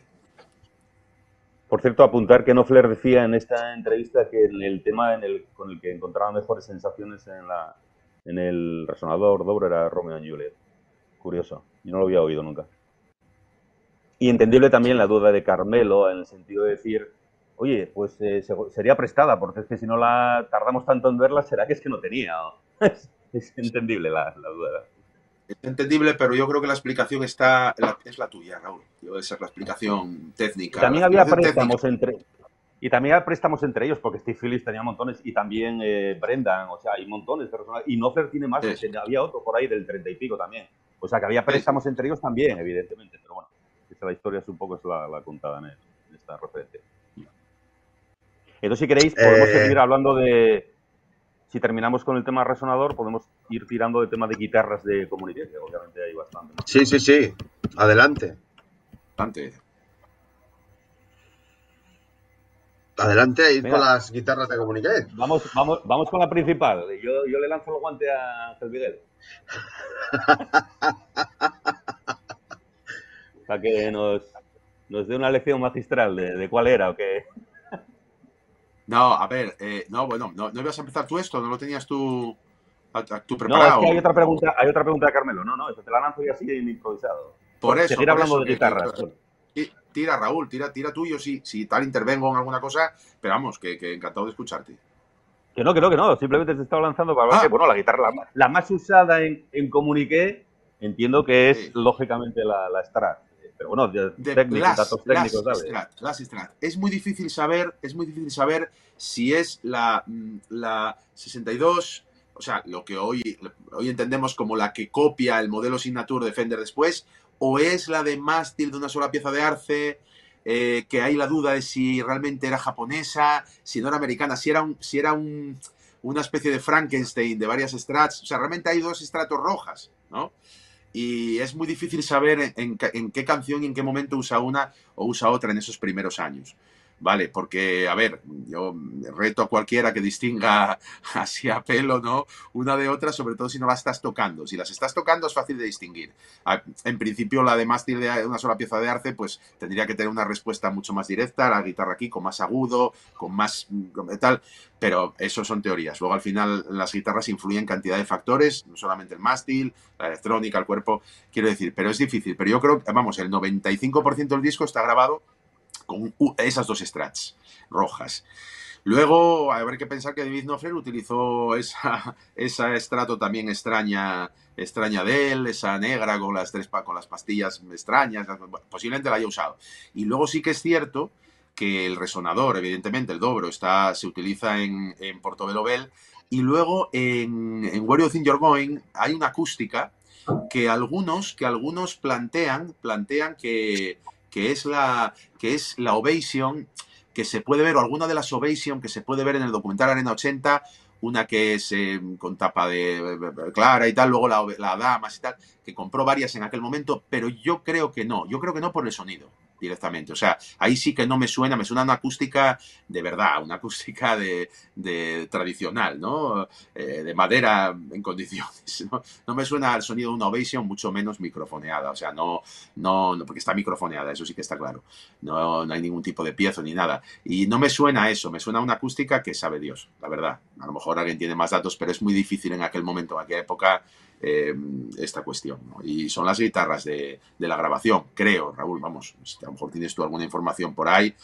Por 1.70 1.82
cierto, 1.82 2.04
apuntar 2.04 2.44
que 2.44 2.56
Nofler 2.56 2.88
decía 2.88 3.24
en 3.24 3.36
esta 3.36 3.76
entrevista 3.76 4.28
que 4.28 4.44
el 4.44 4.82
tema 4.84 5.14
en 5.14 5.24
el, 5.24 5.46
con 5.54 5.70
el 5.70 5.80
que 5.80 5.94
encontraba 5.94 6.32
mejores 6.32 6.66
sensaciones 6.66 7.28
en, 7.28 7.48
la, 7.48 7.76
en 8.26 8.40
el 8.40 8.88
resonador 8.88 9.46
doble 9.46 9.68
era 9.68 9.88
Romeo 9.88 10.18
y 10.18 10.32
Juliet. 10.32 10.54
Curioso, 11.20 11.64
yo 11.84 11.92
no 11.92 12.00
lo 12.00 12.06
había 12.06 12.24
oído 12.24 12.42
nunca. 12.42 12.66
Y 14.18 14.30
entendible 14.30 14.72
también 14.72 14.98
la 14.98 15.06
duda 15.06 15.32
de 15.32 15.44
Carmelo 15.44 16.10
en 16.10 16.18
el 16.18 16.26
sentido 16.26 16.64
de 16.64 16.72
decir, 16.72 17.08
oye, 17.58 17.86
pues 17.94 18.20
eh, 18.20 18.44
sería 18.70 18.98
prestada, 18.98 19.40
porque 19.40 19.60
es 19.60 19.68
que 19.68 19.78
si 19.78 19.86
no 19.86 19.96
la 19.96 20.48
tardamos 20.50 20.86
tanto 20.86 21.08
en 21.10 21.20
verla, 21.20 21.44
será 21.44 21.68
que 21.68 21.74
es 21.74 21.82
que 21.82 21.90
no 21.90 22.00
tenía. 22.00 22.34
es, 22.80 23.54
entendible 23.58 24.10
la, 24.10 24.34
la 24.42 24.50
duda 24.50 24.86
es 25.50 25.58
entendible, 25.64 26.14
pero 26.14 26.36
yo 26.36 26.48
creo 26.48 26.62
que 26.62 26.68
la 26.68 26.74
explicación 26.74 27.24
está 27.24 27.74
es 28.06 28.18
la 28.20 28.28
tuya, 28.28 28.60
Raúl. 28.60 28.82
esa 29.20 29.36
es 29.36 29.42
la 29.42 29.48
explicación 29.48 30.32
técnica. 30.36 30.80
También 30.80 31.04
había 31.04 31.26
préstamos 31.26 31.84
entre 31.86 32.18
y 32.82 32.90
también 32.90 33.16
había 33.16 33.26
préstamos 33.26 33.62
entre 33.64 33.88
ellos, 33.88 34.00
porque 34.00 34.20
Steve 34.20 34.38
Phillips 34.40 34.64
tenía 34.64 34.84
montones 34.84 35.20
y 35.24 35.34
también 35.34 35.82
eh, 35.84 36.18
Brendan, 36.20 36.70
o 36.70 36.80
sea, 36.80 36.94
hay 36.96 37.06
montones 37.08 37.48
de 37.48 37.58
personas. 37.58 37.84
Y 37.88 37.98
Noffer 37.98 38.30
tiene 38.30 38.48
más, 38.48 38.64
había 38.64 39.22
otro 39.22 39.44
por 39.44 39.58
ahí 39.58 39.68
del 39.68 39.86
treinta 39.86 40.10
y 40.10 40.16
pico 40.16 40.38
también. 40.38 40.68
O 41.00 41.08
sea, 41.08 41.20
que 41.20 41.26
había 41.26 41.44
préstamos 41.44 41.86
entre 41.88 42.08
ellos 42.08 42.22
también, 42.22 42.58
evidentemente. 42.60 43.18
Pero 43.22 43.34
bueno, 43.34 43.50
esta 43.90 44.06
la 44.06 44.14
historia 44.14 44.40
es 44.40 44.48
un 44.48 44.58
poco 44.58 44.76
es 44.76 44.86
la, 44.86 45.22
contada 45.24 45.60
en, 45.60 46.16
esta 46.16 46.38
referencia. 46.38 46.80
Entonces, 48.62 48.80
si 48.80 48.88
queréis, 48.88 49.16
podemos 49.16 49.50
eh, 49.50 49.54
seguir 49.54 49.80
hablando 49.80 50.16
de, 50.16 50.72
si 51.50 51.60
terminamos 51.60 52.04
con 52.04 52.18
el 52.18 52.24
tema 52.24 52.44
resonador, 52.44 52.96
podemos 52.96 53.28
ir 53.50 53.66
tirando 53.66 54.02
de 54.02 54.08
tema 54.08 54.28
de 54.28 54.36
guitarras 54.36 54.84
de 54.84 55.10
comunicación, 55.10 55.64
obviamente 55.68 56.04
hay 56.04 56.14
bastante. 56.14 56.54
Sí, 56.66 56.86
sí, 56.86 57.00
sí. 57.00 57.34
Adelante. 57.76 58.38
Adelante. 59.18 59.54
Adelante 62.98 63.46
a 63.46 63.52
ir 63.52 63.68
con 63.68 63.80
las 63.80 64.12
guitarras 64.12 64.48
de 64.50 64.58
comunicación. 64.58 65.10
Vamos, 65.14 65.50
vamos, 65.56 65.82
vamos 65.86 66.08
con 66.10 66.20
la 66.20 66.30
principal. 66.30 66.86
Yo, 67.02 67.24
le 67.26 67.48
lanzo 67.48 67.74
el 67.74 67.80
guante 67.80 68.12
a 68.12 68.50
Ángel 68.50 68.70
Miguel. 68.70 69.00
Para 73.48 73.62
que 73.62 73.92
nos, 73.92 74.22
nos 74.90 75.08
dé 75.08 75.16
una 75.16 75.32
lección 75.32 75.62
magistral 75.62 76.16
de, 76.16 76.36
de 76.36 76.50
cuál 76.50 76.68
era 76.68 76.92
o 76.92 76.96
qué. 76.96 77.26
No, 78.90 79.14
a 79.14 79.28
ver, 79.28 79.56
eh, 79.60 79.86
no, 79.90 80.08
bueno, 80.08 80.32
no, 80.36 80.52
no, 80.52 80.62
ibas 80.62 80.80
a 80.80 80.82
empezar 80.82 81.06
tú 81.06 81.20
esto, 81.20 81.40
no 81.40 81.48
lo 81.48 81.60
tenías 81.60 81.86
tú, 81.86 82.36
tú 83.28 83.38
preparado. 83.38 83.70
No, 83.70 83.82
es 83.82 83.86
que 83.86 83.92
hay 83.92 83.98
otra 84.00 84.14
pregunta, 84.16 84.56
hay 84.58 84.68
otra 84.68 84.82
pregunta 84.82 85.06
de 85.06 85.14
Carmelo. 85.14 85.44
No, 85.44 85.56
no, 85.56 85.70
eso 85.70 85.84
te 85.84 85.92
la 85.92 86.00
lanzo 86.00 86.24
y 86.24 86.30
así 86.30 86.52
improvisado. 86.52 87.36
Por 87.60 87.78
eso. 87.78 87.90
Seguir 87.90 88.10
hablando 88.10 88.40
de 88.40 88.52
guitarras. 88.52 88.92
Tira, 89.92 90.18
Raúl, 90.18 90.50
tira, 90.50 90.74
tira 90.74 90.92
tuyo 90.92 91.20
si, 91.20 91.40
si 91.44 91.68
tal 91.68 91.84
intervengo 91.84 92.32
en 92.32 92.38
alguna 92.38 92.60
cosa, 92.60 92.96
pero 93.22 93.36
vamos, 93.36 93.60
que, 93.60 93.78
que, 93.78 93.94
encantado 93.94 94.26
de 94.26 94.32
escucharte. 94.32 94.76
Que 95.56 95.64
no, 95.64 95.72
que 95.72 95.82
no, 95.82 95.90
que 95.92 95.98
no, 95.98 96.16
simplemente 96.16 96.56
te 96.56 96.64
estaba 96.64 96.82
lanzando 96.82 97.16
para 97.16 97.38
ah. 97.38 97.42
que, 97.44 97.48
bueno, 97.48 97.68
la 97.68 97.76
guitarra, 97.76 98.10
la, 98.34 98.48
más 98.48 98.72
usada 98.72 99.22
en, 99.22 99.46
en 99.52 99.70
Comuniqué, 99.70 100.46
entiendo 100.80 101.24
que 101.24 101.52
es 101.52 101.76
lógicamente 101.76 102.44
la, 102.44 102.70
la 102.70 102.84
Strat 102.84 103.29
pero 103.60 103.70
bueno, 103.72 103.90
de 103.90 104.12
técnicos, 104.34 104.78
datos 104.78 105.04
técnicos. 105.04 105.44
Es 106.62 106.78
muy 106.78 106.90
difícil 106.90 107.30
saber, 107.30 107.76
es 107.82 107.94
muy 107.94 108.06
difícil 108.06 108.32
saber 108.32 108.72
si 108.96 109.34
es 109.34 109.60
la, 109.64 110.02
mm, 110.08 110.38
la 110.48 110.98
62, 111.14 112.06
o 112.36 112.42
sea, 112.42 112.64
lo 112.66 112.86
que 112.86 112.98
hoy, 112.98 113.38
hoy 113.74 113.90
entendemos 113.90 114.34
como 114.34 114.56
la 114.56 114.72
que 114.72 114.88
copia 114.88 115.42
el 115.42 115.50
modelo 115.50 115.78
Signature 115.78 116.26
de 116.26 116.32
Fender 116.32 116.58
después, 116.58 117.06
o 117.38 117.60
es 117.60 117.90
la 117.90 118.02
de 118.02 118.16
mástil 118.16 118.72
de 118.72 118.78
una 118.78 118.88
sola 118.88 119.12
pieza 119.12 119.30
de 119.30 119.42
arce, 119.42 120.00
eh, 120.46 120.86
que 120.88 121.02
hay 121.02 121.16
la 121.16 121.28
duda 121.28 121.52
de 121.52 121.62
si 121.62 122.02
realmente 122.02 122.48
era 122.48 122.58
japonesa, 122.58 123.44
si 123.64 123.82
no 123.82 123.90
era 123.90 123.98
americana, 123.98 124.38
si 124.38 124.52
era 124.52 124.62
un, 124.62 124.78
si 124.80 125.00
era 125.00 125.12
un, 125.12 125.60
una 126.02 126.22
especie 126.22 126.50
de 126.50 126.62
Frankenstein 126.62 127.38
de 127.38 127.46
varias 127.46 127.74
strats, 127.74 128.24
o 128.24 128.26
sea, 128.26 128.38
realmente 128.38 128.70
hay 128.70 128.80
dos 128.80 129.02
estratos 129.02 129.38
rojas, 129.38 129.92
¿no? 130.10 130.32
Y 130.94 131.38
es 131.40 131.56
muy 131.56 131.68
difícil 131.68 132.02
saber 132.04 132.54
en, 132.56 132.78
qué 132.78 133.26
canción 133.26 133.64
y 133.64 133.68
en 133.68 133.74
qué 133.74 133.84
momento 133.84 134.18
usa 134.18 134.40
una 134.40 134.74
o 134.96 135.06
usa 135.06 135.30
otra 135.30 135.52
en 135.52 135.58
esos 135.58 135.78
primeros 135.78 136.20
años. 136.20 136.56
¿Vale? 137.00 137.30
Porque, 137.30 137.88
a 137.88 137.96
ver, 137.96 138.22
yo 138.48 138.76
reto 139.16 139.42
a 139.42 139.48
cualquiera 139.48 139.94
que 139.94 140.02
distinga 140.02 140.80
así 141.14 141.50
a 141.50 141.62
pelo, 141.62 142.00
¿no? 142.00 142.26
Una 142.54 142.78
de 142.78 142.90
otra, 142.90 143.12
sobre 143.12 143.36
todo 143.36 143.50
si 143.50 143.60
no 143.60 143.68
la 143.68 143.74
estás 143.74 144.02
tocando. 144.02 144.46
Si 144.48 144.58
las 144.58 144.70
estás 144.72 144.94
tocando 144.94 145.28
es 145.28 145.34
fácil 145.34 145.58
de 145.58 145.66
distinguir. 145.66 146.12
En 146.84 146.98
principio, 146.98 147.44
la 147.44 147.56
de 147.56 147.66
mástil 147.66 148.00
de 148.00 148.26
una 148.26 148.38
sola 148.38 148.58
pieza 148.58 148.80
de 148.80 148.90
arce, 148.90 149.14
pues 149.14 149.40
tendría 149.58 149.86
que 149.86 149.96
tener 149.96 150.10
una 150.10 150.26
respuesta 150.26 150.70
mucho 150.72 150.94
más 150.94 151.08
directa, 151.08 151.50
la 151.50 151.62
guitarra 151.62 151.94
aquí 151.94 152.10
con 152.10 152.24
más 152.24 152.42
agudo, 152.42 152.94
con 153.16 153.34
más 153.34 153.68
tal, 154.20 154.42
pero 154.80 155.14
eso 155.18 155.44
son 155.44 155.62
teorías. 155.62 156.00
Luego, 156.00 156.14
al 156.14 156.22
final, 156.22 156.66
las 156.70 156.92
guitarras 156.92 157.30
influyen 157.30 157.66
cantidad 157.66 157.98
de 157.98 158.06
factores, 158.06 158.66
no 158.68 158.76
solamente 158.76 159.14
el 159.14 159.20
mástil, 159.20 159.74
la 159.98 160.08
electrónica, 160.08 160.58
el 160.58 160.66
cuerpo, 160.66 161.02
quiero 161.32 161.50
decir, 161.50 161.74
pero 161.76 161.90
es 161.90 161.98
difícil. 161.98 162.36
Pero 162.36 162.50
yo 162.50 162.60
creo, 162.62 162.82
vamos, 162.94 163.20
el 163.20 163.30
95% 163.30 164.28
del 164.28 164.42
disco 164.42 164.64
está 164.64 164.82
grabado 164.82 165.22
con 165.90 166.14
esas 166.38 166.68
dos 166.68 166.80
strats 166.80 167.36
rojas. 167.70 168.24
Luego, 168.84 169.52
habrá 169.52 169.78
que 169.78 169.86
pensar 169.86 170.16
que 170.16 170.24
David 170.24 170.46
Knopfler 170.46 170.74
utilizó 170.74 171.56
esa, 171.56 172.16
esa 172.36 172.74
estrato 172.76 173.18
también 173.18 173.50
extraña, 173.50 174.32
extraña 174.56 175.04
de 175.04 175.32
él, 175.34 175.48
esa 175.48 175.78
negra 175.78 176.20
con 176.20 176.34
las 176.34 176.52
tres 176.52 176.68
con 176.68 176.96
las 176.96 177.08
pastillas 177.08 177.62
extrañas, 177.72 178.28
posiblemente 178.70 179.10
la 179.10 179.18
haya 179.18 179.28
usado. 179.28 179.58
Y 179.94 180.06
luego 180.06 180.28
sí 180.28 180.42
que 180.42 180.52
es 180.52 180.62
cierto 180.62 181.12
que 181.56 181.86
el 181.86 181.98
resonador, 181.98 182.58
evidentemente, 182.58 183.12
el 183.12 183.20
dobro, 183.20 183.50
está, 183.50 183.94
se 183.96 184.08
utiliza 184.08 184.62
en, 184.62 184.96
en 185.00 185.20
Portobello 185.20 185.64
Bell. 185.64 185.92
Y 186.30 186.42
luego 186.42 186.90
en, 186.94 187.66
en 187.66 187.90
Where 187.90 188.04
You 188.04 188.24
You're 188.24 188.40
Going 188.40 188.78
hay 188.94 189.14
una 189.14 189.28
acústica 189.28 189.92
que 190.50 190.70
algunos, 190.70 191.34
que 191.34 191.46
algunos 191.46 191.96
plantean, 191.96 192.76
plantean 192.82 193.36
que, 193.36 194.00
que 194.30 194.52
es 194.52 194.66
la, 194.66 195.14
que 195.38 195.54
es 195.54 195.78
la 195.78 195.96
Ovation 195.96 196.68
que 197.14 197.26
se 197.26 197.42
puede 197.42 197.64
ver, 197.64 197.76
o 197.76 197.80
alguna 197.80 198.08
de 198.08 198.14
las 198.14 198.32
Ovation 198.32 198.82
que 198.82 198.88
se 198.90 199.02
puede 199.02 199.24
ver 199.24 199.36
en 199.36 199.44
el 199.44 199.52
documental 199.52 199.90
Arena 199.90 200.12
80, 200.12 200.64
una 201.02 201.28
que 201.28 201.56
es 201.56 201.72
eh, 201.72 202.00
con 202.18 202.38
tapa 202.38 202.68
de 202.68 203.18
clara 203.54 203.88
y 203.88 203.94
tal, 203.94 204.10
luego 204.10 204.28
la, 204.28 204.46
la 204.58 204.78
Damas 204.78 205.18
y 205.18 205.22
tal, 205.22 205.36
que 205.64 205.74
compró 205.74 206.06
varias 206.06 206.36
en 206.36 206.44
aquel 206.44 206.62
momento, 206.62 207.04
pero 207.10 207.30
yo 207.30 207.64
creo 207.64 207.92
que 207.92 208.06
no, 208.06 208.28
yo 208.28 208.40
creo 208.40 208.54
que 208.54 208.62
no 208.62 208.72
por 208.72 208.86
el 208.86 208.92
sonido 208.92 209.30
directamente. 209.60 210.14
O 210.14 210.16
sea, 210.16 210.38
ahí 210.58 210.76
sí 210.76 210.94
que 210.94 211.06
no 211.06 211.18
me 211.18 211.28
suena, 211.28 211.56
me 211.56 211.66
suena 211.66 211.84
una 211.84 211.94
acústica 211.94 212.60
de 212.88 213.02
verdad, 213.02 213.44
una 213.44 213.56
acústica 213.56 214.18
de, 214.18 214.50
tradicional, 215.30 216.00
¿no? 216.00 216.48
Eh, 216.74 217.04
de 217.04 217.14
madera 217.14 217.78
en 217.92 218.02
condiciones. 218.02 218.88
¿no? 219.28 219.36
me 219.36 219.46
suena 219.46 219.74
al 219.74 219.84
sonido 219.84 220.10
de 220.10 220.16
una 220.16 220.28
Ovation, 220.28 220.66
mucho 220.66 220.92
menos 220.92 221.20
microfoneada. 221.20 221.92
O 221.92 221.96
sea, 221.96 222.12
no, 222.12 222.42
no, 222.76 223.16
no, 223.16 223.26
porque 223.26 223.40
está 223.40 223.54
microfoneada, 223.54 224.12
eso 224.12 224.26
sí 224.26 224.34
que 224.34 224.42
está 224.42 224.58
claro. 224.58 224.84
No, 225.22 225.62
hay 225.62 225.82
ningún 225.82 226.02
tipo 226.02 226.24
de 226.24 226.34
piezo 226.34 226.62
ni 226.62 226.74
nada. 226.74 227.02
Y 227.24 227.48
no 227.48 227.60
me 227.60 227.70
suena 227.70 228.10
eso, 228.10 228.32
me 228.32 228.40
suena 228.40 228.60
una 228.60 228.74
acústica 228.74 229.22
que 229.22 229.34
sabe 229.34 229.60
Dios, 229.60 229.90
la 230.02 230.10
verdad. 230.10 230.40
A 230.60 230.66
lo 230.66 230.74
mejor 230.74 231.00
alguien 231.00 231.18
tiene 231.18 231.36
más 231.36 231.52
datos, 231.52 231.76
pero 231.78 231.92
es 231.92 232.02
muy 232.02 232.14
difícil 232.14 232.52
en 232.54 232.64
aquel 232.64 232.84
momento, 232.84 233.16
en 233.16 233.22
aquella 233.22 233.40
época 233.42 233.84
eh, 234.22 234.54
esta 234.98 235.24
cuestión. 235.24 235.60
Y 235.84 236.10
son 236.10 236.26
las 236.26 236.40
guitarras 236.40 236.84
de, 236.84 237.20
la 237.38 237.56
grabación, 237.56 238.04
creo, 238.14 238.52
Raúl, 238.52 238.80
vamos, 238.80 239.16
a 239.42 239.46
lo 239.46 239.54
mejor 239.54 239.72
tienes 239.72 239.96
tú 239.96 240.04
alguna 240.04 240.26
información 240.26 240.76
por 240.76 240.90
ahí, 240.90 241.16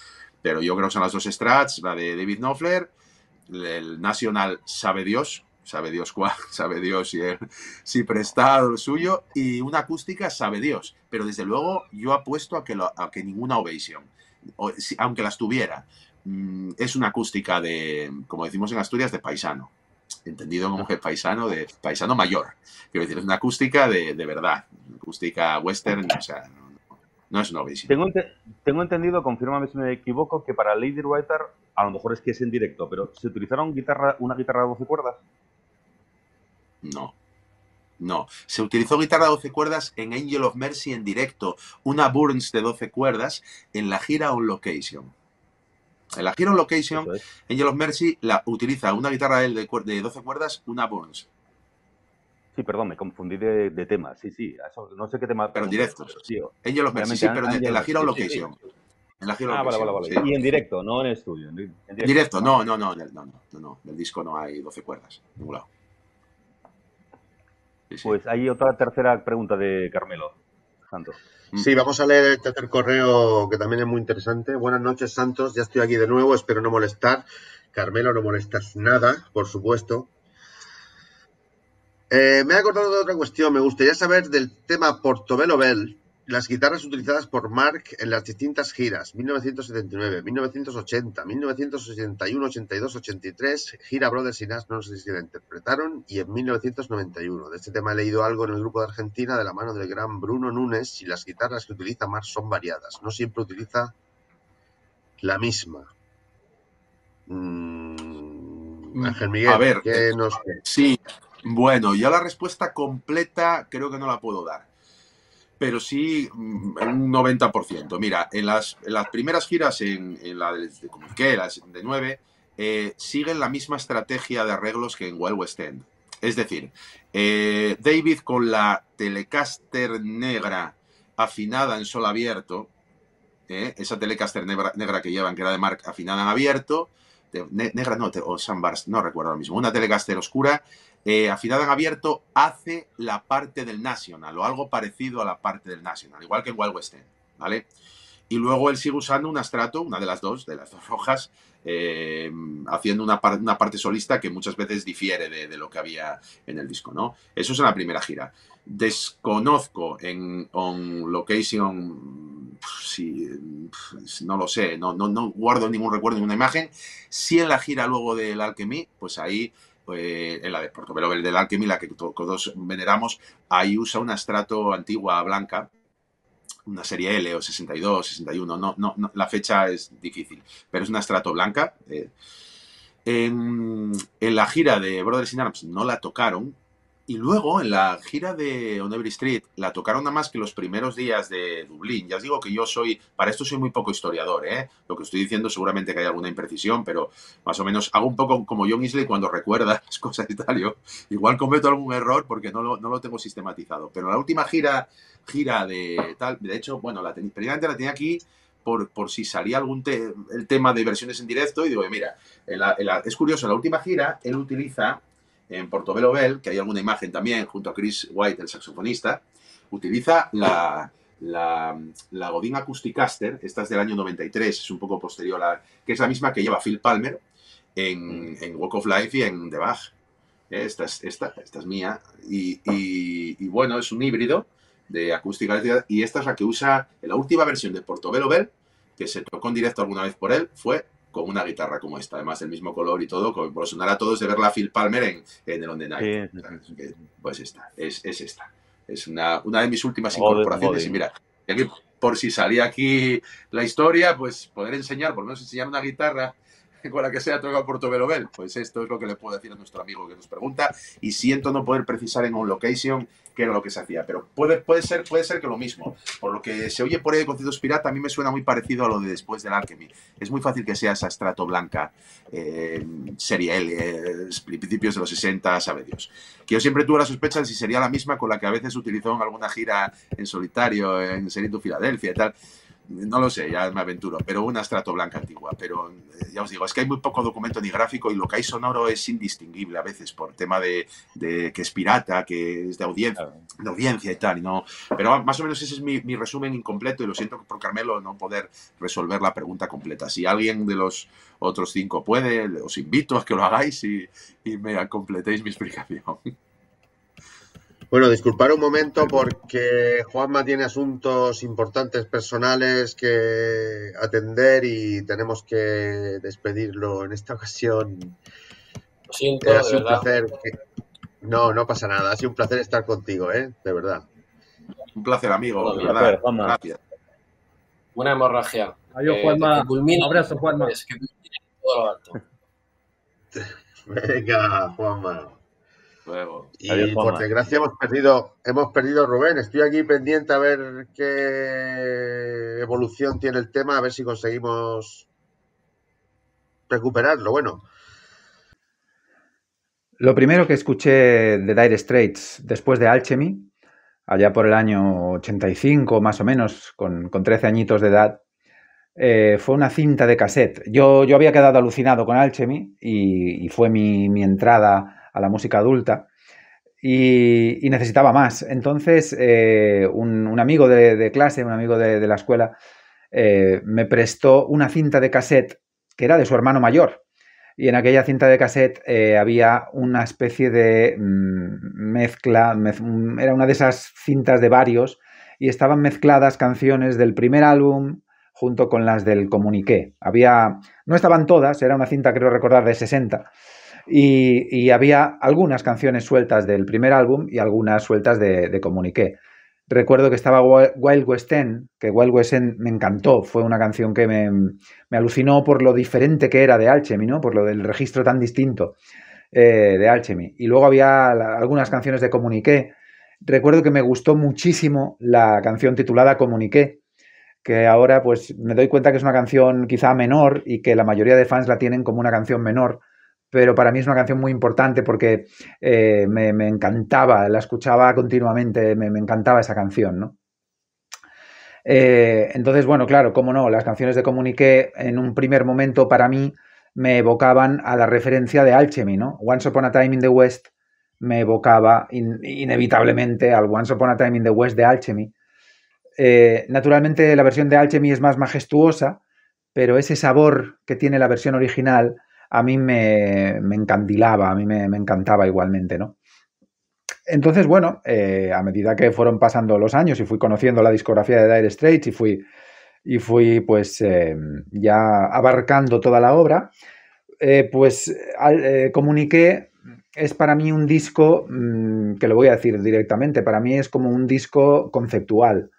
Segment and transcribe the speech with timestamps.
[0.41, 2.89] pero yo creo que son las dos Strats, la de David Knopfler,
[3.51, 7.19] el National sabe Dios, sabe Dios cuál, sabe Dios si,
[7.83, 12.63] si prestado el suyo, y una acústica sabe Dios, pero desde luego yo apuesto a
[12.63, 14.05] que, a que ninguna Ovation,
[14.99, 15.85] aunque las tuviera,
[16.23, 19.69] mm, es una acústica de, como decimos en Asturias, de paisano
[20.25, 22.53] entendido como que paisano de paisano mayor.
[22.91, 24.65] Quiero decir, es una acústica de, de verdad,
[24.95, 26.97] acústica western, o sea, no,
[27.29, 27.87] No es un Ovation.
[27.87, 28.07] Tengo,
[28.63, 31.41] tengo entendido, confírmame si me equivoco, que para Lady Writer,
[31.75, 34.69] a lo mejor es que es en directo, pero ¿se utilizaron guitarra, una guitarra de
[34.69, 35.15] 12 cuerdas?
[36.81, 37.13] No.
[37.97, 42.51] No, se utilizó guitarra de 12 cuerdas en Angel of Mercy en directo, una Burns
[42.51, 43.41] de 12 cuerdas
[43.73, 45.13] en la gira On Location.
[46.17, 47.07] En la gira On Location,
[47.49, 51.27] Angel of Mercy la, utiliza una guitarra de, de 12 cuerdas, una Burns.
[52.55, 54.15] Sí, perdón, me confundí de, tema.
[54.15, 54.55] Sí, sí,
[54.95, 55.51] no sé qué tema.
[55.51, 56.05] Pero en directo.
[56.23, 58.55] Sí, Angel of Mercy, sí, pero en, la gira On Location.
[59.19, 60.29] En la ah, vale, vale, vale.
[60.29, 61.49] Y en directo, no en estudio.
[61.49, 63.79] En directo, directo no, no, no, no, no, no, no.
[63.83, 65.67] Del disco no hay 12 cuerdas, ningún lado.
[68.03, 70.33] Pues hay otra tercera pregunta de Carmelo
[70.95, 71.15] Santos.
[71.51, 71.57] Mm.
[71.57, 74.55] Sí, vamos a leer el tercer correo que también es muy interesante.
[74.55, 75.53] Buenas noches, Santos.
[75.53, 76.33] Ya estoy aquí de nuevo.
[76.33, 77.25] Espero no molestar.
[77.71, 80.07] Carmelo, no molestas nada, por supuesto.
[82.09, 83.51] Eh, me he acordado de otra cuestión.
[83.51, 88.73] Me gustaría saber del tema Portobello Bell las guitarras utilizadas por Mark en las distintas
[88.73, 96.03] giras, 1979, 1980, 1981, 82, 83, gira Brothers y Nas, no sé si la interpretaron,
[96.07, 97.49] y en 1991.
[97.49, 99.87] De este tema he leído algo en el grupo de Argentina de la mano del
[99.87, 103.93] gran Bruno Núñez y las guitarras que utiliza Mark son variadas, no siempre utiliza
[105.21, 105.85] la misma.
[107.27, 110.33] Mm, Ángel Miguel, a ver, ¿qué nos...
[110.63, 110.99] Sí,
[111.43, 114.74] bueno, yo la respuesta completa creo que no la puedo dar
[115.57, 117.99] pero sí mm, un 90%.
[117.99, 122.19] Mira, en las, las primeras giras, en, la de, de la de 9,
[122.57, 125.83] eh, siguen la misma estrategia de arreglos que en Wild West End.
[126.21, 126.71] Es decir,
[127.13, 130.75] eh, David con la Telecaster negra
[131.17, 132.69] afinada en sol abierto,
[133.47, 136.89] eh, esa Telecaster negra, que llevan, que era de Mark, afinada en abierto,
[137.51, 140.63] negra no, o Sunburst, no recuerdo ahora mismo, una Telecaster oscura,
[141.05, 145.69] eh, afinada en abierto hace la parte del National o algo parecido a la parte
[145.69, 147.05] del National, igual que en Wild West End,
[147.37, 147.67] ¿vale?
[148.27, 151.29] Y luego él sigue usando un astrato, una de las dos, de las dos rojas,
[151.63, 152.31] eh,
[152.67, 156.67] haciendo una, una, parte solista que muchas veces difiere de, lo que había en el
[156.67, 157.15] disco, ¿no?
[157.35, 158.33] Eso es en la primera gira.
[158.65, 162.57] Desconozco en On Location,
[164.21, 166.71] no lo sé, no, no, no guardo ningún recuerdo, ninguna imagen.
[167.09, 169.53] Si en la gira luego del Alchemy, pues ahí
[169.85, 174.73] pues, en la de Portobelo del Alchemy, la que todos veneramos, ahí usa una estrato
[174.73, 175.69] antigua blanca,
[176.65, 180.41] una serie L o 62, 61, no, no, no la fecha es difícil,
[180.71, 181.75] pero es una estrato blanca.
[181.89, 182.09] Eh.
[183.05, 186.55] En, en, la gira de Brothers in Arms no la tocaron,
[187.07, 190.53] y luego en la gira de On Every Street la tocaron nada más que los
[190.53, 192.07] primeros días de Dublín.
[192.07, 194.69] Ya os digo que yo soy, para esto soy muy poco historiador, ¿eh?
[194.87, 197.11] Lo que estoy diciendo seguramente que hay alguna imprecisión, pero
[197.45, 200.57] más o menos hago un poco como John Isley cuando recuerda las cosas y tal.
[200.57, 200.75] Yo
[201.11, 203.91] igual cometo algún error porque no lo, no lo tengo sistematizado.
[203.93, 204.89] Pero la última gira,
[205.27, 208.17] gira de tal, de hecho, bueno, la primeramente la tenía aquí
[208.63, 212.17] por, por, si salía algún el tema de versiones en directo y digo, mira,
[213.05, 215.01] es curioso, la última gira él utiliza
[215.49, 219.21] en Portobello Bell, que hay alguna imagen también junto a Chris White, el saxofonista,
[219.71, 220.91] utiliza la,
[221.21, 221.79] la,
[222.11, 225.99] la Godin Acousticaster, esta es del año 93, es un poco posterior a que es
[225.99, 227.19] la misma que lleva Phil Palmer
[227.75, 228.37] en, mm.
[228.41, 229.79] en Walk of Life y en The Bach.
[230.49, 232.01] Eh, esta es, esta, esta es mía.
[232.29, 234.45] Y, y, bueno, es un híbrido
[234.87, 238.49] de acústica y esta es la que usa en la última versión de Portobello Bell,
[238.97, 240.85] que se tocó en directo alguna vez por él, fue
[241.15, 244.19] con una guitarra como esta, además del mismo color y todo, por sonar a todos
[244.19, 246.31] de ver la Phil Palmer en, en el On the Night.
[247.21, 248.51] Pues esta, es, es, esta.
[248.85, 250.85] Es una, una de mis últimas incorporaciones.
[250.85, 251.13] Y mira,
[252.01, 253.21] por si salía aquí
[253.51, 256.35] la historia, pues poder enseñar, por lo menos enseñar una guitarra
[256.89, 258.27] con la que sea toca Portobello Bell.
[258.35, 260.73] Pues esto es lo que le puedo decir a nuestro amigo que nos pregunta.
[261.01, 264.05] Y siento no poder precisar en un location qué era lo que se hacía.
[264.05, 265.95] Pero puede, puede, ser, puede ser que lo mismo.
[266.19, 268.43] Por lo que se oye por ahí de conciertos pirata, a mí me suena muy
[268.43, 269.87] parecido a lo de después del Alchemy.
[270.19, 271.91] Es muy fácil que sea esa estrato blanca,
[272.31, 272.85] eh,
[273.17, 276.09] serie L, eh, principios de los 60, sabe Dios.
[276.45, 278.51] Que yo siempre tuve la sospecha de si sería la misma con la que a
[278.51, 282.35] veces utilizó en alguna gira en solitario, en Serito Filadelfia y tal
[282.89, 285.51] no lo sé, ya me aventuro, pero una estrato blanca antigua.
[285.57, 288.27] Pero eh, ya os digo, es que hay muy poco documento ni gráfico y lo
[288.27, 290.87] que hay sonoro es indistinguible a veces por tema de,
[291.19, 293.29] que es pirata, que es de audiencia,
[293.59, 294.41] de audiencia y tal.
[294.41, 297.99] no, pero más o menos ese es mi, resumen incompleto y lo siento por Carmelo
[297.99, 298.49] no poder
[298.79, 300.09] resolver la pregunta completa.
[300.09, 301.07] Si alguien de los
[301.39, 304.07] otros cinco puede, os invito a que lo hagáis y,
[304.43, 306.03] y me completéis mi explicación.
[307.89, 315.55] Bueno, disculpar un momento porque Juanma tiene asuntos importantes personales que atender y tenemos que
[315.55, 318.17] despedirlo en esta ocasión.
[319.07, 320.25] Lo siento, ha sido un placer.
[321.21, 322.11] No, no pasa nada.
[322.11, 323.53] Ha sido un placer estar contigo, ¿eh?
[323.63, 324.03] De verdad.
[324.95, 325.75] Un placer, amigo.
[325.75, 326.19] de verdad.
[326.23, 326.79] Gracias.
[327.93, 328.75] una hemorragia.
[328.93, 329.63] Adiós, Juanma.
[330.05, 330.67] Abrazo, Juanma.
[330.67, 330.95] que
[331.61, 332.11] todo lo alto.
[333.85, 335.34] Venga, Juanma.
[336.05, 336.51] Luego.
[336.59, 339.37] Y por desgracia hemos perdido, hemos perdido a Rubén.
[339.37, 345.07] Estoy aquí pendiente a ver qué evolución tiene el tema, a ver si conseguimos
[346.69, 347.31] recuperarlo.
[347.31, 347.63] Bueno.
[349.97, 350.91] Lo primero que escuché
[351.39, 353.49] de Dire Straits después de Alchemy,
[354.05, 358.21] allá por el año 85 más o menos, con, con 13 añitos de edad,
[358.97, 360.63] eh, fue una cinta de cassette.
[360.71, 366.07] Yo, yo había quedado alucinado con Alchemy y, fue mi, entrada a la música adulta
[366.81, 368.43] y, necesitaba más.
[368.43, 372.57] Entonces, eh, un, amigo de, clase, un amigo de, la escuela,
[373.11, 375.59] eh, me prestó una cinta de cassette
[375.97, 377.03] que era de su hermano mayor.
[377.57, 378.81] Y en aquella cinta de cassette
[379.17, 382.55] había una especie de mm, mezcla,
[383.19, 384.99] era una de esas cintas de varios,
[385.39, 388.01] y estaban mezcladas canciones del primer álbum,
[388.35, 389.95] junto con las del comuniqué.
[390.01, 393.31] Había, no estaban todas, era una cinta creo recordar de 60,
[393.87, 399.15] y, había algunas canciones sueltas del primer álbum y algunas sueltas de, de comuniqué.
[399.67, 403.95] Recuerdo que estaba Wild West End, que Wild West End me encantó, fue una canción
[403.95, 404.29] que me,
[404.91, 407.19] alucinó por lo diferente que era de Alchemy, ¿no?
[407.19, 408.75] por lo del registro tan distinto
[409.31, 410.35] eh, de Alchemy.
[410.37, 412.73] Y luego había algunas canciones de comuniqué.
[413.21, 416.81] Recuerdo que me gustó muchísimo la canción titulada Comuniqué,
[417.43, 420.83] que ahora pues me doy cuenta que es una canción quizá menor y que la
[420.83, 422.81] mayoría de fans la tienen como una canción menor,
[423.35, 425.25] pero para mí es una canción muy importante porque
[425.59, 430.15] eh, me, encantaba, la escuchaba continuamente, me, encantaba esa canción, ¿no?
[431.65, 436.07] Eh, entonces, bueno, claro, cómo no, las canciones de Comunique en un primer momento para
[436.07, 436.31] mí
[436.75, 439.17] me evocaban a la referencia de Alchemy, ¿no?
[439.19, 440.47] Once Upon a Time in the West
[440.99, 445.11] me evocaba inevitablemente al Once Upon a Time in the West de Alchemy,
[445.97, 449.01] eh, naturalmente la versión de Alchemy es más majestuosa,
[449.51, 451.97] pero ese sabor que tiene la versión original
[452.29, 455.97] a mí me, encandilaba, a mí me, encantaba igualmente, ¿no?
[457.07, 461.23] Entonces, bueno, eh, a medida que fueron pasando los años y fui conociendo la discografía
[461.23, 462.25] de Dire Straits y fui,
[462.83, 464.15] y fui pues eh,
[464.51, 466.49] ya abarcando toda la obra,
[467.51, 467.95] pues
[468.73, 469.51] comuniqué,
[469.95, 473.69] es para mí un disco, mm, que lo voy a decir directamente, para mí es
[473.69, 475.51] como un disco conceptual.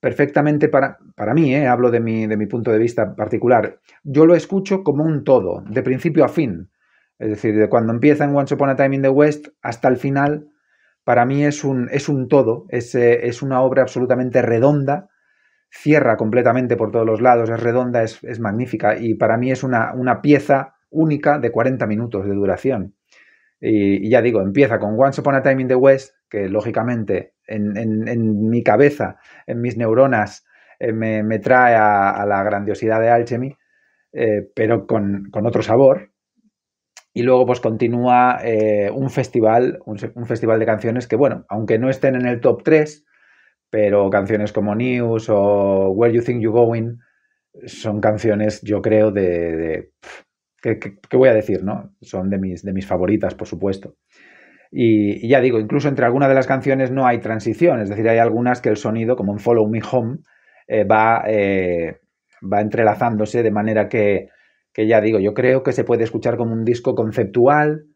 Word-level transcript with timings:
Perfectamente 0.00 0.68
para, 0.68 0.98
para 1.14 1.32
mí, 1.32 1.54
eh, 1.54 1.66
hablo 1.66 1.90
de 1.90 2.00
mi, 2.00 2.26
de 2.26 2.36
mi 2.36 2.46
punto 2.46 2.70
de 2.70 2.78
vista 2.78 3.14
particular, 3.14 3.80
yo 4.04 4.26
lo 4.26 4.34
escucho 4.34 4.82
como 4.82 5.04
un 5.04 5.24
todo, 5.24 5.64
de 5.68 5.82
principio 5.82 6.24
a 6.24 6.28
fin. 6.28 6.70
Es 7.18 7.30
decir, 7.30 7.56
de 7.56 7.68
cuando 7.68 7.92
empieza 7.92 8.24
en 8.24 8.36
Once 8.36 8.54
Upon 8.54 8.68
a 8.68 8.76
Time 8.76 8.96
in 8.96 9.02
the 9.02 9.08
West 9.08 9.48
hasta 9.62 9.88
el 9.88 9.96
final, 9.96 10.48
para 11.02 11.24
mí 11.24 11.44
es 11.44 11.64
un, 11.64 11.88
es 11.90 12.08
un 12.08 12.28
todo, 12.28 12.66
es, 12.68 12.94
eh, 12.94 13.28
es, 13.28 13.40
una 13.40 13.62
obra 13.62 13.82
absolutamente 13.82 14.42
redonda, 14.42 15.08
cierra 15.70 16.16
completamente 16.16 16.76
por 16.76 16.90
todos 16.90 17.06
los 17.06 17.22
lados, 17.22 17.48
es 17.48 17.60
redonda, 17.60 18.02
es, 18.02 18.22
es 18.24 18.40
magnífica 18.40 18.98
y 18.98 19.14
para 19.14 19.38
mí 19.38 19.50
es 19.50 19.62
una, 19.62 19.94
una, 19.94 20.20
pieza 20.20 20.74
única 20.90 21.38
de 21.38 21.50
40 21.52 21.86
minutos 21.86 22.26
de 22.26 22.34
duración. 22.34 22.96
Y, 23.60 24.06
y, 24.06 24.10
ya 24.10 24.20
digo, 24.20 24.42
empieza 24.42 24.78
con 24.78 24.96
Once 24.98 25.20
Upon 25.20 25.36
a 25.36 25.42
Time 25.42 25.62
in 25.62 25.68
the 25.68 25.74
West, 25.76 26.14
que 26.28 26.48
lógicamente 26.48 27.35
en, 27.46 28.48
mi 28.48 28.62
cabeza, 28.62 29.16
en 29.46 29.60
mis 29.60 29.76
neuronas, 29.76 30.44
eh, 30.78 30.92
me, 30.92 31.38
trae 31.38 31.74
a, 31.74 32.24
la 32.26 32.42
grandiosidad 32.42 33.00
de 33.00 33.10
Alchemy, 33.10 33.56
eh, 34.12 34.48
pero 34.54 34.86
con, 34.86 35.30
otro 35.44 35.62
sabor. 35.62 36.10
Y 37.12 37.22
luego 37.22 37.46
pues 37.46 37.60
continúa 37.60 38.38
eh, 38.44 38.90
un 38.90 39.08
festival, 39.08 39.78
un, 39.86 40.26
festival 40.26 40.58
de 40.58 40.66
canciones 40.66 41.06
que, 41.06 41.16
bueno, 41.16 41.46
aunque 41.48 41.78
no 41.78 41.88
estén 41.88 42.14
en 42.14 42.26
el 42.26 42.40
top 42.40 42.62
3, 42.62 43.06
pero 43.70 44.10
canciones 44.10 44.52
como 44.52 44.74
News 44.74 45.28
o 45.30 45.90
Where 45.92 46.14
You 46.14 46.22
Think 46.22 46.42
You're 46.42 46.58
Going 46.58 46.98
son 47.64 48.00
canciones, 48.00 48.60
yo 48.62 48.82
creo, 48.82 49.10
de... 49.12 49.92
¿qué, 50.60 51.16
voy 51.16 51.28
a 51.28 51.34
decir, 51.34 51.64
no? 51.64 51.94
Son 52.02 52.28
de 52.28 52.38
mis, 52.38 52.62
de 52.62 52.72
mis 52.72 52.86
favoritas, 52.86 53.34
por 53.34 53.46
supuesto. 53.46 53.94
Y, 54.78 55.26
ya 55.26 55.40
digo, 55.40 55.58
incluso 55.58 55.88
entre 55.88 56.04
algunas 56.04 56.28
de 56.28 56.34
las 56.34 56.46
canciones 56.46 56.90
no 56.90 57.06
hay 57.06 57.18
transición, 57.20 57.80
es 57.80 57.88
decir, 57.88 58.06
hay 58.10 58.18
algunas 58.18 58.60
que 58.60 58.68
el 58.68 58.76
sonido, 58.76 59.16
como 59.16 59.32
en 59.32 59.38
Follow 59.38 59.66
Me 59.66 59.80
Home, 59.90 60.18
eh, 60.68 60.84
va, 60.84 61.24
eh, 61.26 62.00
va 62.42 62.60
entrelazándose 62.60 63.42
de 63.42 63.50
manera 63.50 63.88
que, 63.88 64.28
ya 64.76 65.00
digo, 65.00 65.18
yo 65.18 65.32
creo 65.32 65.62
que 65.62 65.72
se 65.72 65.84
puede 65.84 66.04
escuchar 66.04 66.36
como 66.36 66.52
un 66.52 66.66
disco 66.66 66.94
conceptual 66.94 67.86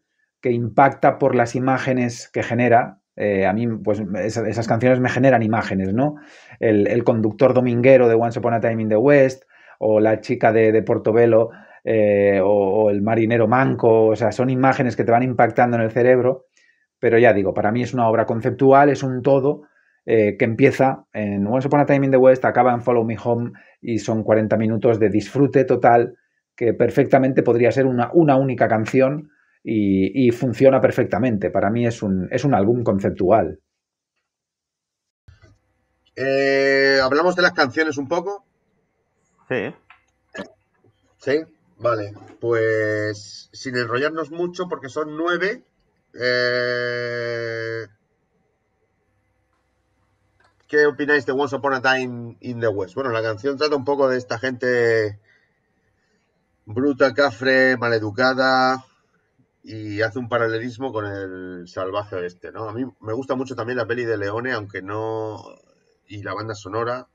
que 0.40 0.52
impacta 0.52 1.18
por 1.18 1.34
las 1.34 1.54
imágenes 1.54 2.30
que 2.32 2.42
genera. 2.42 2.96
Eh, 3.14 3.44
a 3.44 3.52
mí, 3.52 3.66
pues 3.84 4.02
esas, 4.24 4.66
canciones 4.66 5.00
me 5.00 5.10
generan 5.10 5.42
imágenes, 5.42 5.92
¿no? 5.92 6.14
El, 6.60 7.04
conductor 7.04 7.52
dominguero 7.52 8.08
de 8.08 8.14
Once 8.14 8.38
Upon 8.38 8.54
a 8.54 8.60
Time 8.60 8.84
in 8.84 8.88
the 8.88 8.96
West, 8.96 9.42
o 9.78 10.00
la 10.00 10.22
chica 10.22 10.50
de, 10.50 10.72
de 10.72 10.82
Portobelo, 10.82 11.50
o, 12.42 12.84
o, 12.84 12.90
el 12.90 13.02
marinero 13.02 13.48
manco, 13.48 14.06
o 14.06 14.16
sea, 14.16 14.32
son 14.32 14.48
imágenes 14.48 14.96
que 14.96 15.04
te 15.04 15.12
van 15.12 15.22
impactando 15.22 15.76
en 15.76 15.82
el 15.82 15.90
cerebro 15.90 16.46
pero 17.00 17.18
ya 17.18 17.32
digo, 17.32 17.52
para 17.54 17.72
mí 17.72 17.82
es 17.82 17.94
una 17.94 18.08
obra 18.08 18.26
conceptual, 18.26 18.90
es 18.90 19.02
un 19.02 19.22
todo 19.22 19.62
eh, 20.06 20.36
que 20.38 20.44
empieza 20.44 21.06
en 21.12 21.46
Once 21.46 21.66
Upon 21.66 21.80
a 21.80 21.86
Time 21.86 22.06
in 22.06 22.12
the 22.12 22.16
West, 22.16 22.44
acaba 22.44 22.72
en 22.72 22.82
Follow 22.82 23.04
Me 23.04 23.16
Home 23.22 23.52
y 23.80 23.98
son 23.98 24.22
40 24.22 24.56
minutos 24.56 25.00
de 25.00 25.08
disfrute 25.08 25.64
total 25.64 26.14
que 26.54 26.74
perfectamente 26.74 27.42
podría 27.42 27.72
ser 27.72 27.86
una, 27.86 28.10
una 28.12 28.36
única 28.36 28.68
canción 28.68 29.30
y, 29.62 30.30
funciona 30.30 30.80
perfectamente. 30.80 31.50
Para 31.50 31.70
mí 31.70 31.86
es 31.86 32.02
un, 32.02 32.28
es 32.30 32.44
un 32.44 32.54
álbum 32.54 32.82
conceptual. 32.82 33.60
Eh, 36.16 36.98
¿Hablamos 37.02 37.36
de 37.36 37.42
las 37.42 37.52
canciones 37.52 37.96
un 37.98 38.08
poco? 38.08 38.44
Sí. 39.48 39.74
Sí, 41.18 41.40
vale. 41.78 42.12
Pues 42.40 43.48
sin 43.52 43.76
enrollarnos 43.76 44.30
mucho, 44.30 44.68
porque 44.68 44.88
son 44.88 45.16
nueve, 45.16 45.62
eh, 46.14 47.86
¿Qué 50.70 50.86
opináis 50.86 51.26
de 51.26 51.32
Once 51.32 51.56
Upon 51.56 51.74
a 51.74 51.82
Time 51.82 52.36
in 52.40 52.60
the 52.60 52.68
West? 52.68 52.94
Bueno, 52.94 53.10
la 53.10 53.22
canción 53.22 53.56
trata 53.56 53.74
un 53.74 53.84
poco 53.84 54.08
de 54.08 54.18
esta 54.18 54.38
gente 54.38 55.18
bruta, 56.64 57.12
cafre, 57.12 57.76
maleducada 57.76 58.84
y 59.64 60.00
hace 60.02 60.20
un 60.20 60.28
paralelismo 60.28 60.92
con 60.92 61.06
el 61.06 61.66
salvaje 61.66 62.24
este, 62.24 62.52
¿no? 62.52 62.68
A 62.68 62.72
mí 62.72 62.84
me 63.00 63.12
gusta 63.12 63.34
mucho 63.34 63.56
también 63.56 63.78
la 63.78 63.86
peli 63.86 64.04
de 64.04 64.16
Leone, 64.16 64.52
aunque 64.52 64.80
no... 64.80 65.42
y 66.06 66.22
la 66.22 66.34
banda 66.34 66.54
sonora 66.54 67.08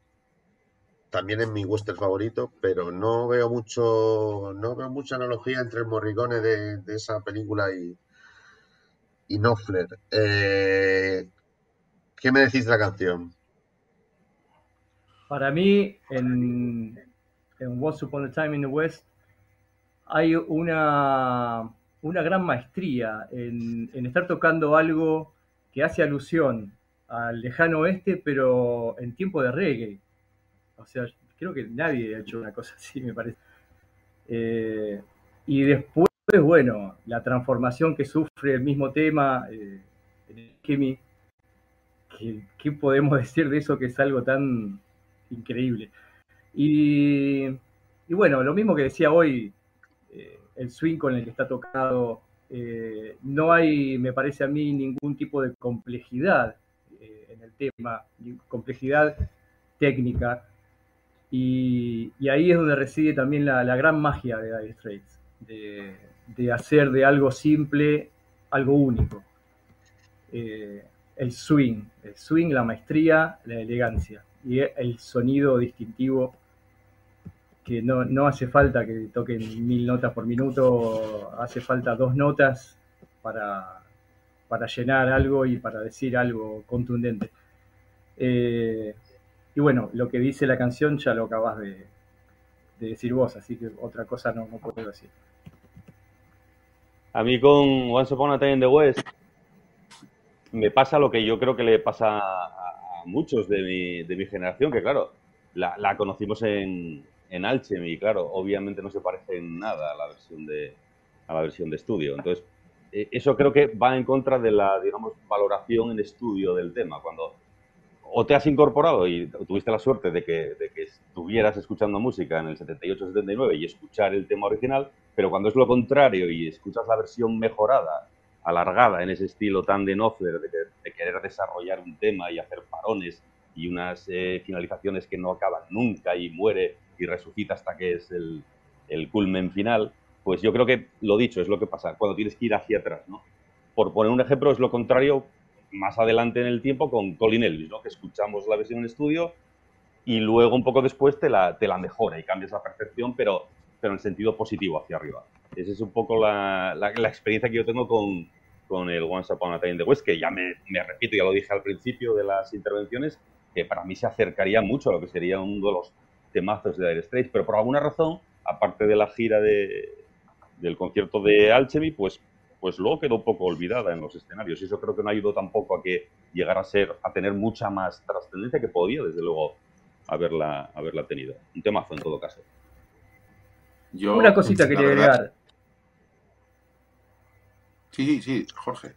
también 1.10 1.40
es 1.40 1.48
mi 1.48 1.64
western 1.64 1.98
favorito, 1.98 2.52
pero 2.62 2.92
no 2.92 3.30
veo 3.30 3.50
mucho 3.50 4.52
no 4.54 4.76
veo 4.76 4.90
mucha 4.90 5.16
analogía 5.16 5.62
entre 5.62 5.80
el 5.80 5.86
morrigone 5.86 6.42
de 6.42 6.94
esa 6.94 7.22
película 7.22 7.74
y, 7.74 7.98
y 9.28 9.38
Knopfler. 9.38 9.88
Eh, 10.12 11.30
¿Qué 12.16 12.32
me 12.32 12.42
decís 12.42 12.66
de 12.66 12.72
la 12.72 12.80
canción? 12.80 13.34
Para 15.28 15.52
mí, 15.52 15.98
en, 16.10 17.00
en 17.60 17.84
Once 17.84 18.06
Upon 18.06 18.26
a 18.26 18.32
Time 18.32 18.56
in 18.56 18.62
the 18.62 18.68
West, 18.68 19.06
hay 20.06 20.36
una, 20.36 21.70
una 22.02 22.22
gran 22.22 22.46
maestría 22.46 23.28
en, 23.32 23.90
estar 24.06 24.28
tocando 24.28 24.76
algo 24.76 25.34
que 25.72 25.84
hace 25.84 26.04
alusión 26.04 26.74
al 27.08 27.42
lejano 27.42 27.80
oeste, 27.80 28.22
pero 28.24 28.96
en 29.00 29.16
tiempo 29.16 29.42
de 29.42 29.52
reggae. 29.52 30.00
O 30.78 30.86
sea, 30.86 31.06
creo 31.38 31.54
que 31.54 31.64
nadie 31.64 32.16
ha 32.16 32.20
hecho 32.20 32.40
una 32.40 32.54
cosa 32.54 32.76
así, 32.76 33.02
me 33.02 33.14
parece. 33.14 33.38
Eh, 34.28 35.02
y 35.48 35.64
después, 35.64 36.08
bueno, 36.42 36.98
la 37.06 37.22
transformación 37.24 37.96
que 37.96 38.06
sufre 38.06 38.54
el 38.54 38.62
mismo 38.62 38.92
tema 38.92 39.48
eh, 39.52 39.80
el 40.30 40.98
¿qué, 42.58 42.72
podemos 42.72 43.18
decir 43.20 43.50
de 43.50 43.58
eso 43.58 43.78
que 43.78 43.86
es 43.86 44.00
algo 44.00 44.24
tan 44.24 44.80
increíble? 45.30 45.92
Y, 46.54 47.48
bueno, 48.10 48.44
lo 48.44 48.54
mismo 48.54 48.76
que 48.76 48.84
decía 48.84 49.12
hoy, 49.12 49.54
eh, 50.14 50.40
el 50.56 50.72
swing 50.72 50.98
con 50.98 51.16
el 51.16 51.24
que 51.24 51.30
está 51.30 51.48
tocado, 51.48 52.22
no 53.24 53.52
hay, 53.52 53.98
me 53.98 54.14
parece 54.14 54.44
a 54.44 54.48
mí, 54.48 54.72
ningún 54.72 55.18
tipo 55.18 55.42
de 55.42 55.54
complejidad 55.56 56.56
en 57.02 57.42
el 57.42 57.52
tema, 57.54 58.04
complejidad 58.48 59.18
técnica. 59.80 60.46
Y, 61.32 62.14
ahí 62.30 62.52
es 62.52 62.58
donde 62.58 62.76
reside 62.76 63.14
también 63.14 63.46
la, 63.46 63.76
gran 63.76 64.00
magia 64.00 64.38
de 64.38 64.58
Dire 64.58 64.74
Straits, 64.74 65.20
hacer 66.52 66.92
de 66.92 67.06
algo 67.06 67.32
simple 67.32 68.10
algo 68.52 68.74
único. 68.74 69.24
Eh, 70.32 70.84
el 71.16 71.32
swing, 71.32 71.84
el 72.04 72.16
swing, 72.16 72.52
la 72.52 72.64
maestría, 72.64 73.40
la 73.46 73.60
elegancia 73.60 74.24
y 74.44 74.60
el 74.60 75.00
sonido 75.00 75.58
distintivo 75.58 76.36
que 77.64 77.82
no, 77.82 78.28
hace 78.28 78.48
falta 78.48 78.86
que 78.86 79.10
toquen 79.12 79.68
mil 79.68 79.88
notas 79.88 80.14
por 80.14 80.26
minuto, 80.28 81.32
hace 81.40 81.62
falta 81.62 81.96
dos 81.96 82.16
notas 82.16 82.78
para, 83.24 83.82
para 84.48 84.68
llenar 84.68 85.10
algo 85.10 85.48
y 85.48 85.58
para 85.58 85.82
decir 85.82 86.16
algo 86.16 86.64
contundente. 86.68 87.32
Eh, 88.18 88.94
y 89.56 89.60
bueno, 89.60 89.90
lo 89.94 90.08
que 90.08 90.20
dice 90.20 90.46
la 90.46 90.58
canción 90.58 91.00
ya 91.00 91.14
lo 91.16 91.26
acabas 91.26 91.58
de, 91.58 91.88
decir 92.80 93.14
vos, 93.14 93.36
así 93.36 93.56
que 93.56 93.72
otra 93.82 94.06
cosa 94.06 94.32
no, 94.32 94.46
puedo 94.46 94.88
decir. 94.88 95.10
A 97.16 97.24
mí 97.24 97.40
con 97.40 97.92
Once 97.92 98.14
Upon 98.14 98.32
a 98.34 98.38
Time 98.38 98.52
in 98.52 98.60
the 98.60 98.68
West 98.68 99.00
me 100.52 100.70
pasa 100.70 101.00
lo 101.00 101.10
que 101.10 101.24
yo 101.24 101.40
creo 101.40 101.56
que 101.56 101.64
le 101.64 101.80
pasa 101.80 102.20
a, 102.20 103.04
muchos 103.06 103.48
de 103.48 103.62
mi, 103.62 104.04
de 104.04 104.18
mi, 104.18 104.26
generación, 104.26 104.70
que 104.70 104.82
claro, 104.82 105.14
la, 105.54 105.96
conocimos 105.96 106.44
en, 106.44 107.06
en 107.30 107.62
y 107.86 107.98
claro, 107.98 108.30
obviamente 108.34 108.82
no 108.82 108.90
se 108.90 109.00
parece 109.00 109.38
en 109.38 109.60
nada 109.60 109.94
a 109.94 109.96
la 109.96 110.08
versión 110.08 110.46
de, 110.46 110.74
a 111.28 111.36
la 111.36 111.42
versión 111.42 111.70
de 111.70 111.78
estudio. 111.78 112.16
Entonces, 112.18 112.44
e, 112.92 113.08
eso 113.10 113.38
creo 113.38 113.54
que 113.54 113.68
va 113.68 113.96
en 113.96 114.04
contra 114.04 114.38
de 114.38 114.52
la, 114.52 114.78
digamos, 114.82 115.14
valoración 115.30 115.92
en 115.92 116.02
estudio 116.02 116.54
del 116.54 116.74
tema. 116.74 117.00
Cuando 117.02 117.34
o 118.12 118.26
te 118.26 118.36
has 118.36 118.46
incorporado 118.46 119.08
y 119.08 119.28
tuviste 119.48 119.72
la 119.72 119.80
suerte 119.80 120.12
de 120.12 120.22
que, 120.26 120.34
de 120.34 120.70
que 120.76 120.84
estuvieras 120.84 121.56
escuchando 121.56 121.98
música 121.98 122.42
en 122.42 122.48
el 122.48 122.58
78-79 122.58 123.58
y 123.58 123.64
escuchar 123.64 124.14
el 124.14 124.28
tema 124.28 124.48
original, 124.48 124.92
pero 125.16 125.30
cuando 125.30 125.50
es 125.50 125.56
lo 125.56 125.68
contrario 125.68 126.30
y 126.30 126.48
escuchas 126.48 126.86
la 126.88 126.98
versión 126.98 127.40
mejorada, 127.40 128.10
alargada 128.44 129.02
en 129.02 129.10
ese 129.10 129.26
estilo 129.26 129.64
tan 129.64 129.86
de 129.86 129.94
Knopfler, 129.94 130.40
de, 130.40 130.94
querer 130.94 131.22
desarrollar 131.22 131.80
un 131.80 131.98
tema 131.98 132.32
y 132.32 132.40
hacer 132.40 132.60
parones 132.70 133.22
y 133.56 133.68
unas 133.68 134.08
eh, 134.08 134.42
finalizaciones 134.46 135.08
que 135.08 135.18
no 135.18 135.32
acaban 135.32 135.64
nunca 135.70 136.16
y 136.16 136.30
muere 136.30 136.78
y 137.00 137.06
resucita 137.06 137.56
hasta 137.56 137.76
que 137.76 137.94
es 137.94 138.12
el, 138.12 138.44
el 138.88 139.10
culmen 139.10 139.52
final, 139.52 139.92
pues 140.24 140.42
yo 140.42 140.54
creo 140.54 140.66
que 140.66 140.88
lo 141.02 141.18
dicho 141.18 141.42
es 141.42 141.48
lo 141.48 141.60
que 141.60 141.68
pasa 141.68 141.96
cuando 141.98 142.16
tienes 142.16 142.36
que 142.36 142.46
ir 142.46 142.54
hacia 142.54 142.80
atrás, 142.80 143.02
¿no? 143.08 143.22
Por 143.74 143.94
poner 143.94 144.12
un 144.12 144.22
ejemplo, 144.22 144.52
es 144.52 144.60
lo 144.60 144.72
contrario 144.72 145.26
más 145.72 146.00
adelante 146.00 146.42
en 146.42 146.48
el 146.48 146.62
tiempo 146.62 146.90
con 146.90 147.16
Colin 147.16 147.44
Elvis, 147.44 147.70
¿no? 147.70 147.82
que 147.82 147.90
escuchamos 147.90 148.48
la 148.48 148.56
versión 148.56 148.80
en 148.80 148.86
estudio 148.86 149.34
y 150.06 150.20
luego 150.20 150.56
un 150.56 150.64
poco 150.64 150.82
después 150.82 151.20
te 151.20 151.30
la, 151.30 151.58
te 151.58 151.68
la 151.68 151.78
mejora 151.78 152.20
y 152.20 152.24
cambias 152.24 152.52
la 152.52 152.62
perfección, 152.62 153.16
pero, 153.16 153.48
pero 153.86 153.94
en 153.94 154.00
sentido 154.00 154.36
positivo 154.36 154.82
hacia 154.82 154.96
arriba. 154.96 155.24
Esa 155.56 155.72
es 155.72 155.80
un 155.80 155.92
poco 155.92 156.20
la, 156.20 156.74
la, 156.74 157.08
experiencia 157.08 157.48
que 157.52 157.58
yo 157.58 157.66
tengo 157.66 157.88
con, 157.88 158.28
con, 158.68 158.90
el 158.90 159.04
Once 159.04 159.32
Upon 159.32 159.54
a 159.54 159.60
Time 159.60 159.74
in 159.74 159.78
the 159.78 159.84
West, 159.84 160.04
que 160.04 160.18
ya 160.18 160.32
me, 160.32 160.56
me, 160.70 160.82
repito, 160.82 161.16
ya 161.16 161.24
lo 161.24 161.32
dije 161.32 161.54
al 161.54 161.62
principio 161.62 162.16
de 162.16 162.24
las 162.24 162.52
intervenciones, 162.56 163.20
que 163.54 163.64
para 163.64 163.84
mí 163.84 163.96
se 163.96 164.08
acercaría 164.08 164.64
mucho 164.64 164.90
a 164.90 164.94
lo 164.94 165.02
que 165.02 165.08
sería 165.08 165.40
uno 165.40 165.68
de 165.68 165.72
los 165.72 165.94
temazos 166.34 166.76
de 166.78 166.88
Dire 166.88 167.04
Straits, 167.04 167.30
pero 167.32 167.46
por 167.46 167.58
alguna 167.58 167.80
razón, 167.80 168.22
aparte 168.44 168.88
de 168.88 168.96
la 168.96 169.06
gira 169.06 169.40
de, 169.40 169.88
del 170.58 170.78
concierto 170.78 171.22
de 171.22 171.52
Alchemy, 171.52 171.92
pues 171.92 172.20
pues 172.60 172.80
luego 172.80 173.00
quedó 173.00 173.18
un 173.18 173.24
poco 173.24 173.44
olvidada 173.44 173.94
en 173.94 174.02
los 174.02 174.16
escenarios. 174.16 174.60
Y 174.60 174.66
eso 174.66 174.82
creo 174.82 174.96
que 174.96 175.04
no 175.04 175.12
ayudó 175.12 175.32
tampoco 175.32 175.78
a 175.78 175.84
que 175.84 176.08
llegara 176.34 176.62
a 176.62 176.64
ser, 176.64 176.96
a 177.04 177.14
tener 177.14 177.34
mucha 177.34 177.70
más 177.70 178.04
trascendencia 178.08 178.60
que 178.60 178.68
podía, 178.68 179.04
desde 179.04 179.22
luego, 179.22 179.56
haberla, 180.08 180.72
haberla 180.74 181.06
tenido. 181.06 181.36
Un 181.54 181.62
temazo 181.62 181.94
en 181.94 182.02
todo 182.02 182.20
caso. 182.20 182.42
Yo, 183.96 184.18
Una 184.18 184.34
cosita 184.34 184.68
quería 184.68 184.88
agregar. 184.88 185.34
Sí, 187.92 188.22
sí, 188.22 188.46
Jorge. 188.54 188.94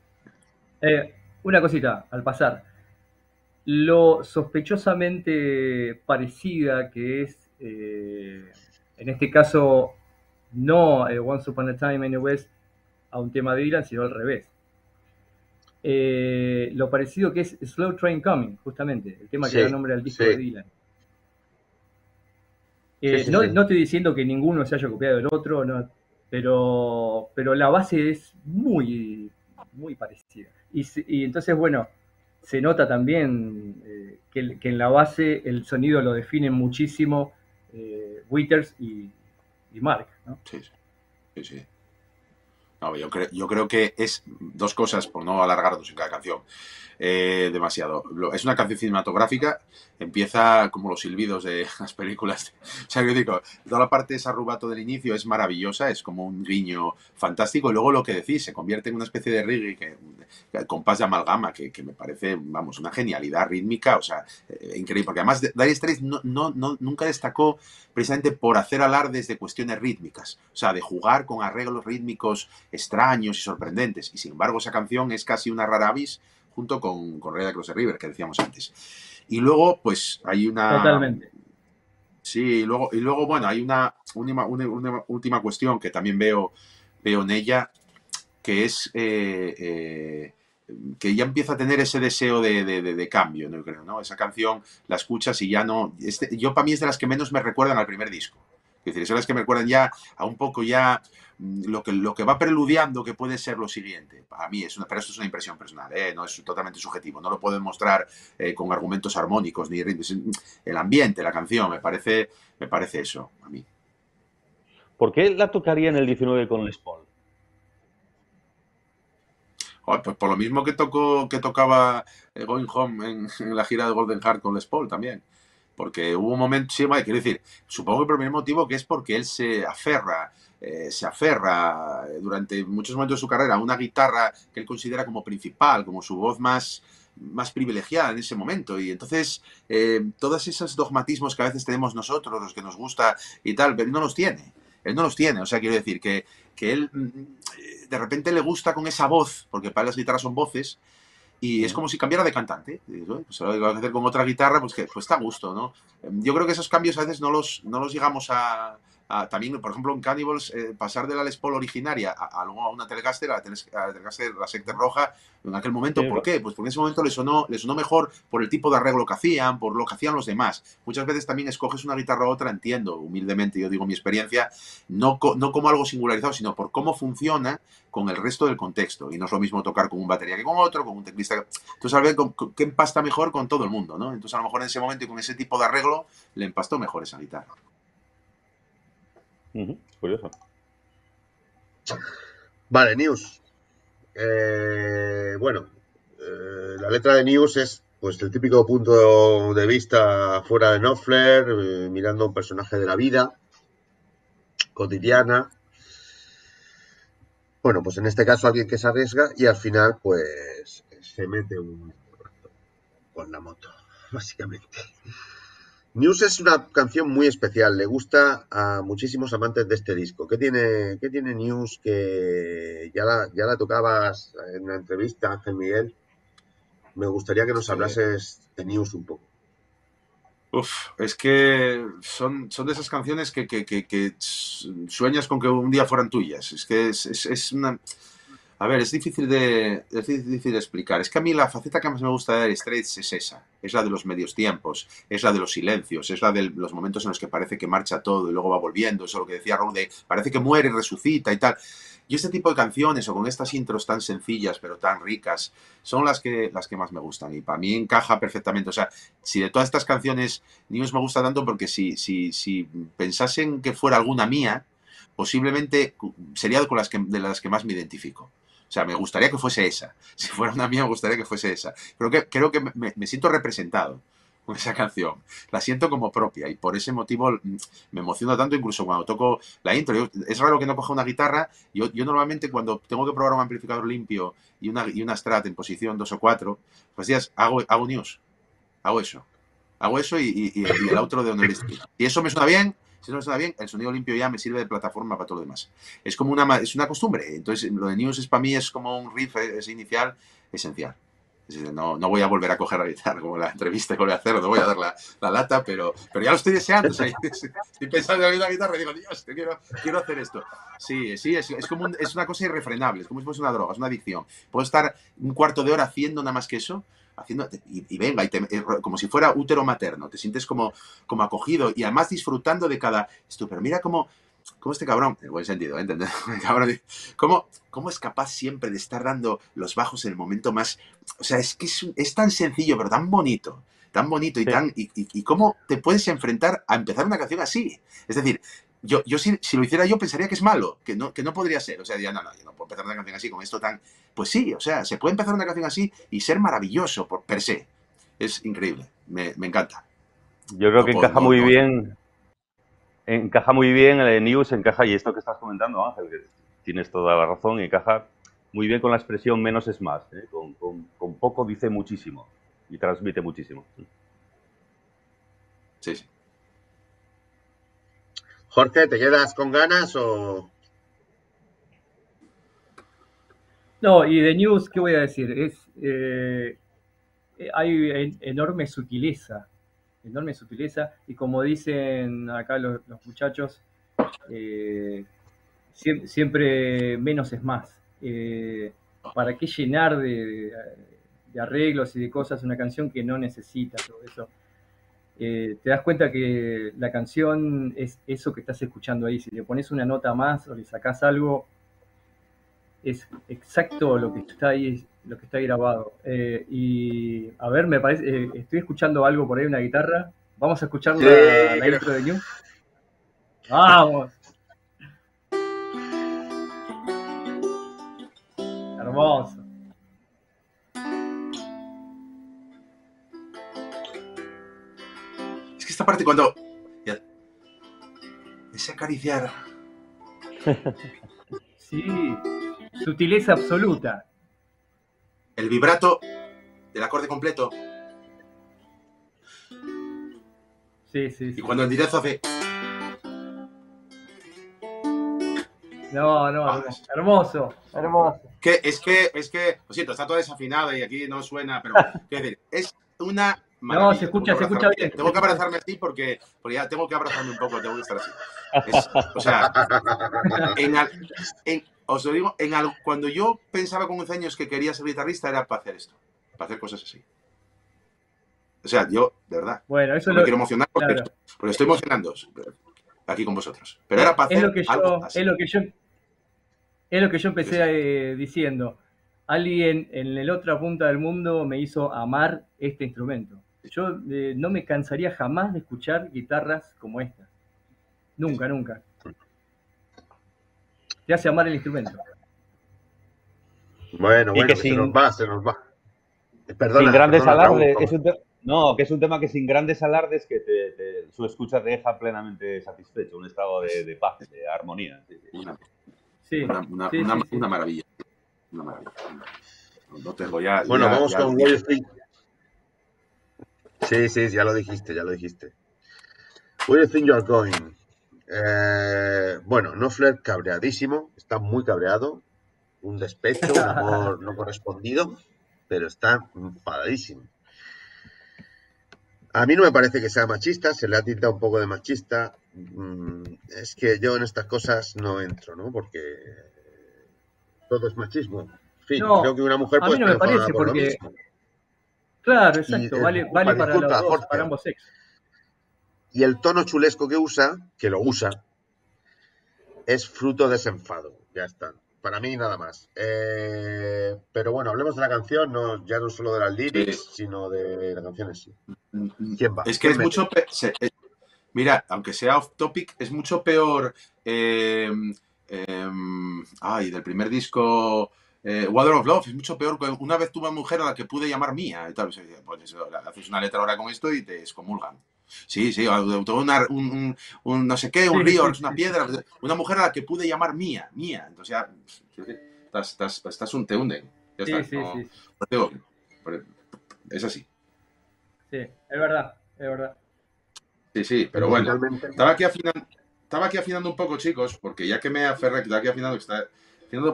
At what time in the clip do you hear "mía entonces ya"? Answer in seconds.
580.94-581.70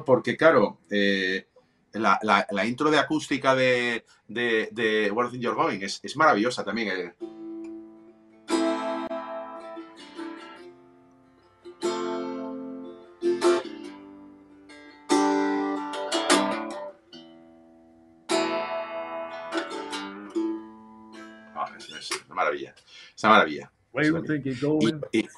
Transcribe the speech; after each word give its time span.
porque, 0.05 0.37
claro, 0.37 0.79
eh, 0.91 1.47
la, 1.93 2.19
la, 2.51 2.67
intro 2.67 2.91
de 2.91 2.99
acústica 2.99 3.55
de, 3.55 4.05
de, 4.29 4.69
de 4.73 5.11
World 5.11 5.39
You're 5.39 5.57
Going 5.57 5.81
es, 5.83 6.01
es 6.03 6.17
maravillosa 6.17 6.65
también. 6.65 6.89
Eh. 6.89 7.15
Maravilla. 23.29 23.73
Es 23.93 24.11
una 24.11 24.21
maravilla. 24.21 25.29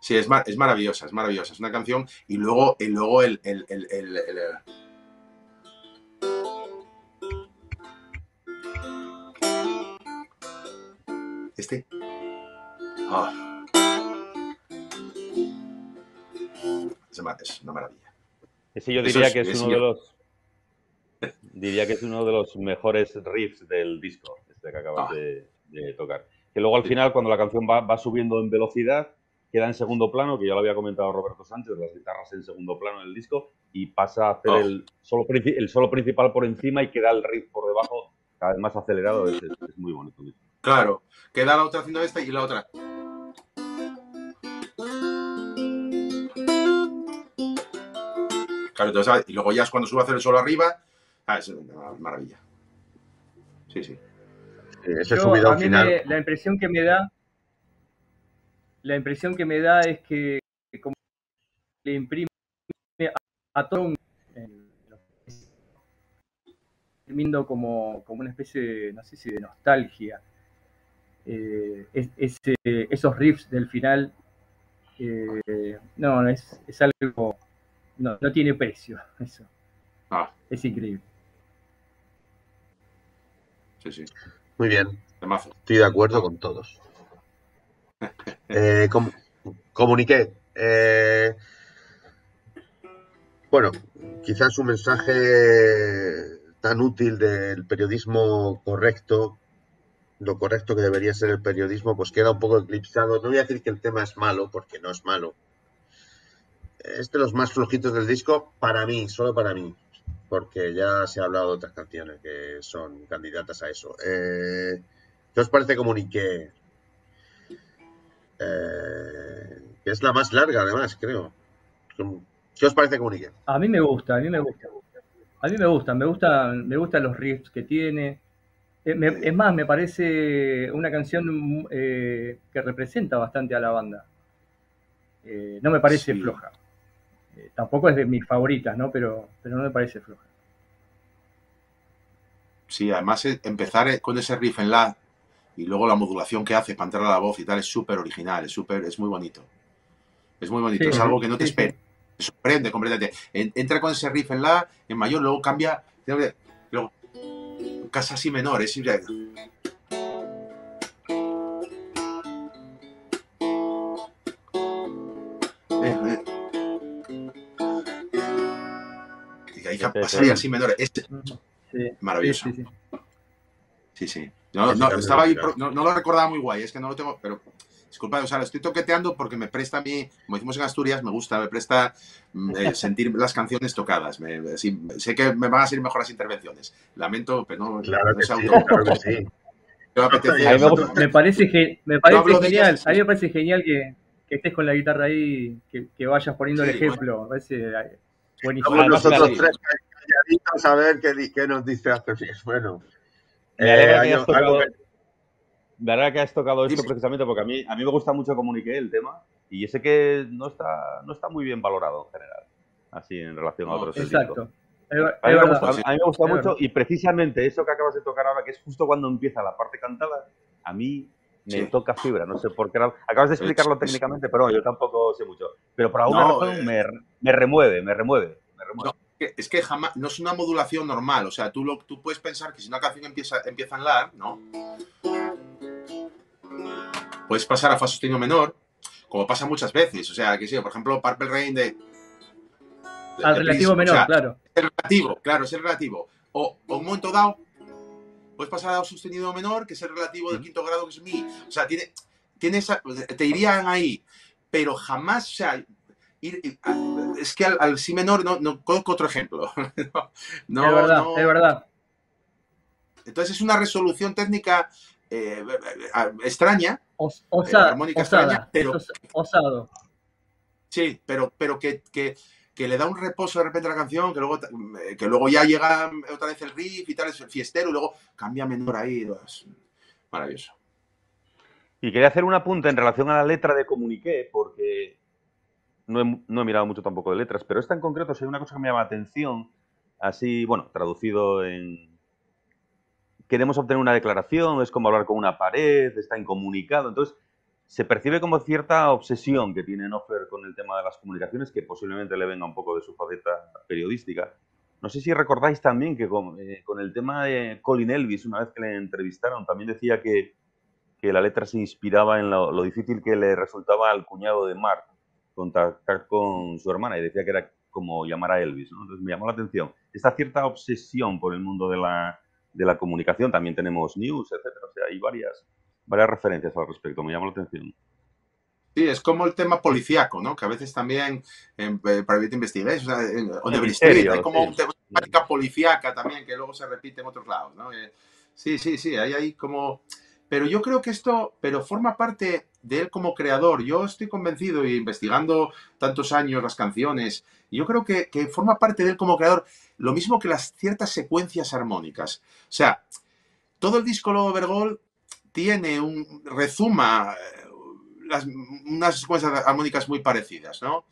Sí, 0.00 0.16
es, 0.16 0.26
es 0.46 0.56
maravillosa, 0.56 1.06
es 1.06 1.12
maravillosa. 1.12 1.52
Es 1.52 1.60
una 1.60 1.70
canción 1.70 2.08
y 2.26 2.36
luego, 2.36 2.76
y 2.78 2.86
luego 2.86 3.22
el, 3.22 3.40
el, 3.44 3.66
el, 3.68 3.86
el 3.90 4.16
Este. 11.58 11.86
Ah. 13.10 13.64
Es, 17.42 17.62
una 17.62 17.72
maravilla. 17.72 18.14
Ese 18.74 18.94
yo 18.94 19.02
diría 19.02 19.32
que 19.32 19.40
es, 19.40 19.60
uno 19.60 19.72
de 19.72 19.80
los. 19.80 20.16
Diría 21.42 21.86
que 21.86 21.94
es 21.94 22.02
uno 22.02 22.24
de 22.24 22.30
los 22.30 22.56
mejores 22.56 23.12
riffs 23.24 23.66
del 23.66 24.00
disco, 24.00 24.36
este 24.48 24.70
que 24.70 24.76
acabas 24.76 25.10
ah. 25.10 25.14
de, 25.14 25.92
tocar. 25.94 26.26
Que 26.52 26.60
luego 26.60 26.76
al 26.76 26.84
final, 26.84 27.12
cuando 27.12 27.30
la 27.30 27.36
canción 27.36 27.66
va, 27.68 27.80
va 27.80 27.98
subiendo 27.98 28.40
en 28.40 28.50
velocidad, 28.50 29.14
queda 29.50 29.66
en 29.66 29.74
segundo 29.74 30.10
plano, 30.10 30.38
que 30.38 30.46
ya 30.46 30.54
lo 30.54 30.60
había 30.60 30.74
comentado 30.74 31.12
Roberto 31.12 31.44
Sánchez, 31.44 31.76
las 31.78 31.94
guitarras 31.94 32.32
en 32.32 32.42
segundo 32.42 32.78
plano 32.78 33.02
en 33.02 33.08
el 33.08 33.14
disco, 33.14 33.52
y 33.72 33.86
pasa 33.86 34.28
a 34.28 34.30
hacer 34.32 34.50
oh. 34.50 34.58
el, 34.58 34.86
solo, 35.02 35.26
el 35.28 35.68
solo 35.68 35.90
principal 35.90 36.32
por 36.32 36.44
encima 36.44 36.82
y 36.82 36.90
queda 36.90 37.10
el 37.10 37.22
riff 37.22 37.50
por 37.50 37.66
debajo 37.66 38.12
cada 38.38 38.52
vez 38.52 38.60
más 38.60 38.76
acelerado. 38.76 39.28
Es, 39.28 39.40
muy 39.76 39.92
bonito. 39.92 40.22
Claro, 40.60 41.02
queda 41.32 41.56
la 41.56 41.64
otra 41.64 41.80
haciendo 41.80 42.02
esta 42.02 42.20
y 42.20 42.26
la 42.26 42.42
otra. 42.42 42.66
Claro, 48.74 48.90
entonces, 48.90 49.24
y 49.26 49.32
luego 49.32 49.50
ya 49.52 49.64
es 49.64 49.70
cuando 49.70 49.88
sube 49.88 50.00
a 50.00 50.02
hacer 50.04 50.14
el 50.16 50.20
solo 50.20 50.38
arriba. 50.38 50.84
Ah, 51.26 51.38
es 51.38 51.48
una 51.48 51.92
maravilla. 51.98 52.40
Sí, 53.68 53.82
sí. 53.82 53.98
Ese 55.00 55.16
Yo, 55.16 55.34
a 55.34 55.56
mí 55.56 55.68
la 55.68 56.18
impresión 56.18 56.58
que 56.58 56.68
me 56.68 56.82
da 56.82 57.10
la 58.82 58.96
impresión 58.96 59.36
que 59.36 59.44
me 59.44 59.60
da 59.60 59.80
es 59.80 60.00
que 60.00 60.40
como 60.80 60.94
le 61.84 61.94
imprime 61.94 62.28
a, 63.54 63.68
todo 63.68 63.82
un 63.82 63.96
como, 67.46 68.04
como 68.04 68.20
una 68.20 68.30
especie 68.30 68.60
de, 68.60 68.92
no 68.92 69.04
sé 69.04 69.16
si 69.16 69.30
de 69.30 69.40
nostalgia. 69.40 70.20
Eh, 71.26 71.86
esos 71.92 73.18
riffs 73.18 73.50
del 73.50 73.68
final, 73.68 74.12
eh, 74.98 75.78
no, 75.96 76.28
es, 76.28 76.60
es 76.66 76.80
algo, 76.80 77.36
no, 77.98 78.16
no 78.20 78.32
tiene 78.32 78.54
precio, 78.54 78.98
eso. 79.20 79.44
Ah. 80.10 80.32
Es 80.48 80.64
increíble. 80.64 81.02
Sí, 83.82 83.92
sí. 83.92 84.04
Muy 84.58 84.68
bien. 84.68 84.98
Estoy 85.60 85.76
de 85.76 85.84
acuerdo 85.84 86.22
con 86.22 86.38
todos. 86.38 86.80
Eh, 88.50 88.88
comuniqué. 89.74 90.32
Eh, 90.54 91.36
bueno, 93.50 93.70
quizás 94.24 94.56
un 94.58 94.68
mensaje 94.68 96.38
tan 96.60 96.80
útil 96.80 97.18
del 97.18 97.66
periodismo 97.66 98.62
correcto 98.64 99.38
lo 100.20 100.38
correcto 100.38 100.74
que 100.74 100.82
debería 100.82 101.14
ser 101.14 101.30
el 101.30 101.42
periodismo, 101.42 101.96
pues 101.96 102.10
queda 102.10 102.32
un 102.32 102.40
poco 102.40 102.58
eclipsado. 102.58 103.16
No 103.16 103.28
voy 103.28 103.38
a 103.38 103.42
decir 103.42 103.62
que 103.62 103.70
el 103.70 103.80
tema 103.80 104.02
es 104.02 104.16
malo, 104.16 104.50
porque 104.50 104.78
no 104.80 104.90
es 104.90 105.04
malo. 105.04 105.34
Es 106.78 107.10
de 107.10 107.18
los 107.18 107.34
más 107.34 107.52
flojitos 107.52 107.92
del 107.92 108.06
disco, 108.06 108.52
para 108.58 108.86
mí, 108.86 109.08
solo 109.08 109.34
para 109.34 109.54
mí, 109.54 109.74
porque 110.28 110.74
ya 110.74 111.06
se 111.06 111.20
ha 111.20 111.24
hablado 111.24 111.48
de 111.50 111.56
otras 111.56 111.72
canciones 111.72 112.20
que 112.22 112.58
son 112.60 113.06
candidatas 113.06 113.62
a 113.62 113.70
eso. 113.70 113.96
Eh, 114.04 114.82
¿Qué 115.34 115.40
os 115.40 115.48
parece 115.48 115.76
Comuniqué? 115.76 116.50
Eh, 118.38 119.58
que 119.84 119.90
es 119.90 120.02
la 120.02 120.12
más 120.12 120.32
larga, 120.32 120.62
además, 120.62 120.96
creo. 121.00 121.32
¿Qué 121.96 122.66
os 122.66 122.74
parece 122.74 122.98
Comuniqué? 122.98 123.30
A 123.46 123.58
mí 123.58 123.68
me 123.68 123.80
gusta, 123.80 124.16
a 124.16 124.20
mí 124.20 124.28
me 124.28 124.40
gusta. 124.40 124.68
A 125.40 125.48
mí 125.48 125.56
me 125.56 125.66
gusta, 125.66 125.94
me 125.94 126.04
gustan, 126.04 126.66
me 126.66 126.76
gustan 126.76 127.04
los 127.04 127.16
riffs 127.16 127.50
que 127.50 127.62
tiene. 127.62 128.20
Eh, 128.84 129.20
es 129.22 129.34
más, 129.34 129.54
me 129.54 129.64
parece 129.64 130.70
una 130.72 130.90
canción 130.90 131.66
eh, 131.70 132.38
que 132.52 132.62
representa 132.62 133.16
bastante 133.18 133.54
a 133.54 133.60
la 133.60 133.70
banda. 133.70 134.04
No 135.60 135.70
me 135.70 135.80
parece 135.80 136.14
floja. 136.14 136.50
Tampoco 137.54 137.88
es 137.88 137.96
de 137.96 138.06
mis 138.06 138.26
favoritas, 138.26 138.76
¿no? 138.76 138.90
Pero, 138.90 139.28
pero 139.42 139.56
no 139.56 139.62
me 139.62 139.70
parece 139.70 140.00
floja. 140.00 140.22
Sí, 142.66 142.90
además 142.90 143.24
empezar 143.42 144.00
con 144.00 144.18
ese 144.18 144.36
riff 144.36 144.58
en 144.58 144.70
la 144.70 144.96
y 145.56 145.64
luego 145.64 145.88
la 145.88 145.96
modulación 145.96 146.44
que 146.44 146.54
hace 146.54 146.74
para 146.74 146.86
entrar 146.86 147.04
a 147.04 147.10
la 147.10 147.18
voz 147.18 147.38
y 147.40 147.44
tal 147.44 147.58
es 147.58 147.66
súper 147.66 147.98
original, 147.98 148.44
es 148.44 148.52
súper, 148.52 148.84
es 148.84 148.98
muy 148.98 149.08
bonito. 149.08 149.42
Es 150.40 150.50
muy 150.50 150.62
bonito, 150.62 150.88
es 150.88 151.00
algo 151.00 151.20
que 151.20 151.26
no 151.26 151.36
te 151.36 151.44
espera. 151.44 151.74
sorprende 152.18 152.70
completamente. 152.70 153.16
Entra 153.32 153.80
con 153.80 153.90
ese 153.90 154.08
riff 154.10 154.30
en 154.30 154.42
la, 154.42 154.68
en 154.88 154.96
mayor, 154.96 155.20
luego 155.20 155.42
cambia, 155.42 155.82
luego 156.06 156.92
casa 157.90 158.14
así 158.14 158.30
menor, 158.30 158.62
es 158.62 158.76
simple. 169.78 169.92
Y 169.94 169.98
ahí 169.98 170.02
pasaría 170.02 170.32
así 170.34 170.48
menor. 170.48 170.74
Es 170.78 170.92
maravilloso. 172.00 172.50
Sí, 173.94 174.06
sí. 174.06 174.30
No, 174.54 174.74
no, 174.74 174.90
estaba 174.92 175.24
ahí, 175.24 175.36
no, 175.56 175.70
no, 175.70 175.84
lo 175.84 175.94
recordaba 175.94 176.30
muy 176.30 176.38
guay, 176.38 176.62
es 176.62 176.72
que 176.72 176.80
no 176.80 176.88
lo 176.88 176.96
tengo, 176.96 177.18
pero 177.20 177.40
disculpa, 177.88 178.20
o 178.22 178.26
sea, 178.26 178.38
lo 178.38 178.44
estoy 178.44 178.60
toqueteando 178.60 179.14
porque 179.14 179.36
me 179.36 179.48
presta 179.48 179.78
a 179.78 179.82
mí, 179.82 180.08
como 180.26 180.36
decimos 180.36 180.56
en 180.56 180.62
Asturias, 180.62 181.02
me 181.02 181.10
gusta, 181.10 181.40
me 181.40 181.48
presta 181.48 181.94
mm, 182.32 182.56
eh, 182.56 182.74
sentir 182.74 183.12
las 183.14 183.34
canciones 183.34 183.74
tocadas. 183.74 184.18
sé 184.96 185.14
que 185.14 185.34
me 185.34 185.48
van 185.48 185.62
a 185.62 185.66
salir 185.66 185.82
mejores 185.82 186.10
intervenciones. 186.10 186.74
Lamento, 186.96 187.44
pero 187.44 187.64
no, 187.64 187.82
claro 187.82 188.16
que, 188.16 188.22
sí, 188.22 188.32
claro 188.32 188.84
que 188.84 188.96
sí. 188.96 189.26
Me, 190.94 191.08
parece, 191.08 191.50
que, 191.50 191.80
me 191.84 191.98
parece 192.00 192.40
genial, 192.40 192.80
a 192.84 192.90
mí 192.90 192.98
me 192.98 193.04
parece 193.04 193.28
genial 193.30 193.62
que, 193.64 193.94
que, 194.28 194.34
estés 194.36 194.54
con 194.54 194.64
la 194.64 194.74
guitarra 194.74 195.06
ahí, 195.06 195.58
que, 195.70 195.88
que 195.96 196.06
vayas 196.06 196.36
poniendo 196.36 196.62
el 196.62 196.70
ejemplo. 196.70 197.24
Me 197.24 197.28
parece 197.28 197.74
buenísimo. 198.42 198.76
Vamos 198.76 198.88
nosotros 198.88 199.30
tres 199.36 199.58
calladitos 199.58 200.64
a 200.64 200.74
ver 200.74 201.00
qué, 201.00 201.32
qué 201.32 201.46
nos 201.46 201.64
dice 201.64 201.90
hace 201.90 202.14
Bueno. 202.44 202.82
Eh, 203.58 204.00
que 204.26 204.32
algo, 204.34 204.60
me 205.78 205.92
alegra 205.92 206.12
que 206.12 206.20
has 206.20 206.34
tocado 206.34 206.66
esto 206.66 206.82
precisamente 206.82 207.24
porque 207.24 207.42
a 207.42 207.44
mí, 207.44 207.64
a 207.68 207.76
mí 207.76 207.84
me 207.84 207.90
gusta 207.90 208.12
mucho 208.12 208.34
comuniqué 208.34 208.76
el 208.76 208.90
tema 208.90 209.22
y 209.50 209.66
sé 209.66 209.80
que 209.80 210.26
no 210.30 210.48
está, 210.48 211.02
no 211.04 211.12
está 211.12 211.28
muy 211.28 211.44
bien 211.44 211.62
valorado 211.62 212.06
en 212.06 212.12
general, 212.12 212.44
así 212.90 213.18
en 213.18 213.36
relación 213.36 213.68
a 213.68 213.74
otros. 213.74 213.96
Exacto. 213.96 214.50
A 214.90 215.28
mí, 215.28 215.34
me 215.34 215.48
gusta, 215.48 215.68
a 215.68 215.92
mí, 215.92 215.98
me 215.98 216.04
gusta, 216.04 216.26
mucho 216.26 216.56
y 216.58 216.68
precisamente 216.68 217.46
eso 217.46 217.64
que 217.64 217.72
acabas 217.72 217.94
de 217.94 218.00
tocar 218.00 218.26
ahora, 218.26 218.42
que 218.44 218.52
es 218.52 218.60
justo 218.62 218.86
cuando 218.86 219.08
empieza 219.08 219.42
la 219.42 219.56
parte 219.56 219.78
cantada, 219.78 220.28
a 220.64 220.72
mí 220.72 221.08
me 221.48 221.66
toca 221.66 221.94
fibra, 221.94 222.26
no 222.26 222.38
sé 222.38 222.50
por 222.50 222.70
qué. 222.70 222.78
Acabas 223.08 223.30
de 223.30 223.36
explicarlo 223.36 223.78
técnicamente, 223.78 224.28
pero 224.28 224.50
yo 224.50 224.62
tampoco 224.62 225.14
sé 225.14 225.24
mucho. 225.24 225.46
Pero 225.74 225.90
por 225.90 226.02
alguna 226.02 226.24
razón 226.24 226.56
eh. 226.56 226.62
me, 226.62 226.84
me, 227.20 227.32
remueve, 227.32 227.82
me 227.82 227.94
remueve, 227.94 228.40
me 228.56 228.64
remueve. 228.64 228.92
es 229.18 229.48
que 229.48 229.62
jamás, 229.62 229.96
no 229.96 230.08
es 230.08 230.18
una 230.20 230.34
modulación 230.34 230.86
normal, 230.86 231.26
o 231.26 231.30
sea, 231.30 231.50
tú, 231.50 231.64
lo, 231.64 231.78
tú 231.78 232.00
puedes 232.02 232.18
pensar 232.18 232.54
que 232.54 232.60
si 232.60 232.68
una 232.68 232.80
canción 232.80 233.06
empieza, 233.06 233.36
empieza 233.44 233.76
en 233.76 233.84
la, 233.84 234.10
¿no? 234.14 234.38
puedes 237.28 237.44
pasar 237.44 237.70
a 237.70 237.78
fa 237.78 237.86
sostenido 237.86 238.18
menor, 238.18 238.56
como 239.08 239.26
pasa 239.26 239.46
muchas 239.46 239.72
veces. 239.72 240.10
O 240.10 240.14
sea, 240.14 240.36
que 240.38 240.48
sí, 240.48 240.58
por 240.58 240.70
ejemplo, 240.70 241.00
Purple 241.00 241.28
Rain 241.28 241.54
de. 241.54 241.76
Al 243.22 243.36
relativo 243.36 243.76
menor, 243.76 244.06
claro. 244.06 244.36
Es 244.54 244.64
relativo, 244.64 245.20
claro, 245.22 245.44
es 245.44 245.52
el 245.52 245.62
relativo. 245.62 246.08
O, 246.32 246.58
un 246.66 246.84
momento 246.84 247.12
dado, 247.12 247.38
puedes 248.38 248.52
pasar 248.52 248.80
a 248.80 248.84
sostenido 248.84 249.34
menor, 249.34 249.66
que 249.66 249.74
es 249.74 249.82
el 249.82 249.88
relativo 249.88 250.30
del 250.30 250.40
quinto 250.40 250.64
grado, 250.64 250.84
que 250.84 250.90
es 250.90 251.02
mi. 251.02 251.26
O 251.48 251.50
sea, 251.50 251.66
tiene, 251.66 251.92
tiene 252.38 252.58
esa, 252.58 252.80
te 253.16 253.26
irían 253.26 253.66
ahí, 253.66 254.04
pero 254.48 254.76
jamás, 254.76 255.28
o 255.28 255.34
sea, 255.34 255.64
ir, 256.20 256.40
es 257.20 257.34
que 257.34 257.46
al, 257.46 257.76
si 257.80 257.94
menor 257.94 258.24
no, 258.24 258.38
no 258.38 258.62
conozco 258.62 258.92
otro 258.92 259.08
ejemplo. 259.08 259.52
no, 260.46 260.64
es 260.66 260.72
verdad, 260.72 261.04
es 261.16 261.26
verdad. 261.26 261.66
Entonces 263.04 263.34
es 263.34 263.42
una 263.42 263.56
resolución 263.58 264.14
técnica 264.14 264.70
eh, 265.10 265.44
extraña, 266.22 266.80
osada, 266.96 267.76
extraña, 267.88 268.48
pero 268.52 268.78
osado. 269.14 269.68
Sí, 270.68 271.02
pero, 271.04 271.32
pero 271.36 271.58
que, 271.58 271.82
que, 271.90 272.16
que, 272.58 272.68
le 272.68 272.76
da 272.76 272.86
un 272.86 272.96
reposo 272.96 273.38
de 273.38 273.44
repente 273.46 273.68
a 273.68 273.70
la 273.70 273.76
canción, 273.76 274.12
que 274.12 274.20
luego, 274.20 274.40
que 274.98 275.06
luego 275.06 275.28
ya 275.28 275.44
llega 275.44 275.90
otra 276.12 276.26
vez 276.26 276.42
el 276.42 276.50
riff 276.50 276.88
y 276.88 276.94
tal, 276.94 277.08
es 277.08 277.20
el 277.20 277.30
fiestero, 277.30 277.68
y 277.68 277.72
luego 277.72 277.94
cambia 278.16 278.46
menor 278.46 278.76
ahí. 278.76 279.08
Es 279.24 279.46
maravilloso. 280.10 280.52
Y 281.80 281.92
quería 281.92 282.08
hacer 282.08 282.24
un 282.24 282.34
apunte 282.34 282.68
en 282.68 282.76
relación 282.76 283.08
a 283.10 283.18
la 283.18 283.24
letra 283.24 283.54
de 283.54 283.64
Comuniqué, 283.64 284.28
porque 284.32 284.98
no 285.86 286.00
he, 286.00 286.22
no 286.26 286.42
he 286.42 286.44
mirado 286.44 286.66
mucho 286.66 286.82
tampoco 286.82 287.12
de 287.12 287.18
letras, 287.18 287.44
pero 287.44 287.60
esta 287.60 287.74
en 287.74 287.80
concreto, 287.80 288.14
si 288.14 288.24
hay 288.24 288.28
una 288.28 288.40
cosa 288.40 288.56
que 288.56 288.60
me 288.60 288.68
llama 288.68 288.80
la 288.80 288.86
atención, 288.86 289.50
así, 290.00 290.44
bueno, 290.44 290.70
traducido 290.72 291.44
en, 291.44 291.88
queremos 293.28 293.58
obtener 293.58 293.80
una 293.80 293.92
declaración, 293.92 294.62
es 294.62 294.70
como 294.70 294.88
hablar 294.88 295.04
con 295.04 295.16
una 295.16 295.38
pared, 295.38 295.96
está 295.96 296.18
incomunicado. 296.18 296.88
Entonces, 296.88 297.16
se 297.68 297.84
percibe 297.84 298.18
como 298.18 298.40
cierta 298.40 298.90
obsesión 298.90 299.52
que 299.52 299.62
tiene 299.62 299.88
Knopfler 299.88 300.26
con 300.30 300.44
el 300.46 300.54
tema 300.54 300.78
de 300.78 300.84
las 300.84 300.96
comunicaciones, 300.96 301.52
que 301.52 301.62
posiblemente 301.62 302.16
le 302.16 302.24
venga 302.24 302.46
un 302.46 302.54
poco 302.54 302.74
de 302.74 302.80
su 302.80 302.94
faceta 302.94 303.30
periodística. 303.68 304.32
No 304.80 304.88
sé 304.88 305.02
si 305.02 305.12
recordáis 305.12 305.60
también 305.60 305.94
que 305.94 306.08
con, 306.08 306.40
eh, 306.40 306.64
el 306.80 306.92
tema 306.94 307.26
de 307.26 307.58
Colin 307.60 307.90
Elvis, 307.90 308.24
una 308.24 308.40
vez 308.40 308.48
que 308.54 308.62
le 308.62 308.74
entrevistaron, 308.74 309.44
también 309.44 309.68
decía 309.68 310.00
que, 310.00 310.34
que 310.98 311.12
la 311.12 311.20
letra 311.20 311.44
se 311.44 311.58
inspiraba 311.58 312.18
en 312.18 312.30
lo, 312.30 312.62
difícil 312.62 313.02
que 313.02 313.14
le 313.14 313.36
resultaba 313.36 313.90
al 313.90 314.06
cuñado 314.06 314.46
de 314.46 314.54
Mark 314.54 314.84
contactar 315.34 316.06
con 316.06 316.58
su 316.58 316.70
hermana 316.70 316.98
y 316.98 317.02
decía 317.02 317.22
que 317.22 317.30
era 317.30 317.52
como 317.68 318.06
llamar 318.06 318.32
a 318.32 318.40
Elvis. 318.40 318.72
Entonces 318.72 319.04
me 319.04 319.12
llamó 319.12 319.26
la 319.26 319.34
atención 319.34 319.74
esta 319.92 320.12
cierta 320.12 320.46
obsesión 320.46 321.20
por 321.20 321.34
el 321.34 321.40
mundo 321.40 321.68
de 321.68 321.76
la, 321.76 322.18
de 322.54 322.64
la 322.64 322.78
comunicación, 322.78 323.30
también 323.30 323.54
tenemos 323.54 323.94
news, 323.98 324.32
etcétera. 324.32 324.66
O 324.70 324.72
sea, 324.72 324.84
hay 324.88 324.98
varias, 324.98 325.46
varias 325.88 326.10
referencias 326.10 326.56
al 326.56 326.66
respecto, 326.68 327.02
me 327.02 327.12
llama 327.12 327.26
la 327.26 327.32
atención. 327.32 327.74
Sí, 328.76 328.86
es 328.86 329.00
como 329.00 329.26
el 329.26 329.34
tema 329.34 329.60
policíaco, 329.60 330.22
¿no? 330.22 330.36
Que 330.36 330.44
a 330.44 330.48
veces 330.48 330.72
también 330.72 331.24
en 331.56 331.80
eh, 331.84 332.04
Private 332.06 332.34
Investigation, 332.34 333.30
o 333.42 333.50
de 333.50 333.66
Street, 333.68 334.08
hay 334.08 334.22
como 334.22 334.44
una 334.44 334.54
temática 334.56 335.26
policíaca 335.26 335.92
también 335.94 336.24
que 336.24 336.36
luego 336.36 336.54
se 336.54 336.66
repite 336.66 337.00
en 337.00 337.08
otros 337.08 337.26
lados, 337.26 337.56
¿no? 337.56 337.72
Eh, 337.72 337.92
sí, 338.34 338.58
sí, 338.58 338.78
sí, 338.78 338.96
hay 338.96 339.14
ahí 339.14 339.32
como... 339.32 339.82
Pero 340.28 340.44
yo 340.46 340.60
creo 340.60 340.82
que 340.82 340.90
esto, 340.90 341.34
pero 341.40 341.64
forma 341.64 341.96
parte 341.96 342.48
de 342.60 342.80
él 342.80 342.90
como 342.90 343.14
creador. 343.14 343.64
Yo 343.64 343.86
estoy 343.86 344.08
convencido 344.08 344.62
y 344.64 344.76
investigando 344.76 345.54
tantos 345.78 346.12
años 346.12 346.42
las 346.42 346.54
canciones, 346.54 347.24
yo 347.50 347.64
creo 347.64 347.82
que, 347.82 348.10
que 348.10 348.26
forma 348.26 348.58
parte 348.58 348.84
de 348.84 348.90
él 348.90 348.96
como 348.98 349.16
creador. 349.16 349.46
Lo 349.78 349.94
mismo 349.94 350.18
que 350.18 350.28
las 350.28 350.52
ciertas 350.52 350.90
secuencias 350.90 351.54
armónicas. 351.54 352.20
O 352.42 352.52
sea, 352.52 352.84
todo 353.58 353.78
el 353.78 353.84
disco 353.84 354.12
Lobo 354.12 354.34
Vergol 354.34 354.80
tiene 355.32 355.80
un. 355.80 356.22
rezuma 356.24 357.14
eh, 357.14 357.48
unas 358.66 359.00
secuencias 359.00 359.46
armónicas 359.46 359.88
muy 359.88 360.00
parecidas, 360.00 360.62
¿no? 360.62 360.86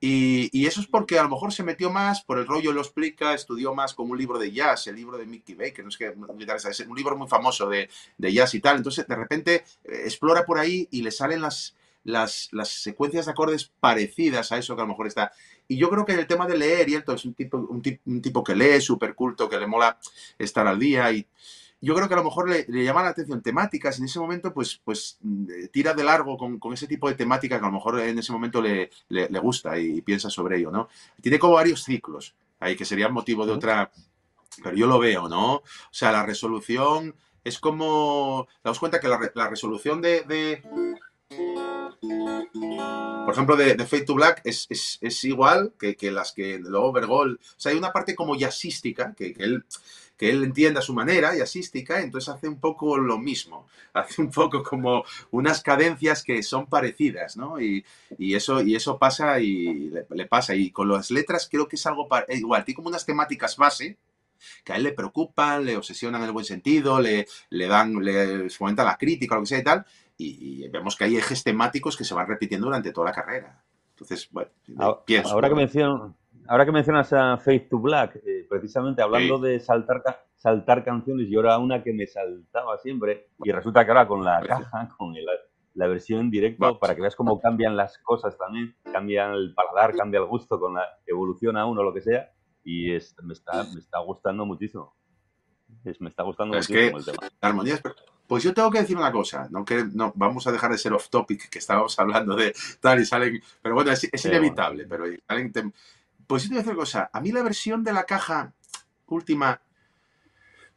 Y, 0.00 0.66
eso 0.66 0.80
es 0.80 0.86
porque 0.86 1.18
a 1.18 1.24
lo 1.24 1.28
mejor 1.28 1.52
se 1.52 1.64
metió 1.64 1.90
más, 1.90 2.22
por 2.22 2.38
el 2.38 2.46
rollo 2.46 2.72
lo 2.72 2.80
explica, 2.80 3.34
estudió 3.34 3.74
más 3.74 3.94
como 3.94 4.12
un 4.12 4.18
libro 4.18 4.38
de 4.38 4.52
jazz, 4.52 4.86
el 4.86 4.94
libro 4.94 5.18
de 5.18 5.26
Mickey 5.26 5.56
Baker, 5.56 5.82
no 5.82 5.88
es 5.88 5.96
que 5.96 6.06
es 6.06 6.80
un 6.86 6.96
libro 6.96 7.16
muy 7.16 7.26
famoso 7.26 7.68
de, 7.68 7.88
de, 8.16 8.32
jazz 8.32 8.54
y 8.54 8.60
tal. 8.60 8.76
Entonces, 8.76 9.08
de 9.08 9.16
repente, 9.16 9.64
eh, 9.84 10.02
explora 10.04 10.44
por 10.44 10.58
ahí 10.58 10.86
y 10.92 11.02
le 11.02 11.10
salen 11.10 11.42
las, 11.42 11.74
las, 12.04 12.48
las, 12.52 12.68
secuencias 12.68 13.26
de 13.26 13.32
acordes 13.32 13.72
parecidas 13.80 14.52
a 14.52 14.58
eso 14.58 14.76
que 14.76 14.82
a 14.82 14.84
lo 14.84 14.90
mejor 14.90 15.08
está. 15.08 15.32
Y 15.66 15.76
yo 15.76 15.90
creo 15.90 16.06
que 16.06 16.12
el 16.12 16.26
tema 16.28 16.46
de 16.46 16.56
leer, 16.56 16.88
y 16.88 16.94
él 16.94 17.04
es 17.06 17.24
un 17.24 17.34
tipo, 17.34 17.58
un, 17.58 17.82
tipo 18.22 18.44
que 18.44 18.54
lee, 18.54 18.80
súper 18.80 19.16
culto, 19.16 19.48
que 19.48 19.58
le 19.58 19.66
mola 19.66 19.98
estar 20.38 20.66
al 20.66 20.78
día. 20.78 21.10
Y 21.10 21.26
yo 21.80 21.94
creo 21.94 22.08
que 22.08 22.14
a 22.14 22.18
lo 22.18 22.24
mejor 22.24 22.48
le, 22.48 22.64
llama 22.84 23.02
la 23.02 23.10
atención 23.10 23.42
temáticas 23.42 23.98
y 23.98 24.02
en 24.02 24.06
ese 24.06 24.18
momento 24.18 24.52
pues, 24.52 24.80
pues 24.84 25.18
mm, 25.20 25.66
tira 25.72 25.94
de 25.94 26.04
largo 26.04 26.36
con, 26.36 26.58
con, 26.58 26.72
ese 26.72 26.86
tipo 26.86 27.08
de 27.08 27.14
temática 27.14 27.58
que 27.58 27.64
a 27.64 27.68
lo 27.68 27.74
mejor 27.74 28.00
en 28.00 28.18
ese 28.18 28.32
momento 28.32 28.60
le, 28.60 28.90
le, 29.08 29.38
gusta 29.38 29.78
y, 29.78 30.00
piensa 30.02 30.30
sobre 30.30 30.58
ello, 30.58 30.70
¿no? 30.70 30.88
Tiene 31.20 31.38
como 31.38 31.54
varios 31.54 31.84
ciclos 31.84 32.34
ahí 32.60 32.76
que 32.76 32.84
serían 32.84 33.12
motivo 33.12 33.46
de 33.46 33.52
otra... 33.52 33.90
Pero 34.62 34.74
yo 34.76 34.88
lo 34.88 34.98
veo, 34.98 35.28
¿no? 35.28 35.54
O 35.54 35.62
sea, 35.92 36.10
la 36.10 36.26
resolución 36.26 37.14
es 37.44 37.58
como, 37.58 38.48
damos 38.62 38.78
cuenta 38.78 39.00
que 39.00 39.08
la, 39.08 39.48
resolución 39.48 40.00
de, 40.00 40.62
por 42.52 43.34
ejemplo, 43.34 43.56
de, 43.56 43.76
Fate 43.78 44.04
to 44.04 44.14
Black 44.14 44.42
es, 44.44 45.24
igual 45.24 45.72
que, 45.78 46.10
las 46.10 46.32
que 46.32 46.58
de 46.58 46.76
Overgol. 46.76 47.38
O 47.42 47.60
sea, 47.60 47.72
hay 47.72 47.78
una 47.78 47.92
parte 47.92 48.14
como 48.14 48.36
jazzística 48.36 49.14
que, 49.14 49.32
que 49.32 49.44
él 49.44 49.64
que 50.18 50.28
él 50.30 50.42
entiende 50.42 50.80
a 50.80 50.82
su 50.82 50.92
manera, 50.92 51.34
jazzística, 51.34 52.00
entonces 52.00 52.28
hace 52.28 52.48
un 52.48 52.58
poco 52.58 52.98
lo 52.98 53.18
mismo, 53.18 53.68
hace 53.94 54.20
un 54.20 54.30
poco 54.30 54.62
como 54.62 55.04
unas 55.30 55.62
cadencias 55.62 56.24
que 56.24 56.42
son 56.42 56.66
parecidas, 56.66 57.36
¿no? 57.36 57.60
Y, 57.60 57.84
eso, 58.18 58.60
y 58.60 58.74
eso 58.74 58.98
pasa 58.98 59.38
y 59.40 59.90
le, 60.10 60.26
pasa. 60.26 60.54
Y 60.56 60.70
con 60.70 60.88
las 60.88 61.10
letras 61.10 61.48
creo 61.50 61.68
que 61.68 61.76
es 61.76 61.86
algo 61.86 62.08
igual, 62.30 62.64
tiene 62.64 62.76
como 62.76 62.88
unas 62.88 63.06
temáticas 63.06 63.56
base, 63.56 63.96
que 64.64 64.72
a 64.72 64.76
él 64.76 64.82
le 64.82 64.92
preocupan, 64.92 65.64
le 65.64 65.76
obsesionan 65.76 66.20
en 66.22 66.28
el 66.28 66.32
buen 66.32 66.44
sentido, 66.44 67.00
le, 67.00 67.26
le 67.50 67.66
dan, 67.66 67.94
le 68.02 68.50
fomenta 68.50 68.84
la 68.84 68.96
crítica, 68.96 69.36
lo 69.36 69.42
que 69.42 69.46
sea 69.46 69.58
y 69.58 69.64
tal, 69.64 69.86
y, 70.18 70.68
vemos 70.68 70.96
que 70.96 71.04
hay 71.04 71.16
ejes 71.16 71.44
temáticos 71.44 71.96
que 71.96 72.04
se 72.04 72.12
van 72.12 72.26
repitiendo 72.26 72.66
durante 72.66 72.92
toda 72.92 73.06
la 73.06 73.12
carrera. 73.12 73.62
Entonces, 73.90 74.28
bueno, 74.30 74.50
pienso. 75.04 75.32
Ahora 75.32 75.48
que 75.48 75.54
menciono, 75.54 76.16
ahora 76.48 76.64
que 76.64 76.72
mencionas 76.72 77.12
a 77.12 77.36
Faith 77.36 77.68
to 77.68 77.78
Black, 77.78 78.16
eh, 78.16 78.46
precisamente 78.48 79.00
hablando 79.00 79.38
de 79.38 79.60
saltar, 79.60 80.02
saltar 80.36 80.84
canciones, 80.84 81.28
yo 81.28 81.40
era 81.40 81.58
una 81.58 81.82
que 81.82 81.92
me 81.92 82.06
saltaba 82.06 82.78
siempre 82.78 83.28
y 83.42 83.52
resulta 83.52 83.84
que 83.84 83.90
ahora 83.92 84.08
con 84.08 84.24
la 84.24 84.40
caja, 84.40 84.88
con 84.98 85.14
la 85.74 85.86
versión 85.86 86.20
en 86.20 86.30
directo, 86.30 86.78
para 86.78 86.94
que 86.94 87.00
veas 87.00 87.14
cómo 87.14 87.40
cambian 87.40 87.76
las 87.76 87.98
cosas 87.98 88.36
también, 88.36 88.74
cambian 88.92 89.32
el 89.32 89.54
paladar, 89.54 89.94
cambia 89.96 90.18
el 90.18 90.26
gusto 90.26 90.58
con 90.58 90.74
la 90.74 90.84
evolución 91.06 91.56
a 91.56 91.66
uno, 91.66 91.82
lo 91.82 91.94
que 91.94 92.00
sea, 92.00 92.32
y 92.64 92.92
es, 92.92 93.14
me, 93.22 93.34
está, 93.34 93.64
me 93.72 93.78
está 93.78 94.00
gustando 94.00 94.44
muchísimo. 94.44 94.96
me 96.00 96.08
está 96.08 96.24
gustando 96.24 96.56
muchísimo 96.56 96.98
el 96.98 97.04
tema. 97.04 97.18
La 97.40 97.48
armonía 97.48 97.80
Pues 98.28 98.44
yo 98.44 98.54
tengo 98.54 98.70
que 98.70 98.80
decir 98.80 98.96
una 98.96 99.10
cosa, 99.10 99.48
no 99.50 99.64
que 99.64 99.84
no 99.92 100.12
vamos 100.14 100.46
a 100.46 100.52
dejar 100.52 100.70
de 100.70 100.78
ser 100.78 100.92
off 100.92 101.08
topic, 101.08 101.48
que 101.48 101.58
estábamos 101.58 101.98
hablando 101.98 102.36
de 102.36 102.54
tal 102.78 103.00
y 103.00 103.06
salen, 103.06 103.42
pero 103.60 103.74
bueno, 103.74 103.90
es, 103.90 104.24
inevitable, 104.24 104.86
pero 104.86 105.06
salen 105.26 105.52
pues 106.28 106.42
sí 106.42 106.48
te 106.48 106.54
voy 106.54 106.58
a 106.58 106.62
decir 106.62 106.74
una 106.74 106.82
cosa. 106.82 107.10
A 107.12 107.20
mí 107.20 107.32
la 107.32 107.42
versión 107.42 107.82
de 107.82 107.92
la 107.92 108.04
caja 108.04 108.52
última 109.06 109.60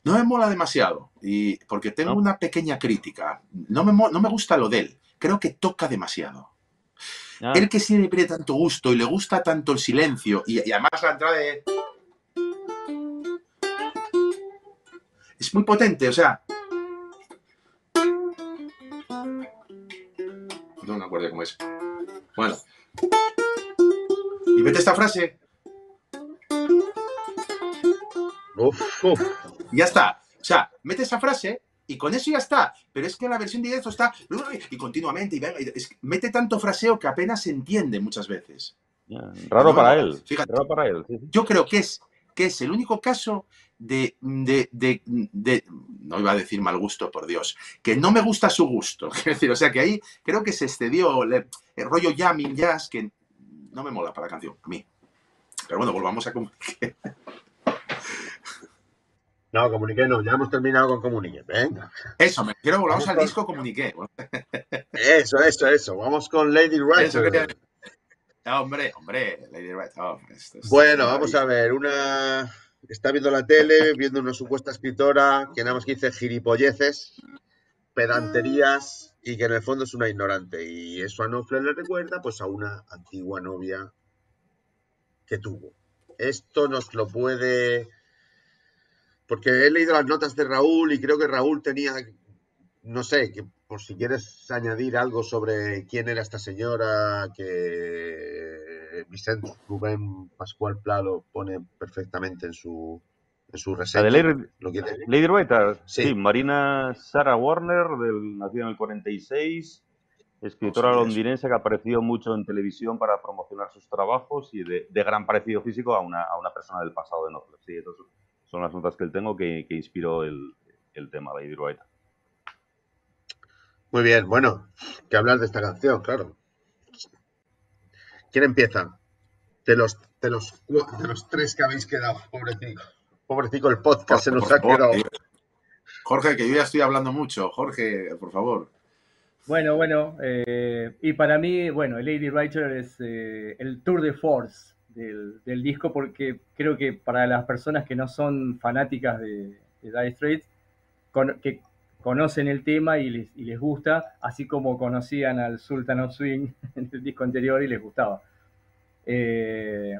no 0.03 0.13
me 0.13 0.23
mola 0.23 0.49
demasiado. 0.49 1.11
Y 1.21 1.57
porque 1.65 1.91
tengo 1.91 2.13
una 2.13 2.39
pequeña 2.39 2.79
crítica. 2.79 3.41
No 3.51 3.83
me, 3.83 3.91
no 3.91 4.19
me 4.19 4.29
gusta 4.29 4.57
lo 4.57 4.69
de 4.69 4.79
él. 4.79 4.99
Creo 5.19 5.39
que 5.39 5.49
toca 5.51 5.87
demasiado. 5.87 6.49
Ah. 7.41 7.53
Él 7.55 7.69
que 7.69 7.79
siempre 7.79 8.25
tanto 8.25 8.53
gusto 8.53 8.93
y 8.93 8.95
le 8.95 9.03
gusta 9.03 9.43
tanto 9.43 9.71
el 9.71 9.79
silencio 9.79 10.43
y, 10.45 10.59
además 10.71 10.91
la 11.01 11.11
entrada 11.11 11.37
de... 11.37 11.63
Es 15.37 15.53
muy 15.53 15.63
potente, 15.63 16.07
o 16.07 16.13
sea... 16.13 16.41
No 20.91 20.97
me 20.97 21.05
acuerdo 21.05 21.29
cómo 21.29 21.43
es. 21.43 21.57
Bueno. 22.35 22.57
Y 24.57 24.61
mete 24.61 24.79
esta 24.79 24.93
frase. 24.93 25.39
Ya 29.71 29.85
está. 29.85 30.21
O 30.39 30.43
sea, 30.43 30.69
mete 30.83 31.03
esa 31.03 31.19
frase 31.19 31.61
y 31.87 31.97
con 31.97 32.13
eso 32.13 32.29
ya 32.29 32.39
está. 32.39 32.73
Pero 32.91 33.07
es 33.07 33.15
que 33.15 33.29
la 33.29 33.37
versión 33.37 33.61
de 33.61 33.69
directo 33.69 33.89
está 33.89 34.13
y 34.69 34.77
continuamente 34.77 35.37
y, 35.37 35.41
mete 36.01 36.29
tanto 36.29 36.59
fraseo 36.59 36.99
que 36.99 37.07
apenas 37.07 37.41
se 37.41 37.51
entiende 37.51 38.01
muchas 38.01 38.27
veces. 38.27 38.75
raro 39.49 39.73
para 39.73 39.95
él. 39.95 40.21
Fíjate, 40.25 40.51
raro 40.51 40.67
para 40.67 40.87
él. 40.87 41.05
Yo 41.29 41.45
creo 41.45 41.65
que 41.65 41.77
es 41.77 42.01
que 42.35 42.45
es 42.45 42.61
el 42.61 42.71
único 42.71 42.99
caso 42.99 43.45
de, 43.81 44.15
no 45.05 46.19
iba 46.19 46.31
a 46.31 46.35
decir 46.35 46.61
mal 46.61 46.77
gusto, 46.77 47.09
por 47.09 47.25
Dios, 47.25 47.57
que 47.81 47.95
no 47.95 48.11
me 48.11 48.21
gusta 48.21 48.49
su 48.49 48.67
gusto. 48.67 49.09
decir, 49.25 49.49
o 49.51 49.55
sea 49.55 49.71
que 49.71 49.79
ahí 49.79 50.01
creo 50.23 50.43
que 50.43 50.53
se 50.53 50.65
excedió 50.65 51.23
el 51.23 51.45
rollo 51.77 52.11
jamming 52.15 52.55
jazz 52.55 52.89
que 52.89 53.11
no 53.71 53.83
me 53.83 53.91
mola 53.91 54.13
para 54.13 54.27
la 54.27 54.31
canción, 54.31 54.55
a 54.61 54.67
mí. 54.67 54.85
Pero 55.67 55.77
bueno, 55.79 55.93
volvamos 55.93 56.25
a 56.27 56.33
comunique. 56.33 56.95
No, 59.53 59.69
comuniqué 59.69 60.07
no, 60.07 60.23
ya 60.23 60.31
hemos 60.31 60.49
terminado 60.49 60.87
con 60.87 61.01
comuniqué. 61.01 61.41
Venga. 61.41 61.91
Eso, 62.17 62.45
me 62.45 62.55
quiero 62.55 62.79
volvamos 62.79 63.05
al 63.09 63.17
disco 63.17 63.45
comuniqué. 63.45 63.93
Eso, 64.93 65.39
eso, 65.39 65.67
eso. 65.67 65.97
Vamos 65.97 66.29
con 66.29 66.53
Lady 66.53 66.79
Writer. 66.79 67.57
hombre, 68.45 68.93
hombre, 68.95 69.49
Lady 69.51 69.73
Writer. 69.73 70.01
Oh, 70.01 70.21
bueno, 70.69 71.05
vamos 71.07 71.35
a 71.35 71.43
ver. 71.43 71.73
Una 71.73 72.49
está 72.89 73.11
viendo 73.11 73.31
la 73.31 73.45
tele, 73.45 73.93
viendo 73.95 74.19
una 74.19 74.33
supuesta 74.33 74.71
escritora 74.71 75.49
que 75.55 75.63
nada 75.63 75.75
más 75.75 75.85
que 75.85 75.95
dice 75.95 76.11
gilipolleces, 76.11 77.15
pedanterías 77.93 79.15
y 79.21 79.37
que 79.37 79.45
en 79.45 79.53
el 79.53 79.61
fondo 79.61 79.83
es 79.83 79.93
una 79.93 80.09
ignorante. 80.09 80.63
Y 80.65 81.01
eso 81.01 81.23
a 81.23 81.27
Nofle 81.27 81.61
le 81.61 81.73
recuerda 81.73 82.21
pues 82.21 82.41
a 82.41 82.45
una 82.45 82.83
antigua 82.89 83.39
novia 83.39 83.93
que 85.25 85.37
tuvo. 85.37 85.73
Esto 86.17 86.67
nos 86.67 86.93
lo 86.93 87.07
puede... 87.07 87.89
Porque 89.27 89.65
he 89.65 89.71
leído 89.71 89.93
las 89.93 90.05
notas 90.05 90.35
de 90.35 90.43
Raúl 90.43 90.91
y 90.91 90.99
creo 90.99 91.17
que 91.17 91.27
Raúl 91.27 91.61
tenía, 91.61 91.93
no 92.83 93.03
sé, 93.03 93.31
que 93.31 93.45
por 93.65 93.81
si 93.81 93.95
quieres 93.95 94.51
añadir 94.51 94.97
algo 94.97 95.23
sobre 95.23 95.85
quién 95.85 96.09
era 96.09 96.21
esta 96.21 96.37
señora, 96.37 97.29
que 97.33 98.70
Vicente 99.09 99.51
Rubén 99.67 100.29
Pascual 100.37 100.79
Plado 100.79 101.25
pone 101.31 101.59
perfectamente 101.77 102.45
en 102.45 102.53
su, 102.53 103.01
en 103.51 103.59
su 103.59 103.75
reseña. 103.75 104.09
Lady, 104.09 104.45
lo 104.59 104.71
Lady 105.07 105.27
sí. 105.85 106.13
Marina 106.15 106.93
Sarah 106.95 107.35
Warner, 107.35 107.87
del, 107.99 108.37
nacida 108.37 108.63
en 108.63 108.69
el 108.69 108.77
46, 108.77 109.83
escritora 110.41 110.91
londinense 110.91 111.47
que 111.47 111.53
ha 111.53 111.57
aparecido 111.57 112.01
mucho 112.01 112.33
en 112.33 112.45
televisión 112.45 112.97
para 112.97 113.21
promocionar 113.21 113.71
sus 113.71 113.87
trabajos 113.87 114.49
y 114.53 114.63
de, 114.63 114.87
gran 114.91 115.25
parecido 115.25 115.61
físico 115.61 115.95
a 115.95 115.99
una, 115.99 116.23
a 116.23 116.37
una, 116.37 116.53
persona 116.53 116.79
del 116.79 116.93
pasado 116.93 117.27
de 117.27 117.33
Netflix. 117.33 117.65
Sí, 117.65 117.73
son 118.45 118.61
las 118.61 118.73
notas 118.73 118.95
que 118.95 119.03
él 119.03 119.11
tengo 119.11 119.35
que, 119.35 119.65
que 119.67 119.75
inspiró 119.75 120.23
el, 120.23 120.53
el 120.93 121.09
tema 121.09 121.31
de 121.37 121.45
Hidroaita. 121.45 121.85
Muy 123.91 124.03
bien, 124.03 124.27
bueno, 124.27 124.69
que 125.09 125.17
hablar 125.17 125.39
de 125.39 125.45
esta 125.45 125.61
canción, 125.61 126.01
claro. 126.01 126.37
¿Quién 128.31 128.45
empieza? 128.45 128.97
De 129.65 129.75
los, 129.75 129.97
de 130.21 130.29
los, 130.29 130.63
de 130.67 131.07
los 131.07 131.27
tres 131.27 131.55
que 131.55 131.63
habéis 131.63 131.85
quedado, 131.85 132.19
pobrecito. 132.31 132.81
Pobrecito, 133.27 133.69
el 133.69 133.79
podcast 133.79 134.23
se 134.23 134.31
nos 134.31 134.51
ha 134.51 134.59
quedado. 134.59 134.91
Jorge, 136.03 136.35
que 136.35 136.47
yo 136.47 136.55
ya 136.55 136.63
estoy 136.63 136.81
hablando 136.81 137.11
mucho. 137.11 137.49
Jorge, 137.49 138.15
por 138.19 138.31
favor. 138.31 138.69
Bueno, 139.47 139.75
bueno, 139.75 140.17
eh, 140.23 140.95
y 141.01 141.13
para 141.13 141.37
mí, 141.37 141.69
bueno, 141.69 141.99
Lady 141.99 142.29
Writer 142.29 142.71
es 142.73 142.95
eh, 142.99 143.55
el 143.59 143.81
tour 143.81 144.01
de 144.01 144.13
force 144.13 144.73
del, 144.89 145.63
disco 145.63 145.93
porque 145.93 146.39
creo 146.55 146.77
que 146.77 146.93
para 146.93 147.25
las 147.27 147.45
personas 147.45 147.85
que 147.85 147.95
no 147.95 148.07
son 148.07 148.59
fanáticas 148.59 149.19
de, 149.19 149.57
de 149.81 149.91
Dire 149.91 150.11
Straits, 150.11 150.47
que 151.41 151.61
conocen 152.01 152.47
el 152.47 152.63
tema 152.63 152.97
y 152.99 153.29
les, 153.35 153.59
gusta, 153.59 154.15
así 154.21 154.47
como 154.47 154.77
conocían 154.77 155.39
al 155.39 155.59
Sultan 155.59 156.01
of 156.01 156.13
Swing 156.13 156.47
en 156.75 156.89
el 156.91 157.03
disco 157.03 157.23
anterior 157.23 157.63
y 157.63 157.67
les 157.67 157.81
gustaba. 157.81 158.21
Eh, 159.05 159.99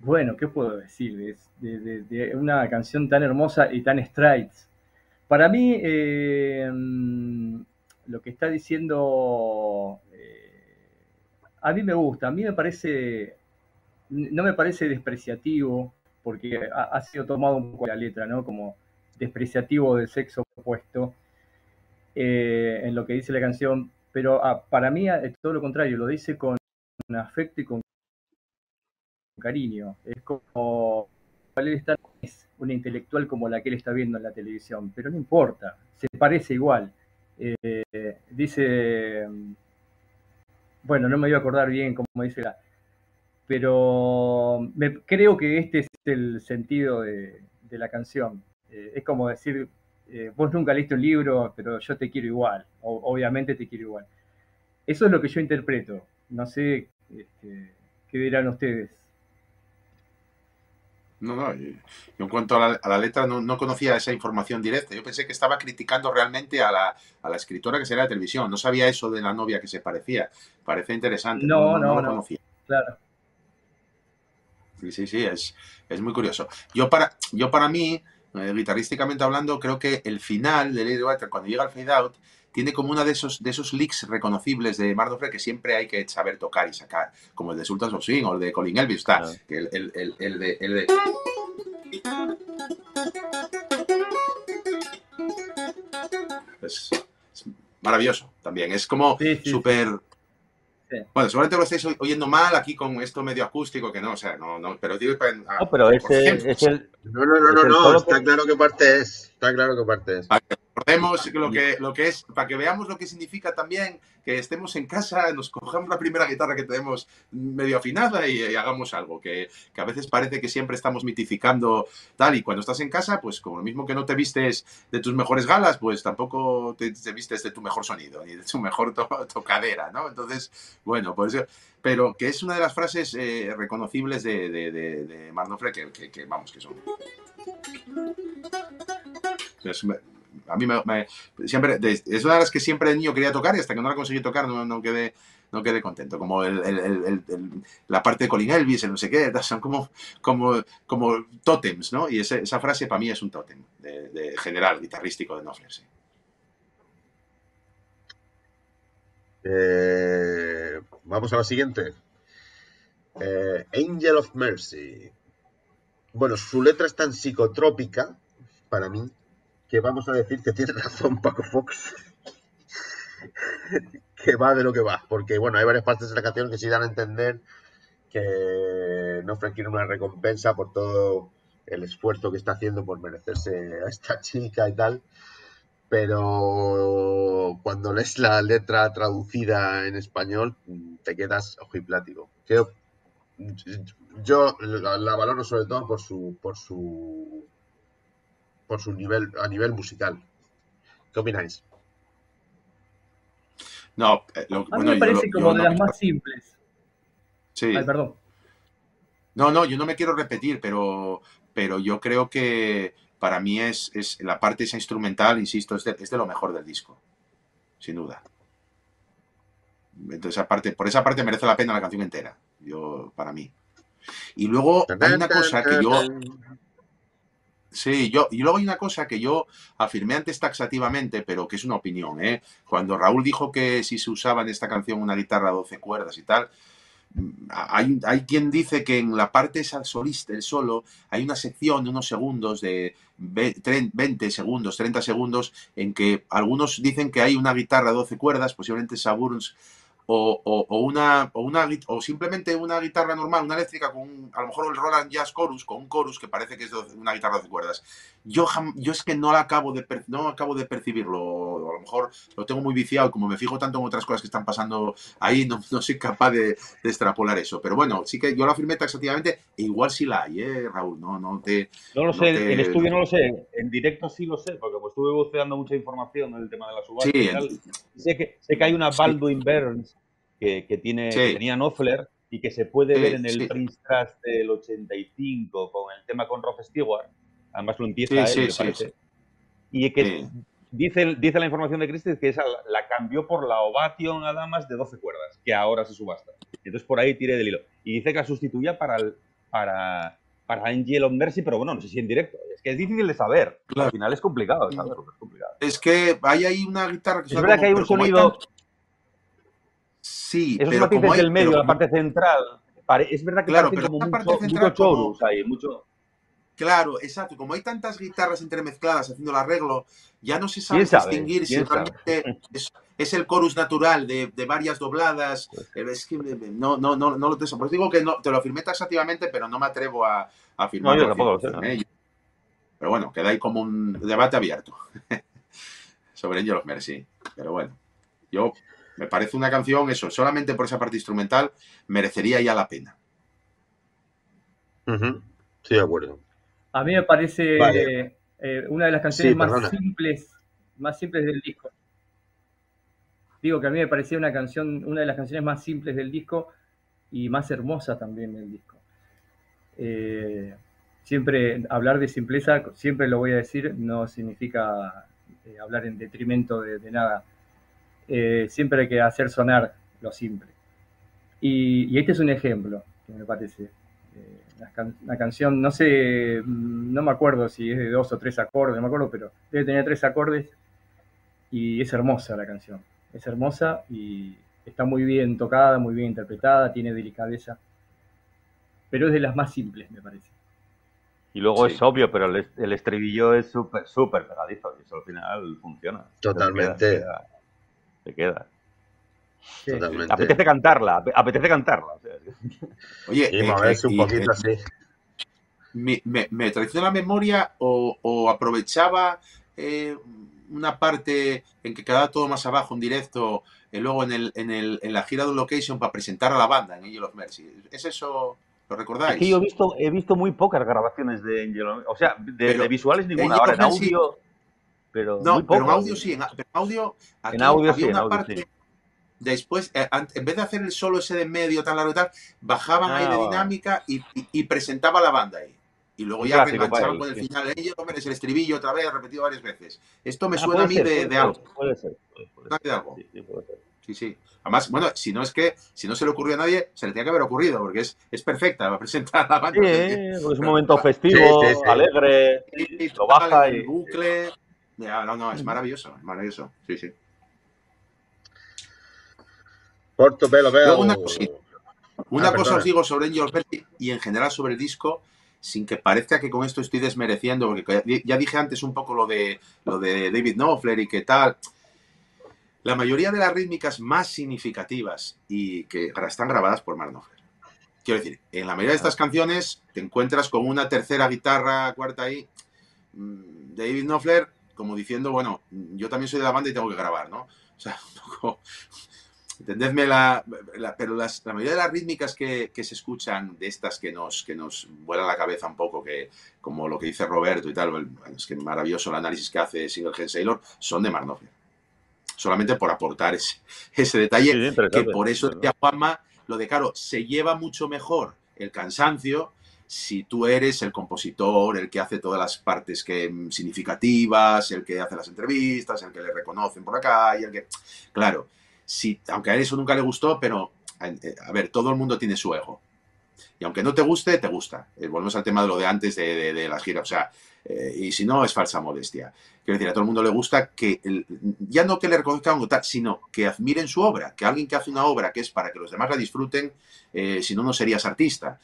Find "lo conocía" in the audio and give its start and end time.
72.00-72.38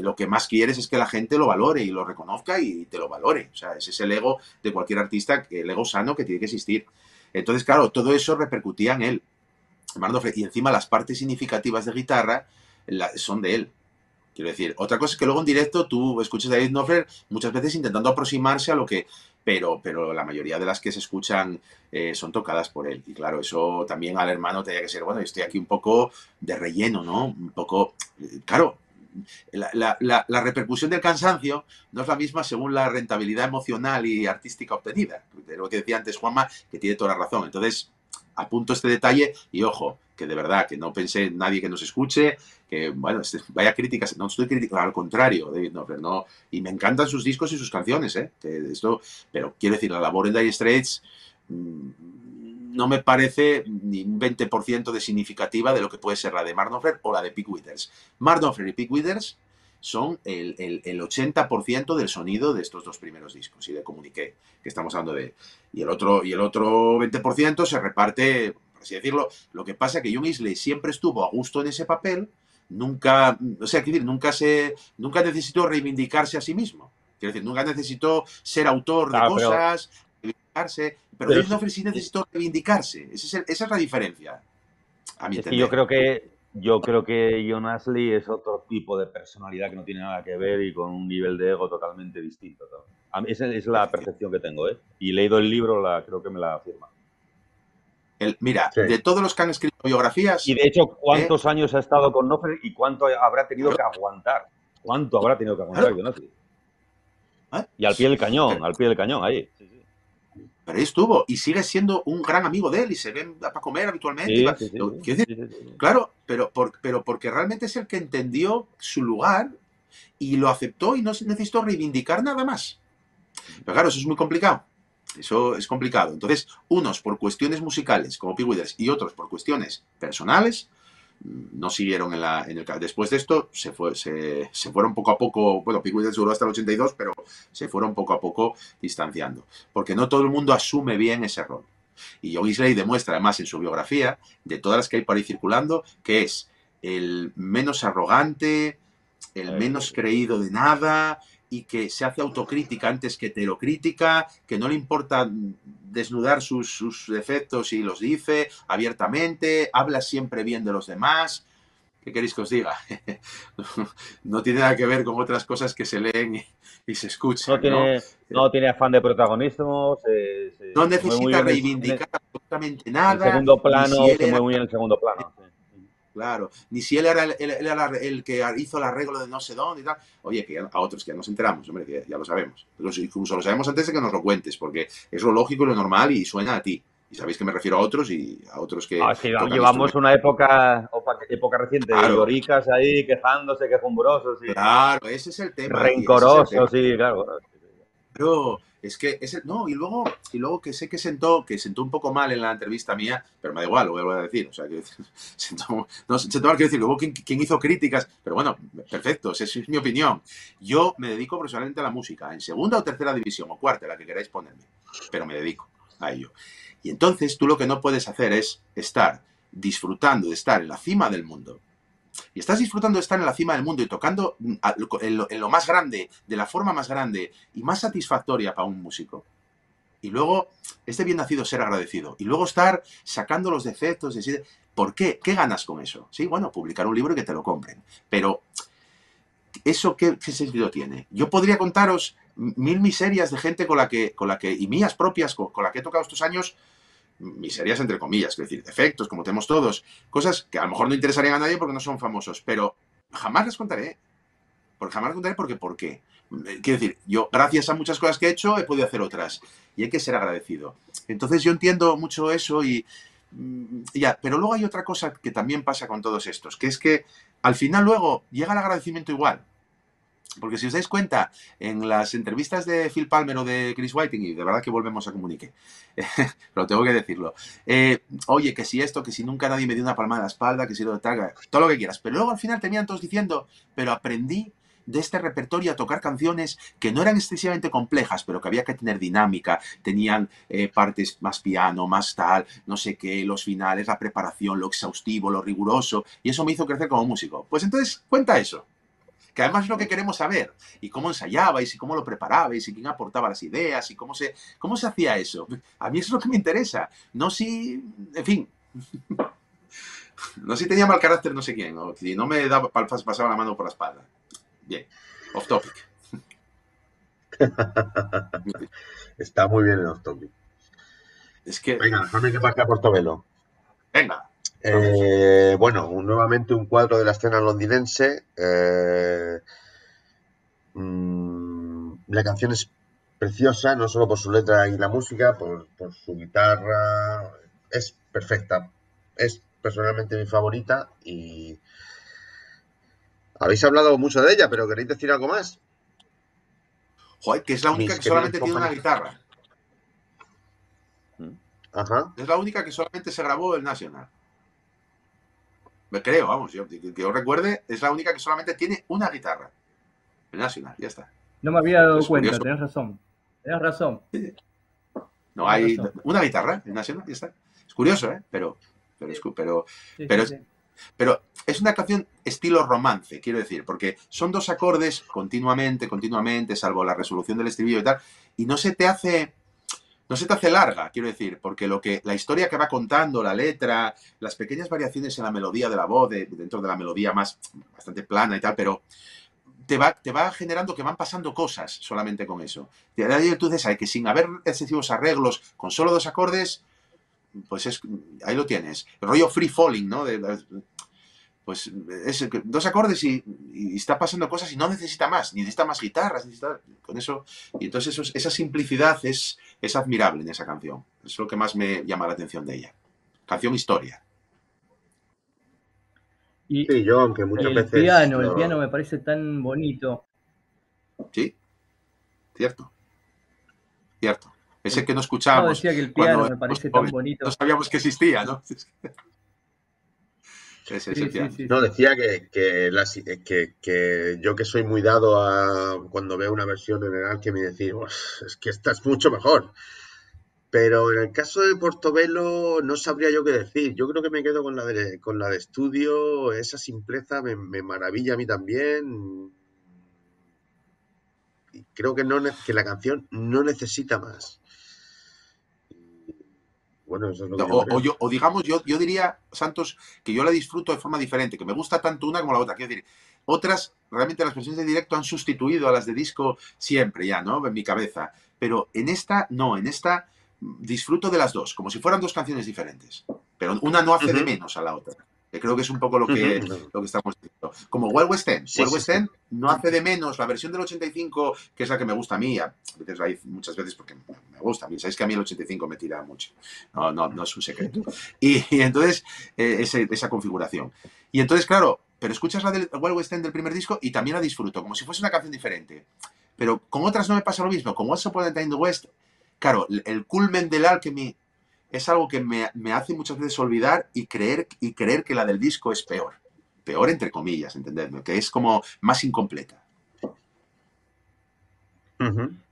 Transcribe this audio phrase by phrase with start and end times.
[0.00, 2.98] lo que más quieres es que la gente lo valore y lo reconozca y te
[2.98, 3.50] lo valore.
[3.52, 6.46] O sea, ese es el ego de cualquier artista, el ego sano que tiene que
[6.46, 6.86] existir.
[7.32, 9.22] Entonces, claro, todo eso repercutía en él.
[10.34, 12.46] Y encima las partes significativas de guitarra
[13.16, 13.70] son de él.
[14.34, 17.52] Quiero decir, otra cosa es que luego en directo tú escuchas a David Knopfler muchas
[17.52, 19.06] veces intentando aproximarse a lo que...
[19.44, 23.02] Pero, pero la mayoría de las que se escuchan eh, son tocadas por él.
[23.08, 26.56] Y claro, eso también al hermano tenía que ser, bueno, estoy aquí un poco de
[26.56, 27.26] relleno, ¿no?
[27.26, 27.94] Un poco...
[28.44, 28.78] Claro,
[29.50, 34.74] la, la, repercusión del cansancio no es la misma según la rentabilidad emocional y artística
[34.74, 35.24] obtenida.
[35.56, 37.44] Lo que decía antes Juanma, que tiene toda la razón.
[37.44, 37.90] Entonces,
[38.36, 41.82] apunto este detalle y ojo, que de verdad, que no pensé en nadie que nos
[41.82, 42.36] escuche,
[42.68, 47.08] que bueno, este, vaya críticas, no estoy criticando, al contrario, David no, y me encantan
[47.08, 48.30] sus discos y sus canciones, ¿eh?
[48.42, 51.02] esto, pero quiero decir, la labor en Dire Straits
[51.48, 51.90] mm,
[52.72, 56.54] no me parece ni un 20% de significativa de lo que puede ser la de
[56.54, 57.92] Mark o la de Pick Withers.
[58.18, 59.36] Mark y Pick Withers
[59.82, 60.54] son el,
[60.84, 65.12] el, 80% del sonido de estos dos primeros discos y de Comuniqué, que estamos hablando
[65.12, 65.34] de...
[65.72, 69.28] Y el otro, y el otro 20% se reparte, por así decirlo.
[69.52, 72.30] Lo que pasa es que John Isley siempre estuvo a gusto en ese papel,
[72.68, 76.92] nunca, o sea, decir, nunca, se, nunca necesitó reivindicarse a sí mismo.
[77.18, 79.90] Quiero decir, nunca necesitó ser autor de cosas,
[80.22, 83.08] reivindicarse, pero, pero sí necesitó reivindicarse.
[83.12, 84.40] Esa es, esa es la diferencia.
[85.18, 89.70] A mi yo creo que yo creo que John Ashley es otro tipo de personalidad
[89.70, 92.64] que no tiene nada que ver y con un nivel de ego totalmente distinto.
[93.26, 94.78] esa es la percepción que tengo, ¿eh?
[94.98, 96.88] Y leído el libro, la, creo que me la afirma.
[98.18, 100.46] El, mira, de todos los que han escrito biografías...
[100.46, 101.48] Y de hecho, ¿cuántos ¿eh?
[101.48, 104.46] años ha estado con Nofre y cuánto habrá tenido que aguantar?
[104.82, 106.30] ¿Cuánto habrá tenido que aguantar John Ashley?
[107.54, 107.64] ¿Eh?
[107.78, 109.48] Y al pie del cañón, al pie del cañón, ahí.
[110.64, 113.52] Pero ahí estuvo y sigue siendo un gran amigo de él y se ven para
[113.60, 114.44] comer habitualmente.
[115.76, 119.50] claro, pero, pero porque realmente es el que entendió su lugar
[120.18, 122.78] y lo aceptó y no necesitó reivindicar nada más.
[123.64, 124.64] Pero claro, eso es muy complicado.
[125.18, 126.12] Eso es complicado.
[126.12, 128.46] Entonces, unos por cuestiones musicales, como Pig
[128.78, 130.68] y otros por cuestiones personales,
[131.24, 132.64] no siguieron en, la, en el...
[132.80, 136.50] Después de esto, se, fue, se, fueron poco a poco, bueno, Pig duró hasta el
[136.50, 137.12] 82, pero
[137.52, 141.64] se fueron poco a poco distanciando, porque no todo el mundo asume bien ese rol.
[142.20, 145.22] Y John Isley demuestra además en su biografía, de todas las que hay por ahí
[145.22, 148.78] circulando, que es el menos arrogante,
[149.34, 151.20] el menos creído de nada,
[151.52, 157.74] y que se hace autocrítica antes que heterocrítica, que no le importa desnudar sus, defectos
[157.74, 161.46] y los dice abiertamente, habla siempre bien de los demás.
[162.00, 162.72] ¿Qué queréis que os diga?
[164.24, 166.42] no tiene nada que ver con otras cosas que se leen
[166.86, 167.60] y, se escuchan.
[168.30, 169.98] No tiene, afán de protagonismo.
[170.74, 173.26] no necesita reivindicar absolutamente nada.
[173.26, 175.34] En segundo plano, se mueve muy bien en el segundo plano.
[176.12, 179.84] Claro, ni si él era el, que hizo el arreglo de no sé dónde y
[179.84, 179.96] tal.
[180.22, 182.66] Oye, que a otros que ya nos enteramos, hombre, que ya lo sabemos.
[182.98, 185.74] Incluso lo sabemos antes de que nos lo cuentes, porque es lo lógico y lo
[185.74, 186.82] normal y suena a ti.
[187.10, 189.00] Y sabéis que me refiero a otros y a otros que.
[189.02, 189.12] Ah,
[189.46, 190.90] llevamos una época,
[191.28, 194.38] época reciente de lloricas ahí quejándose, quejumbrosos.
[194.42, 194.52] Y...
[194.52, 195.78] Claro, ese es el tema.
[195.78, 197.26] Rencorosos, sí, claro.
[198.14, 201.84] Pero es que ese, no, y luego, y luego que sé que sentó, que sentó
[201.84, 204.48] un poco mal en la entrevista mía, pero me da igual, lo vuelvo a decir.
[204.48, 204.82] O sea, que
[205.36, 208.56] sentó, no, sentó mal, quiero decir, luego quien, hizo críticas, pero bueno,
[208.90, 210.20] perfecto, esa es mi opinión.
[210.60, 213.96] Yo me dedico profesionalmente a la música, en segunda o tercera división, o cuarta, la
[213.96, 214.64] que queráis ponerme,
[215.12, 215.68] pero me dedico
[216.00, 216.32] a ello.
[216.82, 220.76] Y entonces tú lo que no puedes hacer es estar disfrutando de estar en la
[220.76, 221.60] cima del mundo
[222.34, 224.54] y estás disfrutando de estar en la cima del mundo y tocando mm,
[225.00, 229.24] en lo, más grande, de la forma más grande y más satisfactoria para un músico.
[230.00, 230.48] Y luego,
[230.84, 232.16] este bien nacido ser agradecido.
[232.18, 234.42] Y luego estar sacando los defectos, decir,
[234.74, 235.20] ¿por qué?
[235.22, 236.08] ¿Qué ganas con eso?
[236.10, 237.82] Sí, bueno, publicar un libro y que te lo compren.
[238.08, 238.42] Pero,
[239.64, 241.06] ¿eso qué, sentido tiene?
[241.10, 244.94] Yo podría contaros mil miserias de gente con la que, con la que y mías
[244.94, 246.56] propias, con, con la que he tocado estos años,
[247.22, 250.94] miserias entre comillas, es decir, defectos, como tenemos todos, cosas que a lo mejor no
[250.94, 252.74] interesarían a nadie porque no son famosos, pero
[253.12, 253.96] jamás les contaré.
[254.78, 256.00] Porque jamás les contaré porque ¿por qué?
[256.46, 259.40] Eh, quiero decir, yo gracias a muchas cosas que he hecho he podido hacer otras
[259.76, 260.74] y hay que ser agradecido.
[261.08, 262.84] Entonces yo entiendo mucho eso y
[263.30, 266.78] mm, ya, pero luego hay otra cosa que también pasa con todos estos, que es
[266.78, 267.04] que
[267.42, 269.44] al final luego llega el agradecimiento igual.
[270.40, 274.24] Porque si os dais cuenta, en las entrevistas de Phil Palmer o de Chris Whiting,
[274.24, 275.52] y de verdad que volvemos a comunique,
[276.54, 277.34] pero tengo que decirlo,
[277.66, 280.28] eh, oye, que si esto, que si nunca nadie me dio una palmada en la
[280.28, 281.98] espalda, que si lo tal, todo lo que quieras.
[281.98, 284.52] Pero luego al final terminan todos diciendo, pero aprendí
[284.86, 288.74] de este repertorio a tocar canciones que no eran excesivamente complejas, pero que había que
[288.74, 293.98] tener dinámica, tenían eh, partes más piano, más tal, no sé qué, los finales, la
[293.98, 297.46] preparación, lo exhaustivo, lo riguroso, y eso me hizo crecer como músico.
[297.48, 298.66] Pues entonces, cuenta eso
[299.34, 302.74] que además es lo que queremos saber, y cómo ensayabais, y cómo lo preparabais, y
[302.74, 305.46] quién aportaba las ideas, y cómo se, cómo se hacía eso.
[305.78, 307.82] A mí eso es lo que me interesa, no si,
[308.14, 308.48] en fin,
[310.36, 313.36] no si tenía mal carácter no sé quién, o si no me daba, pasaba la
[313.36, 314.04] mano por la espalda.
[314.62, 314.86] Bien,
[315.34, 315.88] off topic.
[319.18, 320.30] Está muy bien el off topic.
[321.44, 321.76] Es que...
[321.76, 323.24] Venga, déjame que pase a Portobelo.
[323.92, 324.31] Venga.
[324.64, 328.24] Eh, bueno, nuevamente un cuadro de la escena londinense.
[328.36, 329.40] Eh,
[330.74, 332.70] mm, la canción es
[333.18, 335.66] preciosa, no solo por su letra y la música, por,
[336.04, 337.32] su guitarra.
[337.70, 338.70] Es perfecta.
[339.16, 341.58] Es personalmente mi favorita y
[343.38, 345.58] habéis hablado mucho de ella, pero ¿queréis decir algo más?
[347.20, 349.18] Joder, que es la única que solamente tiene una guitarra.
[351.72, 352.12] Ajá.
[352.16, 354.08] Es la única que solamente se grabó el National.
[355.92, 359.50] Me creo, vamos, yo, que yo recuerde, es la única que solamente tiene una guitarra.
[360.32, 361.12] El National, ya está.
[361.42, 362.98] No me había dado cuenta, tenés razón.
[363.42, 364.00] Tenés razón.
[365.34, 367.34] No, hay una guitarra, el National, ya está.
[367.66, 368.22] Es curioso, ¿eh?
[368.30, 368.56] Pero,
[368.98, 369.66] pero, es, pero,
[369.98, 370.24] pero,
[370.96, 376.84] pero es una canción estilo romance, quiero decir, porque son dos acordes continuamente, continuamente, salvo
[376.84, 377.98] la resolución del estribillo y tal,
[378.38, 379.34] y no se te hace
[380.12, 383.22] no se te hace larga, quiero decir, porque lo que la historia que va contando,
[383.22, 387.14] la letra, las pequeñas variaciones en la melodía de la voz, dentro de la melodía
[387.14, 387.38] más
[387.74, 388.82] bastante plana y tal, pero
[389.64, 392.68] te va, te va generando que van pasando cosas solamente con eso.
[392.94, 396.62] Entonces hay que sin haber excesivos arreglos, con solo dos acordes,
[397.48, 397.80] pues es,
[398.26, 398.86] ahí lo tienes.
[399.00, 400.04] El rollo free falling, ¿no?
[401.44, 401.72] Pues
[402.06, 403.24] es dos acordes y,
[403.74, 407.24] está pasando cosas y no necesita más, ni necesita más guitarras, necesita con eso.
[407.58, 410.84] Y entonces esa simplicidad es, es admirable en esa canción.
[411.04, 412.74] Es lo que más me llama la atención de ella.
[413.26, 414.02] Canción historia.
[416.48, 417.80] Y sí, yo, aunque muchas el veces.
[417.80, 420.04] Piano, El piano me parece tan bonito.
[421.10, 421.34] Sí,
[422.36, 422.70] cierto.
[423.98, 424.32] Cierto.
[424.62, 425.48] Ese que no escuchábamos.
[425.48, 427.24] No, decía que el piano me parece tan bonito.
[427.24, 428.42] No sabíamos que existía, ¿no?
[431.48, 432.28] no, decía que,
[433.60, 437.74] que, yo que soy muy dado a cuando veo una versión en el Alchemy decir,
[438.26, 439.52] es que esta es mucho mejor.
[440.52, 443.74] Pero en el caso de Portobelo no sabría yo qué decir.
[443.74, 446.34] Yo creo que me quedo con la de, con la de estudio.
[446.34, 449.32] Esa simpleza me, maravilla a mí también.
[451.52, 454.41] Y creo que, no, que la canción no necesita más.
[456.92, 460.30] Bueno, eso es lo que o, o, digamos, yo, yo diría, Santos, que yo la
[460.30, 462.54] disfruto de forma diferente, que me gusta tanto una como la otra.
[462.54, 462.84] Quiero decir,
[463.24, 467.46] otras, realmente las versiones de directo han sustituido a las de disco siempre ya, ¿no?
[467.46, 468.12] En mi cabeza.
[468.38, 470.06] Pero en esta, no, en esta
[470.38, 473.06] disfruto de las dos, como si fueran dos canciones diferentes.
[473.38, 474.94] Pero una no hace de menos a la otra.
[475.32, 477.52] Que creo que es un poco lo que, lo que estamos diciendo.
[477.70, 478.46] Como Wild West End.
[478.70, 481.94] West End no hace de menos la versión del 85, que es la que me
[481.94, 482.38] gusta a mí.
[482.38, 484.78] A veces, muchas veces porque me gusta a mí.
[484.78, 486.32] Sabéis que a mí el 85 me tira mucho.
[486.74, 487.80] No, no, no es un secreto.
[488.20, 489.04] Y, entonces,
[489.38, 490.70] eh, esa configuración.
[491.10, 494.16] Y entonces, claro, pero escuchas la del Wild West End del primer disco y también
[494.16, 495.86] la disfruto, como si fuese una canción diferente.
[496.36, 497.74] Pero con otras no me pasa lo mismo.
[497.74, 498.84] Con What's Up in the West,
[499.38, 501.16] claro, el culmen del Alchemy
[501.72, 505.40] es algo que me, hace muchas veces olvidar y creer, y creer que la del
[505.40, 506.12] disco es peor.
[506.64, 509.64] Peor entre comillas, entendedme, que es como más incompleta.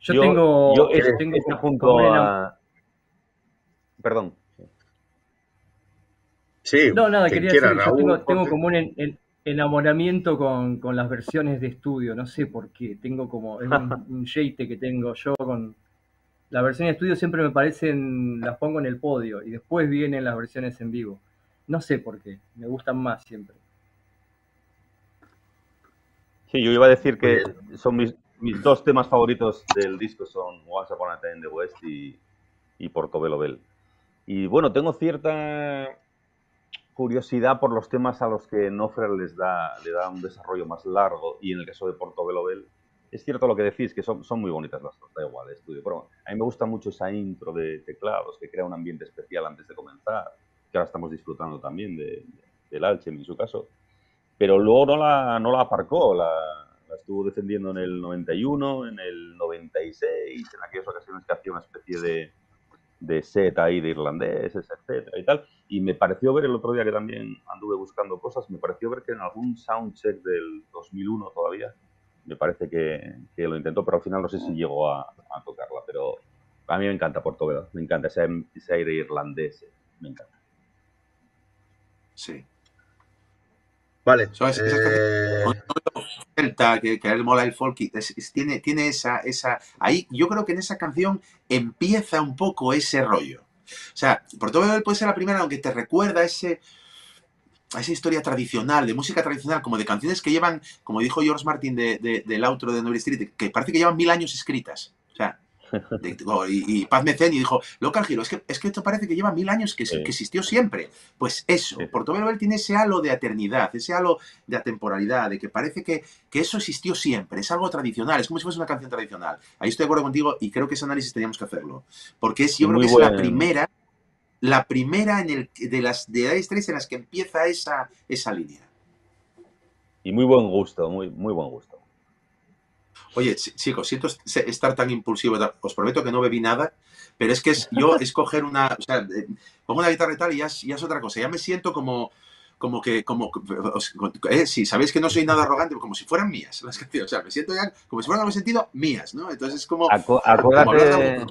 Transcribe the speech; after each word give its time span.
Yo, 0.00 0.20
tengo, 0.20 0.74
yo 0.76 1.16
tengo 1.18 1.36
junto 1.58 1.99
a... 1.99 2.57
Perdón. 4.02 4.34
Sí. 6.62 6.92
No, 6.94 7.08
nada, 7.08 7.28
quería 7.28 7.50
decir, 7.52 7.68
yo 7.84 7.94
tengo, 8.24 8.49
como 8.49 8.68
un 8.68 9.18
enamoramiento 9.44 10.39
con, 10.39 10.81
las 10.97 11.08
versiones 11.10 11.60
de 11.60 11.66
estudio, 11.66 12.15
no 12.15 12.26
sé 12.26 12.47
por 12.47 12.70
qué, 12.70 12.97
tengo 12.97 13.28
como, 13.28 13.60
es 13.60 13.68
un, 13.68 13.92
un 14.08 14.24
que 14.24 14.76
tengo 14.81 15.15
yo 15.15 15.34
con, 15.36 15.74
las 16.51 16.65
versiones 16.65 16.91
de 16.91 16.93
estudio 16.95 17.17
siempre 17.17 17.43
me 17.43 17.51
parecen, 17.51 18.41
las 18.41 18.59
pongo 18.59 18.81
en 18.81 18.87
el 18.87 18.99
podio 18.99 19.43
y 19.43 19.51
después 19.51 19.89
vienen 19.89 20.25
las 20.25 20.37
versiones 20.37 20.81
en 20.81 20.91
vivo. 20.91 21.20
No 21.69 21.81
sé 21.81 21.99
por 21.99 22.20
qué, 22.20 22.39
me 22.57 22.67
gustan 22.67 23.01
más 23.01 23.23
siempre. 23.23 23.55
Sí, 26.51 26.62
yo 26.62 26.73
iba 26.73 26.87
a 26.87 26.91
decir 26.91 27.17
que 27.17 27.45
son 27.77 27.97
mis, 27.97 28.15
dos 28.62 28.83
temas 28.83 29.07
favoritos 29.07 29.65
del 29.77 29.97
disco 29.97 30.27
son 30.27 30.62
Once 30.69 30.93
Upon 30.93 31.12
a 31.12 31.20
Time 31.20 31.37
in 31.37 31.43
the 31.43 31.49
West 31.49 31.77
y, 31.85 32.19
y 32.79 32.89
Portobello 32.89 33.39
Bell. 33.39 33.61
Y 34.27 34.47
bueno, 34.47 34.73
tengo 34.73 34.93
cierta 34.93 35.89
curiosidad 36.95 37.61
por 37.61 37.73
los 37.73 37.89
temas 37.89 38.20
a 38.23 38.29
los 38.29 38.49
que 38.49 38.70
Nofrer 38.70 39.11
les 39.11 39.37
da, 39.37 39.79
le 39.85 39.93
da 39.93 40.09
un 40.09 40.20
desarrollo 40.20 40.67
más 40.67 40.85
largo 40.85 41.39
y 41.41 41.53
en 41.53 41.61
el 41.61 41.67
caso 41.67 41.87
de 41.87 41.93
Portobello 41.93 42.45
Bell 42.45 42.67
es 43.11 43.25
cierto 43.25 43.47
lo 43.47 43.57
que 43.57 43.65
decís, 43.65 43.93
que 43.93 44.03
son, 44.03 44.23
muy 44.41 44.51
bonitas 44.51 44.83
las 44.83 44.99
dos, 44.99 45.11
da 45.15 45.27
igual, 45.27 45.49
el 45.49 45.57
estudio. 45.57 45.83
Pero 45.83 46.09
a 46.25 46.31
mí 46.31 46.39
me 46.39 46.45
gusta 46.45 46.65
mucho 46.65 46.91
esa 46.91 47.11
intro 47.11 47.53
de 47.53 47.81
teclados 47.81 48.39
que 48.39 48.51
crea 48.51 48.65
un 48.65 48.73
ambiente 48.73 49.05
especial 49.05 49.47
antes 49.47 49.67
de 49.67 49.75
comenzar, 49.75 50.33
que 50.71 50.79
ahora 50.79 50.87
estamos 50.87 51.11
disfrutando 51.11 51.59
también 51.59 51.97
de, 51.97 52.25
del 52.71 52.85
Alchem 52.85 53.17
en 53.17 53.25
su 53.25 53.37
caso. 53.37 53.69
Pero 54.39 54.59
luego 54.59 54.87
no 54.87 54.97
la, 54.97 55.39
no 55.41 55.51
la 55.51 55.63
aparcó, 55.63 56.15
la, 56.15 56.31
estuvo 56.97 57.25
defendiendo 57.25 57.71
en 57.73 57.79
el 57.79 58.01
91, 58.01 58.89
en 58.89 58.99
el 59.01 59.37
96, 59.37 60.55
en 60.55 60.63
aquellas 60.63 60.87
ocasiones 60.87 61.25
que 61.27 61.33
hacía 61.33 61.53
una 61.53 61.61
especie 61.61 62.01
de, 62.01 62.33
de 63.01 63.23
set 63.23 63.59
ahí 63.59 63.81
de 63.81 63.89
irlandés, 63.89 64.55
etcétera 64.55 65.19
y 65.19 65.25
tal. 65.25 65.45
Y 65.69 65.81
me 65.81 65.95
pareció 65.95 66.33
ver 66.33 66.45
el 66.45 66.55
otro 66.55 66.73
día 66.73 66.85
que 66.85 66.93
también 66.93 67.37
anduve 67.53 67.77
buscando 67.77 68.21
cosas, 68.21 68.49
me 68.51 68.59
pareció 68.59 68.89
ver 68.91 69.03
que 69.03 69.13
en 69.13 69.21
algún 69.21 69.57
soundcheck 69.57 70.23
del 70.23 70.65
2001 70.73 71.31
todavía 71.35 71.75
me 72.24 72.36
parece 72.36 72.68
que, 72.68 73.15
lo 73.36 73.57
intentó, 73.57 73.84
pero 73.84 73.99
al 73.99 74.02
final 74.02 74.23
no 74.23 74.28
sé 74.28 74.39
si 74.39 74.52
llegó 74.55 74.90
a, 74.92 75.15
tocarla. 75.44 75.81
Pero 75.86 76.16
a 76.66 76.78
mí 76.78 76.86
me 76.86 76.92
encanta 76.92 77.23
Portobelo, 77.23 77.68
me 77.73 77.82
encanta 77.82 78.08
ese, 78.08 78.28
aire 78.73 78.94
irlandés, 78.94 79.65
me 80.00 80.08
encanta. 80.10 80.39
Sí. 82.15 82.44
Vale. 84.05 84.24
Eh, 84.24 85.44
que, 86.81 87.08
a 87.08 87.12
él 87.12 87.24
mola 87.24 87.42
el 87.42 87.52
folk, 87.52 87.76
tiene, 88.32 88.60
tiene 88.60 88.89
esa, 88.89 89.18
esa. 89.18 89.60
Ahí 89.78 90.07
yo 90.10 90.28
creo 90.28 90.44
que 90.44 90.52
en 90.52 90.58
esa 90.58 90.78
canción 90.78 91.20
empieza 91.49 92.23
un 92.23 92.36
poco 92.36 92.73
ese 92.73 93.02
rollo. 93.02 93.42
O 93.42 93.97
sea, 93.97 94.24
Portobelo 94.39 94.82
puede 94.82 94.97
ser 94.97 95.08
la 95.08 95.15
primera, 95.15 95.40
aunque 95.40 95.58
te 95.58 95.70
recuerda 95.70 96.24
ese 96.24 96.60
a 97.74 97.81
esa 97.81 97.92
historia 97.92 98.23
tradicional, 98.23 98.86
de 98.86 98.94
música 98.94 99.23
tradicional, 99.23 99.62
como 99.62 99.78
de 99.78 99.84
canciones 99.84 100.23
que 100.23 100.31
llevan, 100.31 100.60
como 100.82 101.00
dijo 101.00 101.23
George 101.23 101.44
Martin 101.44 101.76
de, 101.76 102.24
del 102.26 102.44
outro 102.44 102.73
de 102.73 102.82
Noble 102.82 102.99
Street, 102.99 103.31
que 103.36 103.50
parece 103.50 103.73
que 103.73 103.78
llevan 103.78 103.97
mil 103.97 104.10
años 104.10 104.34
escritas. 104.34 104.94
O 105.12 105.16
sea, 105.16 105.39
y, 106.49 106.86
Paz 106.86 107.05
Meceni 107.05 107.39
dijo, 107.39 107.62
Local 107.78 108.07
Hero, 108.08 108.23
es 108.23 108.28
que, 108.28 108.42
es 108.47 108.58
que 108.58 108.68
esto 108.68 108.82
parece 108.82 109.07
que 109.07 109.15
lleva 109.15 109.32
mil 109.32 109.49
años 109.49 109.74
que, 109.74 109.84
que 109.84 109.99
existió 109.99 110.42
siempre. 110.42 110.90
Pues 111.16 111.44
eso, 111.47 111.76
sí. 111.78 111.86
Portobello 111.86 112.36
tiene 112.39 112.57
ese 112.57 112.76
halo 112.76 113.00
de 113.00 113.12
eternidad, 113.12 113.70
ese 113.74 113.94
halo 113.94 114.18
de 114.47 114.57
atemporalidad, 114.57 115.31
de 115.31 115.39
que 115.39 115.49
parece 115.49 115.84
que, 115.84 116.05
que, 116.28 116.40
eso 116.40 116.57
existió 116.57 116.94
siempre, 116.94 117.40
es 117.40 117.50
algo 117.50 117.68
tradicional, 117.70 118.20
es 118.20 118.28
como 118.28 118.39
si 118.39 118.44
fuese 118.44 118.58
una 118.58 118.66
canción 118.66 118.90
tradicional. 118.90 119.39
Ahí 119.58 119.68
estoy 119.68 119.84
de 119.84 119.86
acuerdo 119.86 120.02
contigo 120.05 120.36
y 120.40 120.50
creo 120.50 120.66
que 120.66 120.74
ese 120.74 120.84
análisis 120.84 121.12
teníamos 121.12 121.39
que 121.39 121.44
hacerlo. 121.44 121.84
Porque 122.18 122.44
es, 122.44 122.58
yo 122.58 122.68
creo 122.68 122.81
que 122.81 122.86
es 122.86 122.99
la 122.99 123.16
primera 123.16 123.70
la 124.41 124.65
primera 124.65 125.20
en 125.20 125.31
el, 125.31 125.51
de 125.55 125.83
las 125.83 126.10
de 126.10 126.20
Dire 126.20 126.65
en 126.69 126.75
las 126.75 126.86
que 126.86 126.97
empieza 126.97 127.47
esa, 127.47 127.91
esa 128.09 128.33
línea. 128.33 128.67
Y 130.02 130.12
muy 130.12 130.25
buen 130.25 130.49
gusto, 130.49 130.89
muy, 130.89 131.10
muy 131.10 131.33
buen 131.33 131.51
gusto. 131.51 131.78
Oye, 133.15 133.35
chicos, 133.35 133.89
siento 133.89 134.09
estar 134.25 134.75
tan 134.75 134.91
impulsivo. 134.91 135.36
Os 135.60 135.75
prometo 135.75 136.05
que 136.05 136.12
no 136.12 136.20
bebí 136.20 136.41
nada, 136.41 136.73
pero 137.19 137.33
es 137.33 137.43
que 137.43 137.51
es, 137.51 137.69
yo 137.73 137.97
escoger 138.01 138.44
una. 138.44 138.77
O 138.78 138.83
sea, 138.83 139.07
pongo 139.67 139.81
una 139.81 139.91
guitarra 139.91 140.12
y 140.15 140.17
tal 140.17 140.33
y 140.33 140.39
ya 140.39 140.47
es, 140.47 140.83
otra 140.83 141.01
cosa. 141.01 141.20
Ya 141.20 141.28
me 141.28 141.39
siento 141.39 141.73
como. 141.73 142.10
Como 142.57 142.83
que, 142.83 143.05
como, 143.05 143.31
eh, 144.28 144.47
si 144.47 144.67
sabéis 144.67 144.93
que 144.93 145.01
no 145.01 145.09
soy 145.09 145.25
nada 145.25 145.44
arrogante, 145.44 145.75
como 145.77 145.94
si 145.94 146.05
fueran 146.05 146.28
mías 146.28 146.60
las 146.60 146.77
canciones. 146.77 147.10
O 147.10 147.17
sea, 147.17 147.25
me 147.25 147.31
siento 147.31 147.55
ya 147.55 147.73
como 147.89 148.02
si 148.02 148.07
fueran 148.07 148.20
algo 148.20 148.33
sentido 148.33 148.69
mías, 148.75 149.15
¿no? 149.15 149.31
Entonces 149.31 149.60
es 149.60 149.67
como. 149.67 149.89
acuérdate, 149.91 151.25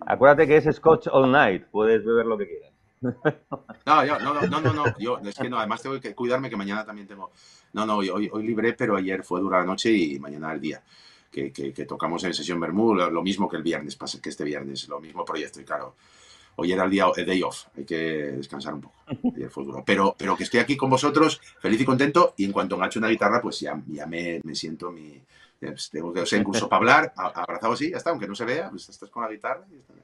Acuérdate 0.00 0.46
que 0.46 0.56
es 0.56 0.76
Scotch 0.76 1.08
All 1.10 1.30
Night, 1.30 1.66
puedes 1.70 2.04
beber 2.04 2.26
lo 2.26 2.38
que 2.38 2.48
quieras. 2.48 2.74
No, 3.86 4.04
yo, 4.04 4.18
no, 4.18 4.34
no, 4.46 4.60
no, 4.60 4.72
no, 4.72 4.98
yo 4.98 5.18
es 5.18 5.34
que 5.34 5.50
no, 5.50 5.58
además 5.58 5.82
tengo 5.82 6.00
que 6.00 6.14
cuidarme 6.14 6.48
que 6.48 6.56
mañana 6.56 6.86
también 6.86 7.06
tengo. 7.06 7.30
No, 7.74 7.84
no, 7.84 7.96
hoy, 7.96 8.08
hoy, 8.08 8.42
libré, 8.42 8.72
pero 8.72 8.96
ayer 8.96 9.22
fue 9.22 9.40
dura 9.40 9.58
la 9.58 9.66
noche 9.66 9.92
y 9.92 10.18
mañana 10.18 10.52
el 10.52 10.60
día. 10.60 10.82
Que, 11.30 11.52
que, 11.52 11.72
tocamos 11.84 12.22
en 12.24 12.32
sesión 12.32 12.60
Bermú, 12.60 12.94
lo, 12.94 13.22
mismo 13.22 13.48
que 13.48 13.56
el 13.56 13.62
viernes, 13.62 13.98
que 14.22 14.28
este 14.28 14.44
viernes, 14.44 14.88
lo 14.88 15.00
mismo 15.00 15.24
proyecto. 15.24 15.60
Y 15.60 15.64
claro, 15.64 15.96
hoy 16.56 16.72
era 16.72 16.84
el 16.84 16.90
día 16.90 17.06
el 17.16 17.26
day 17.26 17.42
off, 17.42 17.64
hay 17.76 17.84
que 17.84 17.96
descansar 17.96 18.72
un 18.72 18.82
poco. 18.82 18.94
Ayer 19.34 19.50
fue 19.50 19.64
duro. 19.64 19.82
Pero, 19.84 20.14
pero 20.16 20.36
que 20.36 20.44
estoy 20.44 20.60
aquí 20.60 20.76
con 20.76 20.88
vosotros, 20.90 21.40
feliz 21.58 21.80
y 21.80 21.84
contento. 21.84 22.34
Y 22.36 22.44
en 22.44 22.52
cuanto 22.52 22.76
engancho 22.76 23.00
una 23.00 23.08
guitarra, 23.08 23.42
pues 23.42 23.60
ya, 23.60 23.82
ya 23.88 24.06
me, 24.06 24.40
me 24.44 24.54
siento 24.54 24.92
mi, 24.92 25.20
que 25.60 26.26
ser 26.26 26.40
incluso 26.40 26.68
para 26.68 26.78
hablar, 26.78 27.12
abrazado 27.16 27.72
así, 27.72 27.90
ya 27.90 27.96
está, 27.96 28.10
aunque 28.10 28.28
no 28.28 28.34
se 28.34 28.44
vea, 28.44 28.70
pues 28.70 28.88
estás 28.88 29.10
con 29.10 29.22
la 29.22 29.30
guitarra 29.30 29.64
y 29.70 29.76
está. 29.76 29.94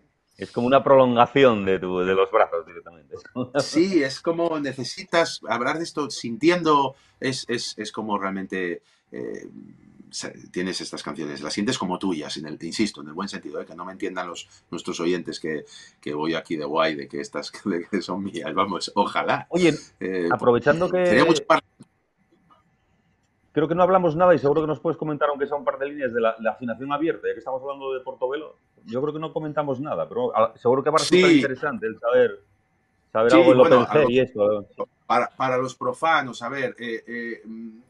Es 0.41 0.51
como 0.53 0.67
una 0.67 0.83
prolongación 0.83 1.67
de, 1.67 1.79
tu, 1.79 1.99
de 1.99 2.15
los 2.15 2.31
brazos 2.31 2.65
directamente. 2.65 3.15
Sí, 3.59 4.03
es 4.03 4.21
como 4.21 4.59
necesitas 4.59 5.41
hablar 5.47 5.77
de 5.77 5.85
esto 5.85 6.09
sintiendo, 6.09 6.95
es, 7.21 7.45
es, 7.47 7.75
es 7.77 7.93
como 7.93 8.19
realmente, 8.19 8.81
eh, 9.13 9.51
tienes 10.51 10.81
estas 10.81 11.03
canciones, 11.03 11.43
las 11.43 11.53
sientes 11.53 11.77
como 11.77 11.99
tuyas, 11.99 12.39
en 12.39 12.47
el, 12.47 12.57
insisto, 12.63 13.03
en 13.03 13.09
el 13.09 13.13
buen 13.13 13.29
sentido, 13.29 13.61
¿eh? 13.61 13.67
que 13.67 13.75
no 13.75 13.85
me 13.85 13.93
entiendan 13.93 14.29
los, 14.29 14.49
nuestros 14.71 14.99
oyentes 15.01 15.41
que, 15.41 16.15
voy 16.15 16.33
aquí 16.33 16.57
de 16.57 16.65
guay, 16.65 16.95
de 16.95 17.07
que 17.07 17.21
estas 17.21 17.53
son 18.01 18.25
mías, 18.25 18.55
vamos, 18.55 18.91
ojalá. 18.95 19.47
Oye, 19.51 19.75
eh, 20.01 20.31
aprovechando 20.33 20.89
que... 20.89 21.23
Creo 23.53 23.67
que 23.67 23.75
no 23.75 23.83
hablamos 23.83 24.15
nada 24.15 24.35
y 24.35 24.39
seguro 24.39 24.61
que 24.61 24.69
nos 24.69 24.79
puedes 24.79 24.97
comentar, 24.97 25.29
aunque 25.29 25.47
sea 25.47 25.57
un 25.57 25.65
par 25.65 25.79
de 25.79 25.87
líneas, 25.89 26.13
de 26.13 26.21
la, 26.21 26.37
afinación 26.51 26.93
abierta, 26.93 27.27
ya 27.27 27.33
que 27.33 27.41
estamos 27.41 27.61
hablando 27.63 27.93
de 27.93 28.01
Portobelo. 28.01 28.57
Yo 28.85 29.01
creo 29.03 29.13
que 29.13 29.19
no 29.19 29.33
comentamos 29.33 29.81
nada, 29.81 30.09
pero 30.09 30.33
seguro 30.57 30.85
que 30.85 30.91
va 30.91 30.97
a 30.97 31.01
resultar 31.01 31.33
interesante 31.33 31.87
el 31.87 31.99
saber, 31.99 32.41
saber 33.13 33.35
algo 33.35 33.49
del 33.49 33.59
bueno, 33.59 33.87
y 34.09 34.21
esto. 34.21 34.67
Para, 35.05 35.57
los 35.57 35.75
profanos, 35.75 36.41
a 36.43 36.49
ver, 36.49 36.77
eh, 36.79 37.03
eh, 37.05 37.43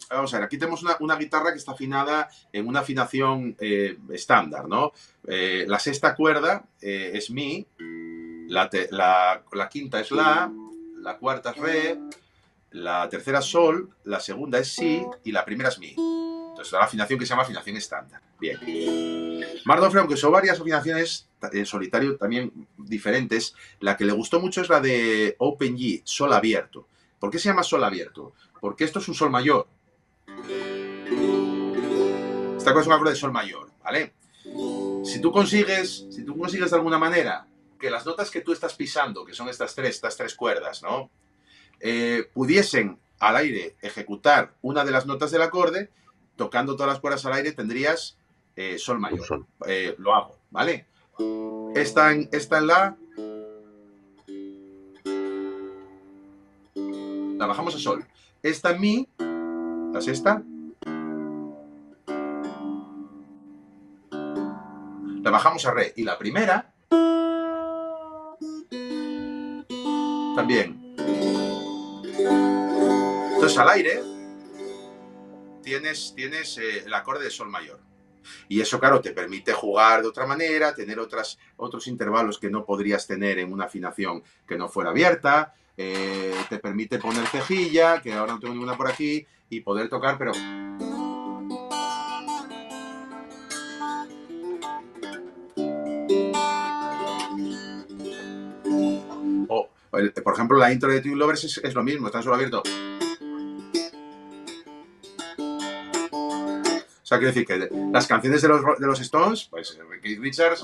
vamos 0.08 0.32
a 0.32 0.38
ver, 0.38 0.46
aquí 0.46 0.56
tenemos 0.56 0.82
una, 0.82 1.16
guitarra 1.16 1.52
que 1.52 1.58
está 1.58 1.72
afinada 1.72 2.30
en 2.50 2.66
una 2.66 2.80
afinación 2.80 3.54
eh, 3.60 3.98
estándar, 4.10 4.66
¿no? 4.66 4.92
la 5.24 5.78
sexta 5.78 6.16
cuerda 6.16 6.64
es 6.80 7.30
Mi, 7.30 7.66
la, 8.48 8.70
la, 9.52 9.68
quinta 9.68 10.00
es 10.00 10.10
La, 10.10 10.50
la 10.96 11.18
cuarta 11.18 11.50
es 11.50 11.56
Re, 11.58 11.98
la 12.70 13.08
tercera 13.08 13.42
Sol, 13.42 13.90
la 14.04 14.20
segunda 14.20 14.58
es 14.58 14.72
Si 14.72 15.04
y 15.24 15.32
la 15.32 15.44
primera 15.44 15.68
es 15.68 15.78
Mi. 15.78 15.90
Entonces, 15.90 16.72
la 16.72 16.84
afinación 16.84 17.18
que 17.18 17.26
se 17.26 17.30
llama 17.30 17.42
afinación 17.42 17.76
estándar. 17.76 18.20
Bien. 18.38 18.58
Mardofre, 19.64 20.00
aunque 20.00 20.16
son 20.16 20.32
varias 20.32 20.60
afinaciones 20.60 21.28
en 21.52 21.66
solitario 21.66 22.16
también 22.16 22.68
diferentes, 22.76 23.54
la 23.80 23.96
que 23.96 24.04
le 24.04 24.12
gustó 24.12 24.40
mucho 24.40 24.60
es 24.60 24.68
la 24.68 24.80
de 24.80 25.36
Open 25.38 25.76
G, 25.76 26.02
Sol 26.04 26.32
abierto. 26.32 26.86
¿Por 27.18 27.30
qué 27.30 27.38
se 27.38 27.50
llama 27.50 27.62
sol 27.62 27.84
abierto? 27.84 28.32
Porque 28.60 28.84
esto 28.84 28.98
es 28.98 29.08
un 29.08 29.14
sol 29.14 29.30
mayor. 29.30 29.66
Esta 32.56 32.72
cosa 32.72 32.80
es 32.80 32.86
un 32.86 32.92
acorde 32.92 33.10
de 33.10 33.16
sol 33.16 33.32
mayor, 33.32 33.70
¿vale? 33.82 34.14
Si 35.04 35.20
tú 35.20 35.30
consigues, 35.30 36.06
si 36.10 36.24
tú 36.24 36.36
consigues 36.36 36.70
de 36.70 36.76
alguna 36.76 36.98
manera 36.98 37.46
que 37.78 37.90
las 37.90 38.06
notas 38.06 38.30
que 38.30 38.40
tú 38.40 38.52
estás 38.52 38.74
pisando, 38.74 39.24
que 39.24 39.34
son 39.34 39.48
estas 39.48 39.74
tres, 39.74 39.96
estas 39.96 40.16
tres 40.16 40.34
cuerdas, 40.34 40.82
¿no? 40.82 41.10
Eh, 41.80 42.28
pudiesen 42.34 42.98
al 43.18 43.36
aire 43.36 43.74
ejecutar 43.80 44.52
una 44.62 44.84
de 44.84 44.90
las 44.90 45.06
notas 45.06 45.30
del 45.30 45.42
acorde, 45.42 45.90
tocando 46.36 46.76
todas 46.76 46.92
las 46.92 47.00
cuerdas 47.00 47.24
al 47.26 47.34
aire 47.34 47.52
tendrías 47.52 48.16
eh, 48.56 48.78
sol 48.78 48.98
mayor. 48.98 49.46
Eh, 49.66 49.94
lo 49.98 50.14
hago, 50.14 50.38
¿vale? 50.50 50.86
Esta 51.74 52.12
en, 52.12 52.28
esta 52.32 52.58
en 52.58 52.66
la, 52.66 52.96
la 57.38 57.46
bajamos 57.46 57.74
a 57.74 57.78
sol. 57.78 58.06
Esta 58.42 58.70
en 58.70 58.80
mi, 58.80 59.08
la 59.92 60.00
sexta, 60.00 60.42
la 65.22 65.30
bajamos 65.30 65.64
a 65.66 65.72
re. 65.72 65.92
Y 65.96 66.04
la 66.04 66.18
primera, 66.18 66.72
también. 70.34 70.79
Al 73.56 73.68
aire 73.68 74.00
tienes, 75.62 76.14
tienes 76.14 76.56
eh, 76.58 76.84
el 76.86 76.94
acorde 76.94 77.24
de 77.24 77.30
sol 77.30 77.48
mayor. 77.48 77.80
Y 78.48 78.60
eso, 78.60 78.78
claro, 78.78 79.00
te 79.00 79.12
permite 79.12 79.52
jugar 79.52 80.02
de 80.02 80.08
otra 80.08 80.26
manera, 80.26 80.74
tener 80.74 80.98
otras, 80.98 81.38
otros 81.56 81.86
intervalos 81.86 82.38
que 82.38 82.50
no 82.50 82.64
podrías 82.64 83.06
tener 83.06 83.38
en 83.38 83.52
una 83.52 83.64
afinación 83.64 84.22
que 84.46 84.56
no 84.56 84.68
fuera 84.68 84.90
abierta, 84.90 85.54
eh, 85.76 86.34
te 86.48 86.58
permite 86.58 86.98
poner 86.98 87.26
cejilla, 87.26 88.00
que 88.00 88.12
ahora 88.12 88.34
no 88.34 88.40
tengo 88.40 88.54
ninguna 88.54 88.76
por 88.76 88.88
aquí, 88.88 89.26
y 89.48 89.60
poder 89.60 89.88
tocar, 89.88 90.16
pero... 90.18 90.32
O, 99.48 99.68
por 100.22 100.34
ejemplo, 100.34 100.58
la 100.58 100.72
intro 100.72 100.92
de 100.92 101.00
Two 101.00 101.16
Lovers 101.16 101.58
es, 101.64 101.74
lo 101.74 101.82
mismo, 101.82 102.06
está 102.06 102.22
solo 102.22 102.36
abierto. 102.36 102.62
Sea, 107.10 107.18
quiero 107.18 107.32
decir 107.32 107.46
que 107.46 107.68
las 107.92 108.06
canciones 108.06 108.40
de 108.40 108.48
los, 108.48 108.62
de 108.78 108.86
los 108.86 109.00
Stones, 109.00 109.48
pues 109.50 109.76
Keith 110.00 110.20
Richards 110.20 110.62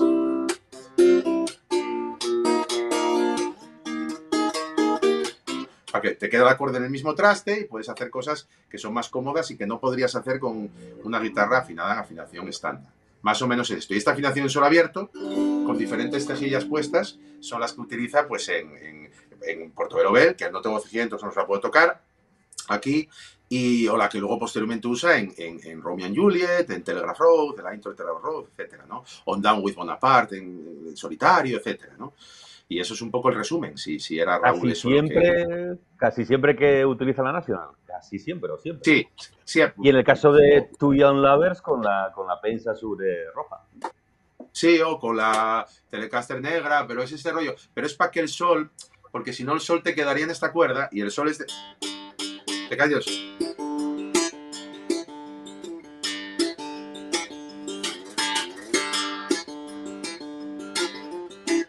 que 6.01 6.11
te 6.11 6.29
queda 6.29 6.43
el 6.43 6.49
acorde 6.49 6.77
en 6.77 6.85
el 6.85 6.89
mismo 6.89 7.15
traste 7.15 7.61
y 7.61 7.63
puedes 7.65 7.89
hacer 7.89 8.09
cosas 8.09 8.47
que 8.69 8.77
son 8.77 8.93
más 8.93 9.09
cómodas 9.09 9.51
y 9.51 9.57
que 9.57 9.65
no 9.65 9.79
podrías 9.79 10.15
hacer 10.15 10.39
con 10.39 10.69
una 11.03 11.19
guitarra 11.19 11.59
afinada 11.59 11.93
en 11.93 11.99
afinación 11.99 12.47
estándar. 12.47 12.93
Más 13.23 13.41
o 13.41 13.47
menos 13.47 13.69
esto. 13.71 13.93
Y 13.93 13.97
esta 13.97 14.11
afinación 14.11 14.45
en 14.45 14.49
sol 14.49 14.63
abierto, 14.63 15.09
con 15.11 15.77
diferentes 15.77 16.25
cejillas 16.25 16.65
puestas, 16.65 17.17
son 17.39 17.59
las 17.59 17.73
que 17.73 17.81
utiliza 17.81 18.27
pues 18.27 18.47
en, 18.49 18.77
en, 18.77 19.11
en 19.41 19.73
Bell, 20.13 20.35
que 20.35 20.49
no 20.51 20.61
tengo 20.61 20.79
cejilla, 20.79 21.03
entonces 21.03 21.25
no 21.25 21.31
se 21.33 21.39
la 21.39 21.47
puedo 21.47 21.61
tocar 21.61 22.01
aquí, 22.69 23.09
y, 23.49 23.87
o 23.87 23.95
la 23.95 24.09
que 24.09 24.19
luego 24.19 24.37
posteriormente 24.39 24.87
usa 24.87 25.17
en, 25.17 25.33
en, 25.37 25.81
Romeo 25.81 26.05
and 26.05 26.15
Juliet, 26.15 26.69
en 26.69 26.83
Telegraph 26.83 27.19
Road, 27.19 27.59
en 27.59 27.63
la 27.63 27.73
intro 27.73 27.91
de 27.91 27.97
Telegraph 27.97 28.23
Road, 28.23 28.45
etcétera, 28.51 28.85
¿no? 28.87 29.03
On 29.25 29.41
Down 29.41 29.61
with 29.63 29.75
Bonaparte, 29.75 30.37
en, 30.37 30.85
en 30.87 30.97
solitario, 30.97 31.57
etcétera, 31.57 31.95
¿no? 31.97 32.13
Y 32.69 32.79
eso 32.79 32.93
es 32.93 33.01
un 33.01 33.09
poco 33.11 33.29
el 33.29 33.35
resumen, 33.35 33.77
si, 33.77 33.99
si 33.99 34.19
era 34.19 34.37
Raúl 34.37 34.69
casi 34.69 34.75
siempre, 34.75 35.77
Casi 35.95 36.25
siempre 36.25 36.55
que 36.55 36.85
utiliza 36.85 37.23
la 37.23 37.31
Nacional, 37.31 37.69
casi 37.85 38.19
siempre 38.19 38.51
o 38.51 38.57
siempre. 38.57 38.83
Sí, 38.83 39.07
siempre. 39.45 39.81
Y 39.81 39.89
en 39.89 39.95
el 39.95 40.03
caso 40.03 40.33
de 40.33 40.69
Two 40.77 40.93
Young 40.93 41.17
Lovers 41.17 41.61
con 41.61 41.81
la, 41.81 42.11
con 42.13 42.27
la 42.27 42.41
pensa 42.41 42.75
sobre 42.75 43.31
roja. 43.31 43.63
Sí, 44.51 44.81
o 44.81 44.99
con 44.99 45.15
la 45.15 45.65
Telecaster 45.89 46.41
negra, 46.41 46.85
pero 46.87 47.01
es 47.03 47.11
ese 47.11 47.31
rollo. 47.31 47.55
Pero 47.73 47.87
es 47.87 47.93
para 47.93 48.11
que 48.11 48.19
el 48.19 48.27
sol, 48.27 48.69
porque 49.11 49.31
si 49.31 49.45
no 49.45 49.53
el 49.53 49.61
sol 49.61 49.81
te 49.81 49.95
quedaría 49.95 50.25
en 50.25 50.31
esta 50.31 50.51
cuerda 50.51 50.89
y 50.91 50.99
el 50.99 51.11
sol 51.11 51.29
es 51.29 51.37
de... 51.37 51.45
¿Te 52.69 52.77
callas? 52.77 53.05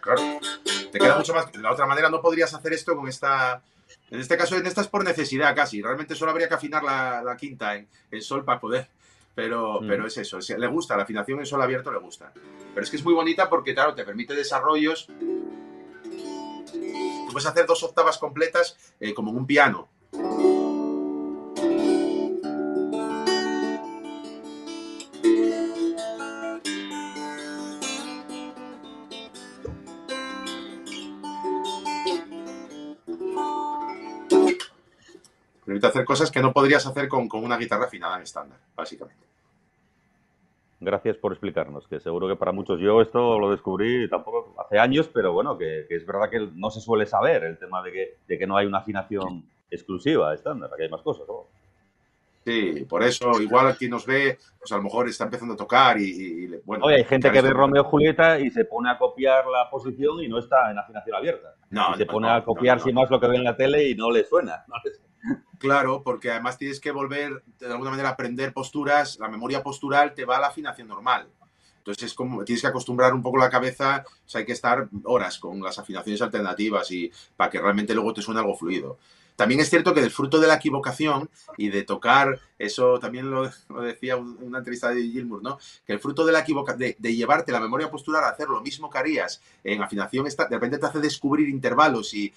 Claro 0.01 0.39
te 0.91 0.99
queda 0.99 1.17
mucho 1.17 1.35
más. 1.35 1.51
De 1.53 1.59
la 1.59 1.73
otra 1.73 1.87
manera 1.87 2.11
no 2.11 2.21
podrías 2.21 2.53
hacer 2.55 2.73
esto 2.73 2.97
con 2.97 3.09
esta. 3.09 3.63
En 4.11 4.21
este 4.21 4.37
caso, 4.37 4.57
en 4.57 4.67
esta 4.67 4.81
es 4.81 4.89
por 4.89 5.05
necesidad 5.05 5.55
casi. 5.55 5.83
Realmente 5.83 6.15
solo 6.15 6.31
habría 6.31 6.49
que 6.49 6.55
afinar 6.55 6.83
la, 6.83 7.37
quinta 7.39 7.77
en, 7.77 7.89
sol 8.23 8.45
para 8.45 8.61
poder. 8.61 8.89
Pero, 9.35 9.81
mm. 9.81 9.89
pero 9.89 10.07
es 10.07 10.17
eso, 10.17 10.39
le 10.57 10.67
gusta, 10.67 10.97
la 10.97 11.05
afinación 11.05 11.39
en 11.39 11.47
sol 11.47 11.63
abierto 11.63 11.93
le 11.93 11.99
gusta. 11.99 12.33
Pero 12.35 12.83
es 12.83 12.91
que 12.91 12.97
es 12.97 13.05
muy 13.05 13.15
bonita 13.15 13.49
porque, 13.49 13.75
claro, 13.75 13.95
te 13.95 14.05
permite 14.05 14.35
desarrollos. 14.35 15.07
Tú 16.67 17.29
puedes 17.31 17.47
hacer 17.47 17.67
dos 17.67 17.83
octavas 17.85 18.19
completas 18.19 18.77
eh, 18.99 19.15
como 19.15 19.31
en 19.31 19.37
un 19.37 19.47
piano. 19.47 19.89
Hacer 35.99 36.07
cosas 36.07 36.31
que 36.31 36.41
no 36.41 36.53
podrías 36.53 36.87
hacer 36.87 37.09
con, 37.09 37.29
una 37.33 37.57
guitarra 37.57 37.87
afinada 37.87 38.17
en 38.17 38.23
estándar, 38.23 38.59
básicamente. 38.77 39.27
Gracias 40.81 41.17
por 41.17 41.33
explicarnos, 41.33 41.89
que 41.89 41.99
seguro 41.99 42.29
que 42.29 42.37
para 42.37 42.53
muchos 42.53 42.79
yo 42.79 43.03
esto 43.03 43.39
lo 43.39 43.51
descubrí 43.51 44.09
tampoco 44.09 44.55
hace 44.61 44.79
años, 44.79 45.11
pero 45.13 45.33
bueno, 45.33 45.59
que, 45.59 45.87
es 45.91 46.07
verdad 46.07 46.31
que 46.31 46.49
no 46.55 46.71
se 46.71 46.81
suele 46.81 47.05
saber 47.05 47.43
el 47.43 47.59
tema 47.59 47.83
de 47.83 47.93
que, 47.93 48.17
de 48.29 48.39
que 48.39 48.47
no 48.47 48.57
hay 48.57 48.67
una 48.67 48.79
afinación 48.79 49.45
exclusiva 49.71 50.33
estándar, 50.33 50.71
que 50.77 50.85
hay 50.85 50.89
más 50.89 51.03
cosas. 51.03 51.27
Sí, 52.49 52.87
por 52.89 53.03
eso 53.03 53.43
igual 53.43 53.67
aquí 53.67 53.89
nos 53.89 54.07
ve, 54.07 54.39
pues 54.59 54.73
a 54.73 54.77
lo 54.77 54.85
mejor 54.85 55.07
está 55.09 55.25
empezando 55.25 55.53
a 55.53 55.57
tocar 55.57 56.01
y, 56.01 56.47
bueno. 56.65 56.87
Oye, 56.87 56.97
hay 56.97 57.05
gente 57.05 57.31
que 57.31 57.43
ve 57.43 57.51
Romeo 57.51 57.83
y 57.83 57.85
Julieta 57.85 58.39
y 58.39 58.51
se 58.51 58.65
pone 58.65 58.89
a 58.91 58.97
copiar 58.97 59.47
la 59.47 59.69
posición 59.69 60.23
y 60.23 60.29
no 60.29 60.39
está 60.39 60.71
en 60.71 60.79
afinación 60.79 61.17
abierta. 61.17 61.55
No, 61.71 61.95
se 61.95 62.07
pone 62.07 62.31
a 62.31 62.43
copiar 62.43 62.81
sin 62.81 62.95
más 62.95 63.11
lo 63.11 63.21
que 63.21 63.27
ve 63.27 63.37
en 63.37 63.45
la 63.45 63.57
tele 63.57 63.91
y 63.91 63.95
no 63.95 64.11
le 64.11 64.25
suena. 64.25 64.65
No 64.69 64.77
le 64.83 64.95
suena. 64.95 65.08
Claro, 65.59 66.03
porque 66.05 66.31
además 66.31 66.57
tienes 66.59 66.81
que 66.81 66.93
volver 66.93 67.43
de 67.59 67.67
alguna 67.67 67.91
manera 67.91 68.11
a 68.11 68.13
aprender 68.13 68.53
posturas, 68.53 69.19
la 69.19 69.29
memoria 69.29 69.63
postural 69.63 70.15
te 70.15 70.25
va 70.25 70.37
a 70.37 70.41
la 70.41 70.47
afinación 70.49 70.89
normal. 70.89 71.29
Entonces 71.79 72.05
es 72.05 72.15
como 72.15 72.45
tienes 72.45 72.61
que 72.63 72.69
acostumbrar 72.69 73.15
un 73.15 73.23
poco 73.23 73.39
la 73.39 73.51
cabeza, 73.51 74.05
o 74.07 74.29
sea, 74.29 74.41
hay 74.41 74.47
que 74.47 74.53
estar 74.53 74.89
horas 75.05 75.39
con 75.39 75.61
las 75.63 75.79
afinaciones 75.79 76.23
alternativas 76.23 76.91
y 76.91 77.11
para 77.37 77.51
que 77.51 77.61
realmente 77.61 77.95
luego 77.95 78.13
te 78.13 78.23
suene 78.23 78.41
algo 78.41 78.55
fluido. 78.57 78.99
También 79.39 79.61
es 79.61 79.71
cierto 79.71 79.95
que 79.95 80.01
del 80.01 80.11
fruto 80.11 80.41
de 80.41 80.49
la 80.49 80.57
equivocación 80.57 81.31
y 81.57 81.69
de 81.69 81.85
tocar, 81.85 82.41
eso 82.59 82.99
también 82.99 83.31
lo, 83.31 83.49
decía 83.83 84.17
una 84.17 84.59
entrevista 84.59 84.89
de 84.89 85.01
Gilmour, 85.01 85.45
¿no? 85.45 85.61
Que 85.87 85.93
el 85.93 86.01
fruto 86.01 86.27
de 86.27 86.33
la 86.33 86.41
equivocación, 86.41 86.97
de, 86.99 87.15
llevarte 87.15 87.53
la 87.53 87.61
memoria 87.61 87.89
postural 87.89 88.25
a 88.25 88.31
hacer 88.31 88.49
lo 88.49 88.61
mismo 88.61 88.91
que 88.91 88.99
harías 88.99 89.41
en 89.63 89.81
afinación, 89.81 90.25
de 90.25 90.47
repente 90.51 90.79
te 90.79 90.87
hace 90.87 90.99
descubrir 90.99 91.49
intervalos 91.49 92.15
y, 92.15 92.35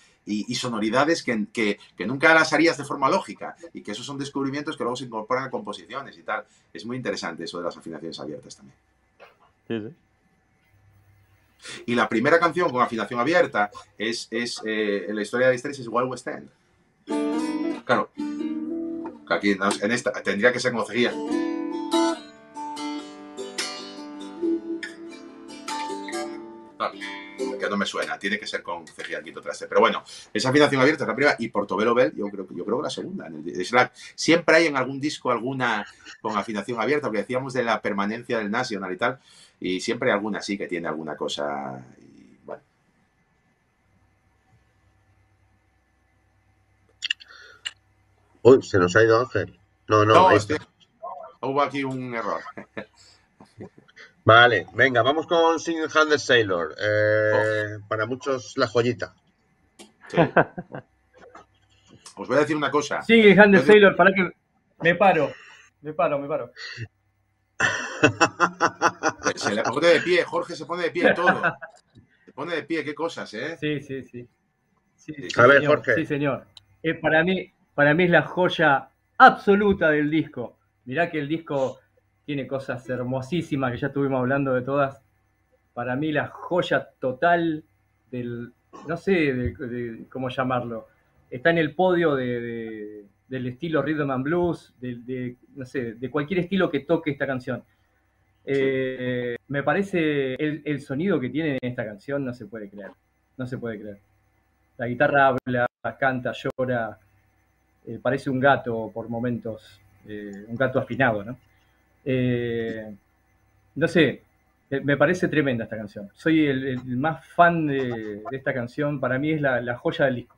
sonoridades 0.54 1.24
que, 1.24 1.48
que, 1.52 2.06
nunca 2.06 2.36
las 2.36 2.54
harías 2.54 2.78
de 2.78 2.86
forma 2.86 3.10
lógica 3.10 3.56
y 3.74 3.82
que 3.82 3.94
esos 3.94 4.06
son 4.06 4.20
descubrimientos 4.20 4.78
que 4.78 4.84
luego 4.84 4.96
se 4.96 5.06
incorporan 5.06 5.46
a 5.46 5.50
composiciones 5.50 6.20
y 6.20 6.22
tal. 6.22 6.46
Es 6.72 6.86
muy 6.86 6.98
interesante 6.98 7.46
eso 7.46 7.58
de 7.58 7.64
las 7.64 7.76
afinaciones 7.76 8.20
abiertas 8.20 8.58
también. 8.58 8.78
Sí, 9.68 9.90
sí. 9.90 9.96
Y 11.88 11.96
la 11.96 12.08
primera 12.08 12.40
canción 12.40 12.70
con 12.70 12.84
afinación 12.84 13.20
abierta 13.20 13.72
es, 13.98 14.28
es 14.30 14.62
eh, 14.64 15.08
en 15.10 15.16
la 15.16 15.24
historia 15.24 15.48
de 15.48 15.56
Asterix 15.56 15.80
es 15.80 15.88
Wild 15.88 16.08
West 16.08 16.28
End. 16.28 16.61
Claro. 17.86 18.10
Aquí 19.30 19.52
en 19.52 19.92
esta 19.92 20.12
tendría 20.12 20.52
que 20.52 20.60
ser 20.60 20.72
como 20.72 20.86
seguía. 20.86 21.14
que 27.62 27.70
no 27.70 27.78
me 27.78 27.86
suena, 27.86 28.18
tiene 28.18 28.40
que 28.40 28.48
ser 28.48 28.64
con 28.64 28.88
cejilla 28.88 29.22
quinto 29.22 29.42
traste. 29.42 29.68
Pero 29.68 29.82
bueno, 29.82 30.04
esa 30.34 30.50
afinación 30.50 30.82
abierta 30.82 31.04
es 31.04 31.08
la 31.08 31.16
primera 31.16 31.36
y 31.40 31.50
Portobelo 31.50 31.94
Bell, 31.94 32.14
yo 32.16 32.28
creo, 32.30 32.48
yo 32.50 32.66
creo 32.66 32.78
que 32.78 32.84
la 32.84 32.90
segunda. 32.90 33.28
En 33.28 33.44
el 33.48 33.66
Slack. 33.66 33.94
Siempre 34.16 34.56
hay 34.56 34.68
en 34.68 34.76
algún 34.76 35.00
disco 35.00 35.32
alguna 35.32 35.86
con 36.22 36.38
afinación 36.38 36.80
abierta, 36.82 37.08
porque 37.08 37.20
decíamos 37.20 37.54
de 37.54 37.64
la 37.64 37.82
permanencia 37.82 38.40
del 38.40 38.52
National 38.52 38.92
y 38.94 38.98
tal. 38.98 39.20
Y 39.60 39.80
siempre 39.80 40.10
hay 40.10 40.16
alguna 40.16 40.42
sí 40.42 40.58
que 40.58 40.68
tiene 40.68 40.88
alguna 40.88 41.16
cosa. 41.16 41.86
Y, 42.00 42.38
bueno. 42.44 42.64
Uy, 48.44 48.62
se 48.64 48.80
nos 48.80 48.96
ha 48.96 49.04
ido 49.04 49.20
Ángel. 49.20 49.60
No, 49.88 50.06
no, 50.06 50.14
no 50.14 50.32
este, 50.32 50.58
hubo 51.42 51.62
aquí 51.62 51.84
un 51.84 52.14
error. 52.16 52.42
Vale, 54.24 54.68
venga, 54.74 55.02
vamos 55.02 55.26
con 55.26 55.60
Single 55.60 55.88
Handed 55.94 56.18
Sailor. 56.18 56.76
Eh, 56.80 57.78
oh. 57.78 57.88
Para 57.88 58.06
muchos, 58.06 58.54
la 58.58 58.68
joyita. 58.68 59.16
Os 62.16 62.28
voy 62.28 62.38
a 62.38 62.42
decir 62.42 62.56
una 62.56 62.70
cosa. 62.70 63.02
Single 63.02 63.40
Handed 63.40 63.66
Sailor, 63.66 63.96
para 63.96 64.14
que. 64.14 64.32
Me 64.82 64.96
paro, 64.96 65.32
me 65.82 65.94
paro, 65.94 66.20
me 66.20 66.28
paro. 66.28 66.52
Se 69.36 69.54
le 69.54 69.64
pone 69.64 69.88
de 69.88 70.02
pie, 70.02 70.24
Jorge 70.24 70.56
se 70.56 70.66
pone 70.66 70.84
de 70.84 70.92
pie 70.92 71.14
todo. 71.14 71.42
Se 72.26 72.32
pone 72.32 72.56
de 72.56 72.64
pie, 72.64 72.84
qué 72.84 72.96
cosas, 72.96 73.34
¿eh? 73.34 73.58
Sí, 73.60 73.82
sí, 73.82 74.04
sí. 74.04 74.28
sí, 74.96 75.14
a 75.38 75.48
ver, 75.48 75.66
Jorge. 75.66 75.96
Sí, 75.96 76.06
señor. 76.06 76.46
Eh, 76.82 76.96
para, 76.96 77.24
mí, 77.24 77.52
para 77.74 77.94
mí 77.94 78.04
es 78.04 78.10
la 78.10 78.24
joya 78.24 78.90
absoluta 79.18 79.90
del 79.90 80.10
disco. 80.10 80.58
Mirá 80.86 81.10
que 81.10 81.20
el 81.20 81.28
disco 81.28 81.80
tiene 82.26 82.48
cosas 82.48 82.88
hermosísimas 82.90 83.72
que 83.72 83.78
ya 83.78 83.88
estuvimos 83.88 84.20
hablando 84.20 84.54
de 84.54 84.62
todas. 84.62 85.02
Para 85.74 85.96
mí 85.96 86.12
la 86.12 86.28
joya 86.28 86.90
total 87.00 87.64
del, 88.10 88.52
no 88.88 88.98
sé 88.98 89.12
de, 89.12 90.06
cómo 90.10 90.30
llamarlo, 90.30 90.88
está 91.30 91.50
en 91.50 91.60
el 91.60 91.74
podio 91.76 92.16
de, 92.16 93.06
del 93.28 93.48
estilo 93.48 93.82
rhythm 93.82 94.12
and 94.12 94.24
blues, 94.24 94.74
de, 94.80 95.36
no 95.56 95.66
sé, 95.66 95.94
de 95.94 96.10
cualquier 96.10 96.42
estilo 96.42 96.70
que 96.70 96.82
toque 96.82 97.12
esta 97.12 97.26
canción. 97.26 97.64
Eh, 98.44 99.38
me 99.50 99.64
parece 99.64 100.34
el, 100.36 100.82
sonido 100.82 101.20
que 101.20 101.30
tiene 101.30 101.60
en 101.62 101.70
esta 101.70 101.86
canción 101.86 102.26
no 102.26 102.34
se 102.34 102.48
puede 102.48 102.70
creer, 102.70 102.92
no 103.38 103.46
se 103.46 103.58
puede 103.58 103.80
creer. 103.80 104.00
La 104.78 104.88
guitarra 104.88 105.28
habla, 105.28 105.68
canta, 106.00 106.34
llora, 106.34 106.98
eh, 107.88 108.00
parece 108.02 108.30
un 108.30 108.40
gato 108.40 108.92
por 108.94 109.10
momentos, 109.10 109.80
eh, 110.08 110.46
un 110.48 110.56
gato 110.56 110.80
afinado, 110.80 111.24
¿no? 111.24 111.38
no 113.76 113.88
sé, 113.88 114.24
me 114.84 114.98
parece 114.98 115.28
tremenda 115.28 115.66
esta 115.66 115.78
canción. 115.78 116.10
Soy 116.16 116.48
el, 116.48 116.80
más 116.98 117.26
fan 117.28 117.68
de, 117.68 118.24
esta 118.32 118.54
canción, 118.54 119.00
para 119.00 119.20
mí 119.20 119.32
es 119.32 119.42
la 119.42 119.78
joya 119.78 120.06
del 120.06 120.16
disco. 120.16 120.36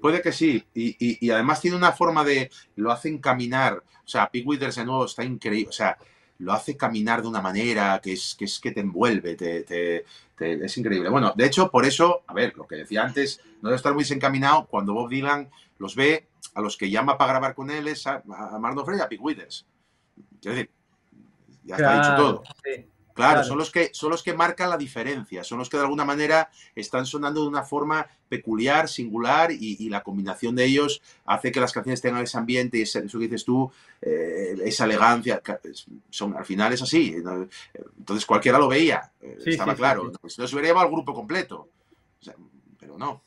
Puede 0.00 0.20
que 0.20 0.32
sí, 0.32 0.62
y, 0.74 1.30
además 1.30 1.60
tiene 1.60 1.76
una 1.76 1.92
forma 1.92 2.24
de, 2.24 2.50
lo 2.76 2.90
hacen 2.92 3.18
caminar, 3.18 3.74
o 3.74 4.08
sea, 4.08 4.28
Pig 4.30 4.46
Withers 4.46 4.76
de 4.76 4.84
nuevo 4.84 5.06
está 5.06 5.24
increíble, 5.24 5.68
o 5.68 5.72
sea, 5.72 5.96
lo 6.38 6.52
hace 6.52 6.76
caminar 6.76 7.22
de 7.22 7.28
una 7.28 7.40
manera 7.40 7.98
que 8.02 8.12
es 8.12 8.34
que, 8.38 8.44
es 8.44 8.60
que 8.60 8.72
te 8.72 8.80
envuelve, 8.80 9.36
te, 9.36 10.04
es 10.38 10.78
increíble. 10.78 11.08
Bueno, 11.08 11.32
de 11.34 11.46
hecho, 11.46 11.70
por 11.70 11.86
eso, 11.86 12.22
a 12.26 12.34
ver, 12.34 12.54
lo 12.56 12.66
que 12.66 12.76
decía 12.76 13.04
antes, 13.04 13.40
no 13.62 13.68
debe 13.68 13.76
estar 13.76 13.94
muy 13.94 14.02
desencaminado 14.02 14.66
cuando 14.66 14.92
Bob 14.92 15.08
Dylan 15.08 15.48
los 15.78 15.94
ve, 15.94 16.28
a 16.54 16.60
los 16.60 16.76
que 16.76 16.90
llama 16.90 17.18
para 17.18 17.32
grabar 17.32 17.54
con 17.54 17.70
él 17.70 17.88
es 17.88 18.06
a, 18.06 18.22
a 18.28 18.58
Marno 18.58 18.84
Frey 18.84 18.98
y 18.98 19.02
a 19.02 19.08
Pig 19.08 19.22
Withers. 19.22 19.66
Quiero 20.40 20.56
decir, 20.56 20.70
ya 21.64 21.76
está 21.76 21.96
dicho 21.96 22.16
todo. 22.16 22.42
Claro, 23.16 23.44
Son, 23.44 23.56
los 23.56 23.70
que, 23.70 23.88
son 23.94 24.10
los 24.10 24.22
que 24.22 24.34
marcan 24.34 24.68
la 24.68 24.76
diferencia, 24.76 25.42
son 25.42 25.58
los 25.58 25.70
que 25.70 25.78
de 25.78 25.84
alguna 25.84 26.04
manera 26.04 26.50
están 26.74 27.06
sonando 27.06 27.40
de 27.40 27.48
una 27.48 27.62
forma 27.62 28.06
peculiar, 28.28 28.90
singular, 28.90 29.50
y, 29.52 29.88
la 29.88 30.02
combinación 30.02 30.54
de 30.54 30.66
ellos 30.66 31.00
hace 31.24 31.50
que 31.50 31.58
las 31.58 31.72
canciones 31.72 32.02
tengan 32.02 32.22
ese 32.22 32.36
ambiente 32.36 32.76
y 32.76 32.82
eso 32.82 33.00
que 33.00 33.18
dices 33.24 33.46
tú, 33.46 33.72
eh, 34.02 34.56
esa 34.66 34.84
elegancia. 34.84 35.40
Son, 36.10 36.36
al 36.36 36.44
final 36.44 36.74
es 36.74 36.82
así. 36.82 37.16
Entonces 37.96 38.26
cualquiera 38.26 38.58
lo 38.58 38.68
veía, 38.68 39.10
eh, 39.22 39.38
estaba 39.46 39.74
claro. 39.74 40.12
Si 40.26 40.38
no 40.38 40.46
se 40.46 40.54
hubiera 40.54 40.68
llevado 40.68 40.84
al 40.84 40.92
grupo 40.92 41.14
completo. 41.14 41.70
pero 42.78 42.98
no. 42.98 43.22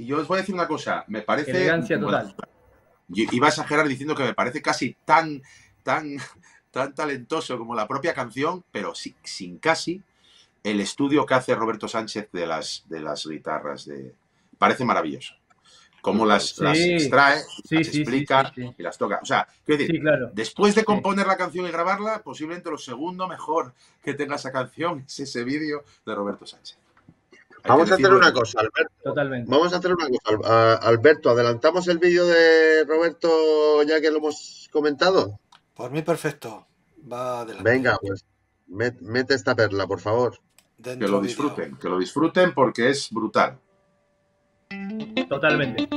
Y 0.00 0.06
yo 0.06 0.18
os 0.18 0.26
voy 0.26 0.38
a 0.38 0.40
decir 0.40 0.54
una 0.54 0.66
cosa, 0.66 1.04
me 1.08 1.20
parece. 1.20 1.50
Elegancia 1.50 2.00
total. 2.00 2.34
iba 3.08 3.46
a 3.46 3.50
exagerar 3.50 3.86
diciendo 3.86 4.14
que 4.14 4.22
me 4.22 4.34
parece 4.34 4.62
casi 4.62 4.96
tan 5.04 5.42
tan, 5.82 6.16
tan 6.70 6.94
talentoso 6.94 7.58
como 7.58 7.74
la 7.74 7.86
propia 7.86 8.14
canción, 8.14 8.64
pero 8.72 8.94
sin, 8.94 9.58
casi 9.58 10.02
el 10.62 10.80
estudio 10.80 11.26
que 11.26 11.34
hace 11.34 11.54
Roberto 11.54 11.86
Sánchez 11.86 12.30
de 12.32 12.46
las, 12.46 12.84
de 12.88 13.00
las 13.00 13.26
guitarras. 13.26 13.84
De... 13.84 14.14
Parece 14.56 14.86
maravilloso. 14.86 15.34
Cómo 16.00 16.24
las, 16.24 16.58
extrae, 16.58 17.42
las 17.70 17.72
explica 17.72 18.50
y 18.56 18.82
las 18.82 18.96
toca. 18.96 19.20
O 19.22 19.26
sea, 19.26 19.46
quiero 19.66 19.82
decir, 19.82 20.02
después 20.32 20.74
de 20.74 20.82
componer 20.82 21.26
la 21.26 21.36
canción 21.36 21.66
y 21.66 21.70
grabarla, 21.70 22.22
posiblemente 22.22 22.70
lo 22.70 22.78
segundo 22.78 23.28
mejor 23.28 23.74
que 24.02 24.14
tenga 24.14 24.36
esa 24.36 24.50
canción 24.50 25.00
es 25.06 25.20
ese 25.20 25.44
vídeo 25.44 25.84
de 26.06 26.14
Roberto 26.14 26.46
Sánchez. 26.46 26.78
Vamos 27.66 27.90
a 27.90 27.94
hacer 27.94 28.12
una 28.12 28.32
cosa, 28.32 28.60
Alberto. 28.60 28.94
Totalmente. 29.02 29.50
Vamos 29.50 29.72
a 29.72 29.76
hacer 29.76 29.92
una 29.92 30.06
cosa, 30.08 30.74
Alberto. 30.76 31.30
¿Adelantamos 31.30 31.88
el 31.88 31.98
vídeo 31.98 32.26
de 32.26 32.84
Roberto 32.84 33.82
ya 33.82 34.00
que 34.00 34.10
lo 34.10 34.18
hemos 34.18 34.68
comentado? 34.72 35.38
Por 35.74 35.90
mí 35.90 36.02
perfecto. 36.02 36.66
Va 37.10 37.40
adelante. 37.40 37.70
Venga, 37.70 37.98
pues 38.00 38.24
mete 38.66 39.34
esta 39.34 39.54
perla, 39.54 39.86
por 39.86 40.00
favor. 40.00 40.38
que 40.82 40.96
lo 40.96 41.20
disfruten, 41.20 41.76
que 41.76 41.88
lo 41.88 41.98
disfruten 41.98 42.54
porque 42.54 42.90
es 42.90 43.08
brutal. 43.10 43.58
Totalmente. 45.28 45.88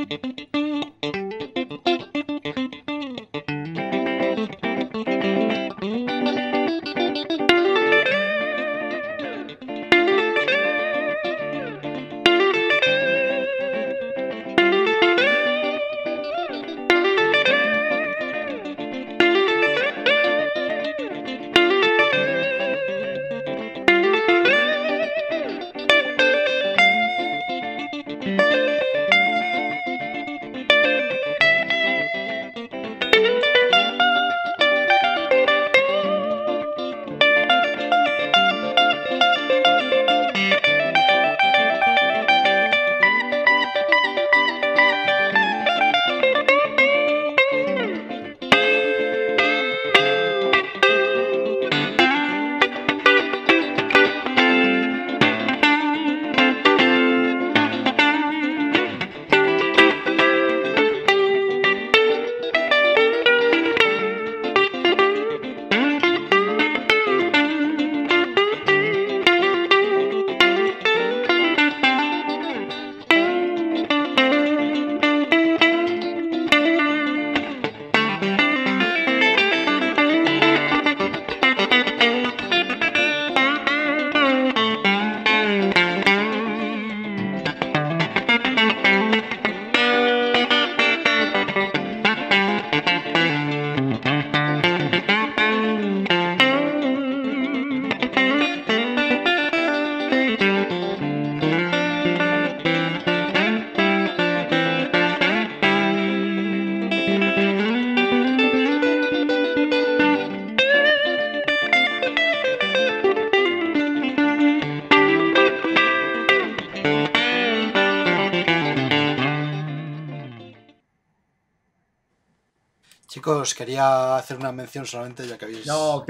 Chicos, 123.43 123.55
quería 123.55 124.15
hacer 124.15 124.37
una 124.37 124.53
mención 124.53 124.85
solamente, 124.85 125.27
ya 125.27 125.37
que 125.37 125.43
habéis 125.43 125.65
no, 125.65 126.05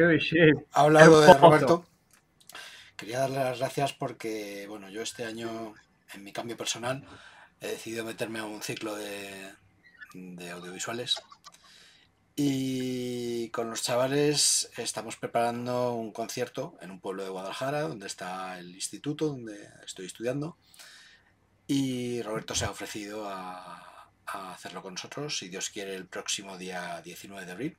hablado 0.71 1.21
de 1.21 1.33
Roberto. 1.39 1.83
Quería 2.95 3.21
darle 3.21 3.37
las 3.37 3.57
gracias 3.57 3.91
porque, 3.91 4.67
bueno, 4.69 4.87
yo 4.89 5.01
este 5.01 5.25
año, 5.25 5.73
en 6.13 6.23
mi 6.23 6.31
cambio 6.31 6.55
personal, 6.55 7.03
he 7.59 7.69
decidido 7.69 8.05
meterme 8.05 8.37
a 8.37 8.45
un 8.45 8.61
ciclo 8.61 8.95
de, 8.95 9.51
de 10.13 10.51
audiovisuales. 10.51 11.23
Y 12.35 13.49
con 13.49 13.71
los 13.71 13.81
chavales 13.81 14.69
estamos 14.77 15.15
preparando 15.15 15.93
un 15.93 16.11
concierto 16.11 16.77
en 16.81 16.91
un 16.91 16.99
pueblo 16.99 17.23
de 17.23 17.29
Guadalajara, 17.29 17.81
donde 17.81 18.05
está 18.05 18.59
el 18.59 18.75
instituto 18.75 19.29
donde 19.29 19.69
estoy 19.83 20.05
estudiando. 20.05 20.55
Y 21.65 22.21
Roberto 22.21 22.53
se 22.53 22.65
ha 22.65 22.69
ofrecido 22.69 23.27
a, 23.27 23.92
hacerlo 24.25 24.81
con 24.81 24.93
nosotros, 24.93 25.37
si 25.37 25.49
Dios 25.49 25.69
quiere, 25.69 25.95
el 25.95 26.07
próximo 26.07 26.57
día 26.57 27.01
19 27.01 27.45
de 27.45 27.51
abril. 27.51 27.77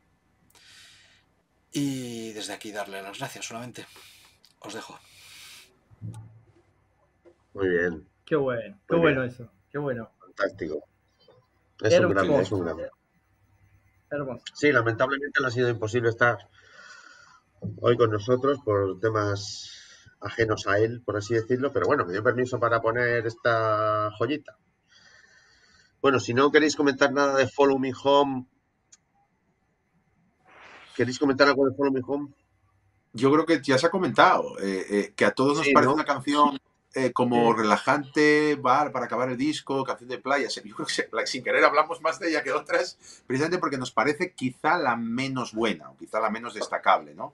Y 1.72 2.32
desde 2.32 2.52
aquí 2.52 2.70
darle 2.72 3.02
las 3.02 3.18
gracias 3.18 3.46
solamente. 3.46 3.86
Os 4.60 4.74
dejo. 4.74 4.98
Muy 7.54 7.68
bien. 7.68 8.06
Qué 8.24 8.36
bueno, 8.36 8.78
qué 8.88 8.96
bueno 8.96 9.24
eso, 9.24 9.50
qué 9.70 9.78
bueno. 9.78 10.10
Fantástico. 10.18 10.84
Es 11.82 11.98
un 11.98 12.10
grande, 12.10 12.40
es 12.40 12.52
un. 12.52 12.88
Hermoso. 14.10 14.44
Sí, 14.54 14.72
lamentablemente 14.72 15.40
le 15.40 15.46
ha 15.46 15.50
sido 15.50 15.68
imposible 15.68 16.08
estar 16.08 16.38
hoy 17.80 17.96
con 17.96 18.10
nosotros 18.10 18.58
por 18.64 18.98
temas 19.00 19.70
ajenos 20.20 20.66
a 20.66 20.78
él, 20.78 21.02
por 21.04 21.16
así 21.16 21.34
decirlo, 21.34 21.72
pero 21.72 21.86
bueno, 21.86 22.04
me 22.06 22.12
dio 22.12 22.22
permiso 22.22 22.58
para 22.58 22.80
poner 22.80 23.26
esta 23.26 24.10
joyita. 24.16 24.56
Bueno, 26.04 26.20
si 26.20 26.34
no 26.34 26.52
queréis 26.52 26.76
comentar 26.76 27.14
nada 27.14 27.34
de 27.34 27.48
Follow 27.48 27.78
Me 27.78 27.90
Home, 28.04 28.44
¿queréis 30.94 31.18
comentar 31.18 31.48
algo 31.48 31.64
de 31.64 31.74
Follow 31.74 31.90
Me 31.90 32.02
Home? 32.06 32.28
Yo 33.14 33.32
creo 33.32 33.46
que 33.46 33.62
ya 33.62 33.78
se 33.78 33.86
ha 33.86 33.90
comentado, 33.90 34.58
eh, 34.58 34.84
eh, 34.90 35.12
que 35.16 35.24
a 35.24 35.30
todos 35.30 35.56
nos 35.56 35.68
parece 35.72 35.94
una 35.94 36.04
canción 36.04 36.58
eh, 36.94 37.10
como 37.14 37.54
relajante, 37.54 38.54
bar 38.56 38.92
para 38.92 39.06
acabar 39.06 39.30
el 39.30 39.38
disco, 39.38 39.82
canción 39.82 40.10
de 40.10 40.18
playa. 40.18 40.46
Yo 40.50 40.74
creo 40.74 40.86
que 40.86 41.26
sin 41.26 41.42
querer 41.42 41.64
hablamos 41.64 42.02
más 42.02 42.18
de 42.18 42.28
ella 42.28 42.42
que 42.42 42.52
otras, 42.52 42.98
precisamente 43.26 43.56
porque 43.58 43.78
nos 43.78 43.90
parece 43.90 44.34
quizá 44.34 44.76
la 44.76 44.96
menos 44.96 45.54
buena 45.54 45.88
o 45.88 45.96
quizá 45.96 46.20
la 46.20 46.28
menos 46.28 46.52
destacable, 46.52 47.14
¿no? 47.14 47.32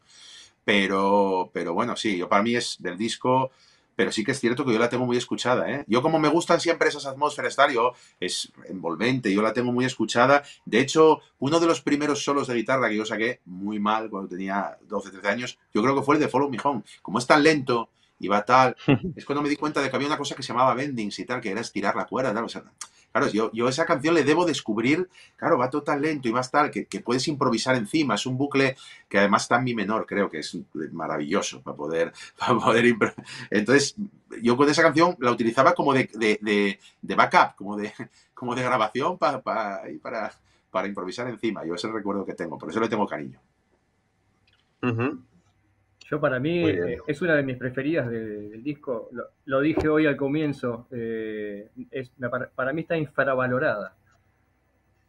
Pero, 0.64 1.50
pero 1.52 1.74
bueno, 1.74 1.96
sí, 1.96 2.16
yo 2.16 2.28
para 2.28 2.44
mí 2.44 2.54
es 2.54 2.76
del 2.78 2.96
disco, 2.96 3.50
pero 3.96 4.12
sí 4.12 4.24
que 4.24 4.32
es 4.32 4.40
cierto 4.40 4.64
que 4.64 4.72
yo 4.72 4.78
la 4.78 4.88
tengo 4.88 5.06
muy 5.06 5.16
escuchada, 5.16 5.70
¿eh? 5.70 5.84
Yo 5.86 6.02
como 6.02 6.18
me 6.18 6.28
gustan 6.28 6.60
siempre 6.60 6.88
esas 6.88 7.06
atmósferas, 7.06 7.56
tal, 7.56 7.70
es 8.18 8.52
envolvente, 8.68 9.32
yo 9.32 9.42
la 9.42 9.52
tengo 9.52 9.72
muy 9.72 9.84
escuchada. 9.84 10.42
De 10.64 10.80
hecho, 10.80 11.20
uno 11.38 11.60
de 11.60 11.66
los 11.66 11.80
primeros 11.80 12.24
solos 12.24 12.48
de 12.48 12.54
guitarra 12.54 12.88
que 12.88 12.96
yo 12.96 13.04
saqué 13.04 13.40
muy 13.44 13.78
mal 13.78 14.10
cuando 14.10 14.28
tenía 14.28 14.78
12, 14.88 15.10
13 15.10 15.28
años, 15.28 15.58
yo 15.72 15.82
creo 15.82 15.94
que 15.94 16.02
fue 16.02 16.16
el 16.16 16.20
de 16.20 16.28
Follow 16.28 16.50
Me 16.50 16.58
Home. 16.62 16.82
Como 17.02 17.18
es 17.18 17.26
tan 17.26 17.42
lento 17.42 17.90
y 18.18 18.28
va 18.28 18.44
tal, 18.44 18.76
es 19.16 19.24
cuando 19.24 19.42
me 19.42 19.48
di 19.48 19.56
cuenta 19.56 19.80
de 19.80 19.90
que 19.90 19.96
había 19.96 20.08
una 20.08 20.18
cosa 20.18 20.34
que 20.34 20.42
se 20.42 20.52
llamaba 20.52 20.74
bendings 20.74 21.18
y 21.18 21.24
tal, 21.24 21.40
que 21.40 21.50
era 21.50 21.60
estirar 21.60 21.96
la 21.96 22.06
cuerda, 22.06 22.34
tal, 22.34 22.44
o 22.44 22.48
sea, 22.48 22.64
Claro, 23.12 23.28
yo, 23.28 23.50
yo 23.52 23.68
esa 23.68 23.86
canción 23.86 24.14
le 24.14 24.22
debo 24.22 24.44
descubrir, 24.44 25.08
claro, 25.36 25.58
va 25.58 25.68
todo 25.68 25.82
tan 25.82 26.00
lento 26.00 26.28
y 26.28 26.32
más 26.32 26.50
tal, 26.50 26.70
que, 26.70 26.86
puedes 27.00 27.26
improvisar 27.26 27.74
encima. 27.74 28.14
Es 28.14 28.24
un 28.24 28.38
bucle 28.38 28.76
que 29.08 29.18
además 29.18 29.42
está 29.42 29.56
en 29.56 29.64
mi 29.64 29.74
menor, 29.74 30.06
creo 30.06 30.30
que 30.30 30.38
es 30.38 30.56
maravilloso 30.92 31.60
para 31.62 31.76
poder, 31.76 32.12
para 32.38 32.58
poder 32.58 32.94
Entonces, 33.50 33.96
yo 34.42 34.56
con 34.56 34.68
esa 34.68 34.82
canción 34.82 35.16
la 35.18 35.32
utilizaba 35.32 35.74
como 35.74 35.92
de, 35.92 36.08
de, 36.40 37.14
backup, 37.14 37.56
como 37.56 37.76
de, 37.76 37.92
como 38.34 38.54
de 38.54 38.62
grabación 38.62 39.18
para, 39.18 39.42
para, 39.42 40.32
para, 40.70 40.86
improvisar 40.86 41.28
encima. 41.28 41.64
Yo 41.64 41.74
ese 41.74 41.88
recuerdo 41.88 42.24
que 42.24 42.34
tengo, 42.34 42.58
por 42.58 42.70
eso 42.70 42.80
le 42.80 42.88
tengo 42.88 43.06
cariño. 43.06 43.40
Yo 46.10 46.20
para 46.20 46.40
mí 46.40 46.68
eh, 46.68 46.98
es 47.06 47.22
una 47.22 47.36
de 47.36 47.44
mis 47.44 47.56
preferidas 47.56 48.10
del 48.10 48.64
disco. 48.64 49.10
Lo, 49.44 49.60
dije 49.60 49.88
hoy 49.88 50.06
al 50.06 50.16
comienzo. 50.16 50.88
Eh, 50.90 51.68
es, 51.92 52.10
para, 52.56 52.72
mí 52.72 52.80
está 52.80 52.96
infravalorada. 52.96 53.94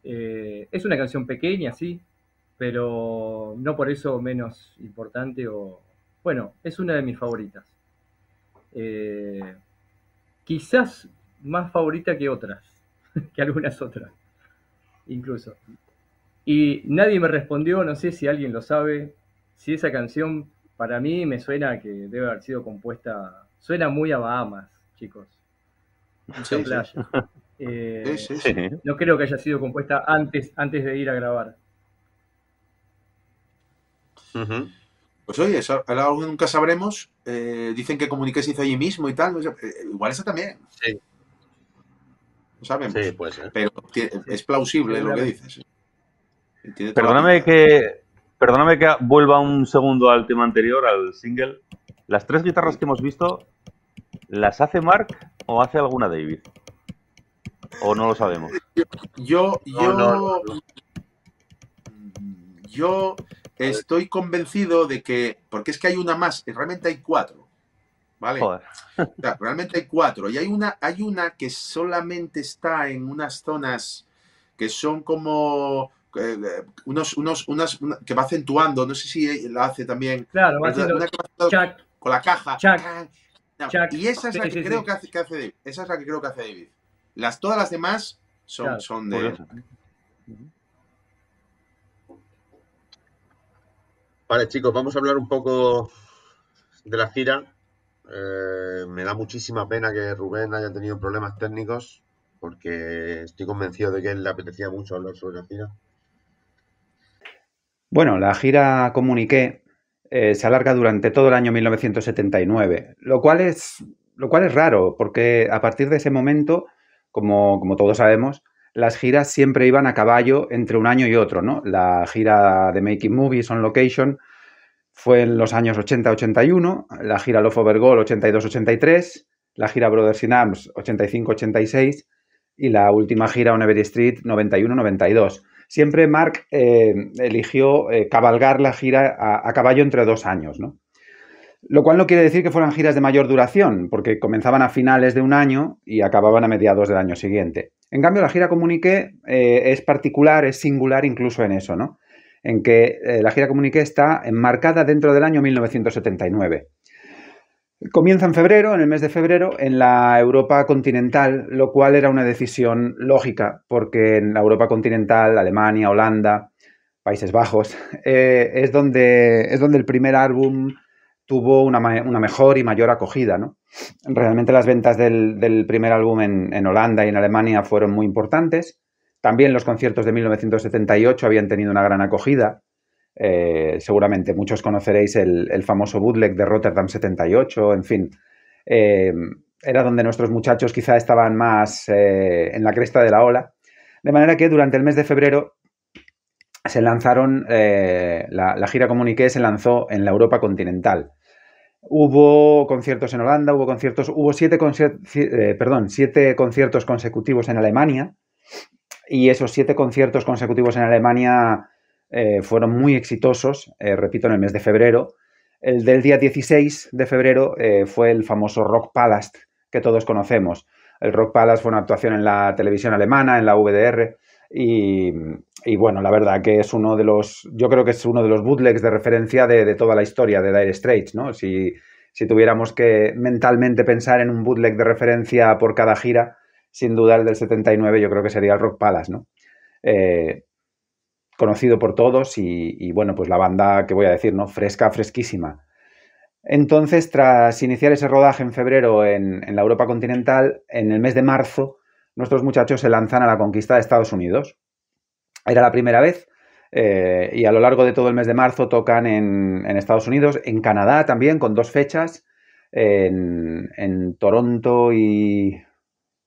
Eh, 0.04 0.68
es 0.70 0.84
una 0.84 0.96
canción 0.96 1.26
pequeña, 1.26 1.72
sí, 1.72 2.00
pero 2.56 3.56
no 3.58 3.76
por 3.76 3.90
eso 3.90 4.20
menos 4.22 4.74
importante 4.78 5.48
o... 5.48 5.80
Bueno, 6.22 6.54
es 6.62 6.78
una 6.78 6.94
de 6.94 7.02
mis 7.02 7.18
favoritas. 7.18 7.64
quizás 10.44 11.08
más 11.42 11.72
favorita 11.72 12.16
que 12.16 12.28
otras, 12.28 12.62
que 13.34 13.42
algunas 13.42 13.82
otras, 13.82 14.12
incluso. 15.08 15.56
Y 16.44 16.82
nadie 16.84 17.18
me 17.18 17.26
respondió, 17.26 17.82
no 17.82 17.96
sé 17.96 18.12
si 18.12 18.28
alguien 18.28 18.52
lo 18.52 18.62
sabe, 18.62 19.14
si 19.56 19.74
esa 19.74 19.90
canción 19.90 20.46
para 20.76 21.00
mí 21.00 21.26
me 21.26 21.38
suena 21.40 21.80
que 21.80 21.88
debe 21.88 22.26
haber 22.26 22.42
sido 22.42 22.62
compuesta, 22.62 23.46
suena 23.58 23.88
muy 23.88 24.12
a 24.12 24.18
Bahamas, 24.18 24.68
chicos. 24.96 25.28
Mucha 26.26 26.58
playa. 26.58 26.92
Eh, 27.64 28.16
no 28.82 28.96
creo 28.96 29.16
que 29.16 29.22
haya 29.22 29.38
sido 29.38 29.60
compuesta 29.60 30.02
antes, 30.04 30.50
antes 30.56 30.84
de 30.84 30.98
ir 30.98 31.08
a 31.08 31.14
grabar. 31.14 31.56
Pues 35.24 35.38
oye, 35.38 35.58
eso, 35.58 35.84
nunca 36.18 36.48
sabremos. 36.48 37.08
Eh, 37.24 37.72
dicen 37.76 37.98
que 37.98 38.08
Comuniqué 38.08 38.42
se 38.42 38.50
hizo 38.50 38.62
allí 38.62 38.76
mismo 38.76 39.08
y 39.08 39.14
tal. 39.14 39.36
Eh, 39.36 39.54
igual 39.84 40.10
eso 40.10 40.24
también. 40.24 40.58
Sí. 40.70 40.98
No 42.58 42.64
sabemos. 42.64 42.94
Sí, 43.00 43.12
puede 43.12 43.32
ser. 43.32 43.52
Pero 43.52 43.70
es 44.26 44.42
plausible 44.42 45.00
lo 45.00 45.14
que 45.14 45.22
dices. 45.22 45.62
Perdóname 46.94 47.44
que, 47.44 48.01
Perdóname 48.42 48.76
que 48.76 48.88
vuelva 48.98 49.38
un 49.38 49.66
segundo 49.66 50.10
al 50.10 50.26
tema 50.26 50.42
anterior, 50.42 50.84
al 50.84 51.14
single. 51.14 51.60
Las 52.08 52.26
tres 52.26 52.42
guitarras 52.42 52.76
que 52.76 52.86
hemos 52.86 53.00
visto, 53.00 53.46
¿las 54.26 54.60
hace 54.60 54.80
Mark 54.80 55.16
o 55.46 55.62
hace 55.62 55.78
alguna 55.78 56.08
David? 56.08 56.40
¿O 57.82 57.94
no 57.94 58.08
lo 58.08 58.16
sabemos? 58.16 58.50
Yo, 59.14 59.60
yo, 59.64 60.42
yo 62.68 63.14
estoy 63.58 64.08
convencido 64.08 64.88
de 64.88 65.04
que, 65.04 65.38
porque 65.48 65.70
es 65.70 65.78
que 65.78 65.86
hay 65.86 65.96
una 65.96 66.16
más, 66.16 66.42
realmente 66.44 66.88
hay 66.88 66.96
cuatro. 66.96 67.46
¿Vale? 68.18 68.40
realmente 69.38 69.78
hay 69.78 69.86
cuatro. 69.86 70.28
Y 70.28 70.38
hay 70.38 70.48
una, 70.48 70.78
hay 70.80 71.00
una 71.02 71.36
que 71.36 71.48
solamente 71.48 72.40
está 72.40 72.88
en 72.88 73.08
unas 73.08 73.40
zonas 73.40 74.04
que 74.56 74.68
son 74.68 75.04
como 75.04 75.92
unos, 76.84 77.16
unos, 77.16 77.48
unas, 77.48 77.78
que 78.04 78.14
va 78.14 78.22
acentuando, 78.22 78.86
no 78.86 78.94
sé 78.94 79.08
si 79.08 79.48
la 79.48 79.66
hace 79.66 79.84
también. 79.84 80.26
Claro, 80.30 80.60
va 80.60 80.68
haciendo 80.70 80.98
con 81.98 82.10
la 82.10 82.20
caja. 82.20 82.58
y 83.92 84.06
esa 84.06 84.28
es 84.28 84.34
la 84.34 84.48
que 84.48 84.62
creo 84.62 84.84
que, 84.84 84.90
hace, 84.90 85.08
que 85.08 85.18
hace 85.18 85.34
David. 85.34 85.54
Esa 85.64 85.82
es 85.82 85.88
la 85.88 85.98
que 85.98 86.04
creo 86.04 86.20
que 86.20 86.26
hace 86.26 86.42
David. 86.42 86.68
Las, 87.14 87.40
todas 87.40 87.56
las 87.56 87.70
demás 87.70 88.18
son, 88.44 88.80
son 88.80 89.08
de. 89.08 89.36
Vale, 94.28 94.48
chicos, 94.48 94.72
vamos 94.72 94.96
a 94.96 94.98
hablar 94.98 95.16
un 95.16 95.28
poco 95.28 95.90
de 96.84 96.96
la 96.96 97.08
gira. 97.10 97.44
Eh, 98.10 98.86
me 98.88 99.04
da 99.04 99.14
muchísima 99.14 99.68
pena 99.68 99.92
que 99.92 100.14
Rubén 100.14 100.54
haya 100.54 100.72
tenido 100.72 100.98
problemas 100.98 101.38
técnicos, 101.38 102.02
porque 102.40 103.22
estoy 103.22 103.46
convencido 103.46 103.92
de 103.92 104.02
que 104.02 104.10
él 104.10 104.22
le 104.22 104.30
apetecía 104.30 104.70
mucho 104.70 104.96
hablar 104.96 105.16
sobre 105.16 105.36
la 105.36 105.44
gira. 105.44 105.70
Bueno, 107.92 108.18
la 108.18 108.34
gira 108.34 108.90
Comuniqué 108.94 109.64
eh, 110.10 110.34
se 110.34 110.46
alarga 110.46 110.72
durante 110.72 111.10
todo 111.10 111.28
el 111.28 111.34
año 111.34 111.52
1979, 111.52 112.96
lo 113.00 113.20
cual 113.20 113.42
es, 113.42 113.84
lo 114.16 114.30
cual 114.30 114.44
es 114.44 114.54
raro, 114.54 114.94
porque 114.96 115.46
a 115.52 115.60
partir 115.60 115.90
de 115.90 115.98
ese 115.98 116.10
momento, 116.10 116.64
como, 117.10 117.60
como 117.60 117.76
todos 117.76 117.98
sabemos, 117.98 118.42
las 118.72 118.96
giras 118.96 119.30
siempre 119.30 119.66
iban 119.66 119.86
a 119.86 119.92
caballo 119.92 120.48
entre 120.50 120.78
un 120.78 120.86
año 120.86 121.06
y 121.06 121.16
otro, 121.16 121.42
¿no? 121.42 121.60
La 121.66 122.06
gira 122.06 122.72
de 122.72 122.80
Making 122.80 123.14
Movies 123.14 123.50
on 123.50 123.60
Location 123.60 124.16
fue 124.94 125.20
en 125.20 125.36
los 125.36 125.52
años 125.52 125.76
80-81, 125.76 126.86
la 127.02 127.18
gira 127.18 127.42
Love 127.42 127.58
Over 127.58 127.78
Goal 127.78 128.06
82-83, 128.06 129.26
la 129.56 129.68
gira 129.68 129.90
Brothers 129.90 130.22
in 130.22 130.32
Arms 130.32 130.70
85-86 130.76 132.06
y 132.56 132.70
la 132.70 132.90
última 132.90 133.28
gira 133.28 133.52
On 133.52 133.60
Every 133.60 133.82
Street 133.82 134.20
91-92 134.24 135.42
siempre 135.72 136.06
Mark 136.06 136.44
eh, 136.50 136.92
eligió 137.18 137.90
eh, 137.90 138.06
cabalgar 138.10 138.60
la 138.60 138.74
gira 138.74 139.16
a, 139.18 139.50
caballo 139.54 139.82
entre 139.82 140.04
dos 140.04 140.26
años, 140.26 140.60
¿no? 140.60 140.76
Lo 141.62 141.82
cual 141.82 141.96
no 141.96 142.06
quiere 142.06 142.24
decir 142.24 142.42
que 142.42 142.50
fueran 142.50 142.72
giras 142.72 142.94
de 142.94 143.00
mayor 143.00 143.26
duración, 143.26 143.88
porque 143.88 144.18
comenzaban 144.18 144.60
a 144.60 144.68
finales 144.68 145.14
de 145.14 145.22
un 145.22 145.32
año 145.32 145.78
y 145.86 146.02
acababan 146.02 146.44
a 146.44 146.48
mediados 146.48 146.88
del 146.88 146.98
año 146.98 147.16
siguiente. 147.16 147.70
En 147.90 148.02
cambio, 148.02 148.20
la 148.20 148.28
gira 148.28 148.50
Comuniqué 148.50 149.12
eh, 149.26 149.72
es 149.72 149.80
particular, 149.80 150.44
es 150.44 150.60
singular 150.60 151.06
incluso 151.06 151.42
en 151.42 151.52
eso, 151.52 151.74
¿no? 151.74 151.98
En 152.42 152.62
que 152.62 152.98
la 153.22 153.30
gira 153.30 153.48
Comuniqué 153.48 153.80
está 153.80 154.20
enmarcada 154.24 154.84
dentro 154.84 155.14
del 155.14 155.22
año 155.22 155.40
1979. 155.40 156.66
Comienza 157.90 158.26
en 158.26 158.34
febrero, 158.34 158.74
en 158.74 158.80
el 158.80 158.86
mes 158.86 159.00
de 159.00 159.08
febrero, 159.08 159.58
en 159.58 159.78
la 159.78 160.18
Europa 160.20 160.64
continental, 160.66 161.46
lo 161.48 161.72
cual 161.72 161.94
era 161.96 162.10
una 162.10 162.24
decisión 162.24 162.94
lógica, 162.98 163.64
porque 163.66 164.16
en 164.16 164.34
la 164.34 164.40
Europa 164.40 164.68
continental, 164.68 165.36
Alemania, 165.38 165.90
Holanda, 165.90 166.50
Países 167.02 167.32
Bajos, 167.32 167.76
eh, 168.04 168.50
es, 168.54 168.72
donde, 168.72 169.52
es 169.52 169.58
donde 169.58 169.78
el 169.78 169.84
primer 169.84 170.14
álbum 170.14 170.74
tuvo 171.26 171.64
una, 171.64 171.80
mejor 171.80 172.58
y 172.58 172.64
mayor 172.64 172.90
acogida. 172.90 173.38
¿no? 173.38 173.56
Realmente 174.04 174.52
las 174.52 174.66
ventas 174.66 174.96
del, 174.96 175.64
primer 175.66 175.92
álbum 175.92 176.20
en, 176.20 176.66
Holanda 176.66 177.04
y 177.04 177.08
en 177.08 177.16
Alemania 177.16 177.62
fueron 177.62 177.90
muy 177.92 178.06
importantes. 178.06 178.78
También 179.20 179.52
los 179.52 179.64
conciertos 179.64 180.04
de 180.04 180.12
1978 180.12 181.26
habían 181.26 181.48
tenido 181.48 181.70
una 181.70 181.82
gran 181.82 182.00
acogida. 182.00 182.60
Eh, 183.14 183.76
seguramente 183.80 184.34
muchos 184.34 184.62
conoceréis 184.62 185.16
el, 185.16 185.62
famoso 185.62 186.00
bootleg 186.00 186.34
de 186.34 186.44
Rotterdam 186.44 186.88
78, 186.88 187.74
en 187.74 187.84
fin. 187.84 188.10
Eh, 188.64 189.12
era 189.62 189.82
donde 189.82 190.02
nuestros 190.02 190.30
muchachos 190.30 190.72
quizá 190.72 190.96
estaban 190.96 191.36
más 191.36 191.88
eh, 191.88 192.50
en 192.54 192.64
la 192.64 192.72
cresta 192.72 193.02
de 193.02 193.10
la 193.10 193.22
ola. 193.22 193.52
De 194.02 194.12
manera 194.12 194.36
que 194.36 194.48
durante 194.48 194.76
el 194.76 194.82
mes 194.82 194.96
de 194.96 195.04
febrero 195.04 195.54
se 196.64 196.80
lanzaron, 196.80 197.44
la, 197.48 198.56
la, 198.56 198.66
gira 198.68 198.88
Comuniqué 198.88 199.28
se 199.30 199.40
lanzó 199.40 199.88
en 199.90 200.04
la 200.04 200.12
Europa 200.12 200.40
continental. 200.40 201.10
Hubo 201.80 202.66
conciertos 202.66 203.14
en 203.14 203.20
Holanda, 203.20 203.54
hubo 203.54 203.66
conciertos, 203.66 204.08
hubo 204.08 204.32
siete, 204.32 204.58
perdón, 205.58 205.88
siete 205.88 206.34
conciertos 206.36 206.84
consecutivos 206.84 207.48
en 207.48 207.58
Alemania 207.58 208.14
y 209.08 209.30
esos 209.30 209.52
siete 209.52 209.74
conciertos 209.74 210.24
consecutivos 210.24 210.76
en 210.76 210.82
Alemania 210.82 211.68
eh, 212.12 212.42
fueron 212.42 212.78
muy 212.78 212.94
exitosos, 212.94 213.72
eh, 213.78 213.96
repito, 213.96 214.26
en 214.26 214.34
el 214.34 214.38
mes 214.38 214.52
de 214.52 214.60
febrero. 214.60 215.14
El 215.62 215.84
del 215.84 216.02
día 216.02 216.18
16 216.18 216.90
de 216.92 217.06
febrero 217.06 217.56
eh, 217.56 217.86
fue 217.86 218.10
el 218.10 218.22
famoso 218.22 218.62
Rock 218.64 218.92
Palace 218.92 219.30
que 219.70 219.80
todos 219.80 220.04
conocemos. 220.04 220.66
El 221.00 221.14
Rock 221.14 221.32
Palace 221.32 221.62
fue 221.62 221.70
una 221.70 221.80
actuación 221.80 222.12
en 222.12 222.24
la 222.24 222.54
televisión 222.54 222.92
alemana, 222.92 223.38
en 223.38 223.46
la 223.46 223.54
VDR, 223.54 224.18
y, 224.54 225.10
bueno, 225.78 226.02
la 226.02 226.10
verdad 226.10 226.42
que 226.42 226.58
es 226.58 226.74
uno 226.74 226.94
de 226.94 227.04
los, 227.04 227.48
yo 227.54 227.70
creo 227.70 227.86
que 227.86 227.92
es 227.92 228.04
uno 228.04 228.22
de 228.22 228.28
los 228.28 228.42
bootlegs 228.42 228.82
de 228.82 228.90
referencia 228.90 229.46
de, 229.46 229.74
toda 229.74 229.94
la 229.94 230.02
historia 230.02 230.42
de 230.42 230.50
Dire 230.50 230.74
Straits, 230.74 231.14
¿no? 231.14 231.32
Si, 231.32 231.72
si, 232.12 232.26
tuviéramos 232.26 232.74
que 232.74 233.14
mentalmente 233.16 233.82
pensar 233.84 234.20
en 234.20 234.28
un 234.28 234.44
bootleg 234.44 234.76
de 234.76 234.84
referencia 234.84 235.56
por 235.56 235.74
cada 235.74 235.96
gira, 235.96 236.36
sin 236.70 236.94
duda 236.94 237.16
el 237.16 237.24
del 237.24 237.36
79 237.36 237.98
yo 238.02 238.10
creo 238.10 238.22
que 238.22 238.28
sería 238.28 238.52
el 238.52 238.60
Rock 238.60 238.78
Palace, 238.78 239.10
¿no? 239.10 239.26
Conocido 241.42 241.76
por 241.80 241.96
todos 241.96 242.38
y, 242.38 242.92
bueno, 242.92 243.16
pues 243.16 243.28
la 243.28 243.36
banda, 243.36 243.84
que 243.84 243.94
voy 243.94 244.06
a 244.06 244.10
decir, 244.10 244.32
¿no? 244.32 244.46
Fresca, 244.46 244.92
fresquísima. 244.92 245.66
Entonces, 246.44 247.10
tras 247.10 247.64
iniciar 247.64 247.90
ese 247.90 248.06
rodaje 248.06 248.44
en 248.44 248.52
febrero 248.52 249.04
en, 249.04 249.40
la 249.52 249.62
Europa 249.62 249.86
continental, 249.86 250.62
en 250.68 250.92
el 250.92 251.00
mes 251.00 251.16
de 251.16 251.22
marzo, 251.22 251.78
nuestros 252.14 252.44
muchachos 252.44 252.80
se 252.80 252.88
lanzan 252.88 253.24
a 253.24 253.26
la 253.26 253.38
conquista 253.38 253.74
de 253.74 253.80
Estados 253.80 254.12
Unidos. 254.12 254.56
Era 255.44 255.62
la 255.62 255.72
primera 255.72 256.00
vez 256.00 256.28
eh, 256.70 257.30
y 257.32 257.44
a 257.44 257.50
lo 257.50 257.58
largo 257.58 257.84
de 257.84 257.92
todo 257.92 258.06
el 258.06 258.14
mes 258.14 258.28
de 258.28 258.34
marzo 258.34 258.68
tocan 258.68 259.08
en, 259.08 259.66
Estados 259.76 260.06
Unidos, 260.06 260.38
en 260.44 260.60
Canadá 260.60 261.06
también, 261.06 261.40
con 261.40 261.56
dos 261.56 261.72
fechas, 261.72 262.24
en, 262.70 264.16
Toronto 264.20 264.92
y 264.92 265.60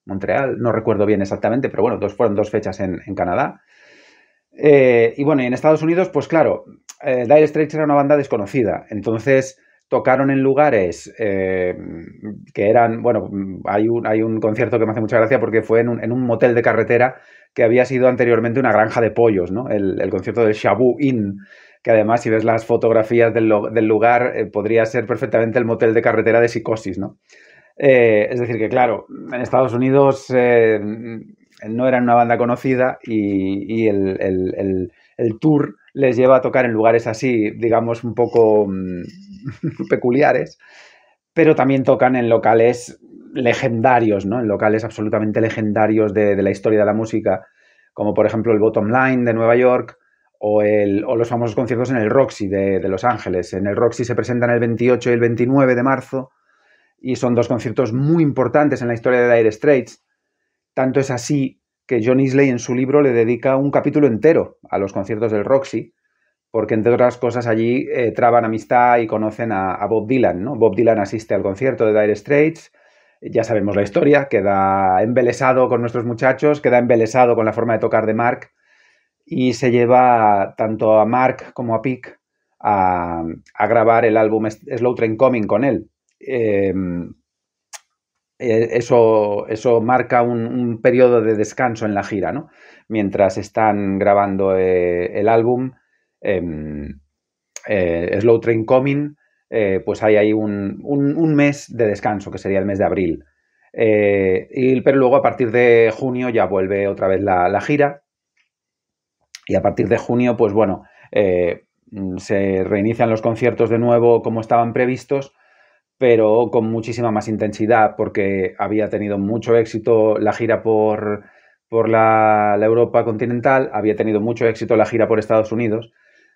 Montreal, 0.05 0.59
no 0.59 0.73
recuerdo 0.73 1.05
bien 1.05 1.21
exactamente, 1.21 1.69
pero 1.69 1.83
bueno, 1.83 1.99
dos, 1.99 2.15
fueron 2.15 2.35
dos 2.35 2.49
fechas 2.49 2.81
en 2.81 3.15
Canadá. 3.15 3.61
Eh, 4.57 5.13
y 5.17 5.23
bueno, 5.23 5.41
en 5.43 5.53
Estados 5.53 5.81
Unidos, 5.81 6.09
pues 6.09 6.27
claro, 6.27 6.65
eh, 7.03 7.23
Dire 7.23 7.47
Straits 7.47 7.73
era 7.75 7.83
una 7.83 7.95
banda 7.95 8.15
desconocida, 8.15 8.85
entonces 8.89 9.59
tocaron 9.89 10.31
en 10.31 10.41
lugares 10.41 11.13
eh, 11.19 11.75
que 12.53 12.69
eran, 12.69 13.01
bueno, 13.03 13.29
hay 13.65 13.87
un, 13.87 14.07
hay 14.07 14.21
un 14.21 14.39
concierto 14.39 14.79
que 14.79 14.85
me 14.85 14.91
hace 14.91 15.01
mucha 15.01 15.17
gracia 15.17 15.39
porque 15.39 15.61
fue 15.61 15.81
en 15.81 15.89
un, 15.89 16.03
en 16.03 16.11
un 16.11 16.25
motel 16.25 16.55
de 16.55 16.61
carretera 16.61 17.15
que 17.53 17.63
había 17.63 17.85
sido 17.85 18.07
anteriormente 18.07 18.59
una 18.59 18.71
granja 18.71 18.99
de 19.01 19.11
pollos, 19.11 19.51
¿no? 19.51 19.69
El, 19.69 20.09
concierto 20.09 20.43
del 20.43 20.53
Shabu 20.53 20.95
Inn, 20.99 21.37
que 21.83 21.91
además 21.91 22.23
si 22.23 22.29
ves 22.29 22.43
las 22.43 22.65
fotografías 22.65 23.33
del, 23.33 23.51
del 23.73 23.85
lugar 23.85 24.33
podría 24.51 24.85
ser 24.85 25.05
perfectamente 25.05 25.59
el 25.59 25.65
motel 25.65 25.93
de 25.93 26.01
carretera 26.01 26.41
de 26.41 26.47
psicosis, 26.47 26.97
¿no? 26.97 27.17
es 27.77 28.39
decir, 28.39 28.57
que 28.57 28.69
claro, 28.69 29.05
en 29.33 29.41
Estados 29.41 29.73
Unidos 29.73 30.33
no 31.69 31.87
eran 31.87 32.03
una 32.03 32.15
banda 32.15 32.37
conocida 32.37 32.99
y, 33.03 33.87
el, 33.87 34.91
tour 35.39 35.75
les 35.93 36.17
lleva 36.17 36.37
a 36.37 36.41
tocar 36.41 36.65
en 36.65 36.71
lugares 36.71 37.07
así, 37.07 37.51
digamos, 37.51 38.03
un 38.03 38.13
poco 38.13 38.67
mm, 38.67 39.03
peculiares, 39.89 40.57
pero 41.33 41.55
también 41.55 41.83
tocan 41.83 42.15
en 42.15 42.29
locales 42.29 42.99
legendarios, 43.33 44.25
¿no? 44.25 44.39
En 44.39 44.47
locales 44.47 44.83
absolutamente 44.83 45.41
legendarios 45.41 46.13
de, 46.13 46.41
la 46.41 46.51
historia 46.51 46.79
de 46.79 46.85
la 46.85 46.93
música, 46.93 47.45
como 47.93 48.13
por 48.13 48.25
ejemplo 48.25 48.53
el 48.53 48.59
Bottom 48.59 48.87
Line 48.87 49.23
de 49.25 49.33
Nueva 49.33 49.55
York 49.55 49.97
o, 50.39 50.61
los 50.63 51.29
famosos 51.29 51.55
conciertos 51.55 51.91
en 51.91 51.97
el 51.97 52.09
Roxy 52.09 52.47
de, 52.47 52.79
de, 52.79 52.89
Los 52.89 53.03
Ángeles. 53.03 53.53
En 53.53 53.67
el 53.67 53.75
Roxy 53.75 54.05
se 54.05 54.15
presentan 54.15 54.51
el 54.51 54.59
28 54.59 55.09
y 55.09 55.13
el 55.13 55.19
29 55.19 55.75
de 55.75 55.83
marzo 55.83 56.29
y 56.99 57.15
son 57.15 57.35
dos 57.35 57.47
conciertos 57.47 57.93
muy 57.93 58.23
importantes 58.23 58.81
en 58.81 58.87
la 58.87 58.93
historia 58.93 59.21
de 59.21 59.35
Dire 59.35 59.51
Straits 59.51 60.04
tanto 60.75 60.99
es 60.99 61.09
así 61.09 61.61
que 61.87 62.01
John 62.03 62.19
Isley 62.19 62.49
en 62.49 62.59
su 62.59 62.75
libro 62.75 63.01
le 63.01 63.13
dedica 63.13 63.57
un 63.57 63.71
capítulo 63.71 64.07
entero 64.07 64.57
a 64.69 64.77
los 64.77 64.93
conciertos 64.93 65.31
del 65.31 65.45
Roxy, 65.45 65.93
porque 66.51 66.73
entre 66.73 66.93
otras 66.93 67.17
cosas 67.17 67.47
allí 67.47 67.87
eh, 67.91 68.11
traban 68.11 68.45
amistad 68.45 68.99
y 68.99 69.07
conocen 69.07 69.51
a, 69.51 69.85
Bob 69.87 70.07
Dylan. 70.07 70.45
Bob 70.57 70.75
Dylan 70.75 70.99
asiste 70.99 71.33
al 71.33 71.43
concierto 71.43 71.85
de 71.85 71.99
Dire 71.99 72.15
Straits, 72.15 72.71
ya 73.21 73.43
sabemos 73.43 73.75
la 73.75 73.81
historia, 73.81 74.27
queda 74.29 75.01
embelesado 75.01 75.69
con 75.69 75.81
nuestros 75.81 76.05
muchachos, 76.05 76.61
queda 76.61 76.77
embelesado 76.77 77.35
con 77.35 77.45
la 77.45 77.53
forma 77.53 77.73
de 77.73 77.79
tocar 77.79 78.05
de 78.05 78.13
Mark 78.13 78.51
y 79.25 79.53
se 79.53 79.71
lleva 79.71 80.53
tanto 80.57 80.99
a 80.99 81.05
Mark 81.05 81.53
como 81.53 81.73
a 81.73 81.81
Pick 81.81 82.19
a, 82.59 83.23
grabar 83.67 84.05
el 84.05 84.17
álbum 84.17 84.49
Slow 84.49 84.95
Train 84.95 85.17
Coming 85.17 85.47
con 85.47 85.63
él. 85.63 85.89
Em, 86.19 87.09
eh, 87.09 87.24
eso, 88.37 89.47
eso 89.47 89.81
marca 89.81 90.21
un, 90.21 90.81
periodo 90.81 91.21
de 91.21 91.35
descanso 91.35 91.85
en 91.85 91.93
la 91.93 92.03
gira, 92.03 92.31
¿no? 92.31 92.49
Mientras 92.87 93.37
están 93.37 93.97
grabando 93.97 94.57
eh, 94.57 95.19
el 95.19 95.29
álbum, 95.29 95.71
em, 96.21 96.99
eh, 97.67 98.17
Slow 98.19 98.39
Train 98.39 98.65
Coming, 98.65 99.15
pues 99.85 100.03
hay 100.03 100.17
ahí 100.17 100.33
un, 100.33 101.35
mes 101.35 101.73
de 101.73 101.87
descanso, 101.87 102.29
que 102.29 102.37
sería 102.37 102.59
el 102.59 102.65
mes 102.65 102.79
de 102.79 102.85
abril. 102.85 103.23
y, 103.73 104.81
pero 104.81 104.97
luego 104.97 105.15
a 105.15 105.21
partir 105.21 105.51
de 105.51 105.91
junio 105.93 106.29
ya 106.29 106.45
vuelve 106.45 106.87
otra 106.87 107.07
vez 107.07 107.21
la, 107.21 107.47
la 107.47 107.61
gira. 107.61 108.03
Y 109.47 109.55
a 109.55 109.61
partir 109.61 109.87
de 109.87 109.97
junio, 109.97 110.35
pues 110.35 110.51
bueno, 110.51 110.83
se 112.17 112.63
reinician 112.65 113.09
los 113.09 113.21
conciertos 113.21 113.69
de 113.69 113.79
nuevo 113.79 114.21
como 114.21 114.41
estaban 114.41 114.73
previstos 114.73 115.33
pero 115.97 116.49
con 116.51 116.69
muchísima 116.69 117.11
más 117.11 117.27
intensidad 117.27 117.95
porque 117.95 118.55
había 118.57 118.89
tenido 118.89 119.17
mucho 119.17 119.55
éxito 119.55 120.17
la 120.19 120.33
gira 120.33 120.61
por, 120.61 121.23
por 121.69 121.89
la, 121.89 122.57
Europa 122.61 123.03
continental, 123.05 123.69
había 123.73 123.95
tenido 123.95 124.19
mucho 124.19 124.47
éxito 124.47 124.75
la 124.75 124.85
gira 124.85 125.07
por 125.07 125.19
Estados 125.19 125.51
Unidos, 125.51 125.91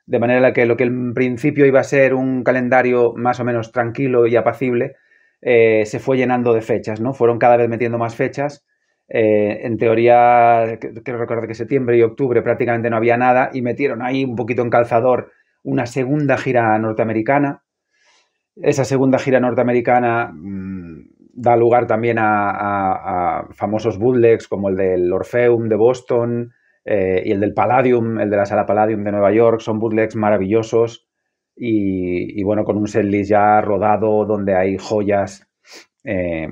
de 0.06 0.20
manera 0.20 0.54
que 0.54 0.66
lo 0.66 0.78
que 0.78 0.86
en 0.86 1.14
principio 1.14 1.66
iba 1.66 1.80
a 1.80 1.84
ser 1.84 2.14
un 2.14 2.44
calendario 2.44 3.14
más 3.16 3.40
o 3.40 3.46
menos 3.46 3.72
tranquilo 3.72 4.28
y 4.28 4.36
apacible, 4.36 4.96
eh, 5.42 5.86
se 5.86 6.00
fue 6.00 6.18
llenando 6.18 6.54
de 6.54 6.62
fechas, 6.62 7.00
¿no? 7.00 7.14
Fueron 7.14 7.38
cada 7.40 7.58
vez 7.58 7.70
metiendo 7.70 7.98
más 7.98 8.16
fechas. 8.16 8.66
Eh, 9.08 9.62
en 9.64 9.78
teoría, 9.78 10.78
quiero 11.04 11.20
recordar 11.20 11.48
que 11.48 11.54
septiembre 11.54 11.98
y 11.98 12.02
octubre 12.02 12.42
prácticamente 12.42 12.90
no 12.90 12.98
había 12.98 13.18
nada 13.18 13.50
y 13.54 13.62
metieron 13.62 14.02
ahí 14.02 14.24
un 14.24 14.36
poquito 14.36 14.62
en 14.62 14.70
calzador 14.70 15.32
una 15.64 15.86
segunda 15.86 16.38
gira 16.38 16.78
norteamericana, 16.80 17.64
esa 18.56 18.84
segunda 18.84 19.20
gira 19.20 19.40
norteamericana 19.40 20.32
mm, 20.34 20.80
da 21.34 21.56
lugar 21.56 21.88
también 21.88 22.18
a, 22.20 23.48
famosos 23.52 23.98
bootlegs 23.98 24.48
como 24.48 24.70
el 24.70 24.76
del 24.76 25.12
Orpheum 25.14 25.70
de 25.70 25.76
Boston 25.76 26.52
eh, 26.84 27.24
y 27.26 27.32
el 27.32 27.40
del 27.40 27.54
Palladium, 27.54 28.20
el 28.20 28.30
de 28.30 28.38
la 28.38 28.46
sala 28.46 28.66
Palladium 28.66 29.04
de 29.04 29.12
Nueva 29.12 29.32
York. 29.32 29.62
Son 29.62 29.80
bootlegs 29.80 30.16
maravillosos 30.16 31.08
y, 31.56 32.42
bueno, 32.44 32.64
con 32.64 32.78
un 32.78 32.88
setlist 32.88 33.32
ya 33.32 33.60
rodado 33.62 34.26
donde 34.26 34.56
hay 34.56 34.78
joyas 34.78 35.50
eh, 36.06 36.48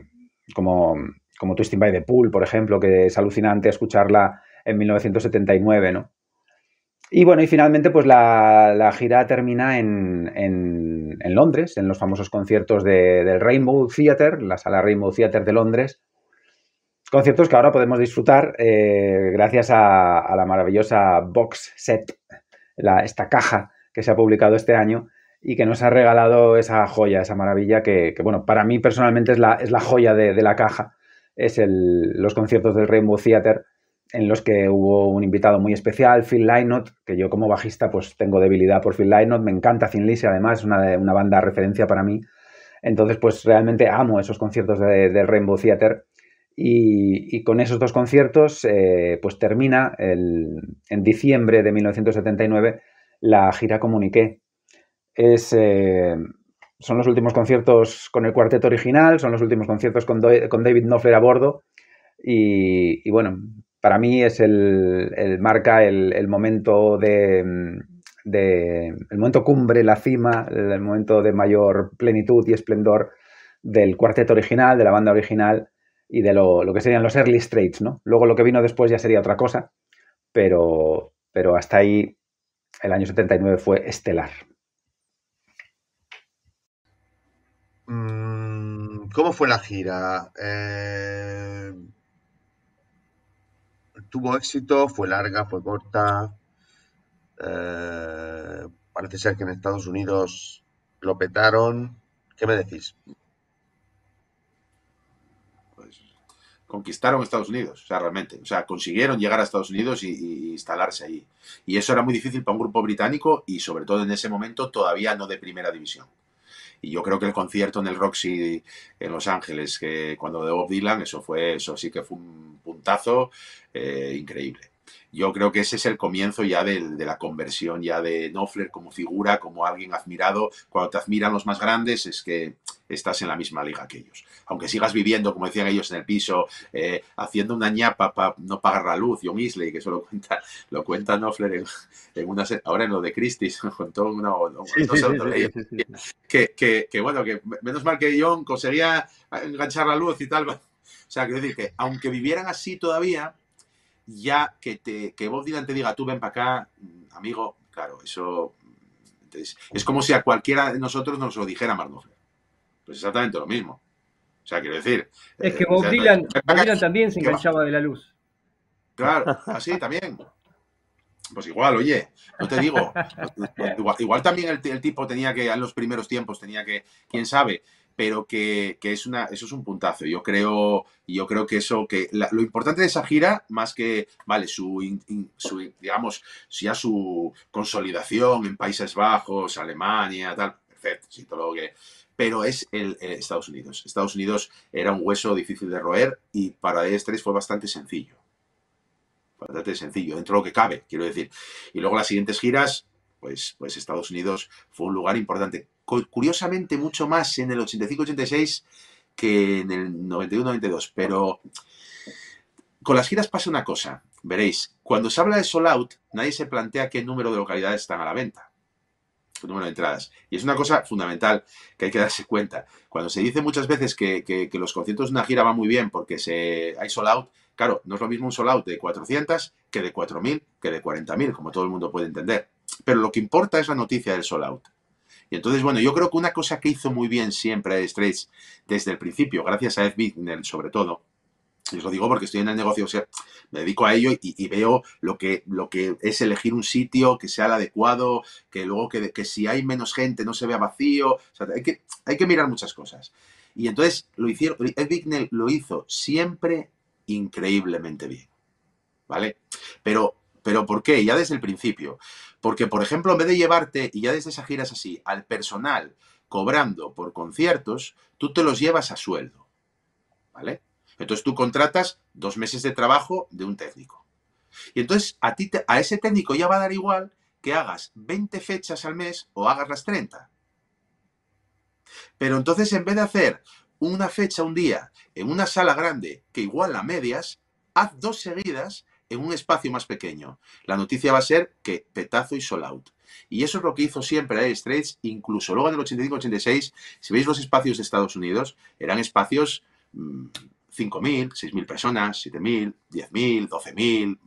como, 0.53 0.95
como 1.39 1.55
Twisting 1.55 1.79
by 1.79 1.91
the 1.91 2.01
Pool, 2.01 2.29
por 2.29 2.43
ejemplo, 2.43 2.79
que 2.79 3.05
es 3.05 3.17
alucinante 3.17 3.69
escucharla 3.69 4.41
en 4.65 4.77
1979, 4.77 5.93
¿no? 5.93 6.11
Y 7.09 7.23
bueno, 7.23 7.41
y 7.41 7.47
finalmente 7.47 7.89
pues 7.89 8.05
la, 8.05 8.91
gira 8.93 9.25
termina 9.27 9.79
en, 9.79 10.31
en, 10.35 11.35
Londres, 11.35 11.77
en 11.77 11.87
los 11.87 11.99
famosos 11.99 12.29
conciertos 12.29 12.83
del 12.83 13.39
Rainbow 13.39 13.87
Theatre, 13.87 14.41
la 14.41 14.57
sala 14.57 14.81
Rainbow 14.81 15.11
Theatre 15.11 15.45
de 15.45 15.53
Londres. 15.53 16.01
Conciertos 17.09 17.47
que 17.47 17.55
ahora 17.55 17.71
podemos 17.71 17.99
disfrutar 17.99 18.55
eh, 18.57 19.29
gracias 19.31 19.69
a, 19.71 20.35
la 20.35 20.45
maravillosa 20.45 21.21
box 21.21 21.71
set, 21.77 22.17
la, 22.75 22.99
esta 22.99 23.29
caja 23.29 23.71
que 23.93 24.03
se 24.03 24.11
ha 24.11 24.15
publicado 24.15 24.55
este 24.55 24.75
año 24.75 25.07
y 25.41 25.55
que 25.55 25.65
nos 25.65 25.83
ha 25.83 25.89
regalado 25.89 26.57
esa 26.57 26.85
joya, 26.87 27.21
esa 27.21 27.35
maravilla 27.35 27.81
que, 27.83 28.13
bueno, 28.21 28.45
para 28.45 28.65
mí 28.65 28.79
personalmente 28.79 29.31
es 29.31 29.39
la, 29.39 29.53
es 29.53 29.71
la 29.71 29.79
joya 29.79 30.13
de, 30.13 30.33
la 30.41 30.55
caja. 30.55 30.95
Es 31.37 31.57
el, 31.57 32.11
los 32.13 32.33
conciertos 32.33 32.75
del 32.75 32.87
Rainbow 32.87 33.17
Theatre 33.17 33.61
en 34.13 34.27
los 34.27 34.41
que 34.41 34.69
hubo 34.69 35.09
un 35.09 35.23
invitado 35.23 35.59
muy 35.59 35.73
especial, 35.73 36.23
Phil 36.23 36.45
Lynott, 36.47 36.91
que 37.05 37.17
yo 37.17 37.29
como 37.29 37.47
bajista 37.47 37.89
pues 37.89 38.15
tengo 38.17 38.39
debilidad 38.39 38.81
por 38.81 38.95
Phil 38.95 39.09
Lynott, 39.09 39.41
me 39.41 39.51
encanta 39.51 39.89
Thin 39.89 40.05
Lizzy, 40.05 40.27
además 40.27 40.59
es 40.59 40.65
una, 40.65 40.97
una 40.97 41.13
banda 41.13 41.41
referencia 41.41 41.87
para 41.87 42.03
mí. 42.03 42.21
Entonces 42.81 43.17
pues 43.17 43.43
realmente 43.43 43.89
amo 43.89 44.19
esos 44.19 44.37
conciertos 44.37 44.79
del 44.79 45.27
Rainbow 45.27 45.57
Theater 45.57 46.05
y, 46.55 47.43
con 47.43 47.59
esos 47.59 47.79
dos 47.79 47.93
conciertos 47.93 48.65
eh, 48.65 49.19
pues 49.21 49.37
termina 49.37 49.93
en 49.97 51.03
diciembre 51.03 51.61
de 51.61 51.71
1979 51.71 52.81
la 53.21 53.51
gira 53.51 53.79
Comuniqué. 53.79 54.41
Es, 55.13 55.53
eh, 55.53 56.15
son 56.79 56.97
los 56.97 57.07
últimos 57.07 57.33
conciertos 57.33 58.09
con 58.11 58.25
el 58.25 58.33
cuarteto 58.33 58.67
original, 58.67 59.19
son 59.19 59.31
los 59.31 59.41
últimos 59.41 59.67
conciertos 59.67 60.05
con, 60.05 60.21
con 60.49 60.63
David 60.63 60.85
Knopfler 60.85 61.15
a 61.15 61.19
bordo 61.19 61.63
y, 62.17 63.09
bueno, 63.11 63.37
para 63.81 63.99
mí 63.99 64.23
es 64.23 64.39
el, 64.39 65.37
marca 65.39 65.83
el, 65.83 66.27
momento 66.27 66.97
de, 66.97 67.39
el 67.39 69.17
momento 69.17 69.43
cumbre, 69.43 69.83
la 69.83 69.95
cima, 69.95 70.47
el 70.49 70.81
momento 70.81 71.21
de 71.21 71.33
mayor 71.33 71.91
plenitud 71.97 72.43
y 72.47 72.53
esplendor 72.53 73.11
del 73.61 73.97
cuarteto 73.97 74.33
original, 74.33 74.77
de 74.77 74.83
la 74.83 74.91
banda 74.91 75.11
original 75.11 75.69
y 76.09 76.21
de 76.21 76.33
lo, 76.33 76.73
que 76.73 76.81
serían 76.81 77.03
los 77.03 77.15
early 77.15 77.39
straits, 77.39 77.81
¿no? 77.81 78.01
Luego 78.03 78.25
lo 78.25 78.35
que 78.35 78.43
vino 78.43 78.61
después 78.61 78.89
ya 78.89 78.99
sería 78.99 79.19
otra 79.19 79.35
cosa, 79.35 79.71
pero, 80.31 81.13
pero 81.31 81.55
hasta 81.55 81.77
ahí 81.77 82.17
el 82.81 82.93
año 82.93 83.05
79 83.05 83.57
fue 83.57 83.87
estelar. 83.87 84.29
Mm, 87.87 89.09
¿Cómo 89.13 89.33
fue 89.33 89.47
la 89.47 89.59
gira? 89.59 90.31
Eh, 90.41 91.71
tuvo 94.09 94.35
éxito, 94.35 94.87
fue 94.89 95.07
larga, 95.07 95.45
fue 95.45 95.63
corta. 95.63 96.35
Eh, 97.39 98.67
parece 98.93 99.17
ser 99.17 99.35
que 99.37 99.43
en 99.43 99.49
Estados 99.49 99.87
Unidos 99.87 100.63
lo 101.01 101.17
petaron. 101.17 101.97
¿Qué 102.35 102.45
me 102.47 102.55
decís? 102.55 102.95
Pues 105.75 105.99
conquistaron 106.67 107.23
Estados 107.23 107.49
Unidos, 107.49 107.83
o 107.83 107.87
sea, 107.87 107.99
realmente. 107.99 108.39
O 108.41 108.45
sea, 108.45 108.65
consiguieron 108.65 109.19
llegar 109.19 109.39
a 109.39 109.43
Estados 109.43 109.69
Unidos 109.69 110.03
y, 110.03 110.51
instalarse 110.51 111.05
ahí. 111.05 111.25
Y 111.65 111.77
eso 111.77 111.93
era 111.93 112.01
muy 112.01 112.13
difícil 112.13 112.43
para 112.43 112.53
un 112.53 112.59
grupo 112.59 112.81
británico 112.81 113.43
y 113.47 113.59
sobre 113.59 113.85
todo 113.85 114.03
en 114.03 114.11
ese 114.11 114.29
momento 114.29 114.69
todavía 114.69 115.15
no 115.15 115.27
de 115.27 115.37
primera 115.37 115.71
división. 115.71 116.07
Y 116.81 116.91
yo 116.91 117.03
creo 117.03 117.19
que 117.19 117.25
el 117.25 117.33
concierto 117.33 117.79
en 117.79 117.87
el 117.87 117.95
Roxy 117.95 118.63
en 118.99 119.11
Los 119.11 119.27
Ángeles, 119.27 119.79
que 119.79 120.15
cuando 120.17 120.45
de 120.45 120.51
Bob 120.51 120.69
Dylan, 120.69 121.01
eso 121.01 121.21
fue, 121.21 121.55
eso 121.55 121.75
sí 121.75 121.89
que 121.89 122.03
fue 122.03 122.17
un 122.17 122.59
puntazo 122.63 123.31
eh, 123.73 124.15
increíble. 124.19 124.71
Yo 125.11 125.33
creo 125.33 125.51
que 125.51 125.61
ese 125.61 125.77
es 125.77 125.85
el 125.85 125.97
comienzo 125.97 126.43
ya 126.43 126.63
de, 126.63 126.79
la 126.79 127.17
conversión 127.17 127.81
ya 127.81 128.01
de 128.01 128.29
Knopfler 128.29 128.69
como 128.69 128.91
figura, 128.91 129.39
como 129.39 129.65
alguien 129.65 129.93
admirado. 129.93 130.51
Cuando 130.69 130.91
te 130.91 130.97
admiran 130.97 131.33
los 131.33 131.45
más 131.45 131.59
grandes 131.59 132.05
es 132.05 132.21
que 132.21 132.55
estás 132.87 133.21
en 133.21 133.29
la 133.29 133.35
misma 133.35 133.63
liga 133.63 133.87
que 133.87 133.99
ellos. 133.99 134.25
Aunque 134.47 134.67
sigas 134.67 134.93
viviendo, 134.93 135.33
como 135.33 135.45
decían 135.45 135.67
ellos 135.67 135.91
en 135.91 135.97
el 135.97 136.05
piso, 136.05 136.47
eh, 136.71 137.03
haciendo 137.17 137.55
una 137.55 137.69
ñapa 137.69 138.13
para 138.13 138.35
no 138.37 138.59
pagar 138.61 138.85
la 138.85 138.95
luz, 138.95 139.19
John 139.23 139.39
Isley, 139.39 139.71
que 139.71 139.79
eso 139.79 139.91
lo 139.91 140.01
cuenta, 140.03 140.41
lo 140.69 140.83
cuenta 140.83 141.17
Knopfler 141.17 141.65
en, 142.15 142.29
una 142.29 142.45
ahora 142.63 142.85
en 142.85 142.91
lo 142.91 143.01
de 143.01 143.13
Christie's, 143.13 143.59
contó 143.77 144.05
una, 144.05 144.31
que, 146.27 146.53
que, 146.55 146.87
que, 146.89 147.01
bueno, 147.01 147.23
que 147.23 147.41
menos 147.61 147.83
mal 147.83 147.97
que 147.97 148.19
John 148.19 148.43
conseguía 148.43 149.07
enganchar 149.31 149.87
la 149.87 149.95
luz 149.95 150.19
y 150.21 150.27
tal. 150.27 150.47
O 151.07 151.09
sea, 151.09 151.25
quiero 151.25 151.39
decir 151.39 151.55
que 151.55 151.73
aunque 151.77 152.09
vivieran 152.09 152.47
así 152.47 152.75
todavía, 152.75 153.33
ya 154.05 154.57
que, 154.59 154.75
te, 154.75 155.13
que 155.13 155.29
Bob 155.29 155.45
Dylan 155.45 155.65
te 155.65 155.73
diga, 155.73 155.95
tú 155.95 156.03
ven 156.03 156.19
para 156.19 156.31
acá, 156.31 156.69
amigo, 157.11 157.55
claro, 157.71 157.99
eso 158.03 158.53
es 159.73 159.83
como 159.83 160.01
si 160.01 160.13
a 160.13 160.23
cualquiera 160.23 160.73
de 160.73 160.79
nosotros 160.79 161.19
nos 161.19 161.35
lo 161.35 161.45
dijera 161.45 161.75
Mark 161.75 161.91
Pues 162.85 162.97
exactamente 162.97 163.37
lo 163.37 163.47
mismo. 163.47 163.81
O 164.47 164.49
sea, 164.49 164.61
quiero 164.61 164.77
decir. 164.77 165.09
Es 165.37 165.55
que 165.55 165.63
eh, 165.63 165.67
Bob, 165.69 165.89
Dylan, 165.89 166.25
también 166.79 167.11
se 167.11 167.19
enganchaba 167.19 167.65
de 167.65 167.71
la 167.71 167.81
luz. 167.81 168.15
Claro, 168.95 169.37
así 169.47 169.77
también. 169.77 170.17
Pues 171.33 171.47
igual, 171.47 171.75
oye, 171.75 172.07
no 172.39 172.47
te 172.47 172.57
digo. 172.61 172.93
Igual, 173.99 174.21
también 174.21 174.47
el, 174.47 174.71
el, 174.71 174.79
tipo 174.79 175.05
tenía 175.05 175.33
que, 175.33 175.51
en 175.51 175.59
los 175.59 175.73
primeros 175.73 176.07
tiempos, 176.07 176.39
tenía 176.39 176.63
que, 176.63 176.85
quién 177.09 177.25
sabe, 177.25 177.61
pero 177.93 178.25
que, 178.25 178.77
es 178.81 179.05
una, 179.05 179.25
eso 179.25 179.47
es 179.47 179.51
un 179.51 179.65
puntazo. 179.65 180.05
Yo 180.05 180.23
creo, 180.23 180.85
yo 181.05 181.27
creo 181.27 181.45
que 181.45 181.57
eso, 181.57 181.85
que 181.85 182.07
lo 182.11 182.41
importante 182.41 182.79
de 182.79 182.87
esa 182.87 183.05
gira, 183.05 183.43
más 183.49 183.73
que, 183.73 184.07
vale, 184.25 184.47
su, 184.47 184.97
su, 185.35 185.73
digamos, 185.81 186.23
ya 186.49 186.73
su 186.73 187.33
consolidación 187.51 188.45
en 188.45 188.55
Países 188.55 188.95
Bajos, 188.95 189.57
Alemania, 189.57 190.33
tal, 190.33 190.55
perfecto, 190.69 191.07
sí, 191.09 191.25
todo 191.25 191.47
lo 191.47 191.53
que 191.53 191.73
pero 192.17 192.43
es 192.43 192.67
el, 192.71 192.97
Estados 192.99 193.47
Unidos. 193.47 193.83
Estados 193.85 194.15
Unidos 194.15 194.51
era 194.73 194.91
un 194.91 195.01
hueso 195.03 195.35
difícil 195.35 195.69
de 195.69 195.79
roer 195.79 196.19
y 196.33 196.49
para 196.49 196.87
Estres 196.87 197.23
fue 197.23 197.31
bastante 197.31 197.67
sencillo. 197.67 198.15
Bastante 199.39 199.75
sencillo, 199.75 200.15
dentro 200.15 200.33
de 200.33 200.39
lo 200.39 200.43
que 200.43 200.51
cabe, 200.51 200.83
quiero 200.89 201.05
decir. 201.05 201.29
Y 201.73 201.79
luego 201.79 201.95
las 201.95 202.07
siguientes 202.07 202.39
giras, 202.39 202.87
pues, 203.19 203.55
pues 203.59 203.77
Estados 203.77 204.09
Unidos 204.09 204.49
fue 204.71 204.87
un 204.87 204.95
lugar 204.95 205.15
importante. 205.15 205.67
Curiosamente, 205.85 206.75
mucho 206.75 207.07
más 207.07 207.37
en 207.37 207.51
el 207.51 207.59
85-86 207.59 208.63
que 209.15 209.59
en 209.59 209.71
el 209.71 209.93
91-92, 209.93 210.91
pero 210.93 211.39
con 212.83 212.95
las 212.95 213.07
giras 213.07 213.27
pasa 213.27 213.49
una 213.49 213.63
cosa, 213.63 214.03
veréis, 214.23 214.75
cuando 214.81 215.09
se 215.09 215.21
habla 215.21 215.37
de 215.37 215.43
sold 215.43 215.67
out, 215.67 215.93
nadie 216.13 216.31
se 216.31 216.45
plantea 216.45 216.89
qué 216.89 217.03
número 217.03 217.31
de 217.31 217.37
localidades 217.37 217.81
están 217.81 218.01
a 218.01 218.05
la 218.05 218.13
venta 218.13 218.51
número 219.43 219.65
de 219.65 219.69
entradas. 219.69 220.11
Y 220.29 220.37
es 220.37 220.43
una 220.43 220.55
cosa 220.55 220.83
fundamental 220.83 221.43
que 221.77 221.85
hay 221.85 221.91
que 221.91 221.99
darse 221.99 222.25
cuenta. 222.25 222.65
Cuando 222.89 223.09
se 223.09 223.21
dice 223.21 223.41
muchas 223.41 223.67
veces 223.67 223.95
que, 223.95 224.49
los 224.53 224.73
conciertos 224.73 225.09
de 225.09 225.11
una 225.11 225.25
gira 225.25 225.43
van 225.43 225.55
muy 225.55 225.67
bien 225.67 225.89
porque 225.89 226.17
se, 226.17 226.75
hay 226.79 226.89
sold 226.89 227.09
out, 227.09 227.29
claro, 227.55 227.81
no 227.85 227.95
es 227.95 228.01
lo 228.01 228.07
mismo 228.07 228.25
un 228.25 228.31
sold 228.31 228.49
out 228.49 228.65
de 228.65 228.77
400 228.77 229.53
que 229.69 229.81
de 229.81 229.93
4.000 229.93 230.41
que 230.61 230.71
de 230.71 230.81
40.000, 230.81 231.33
como 231.33 231.51
todo 231.51 231.63
el 231.65 231.69
mundo 231.69 231.91
puede 231.91 232.07
entender. 232.07 232.49
Pero 232.83 232.99
lo 232.99 233.11
que 233.11 233.19
importa 233.19 233.59
es 233.59 233.67
la 233.67 233.75
noticia 233.75 234.13
del 234.13 234.23
sold 234.23 234.45
out. 234.45 234.63
Y 235.29 235.35
entonces, 235.35 235.61
bueno, 235.61 235.79
yo 235.79 235.93
creo 235.93 236.09
que 236.09 236.17
una 236.17 236.31
cosa 236.31 236.59
que 236.59 236.69
hizo 236.69 236.91
muy 236.91 237.07
bien 237.07 237.31
siempre 237.31 237.85
Straits 237.87 238.29
desde 238.65 238.91
el 238.91 238.97
principio, 238.97 239.43
gracias 239.43 239.77
a 239.77 239.85
Ed 239.85 239.93
Bittner 239.97 240.45
sobre 240.45 240.69
todo, 240.69 241.01
y 241.71 241.77
os 241.77 241.83
lo 241.83 241.91
digo 241.91 242.07
porque 242.07 242.25
estoy 242.25 242.41
en 242.41 242.49
el 242.49 242.55
negocio, 242.55 242.85
o 242.85 242.87
sea, 242.87 243.07
me 243.51 243.61
dedico 243.61 243.85
a 243.85 243.93
ello 243.93 244.11
y, 244.21 244.47
veo 244.47 244.83
lo 245.01 245.17
que, 245.17 245.43
lo 245.47 245.69
que 245.69 245.97
es 246.01 246.21
elegir 246.21 246.53
un 246.53 246.63
sitio 246.63 247.17
que 247.17 247.27
sea 247.27 247.45
el 247.45 247.53
adecuado, 247.53 248.23
que 248.49 248.65
luego 248.65 248.89
que, 248.89 249.11
que 249.11 249.25
si 249.25 249.47
hay 249.47 249.63
menos 249.63 249.93
gente 249.93 250.25
no 250.25 250.33
se 250.33 250.47
vea 250.47 250.57
vacío. 250.57 251.17
Hay, 251.53 251.63
que, 251.63 251.81
hay 252.05 252.17
que 252.17 252.27
mirar 252.27 252.47
muchas 252.47 252.73
cosas. 252.73 253.13
Y 253.55 253.67
entonces 253.67 254.09
lo 254.15 254.29
hicieron, 254.29 254.57
Ed 254.75 254.87
Bignell 254.87 255.27
lo 255.31 255.49
hizo 255.49 255.85
siempre 255.87 256.69
increíblemente 257.07 258.07
bien. 258.07 258.27
¿Vale? 259.07 259.37
Pero, 259.83 260.15
pero 260.43 260.65
¿por 260.65 260.83
qué? 260.83 261.03
Ya 261.03 261.15
desde 261.15 261.35
el 261.35 261.41
principio. 261.41 261.97
Porque, 262.41 262.67
por 262.67 262.83
ejemplo, 262.83 263.13
en 263.13 263.17
vez 263.17 263.27
de 263.27 263.37
llevarte, 263.37 263.89
y 263.93 264.01
ya 264.01 264.11
desde 264.11 264.29
esa 264.29 264.45
gira 264.45 264.63
es 264.63 264.71
así, 264.71 265.01
al 265.05 265.25
personal 265.25 265.95
cobrando 266.27 266.93
por 266.93 267.13
conciertos, 267.13 267.95
tú 268.17 268.33
te 268.33 268.43
los 268.43 268.59
llevas 268.59 268.91
a 268.91 268.97
sueldo. 268.97 269.47
¿Vale? 270.33 270.61
Entonces 270.97 271.23
tú 271.23 271.35
contratas 271.35 271.99
dos 272.13 272.37
meses 272.37 272.61
de 272.63 272.71
trabajo 272.71 273.27
de 273.31 273.45
un 273.45 273.55
técnico. 273.55 274.05
Y 274.73 274.81
entonces 274.81 275.17
a, 275.21 275.35
ti 275.35 275.51
a 275.67 275.79
ese 275.79 275.97
técnico 275.97 276.35
ya 276.35 276.47
va 276.47 276.57
a 276.57 276.59
dar 276.59 276.73
igual 276.73 277.13
que 277.41 277.53
hagas 277.53 277.91
20 277.95 278.39
fechas 278.39 278.85
al 278.85 278.95
mes 278.95 279.29
o 279.33 279.47
hagas 279.47 279.69
las 279.69 279.83
30. 279.83 280.29
Pero 282.17 282.37
entonces 282.37 282.73
en 282.73 282.85
vez 282.85 282.95
de 282.95 283.01
hacer 283.01 283.43
una 283.79 284.09
fecha 284.09 284.43
un 284.43 284.55
día 284.55 284.91
en 285.13 285.29
una 285.29 285.45
sala 285.45 285.73
grande 285.73 286.23
que 286.31 286.41
igual 286.41 286.75
a 286.75 286.83
medias, 286.83 287.39
haz 287.73 287.99
dos 287.99 288.19
seguidas 288.21 288.85
en 289.09 289.19
un 289.19 289.33
espacio 289.33 289.71
más 289.71 289.85
pequeño. 289.85 290.39
La 290.65 290.77
noticia 290.77 291.11
va 291.11 291.19
a 291.19 291.23
ser 291.23 291.55
que 291.61 291.85
petazo 291.93 292.35
y 292.35 292.41
sold 292.41 292.65
out. 292.65 292.89
Y 293.29 293.43
eso 293.43 293.59
es 293.59 293.63
lo 293.63 293.73
que 293.73 293.83
hizo 293.83 294.01
siempre 294.01 294.45
Air 294.45 294.55
Straits, 294.55 294.99
incluso 295.01 295.53
luego 295.53 295.69
en 295.69 295.75
el 295.75 295.81
85-86, 295.81 296.73
si 296.99 297.13
veis 297.13 297.25
los 297.25 297.39
espacios 297.39 297.77
de 297.77 297.83
Estados 297.83 298.15
Unidos, 298.15 298.57
eran 298.79 298.99
espacios 298.99 299.63
mm, 299.93 300.25
5.000, 300.75 301.29
6.000 301.29 301.65
personas, 301.65 302.25
7.000, 302.25 302.73
10.000, 302.91 303.47
12.000. 303.49 304.19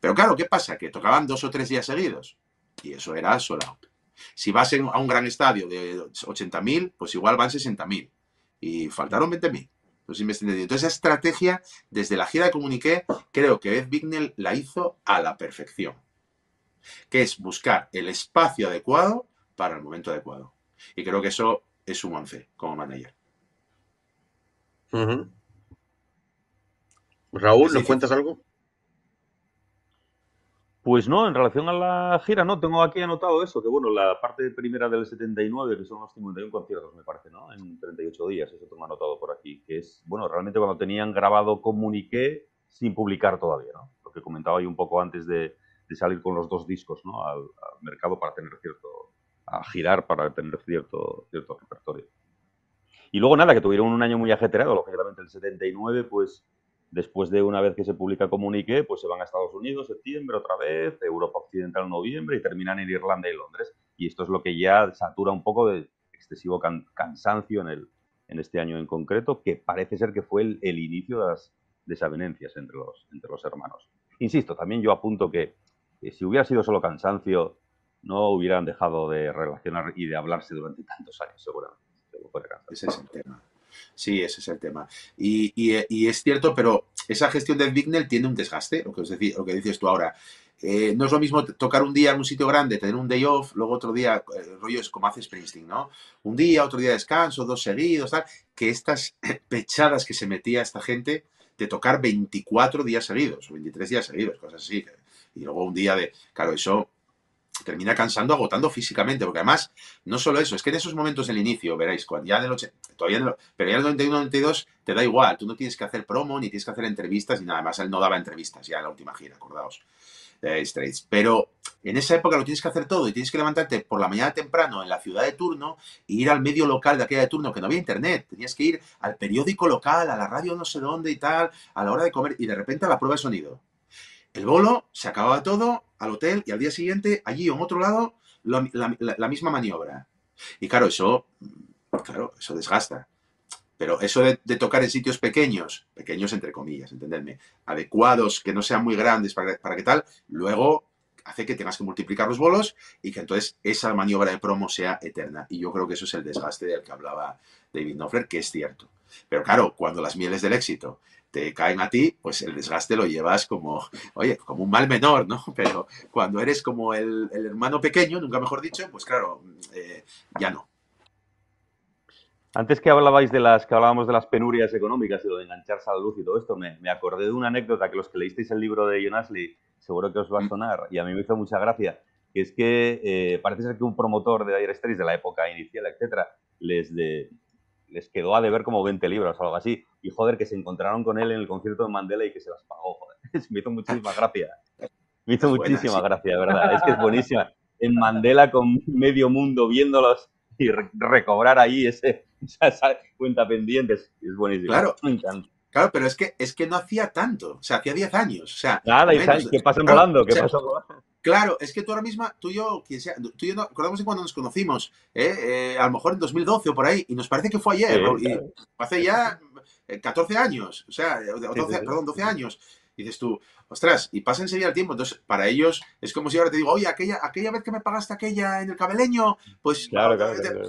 Pero 0.00 0.14
claro, 0.14 0.36
¿qué 0.36 0.44
pasa? 0.44 0.76
Que 0.76 0.90
tocaban 0.90 1.26
dos 1.26 1.44
o 1.44 1.50
tres 1.50 1.68
días 1.68 1.86
seguidos. 1.86 2.36
Y 2.82 2.92
eso 2.92 3.14
era 3.14 3.38
sold 3.40 3.64
out. 3.64 3.86
Si 4.34 4.52
vas 4.52 4.72
a 4.72 4.98
un 4.98 5.06
gran 5.06 5.26
estadio 5.26 5.68
de 5.68 5.98
80.000, 5.98 6.94
pues 6.96 7.14
igual 7.14 7.36
van 7.36 7.50
60.000. 7.50 8.10
Y 8.60 8.88
faltaron 8.88 9.30
20.000. 9.30 9.70
Entonces, 10.08 10.70
esa 10.70 10.86
estrategia, 10.86 11.62
desde 11.90 12.16
la 12.16 12.26
gira 12.26 12.46
de 12.46 12.50
Comuniqué, 12.50 13.04
creo 13.30 13.60
que 13.60 13.78
Ed 13.78 13.88
Bignell 13.88 14.32
la 14.36 14.54
hizo 14.54 14.98
a 15.04 15.20
la 15.20 15.36
perfección. 15.36 15.96
Que 17.10 17.22
es 17.22 17.38
buscar 17.38 17.90
el 17.92 18.08
espacio 18.08 18.68
adecuado 18.68 19.28
para 19.54 19.76
el 19.76 19.82
momento 19.82 20.10
adecuado. 20.10 20.54
Y 20.96 21.04
creo 21.04 21.20
que 21.20 21.28
eso 21.28 21.64
es 21.84 22.04
un 22.04 22.14
once 22.14 22.48
como 22.56 22.76
manager. 22.76 23.17
Raúl, 27.32 27.72
¿nos 27.72 27.84
cuentas 27.84 28.10
algo? 28.10 28.40
Pues 30.88 31.06
no, 31.06 31.28
en 31.28 31.34
relación 31.34 31.68
a 31.68 31.72
la 31.74 32.18
gira, 32.24 32.46
no, 32.46 32.58
tengo 32.60 32.82
aquí 32.82 33.02
anotado 33.02 33.42
eso, 33.42 33.60
que 33.60 33.68
bueno, 33.68 33.90
la 33.90 34.18
parte 34.22 34.50
primera 34.52 34.88
del 34.88 35.04
79, 35.04 35.76
que 35.76 35.84
son 35.84 36.00
los 36.00 36.14
51 36.14 36.50
conciertos, 36.50 36.94
me 36.94 37.02
parece, 37.02 37.30
¿no? 37.30 37.52
En 37.52 37.78
38 37.78 38.28
días, 38.28 38.50
eso 38.50 38.64
tengo 38.70 38.86
anotado 38.86 39.20
por 39.20 39.30
aquí, 39.32 39.62
que 39.66 39.78
es, 39.78 40.02
bueno, 40.06 40.28
realmente 40.28 40.58
cuando 40.58 40.78
tenían 40.78 41.12
grabado 41.12 41.60
Comuniqué 41.60 42.48
sin 42.70 42.94
publicar 42.94 43.38
todavía, 43.38 43.72
¿no? 43.74 43.90
Lo 44.02 44.12
que 44.12 44.22
comentaba 44.22 44.62
yo 44.62 44.68
un 44.70 44.76
poco 44.76 45.02
antes 45.02 45.26
de, 45.26 45.56
salir 45.90 46.22
con 46.22 46.34
los 46.34 46.48
dos 46.48 46.66
discos, 46.66 47.02
¿no? 47.04 47.22
Al, 47.22 47.42
mercado 47.82 48.18
para 48.18 48.32
tener 48.32 48.52
cierto, 48.62 48.88
a 49.44 49.62
girar 49.64 50.06
para 50.06 50.32
tener 50.32 50.58
cierto, 50.60 51.26
cierto 51.30 51.58
repertorio. 51.60 52.06
Y 53.10 53.20
luego 53.20 53.36
nada, 53.36 53.54
que 53.54 53.60
tuvieron 53.60 53.88
un 53.88 54.02
año 54.02 54.18
muy 54.18 54.30
ajetreado, 54.30 54.74
lógicamente 54.74 55.22
el 55.22 55.28
79, 55.28 56.04
pues 56.04 56.44
Después 56.90 57.28
de 57.28 57.42
una 57.42 57.60
vez 57.60 57.76
que 57.76 57.84
se 57.84 57.92
publica 57.92 58.30
Comunique, 58.30 58.82
pues 58.82 59.02
se 59.02 59.08
van 59.08 59.20
a 59.20 59.24
Estados 59.24 59.52
Unidos, 59.52 59.88
septiembre 59.88 60.38
otra 60.38 60.56
vez, 60.56 61.00
Europa 61.02 61.38
Occidental, 61.40 61.88
noviembre, 61.88 62.38
y 62.38 62.42
terminan 62.42 62.78
en 62.78 62.88
Irlanda 62.88 63.28
y 63.28 63.36
Londres. 63.36 63.74
Y 63.96 64.06
esto 64.06 64.22
es 64.22 64.30
lo 64.30 64.42
que 64.42 64.58
ya 64.58 64.94
satura 64.94 65.32
un 65.32 65.42
poco 65.42 65.68
de 65.68 65.90
excesivo 66.14 66.60
cansancio 66.94 67.60
en, 67.60 67.68
el, 67.68 67.88
en 68.28 68.38
este 68.38 68.58
año 68.58 68.78
en 68.78 68.86
concreto, 68.86 69.42
que 69.42 69.56
parece 69.56 69.98
ser 69.98 70.14
que 70.14 70.22
fue 70.22 70.42
el, 70.42 70.78
inicio 70.78 71.20
de 71.20 71.26
las 71.26 71.52
desavenencias 71.84 72.56
entre 72.56 72.78
los, 72.78 73.06
entre 73.12 73.30
los 73.30 73.44
hermanos. 73.44 73.90
Insisto, 74.18 74.56
también 74.56 74.80
yo 74.80 74.90
apunto 74.90 75.30
que, 75.30 75.56
si 76.10 76.24
hubiera 76.24 76.44
sido 76.44 76.62
solo 76.62 76.80
cansancio, 76.80 77.58
no 78.00 78.30
hubieran 78.30 78.64
dejado 78.64 79.10
de 79.10 79.30
relacionar 79.30 79.92
y 79.94 80.06
de 80.06 80.16
hablarse 80.16 80.54
durante 80.54 80.84
tantos 80.84 81.20
años, 81.20 81.42
seguramente. 81.42 81.87
Ese 82.70 82.86
es 82.86 82.98
el 82.98 83.08
tema. 83.08 83.42
Sí, 83.94 84.22
ese 84.22 84.40
es 84.40 84.48
el 84.48 84.58
tema. 84.58 84.88
Y, 85.16 86.06
es 86.06 86.22
cierto, 86.22 86.54
pero 86.54 86.86
esa 87.08 87.30
gestión 87.30 87.58
del 87.58 87.72
Bignell 87.72 88.08
tiene 88.08 88.28
un 88.28 88.34
desgaste, 88.34 88.82
lo 88.84 88.92
que, 88.92 89.00
os 89.02 89.10
lo 89.10 89.44
que 89.44 89.54
dices 89.54 89.78
tú 89.78 89.88
ahora. 89.88 90.14
Eh, 90.60 90.94
no 90.96 91.06
es 91.06 91.12
lo 91.12 91.20
mismo 91.20 91.44
tocar 91.44 91.82
un 91.82 91.94
día 91.94 92.10
en 92.10 92.18
un 92.18 92.24
sitio 92.24 92.46
grande, 92.48 92.78
tener 92.78 92.96
un 92.96 93.06
day 93.06 93.24
off, 93.24 93.54
luego 93.54 93.74
otro 93.74 93.92
día, 93.92 94.24
el 94.36 94.44
eh, 94.44 94.56
rollo 94.60 94.80
es 94.80 94.90
como 94.90 95.06
hace 95.06 95.22
Springsteen, 95.22 95.68
¿no? 95.68 95.90
Un 96.24 96.34
día, 96.34 96.64
otro 96.64 96.80
día 96.80 96.88
de 96.88 96.94
descanso, 96.94 97.44
dos 97.44 97.62
seguidos, 97.62 98.10
tal, 98.10 98.24
que 98.56 98.68
estas 98.68 99.14
pechadas 99.48 100.04
que 100.04 100.14
se 100.14 100.26
metía 100.26 100.62
esta 100.62 100.80
gente 100.80 101.24
de 101.56 101.66
tocar 101.68 102.00
24 102.00 102.82
días 102.82 103.04
seguidos, 103.04 103.48
o 103.50 103.54
23 103.54 103.88
días 103.88 104.06
seguidos, 104.06 104.38
cosas 104.38 104.62
así. 104.62 104.84
Y 105.36 105.40
luego 105.44 105.64
un 105.64 105.74
día 105.74 105.94
de, 105.94 106.12
claro, 106.32 106.52
eso 106.52 106.88
termina 107.68 107.94
cansando, 107.94 108.32
agotando 108.32 108.70
físicamente, 108.70 109.26
porque 109.26 109.40
además, 109.40 109.70
no 110.06 110.18
solo 110.18 110.40
eso, 110.40 110.56
es 110.56 110.62
que 110.62 110.70
en 110.70 110.76
esos 110.76 110.94
momentos 110.94 111.26
del 111.26 111.36
inicio, 111.36 111.76
veréis, 111.76 112.06
cuando 112.06 112.26
ya 112.26 112.40
del 112.40 112.52
80, 112.52 112.74
todavía 112.96 113.36
pero 113.54 113.68
ya 113.68 113.76
en 113.76 113.80
el 113.80 113.82
91, 113.82 114.16
92 114.20 114.66
te 114.84 114.94
da 114.94 115.04
igual, 115.04 115.36
tú 115.36 115.46
no 115.46 115.54
tienes 115.54 115.76
que 115.76 115.84
hacer 115.84 116.06
promo, 116.06 116.40
ni 116.40 116.48
tienes 116.48 116.64
que 116.64 116.70
hacer 116.70 116.86
entrevistas, 116.86 117.40
ni 117.40 117.46
nada 117.46 117.60
más, 117.60 117.78
él 117.78 117.90
no 117.90 118.00
daba 118.00 118.16
entrevistas 118.16 118.66
ya 118.66 118.78
en 118.78 118.84
la 118.84 118.88
última 118.88 119.14
gira, 119.14 119.36
acordaos, 119.36 119.82
de 120.40 120.64
Straits, 120.64 121.06
pero 121.10 121.50
en 121.84 121.98
esa 121.98 122.14
época 122.14 122.38
lo 122.38 122.44
tienes 122.44 122.62
que 122.62 122.68
hacer 122.68 122.86
todo 122.86 123.06
y 123.06 123.12
tienes 123.12 123.30
que 123.30 123.36
levantarte 123.36 123.80
por 123.80 124.00
la 124.00 124.08
mañana 124.08 124.32
temprano 124.32 124.82
en 124.82 124.88
la 124.88 124.98
ciudad 124.98 125.24
de 125.24 125.32
turno 125.32 125.76
e 126.08 126.14
ir 126.14 126.30
al 126.30 126.40
medio 126.40 126.64
local 126.66 126.96
de 126.96 127.04
aquella 127.04 127.20
de 127.20 127.26
turno, 127.26 127.52
que 127.52 127.60
no 127.60 127.66
había 127.66 127.78
internet, 127.78 128.28
tenías 128.30 128.54
que 128.54 128.62
ir 128.62 128.80
al 129.00 129.16
periódico 129.16 129.68
local, 129.68 130.08
a 130.08 130.16
la 130.16 130.26
radio 130.26 130.56
no 130.56 130.64
sé 130.64 130.80
dónde 130.80 131.10
y 131.10 131.16
tal, 131.16 131.50
a 131.74 131.84
la 131.84 131.92
hora 131.92 132.04
de 132.04 132.12
comer, 132.12 132.34
y 132.38 132.46
de 132.46 132.54
repente 132.54 132.86
a 132.86 132.88
la 132.88 132.98
prueba 132.98 133.14
de 133.14 133.18
sonido. 133.18 133.60
El 134.32 134.46
bolo, 134.46 134.86
se 134.92 135.08
acababa 135.08 135.42
todo, 135.42 135.84
al 135.98 136.10
hotel 136.10 136.42
y 136.46 136.52
al 136.52 136.58
día 136.58 136.70
siguiente, 136.70 137.22
allí 137.24 137.48
en 137.48 137.60
otro 137.60 137.78
lado, 137.78 138.14
la, 138.44 139.28
misma 139.28 139.50
maniobra. 139.50 140.06
Y 140.60 140.68
claro, 140.68 140.86
eso, 140.86 141.26
claro, 142.04 142.34
eso 142.38 142.54
desgasta. 142.54 143.08
Pero 143.76 144.00
eso 144.00 144.22
de, 144.22 144.56
tocar 144.56 144.82
en 144.82 144.90
sitios 144.90 145.18
pequeños, 145.18 145.86
pequeños 145.94 146.32
entre 146.32 146.52
comillas, 146.52 146.90
entenderme, 146.90 147.38
adecuados, 147.66 148.40
que 148.40 148.52
no 148.52 148.62
sean 148.62 148.82
muy 148.82 148.96
grandes 148.96 149.34
para, 149.34 149.56
para 149.58 149.76
que 149.76 149.84
tal, 149.84 150.04
luego 150.28 150.84
hace 151.24 151.46
que 151.46 151.54
tengas 151.54 151.76
que 151.76 151.84
multiplicar 151.84 152.26
los 152.26 152.38
bolos 152.38 152.74
y 153.02 153.12
que 153.12 153.20
entonces 153.20 153.56
esa 153.62 153.94
maniobra 153.94 154.30
de 154.30 154.38
promo 154.38 154.68
sea 154.68 154.98
eterna. 155.02 155.46
Y 155.48 155.58
yo 155.60 155.72
creo 155.72 155.86
que 155.86 155.94
eso 155.94 156.06
es 156.06 156.14
el 156.14 156.24
desgaste 156.24 156.66
del 156.66 156.82
que 156.82 156.92
hablaba 156.92 157.38
David 157.72 157.96
Knopfler, 157.96 158.26
que 158.26 158.38
es 158.38 158.50
cierto. 158.50 158.88
Pero 159.28 159.42
claro, 159.42 159.74
cuando 159.76 160.02
las 160.02 160.16
mieles 160.16 160.42
del 160.42 160.54
éxito 160.54 161.00
te 161.30 161.52
caen 161.52 161.80
a 161.80 161.90
ti, 161.90 162.16
pues 162.20 162.42
el 162.42 162.54
desgaste 162.54 162.96
lo 162.96 163.06
llevas 163.06 163.46
como, 163.46 163.82
oye, 164.14 164.36
como 164.36 164.64
un 164.64 164.70
mal 164.70 164.88
menor, 164.88 165.28
¿no? 165.28 165.42
Pero 165.56 165.86
cuando 166.10 166.40
eres 166.40 166.62
como 166.62 166.94
el, 166.94 167.30
hermano 167.32 167.80
pequeño, 167.80 168.20
nunca 168.20 168.40
mejor 168.40 168.60
dicho, 168.60 168.88
pues 168.90 169.04
claro, 169.04 169.42
eh, 169.74 170.04
ya 170.38 170.50
no. 170.50 170.68
Antes 172.54 172.80
que 172.80 172.88
hablabais 172.88 173.30
de 173.30 173.40
las 173.40 173.66
que 173.66 173.74
hablábamos 173.74 174.06
de 174.06 174.14
las 174.14 174.26
penurias 174.26 174.72
económicas 174.72 175.22
y 175.24 175.28
lo 175.28 175.36
de 175.36 175.44
engancharse 175.44 175.90
a 175.90 175.94
la 175.94 176.00
luz 176.00 176.18
y 176.18 176.24
todo 176.24 176.38
esto, 176.38 176.56
me, 176.56 176.78
acordé 176.90 177.26
de 177.26 177.30
una 177.30 177.48
anécdota 177.48 177.90
que 177.90 177.96
los 177.96 178.08
que 178.08 178.18
leísteis 178.18 178.50
el 178.50 178.60
libro 178.60 178.86
de 178.86 179.04
John 179.04 179.14
Ashley 179.14 179.54
seguro 179.78 180.12
que 180.12 180.18
os 180.18 180.32
va 180.32 180.38
a 180.38 180.42
mm. 180.42 180.48
sonar 180.48 180.88
y 180.90 180.98
a 180.98 181.04
mí 181.04 181.14
me 181.14 181.20
hizo 181.20 181.36
mucha 181.36 181.58
gracia, 181.58 182.00
que 182.32 182.40
es 182.40 182.52
que 182.52 183.00
eh, 183.04 183.38
parece 183.38 183.62
ser 183.62 183.76
que 183.76 183.84
un 183.84 183.94
promotor 183.94 184.46
de 184.46 184.58
Dire 184.58 184.74
Straits 184.74 184.98
de 184.98 185.04
la 185.04 185.14
época 185.14 185.48
inicial, 185.50 185.86
etcétera, 185.86 186.28
les 186.58 186.94
de, 186.94 187.30
les 187.90 188.10
quedó 188.10 188.34
a 188.34 188.40
deber 188.40 188.62
como 188.62 188.82
20 188.82 189.08
libros 189.08 189.36
o 189.38 189.42
algo 189.42 189.56
así. 189.56 189.84
Y 190.02 190.10
joder, 190.10 190.36
que 190.36 190.46
se 190.46 190.54
encontraron 190.54 191.04
con 191.04 191.18
él 191.18 191.32
en 191.32 191.40
el 191.40 191.48
concierto 191.48 191.84
de 191.84 191.90
Mandela 191.90 192.24
y 192.24 192.32
que 192.32 192.40
se 192.40 192.50
las 192.50 192.62
pagó, 192.64 192.94
joder. 192.94 193.18
me 193.50 193.60
hizo 193.60 193.70
muchísima 193.70 194.12
gracia. 194.12 194.48
Me 195.26 195.34
hizo 195.34 195.50
muchísima 195.50 196.00
gracia, 196.00 196.38
¿verdad? 196.38 196.74
Es 196.74 196.82
que 196.82 196.90
es 196.92 196.98
buenísima. 196.98 197.52
En 197.80 197.94
Mandela 197.94 198.50
con 198.50 198.80
medio 198.86 199.30
mundo 199.30 199.68
viéndolos 199.68 200.30
y 200.56 200.70
recobrar 200.94 201.58
ahí 201.58 201.86
ese, 201.86 202.26
esa, 202.60 202.98
cuenta 203.16 203.46
pendiente 203.46 203.94
es 203.94 204.12
buenísimo. 204.36 204.68
Claro. 204.68 204.96
Claro, 205.70 205.90
pero 205.92 206.06
es 206.06 206.16
que, 206.16 206.34
es 206.38 206.54
que 206.54 206.66
no 206.66 206.76
hacía 206.76 207.12
tanto, 207.12 207.58
o 207.58 207.62
sea, 207.62 207.76
hacía 207.76 207.92
10 207.92 208.14
años. 208.14 208.42
O 208.54 208.56
sea, 208.56 208.82
Nada, 208.86 209.12
que 209.12 209.18
volando, 209.18 210.24
que 210.24 210.34
pasen 210.34 210.60
volando. 210.60 211.04
Claro, 211.20 211.56
es 211.60 211.72
que 211.72 211.82
tú 211.82 211.92
ahora 211.92 212.02
misma, 212.02 212.34
tú 212.38 212.50
y 212.50 212.54
yo, 212.54 212.84
quien 212.86 213.00
sea, 213.00 213.14
tú 213.16 213.44
y 213.44 213.48
yo 213.48 213.54
no, 213.54 213.62
acordamos 213.62 213.98
de 213.98 214.04
cuando 214.04 214.22
nos 214.22 214.32
conocimos, 214.32 214.92
¿eh? 215.14 215.74
Eh, 215.74 215.78
a 215.78 215.86
lo 215.86 215.92
mejor 215.92 216.12
en 216.14 216.20
2012 216.20 216.68
o 216.68 216.74
por 216.74 216.86
ahí, 216.86 217.04
y 217.08 217.14
nos 217.14 217.28
parece 217.28 217.50
que 217.50 217.58
fue 217.58 217.74
ayer, 217.74 218.00
y 218.20 218.38
hace 218.78 219.02
ya 219.02 219.40
14 220.00 220.32
eh, 220.32 220.36
años, 220.36 220.84
o 220.88 220.92
sea, 220.92 221.20
12, 221.20 221.78
perdón, 221.80 222.04
12 222.04 222.22
años. 222.22 222.60
Y 222.96 223.04
dices 223.04 223.18
tú, 223.20 223.40
ostras, 223.68 224.08
y 224.10 224.22
pasa 224.22 224.42
enseguida 224.42 224.68
el 224.68 224.74
tiempo. 224.74 224.92
Entonces, 224.92 225.22
para 225.24 225.46
ellos 225.46 225.80
es 226.00 226.12
como 226.12 226.30
si 226.30 226.38
ahora 226.38 226.50
te 226.50 226.56
digo, 226.56 226.72
oye, 226.72 226.88
aquella, 226.88 227.20
aquella 227.22 227.52
vez 227.52 227.62
que 227.62 227.70
me 227.70 227.80
pagaste 227.80 228.12
aquella 228.12 228.60
en 228.60 228.70
el 228.70 228.76
cabeleño, 228.76 229.38
pues. 229.62 229.88
Claro, 229.88 230.18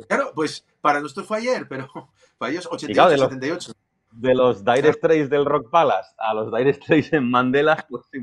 claro, 0.08 0.32
pues 0.36 0.64
para 0.80 1.02
nosotros 1.02 1.26
fue 1.26 1.40
ayer, 1.40 1.68
pero 1.68 1.88
para 2.38 2.52
ellos 2.52 2.68
88, 2.72 3.18
78. 3.18 3.72
De 4.11 4.36
los 4.36 4.64
Dire 4.64 4.94
Straits 4.94 5.30
del 5.30 5.45
Rock 5.45 5.69
Palace 5.69 6.10
a 6.18 6.34
los 6.34 6.52
Dire 6.53 6.74
Straits 6.74 7.14
en 7.14 7.30
Mandela, 7.30 7.84
pues 7.90 8.06
sí, 8.11 8.19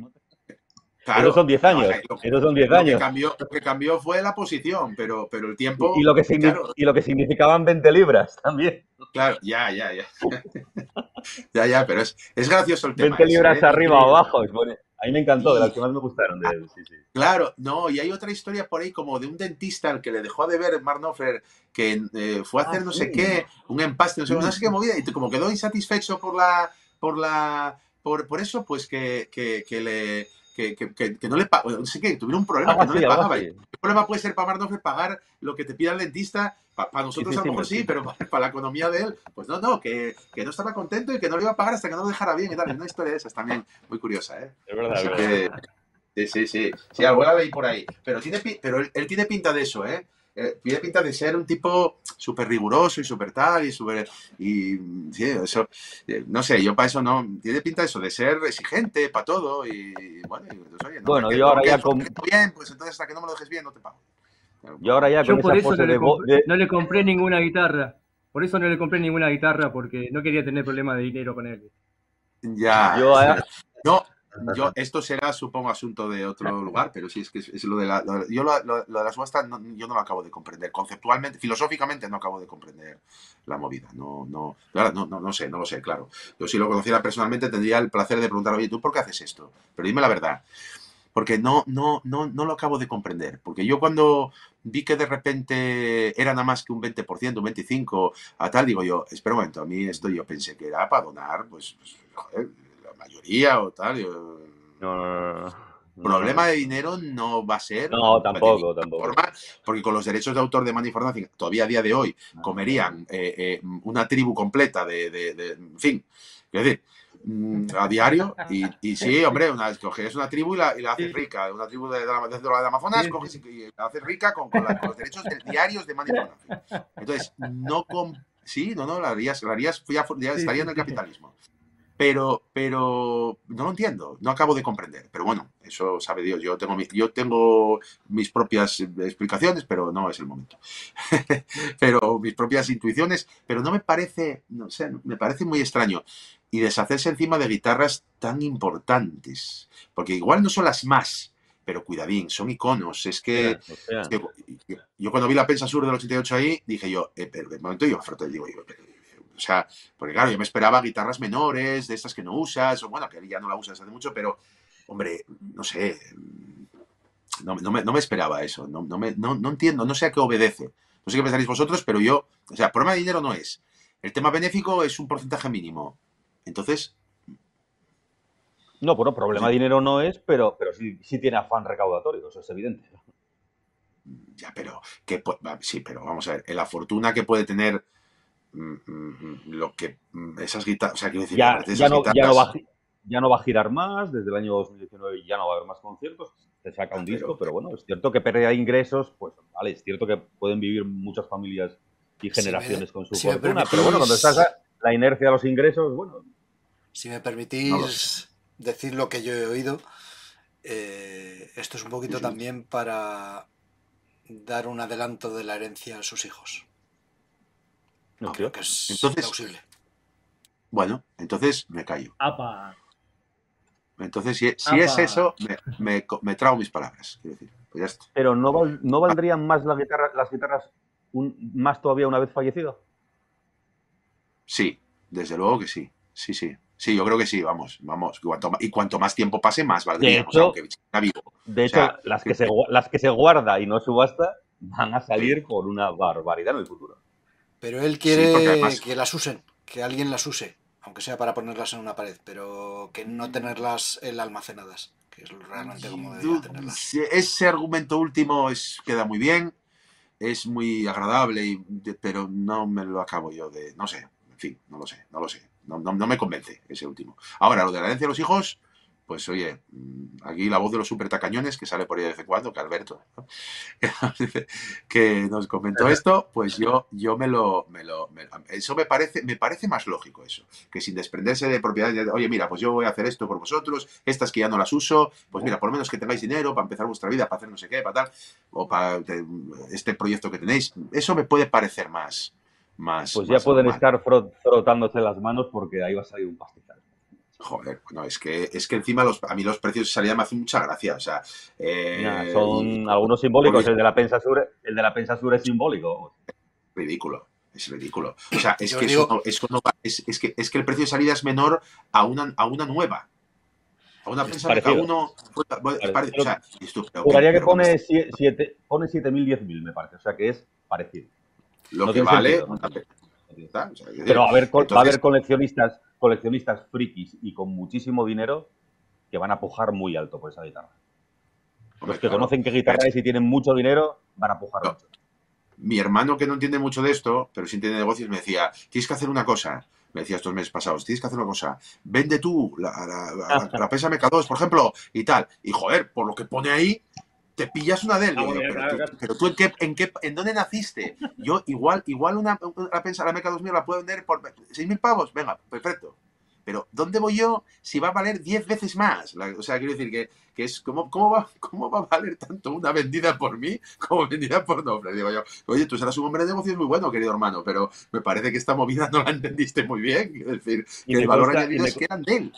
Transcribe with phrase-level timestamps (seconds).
[1.06, 1.94] Claro, son 10 años.
[2.20, 2.94] son 10 años.
[2.94, 5.94] Que cambió, lo que cambió fue la posición, pero, pero el tiempo.
[5.96, 6.26] Y, lo que
[6.74, 8.84] y lo que significaban 20 libras también.
[9.12, 10.04] Claro, ya, ya, ya.
[11.54, 13.16] ya, ya, pero es, es gracioso el tema.
[13.16, 13.66] 20 libras ¿eh?
[13.66, 14.40] arriba o abajo.
[14.40, 16.68] A mí me encantó, de las que más me gustaron de él.
[16.74, 16.94] Sí, sí.
[17.12, 20.22] Claro, no, y hay otra historia por ahí como de un dentista al que le
[20.22, 21.40] dejó de ver Mark Knopfler,
[21.72, 24.58] que eh, fue a hacer ah, no sé qué, un empaste, no sé, no sé
[24.58, 26.72] qué movida, y como quedó insatisfecho por la.
[26.98, 27.78] por la.
[28.02, 31.84] por, por eso, pues que, que, que le que, que, que, no le pagaba, no
[31.84, 33.36] sé qué, tuviera un problema que no le pagaba.
[33.36, 36.56] El problema puede ser para Marnoff pagar lo que te pida el dentista.
[36.74, 39.78] para nosotros a lo mejor sí, pero para, la economía de él, pues no, no,
[39.78, 42.02] que, que, no estaba contento y que no le iba a pagar hasta que no
[42.02, 42.70] lo dejara bien y tal.
[42.70, 44.52] Es una historia de esas también muy curiosa, ¿eh?
[44.66, 45.62] Es verdad, es verdad.
[46.14, 46.70] sí, sí, sí.
[46.90, 47.84] Sí, algo la leí por ahí.
[48.02, 50.06] Pero, tiene, pero él tiene pinta de eso, ¿eh?
[50.36, 54.08] Eh, tiene pinta de ser un tipo súper riguroso y súper tal y súper...
[54.38, 54.76] Y
[55.10, 55.68] sí, eso,
[56.06, 57.26] eh, no sé, yo para eso no...
[57.42, 59.94] Tiene pinta de eso, de ser exigente para todo y
[60.28, 61.98] bueno, entonces, oye, no, bueno yo ahora ya con...
[61.98, 63.98] Bien, pues entonces hasta que no me lo dejes bien no te pago.
[64.80, 67.96] Yo ahora ya yo por eso no le, compré, no le compré ninguna guitarra.
[68.32, 71.46] Por eso no le compré ninguna guitarra porque no quería tener problema de dinero con
[71.46, 71.70] él.
[72.42, 72.96] Ya.
[72.98, 73.16] Yo,
[73.84, 74.04] no,
[74.54, 77.86] yo, esto será, supongo, asunto de otro lugar, pero sí, es que es, lo de
[77.86, 78.04] la.
[78.28, 80.72] yo lo, de la subasta yo no lo acabo de comprender.
[80.72, 82.98] Conceptualmente, filosóficamente no acabo de comprender
[83.46, 83.88] la movida.
[83.94, 86.08] No, no, no, no, no sé, no lo sé, claro.
[86.38, 89.20] Yo si lo conociera personalmente tendría el placer de preguntar, oye, ¿tú por qué haces
[89.20, 89.52] esto?
[89.74, 90.42] Pero dime la verdad.
[91.12, 93.40] porque no, no, no, no lo acabo de comprender.
[93.42, 94.32] Porque yo cuando
[94.64, 98.82] vi que de repente era nada más que un 20%, un 25%, a tal, digo
[98.82, 101.96] yo, espera un momento, a mí esto yo pensé que era para donar, pues, pues
[102.14, 102.48] joder,
[103.06, 104.02] mayoría o tal.
[104.02, 105.66] no, no, no.
[106.02, 107.90] Problema de dinero no va a ser.
[107.90, 109.12] No, tampoco, tampoco.
[109.64, 112.14] porque con los derechos de autor de Money for Nothing, todavía a día de hoy,
[112.34, 116.04] ah, comerían eh, eh, una tribu completa de, de, de en fin.
[116.52, 116.82] Es decir,
[117.24, 118.36] mm, a diario.
[118.50, 121.50] Y, y, sí, hombre, una, coges una tribu y la, y la haces rica.
[121.52, 124.64] Una tribu de, de, la, de la Amazonas, coges y la haces rica con, con,
[124.64, 126.82] la, con los derechos diarios de Money for Nothing.
[126.96, 128.22] Entonces, no con.
[128.44, 131.34] Sí, no, no, la harías, la harías ya, ya estaría en el capitalismo.
[131.96, 135.08] Pero, pero no lo entiendo, no acabo de comprender.
[135.10, 136.42] Pero bueno, eso sabe Dios.
[136.42, 140.58] Yo tengo, yo tengo mis propias explicaciones, pero no es el momento.
[141.80, 146.04] pero mis propias intuiciones, pero no me parece, no sé, me parece muy extraño.
[146.50, 151.34] Y deshacerse encima de guitarras tan importantes, porque igual no son las más,
[151.66, 153.06] pero cuidadín, son iconos.
[153.06, 153.58] Es que,
[154.96, 157.86] yo cuando vi la Pensa Sur del 88 ahí, dije yo, eh, pero de momento
[157.86, 158.64] yo digo, yo,
[159.36, 159.66] o sea,
[159.96, 163.26] porque claro, yo me esperaba guitarras menores, de estas que no usas, o bueno, que
[163.28, 164.38] ya no la usas hace mucho, pero,
[164.86, 165.24] hombre,
[165.54, 165.98] no sé,
[167.44, 170.64] no, me, esperaba eso, no, me, no, entiendo, no sé a qué obedece.
[171.04, 173.62] No sé qué pensaréis vosotros, pero yo, o sea, problema de dinero no es.
[174.02, 175.98] El tema benéfico es un porcentaje mínimo.
[176.44, 176.96] Entonces...
[178.80, 182.40] No, bueno, problema de dinero no es, pero, pero sí, sí tiene afán recaudatorio, eso
[182.40, 182.90] es evidente.
[184.34, 185.22] Ya, pero, que,
[185.60, 187.84] sí, pero vamos a ver, la fortuna que puede tener
[188.56, 192.52] lo que mm, esas guitarras, o sea, quiero decir, ya, ya, no, ya, no va,
[193.04, 195.68] ya, no, va, a girar más, desde el año 2019 ya no va a haber
[195.68, 199.72] más conciertos, se saca un disco, pero bueno, es cierto que pérdida ingresos, pues vale,
[199.72, 201.78] es cierto que pueden vivir muchas familias
[202.22, 204.38] y generaciones con su fortuna, pero bueno, cuando estás
[204.82, 206.24] la inercia de los ingresos, bueno.
[206.92, 209.80] Si me permitís decir lo que yo he oído,
[210.62, 213.46] eh, esto es un poquito también para
[214.28, 216.66] dar un adelanto de la herencia a sus hijos.
[218.20, 219.62] No, creo que es entonces,
[220.70, 222.14] Bueno, entonces me callo.
[223.98, 225.34] Entonces, si, es eso,
[225.78, 227.20] me, me, trago mis palabras.
[227.70, 230.70] Pues Pero ¿no, ¿no valdrían más las guitarras, las guitarras
[231.12, 232.82] más todavía una vez fallecido?
[234.44, 234.80] Sí,
[235.10, 235.90] desde luego que sí.
[236.12, 236.56] Sí, sí.
[236.78, 238.20] Sí, yo creo que sí, vamos, vamos.
[238.60, 240.26] y cuanto más tiempo pase, más valdría.
[241.46, 245.42] De hecho, las, que se, las que se guarda y no subasta van a salir
[245.44, 246.98] por una barbaridad en el futuro.
[247.60, 248.32] Pero él quiere
[248.82, 252.90] que las usen, que alguien las use, aunque sea para ponerlas en una pared, pero
[252.92, 256.94] que no tenerlas el almacenadas, que es realmente como debería tenerlas.
[256.94, 259.54] Ese argumento último es, queda muy bien,
[260.18, 261.64] es muy agradable, y,
[262.00, 263.74] pero no me lo acabo yo de.
[263.74, 265.50] No sé, en fin, no lo sé, no lo sé.
[265.64, 267.16] No, no, no me convence ese último.
[267.40, 268.60] Ahora, lo de la herencia de los hijos,
[269.06, 272.10] pues oye, mm, aquí la voz de los super tacañones que sale por ahí de
[272.10, 273.00] vez en cuando, que Alberto,
[274.88, 278.10] que nos comentó esto, pues yo, yo me lo, me lo
[278.48, 282.48] eso me parece, me parece más lógico eso, que sin desprenderse de propiedades, oye, mira,
[282.48, 285.44] pues yo voy a hacer esto por vosotros, estas que ya no las uso, pues
[285.44, 287.68] mira, por lo menos que tengáis dinero para empezar vuestra vida, para hacer no sé
[287.68, 288.12] qué, para tal,
[288.50, 289.02] o para
[289.70, 292.34] este proyecto que tenéis, eso me puede parecer más,
[292.76, 293.12] más.
[293.14, 296.65] Pues ya pueden estar frotándose las manos porque ahí va a salir un pastizal.
[297.38, 300.22] Joder, bueno, es que, es que encima los, a mí los precios de salida me
[300.22, 300.94] hacen mucha gracia.
[300.94, 301.22] O sea,
[301.58, 303.66] eh, son algunos simbólicos.
[303.66, 306.14] El de la Pensa Sur, el de la Pensa Sur es simbólico.
[306.74, 308.16] Ridículo, es ridículo.
[308.34, 309.06] O sea, es que, eso
[309.50, 311.60] no, es, es, que, es que el precio de salida es menor
[311.92, 313.08] a una, a una nueva.
[314.04, 315.12] A una Pensa de cada uno.
[315.34, 316.40] o sea,
[317.02, 319.96] Juraría que pone 7.000, pone 10.000, me parece.
[319.96, 321.06] O sea, que es parecido.
[321.72, 322.42] Lo que vale.
[324.04, 328.50] Pero a va a haber coleccionistas coleccionistas frikis y con muchísimo dinero
[329.10, 330.76] que van a pujar muy alto por esa guitarra.
[331.86, 334.86] Los que conocen qué guitarra es y tienen mucho dinero van a pujar mucho.
[335.58, 338.86] Mi hermano, que no entiende mucho de esto, pero sí entiende negocios, me decía: tienes
[338.86, 339.66] que hacer una cosa.
[339.92, 341.58] Me decía estos meses pasados: tienes que hacer una cosa.
[341.84, 345.26] Vende tú la, la, la, PESA MK2, por ejemplo, y tal.
[345.42, 346.82] Y joder, por lo que pone ahí,
[347.36, 348.16] te pillas una de él.
[348.18, 350.96] Ah, pero, tú, ¿en, qué, en, qué, en, dónde naciste?
[351.18, 352.40] Yo igual, igual una,
[352.72, 355.12] la pensa la Meca 2000 la puedo vender por 6.000 pavos.
[355.12, 355.94] Venga, perfecto.
[356.44, 359.14] Pero ¿dónde voy yo si va a valer 10 veces más?
[359.16, 362.52] o sea, quiero decir que, que es ¿cómo, cómo, va, ¿cómo va a valer tanto
[362.52, 364.94] una vendida por mí como vendida por nombre?
[364.94, 368.00] Digo yo, oye, tú serás un hombre de negocios muy bueno, querido hermano, pero me
[368.00, 370.12] parece que esta movida no la entendiste muy bien.
[370.20, 372.32] Es decir, que el valor añadido es que eran de él.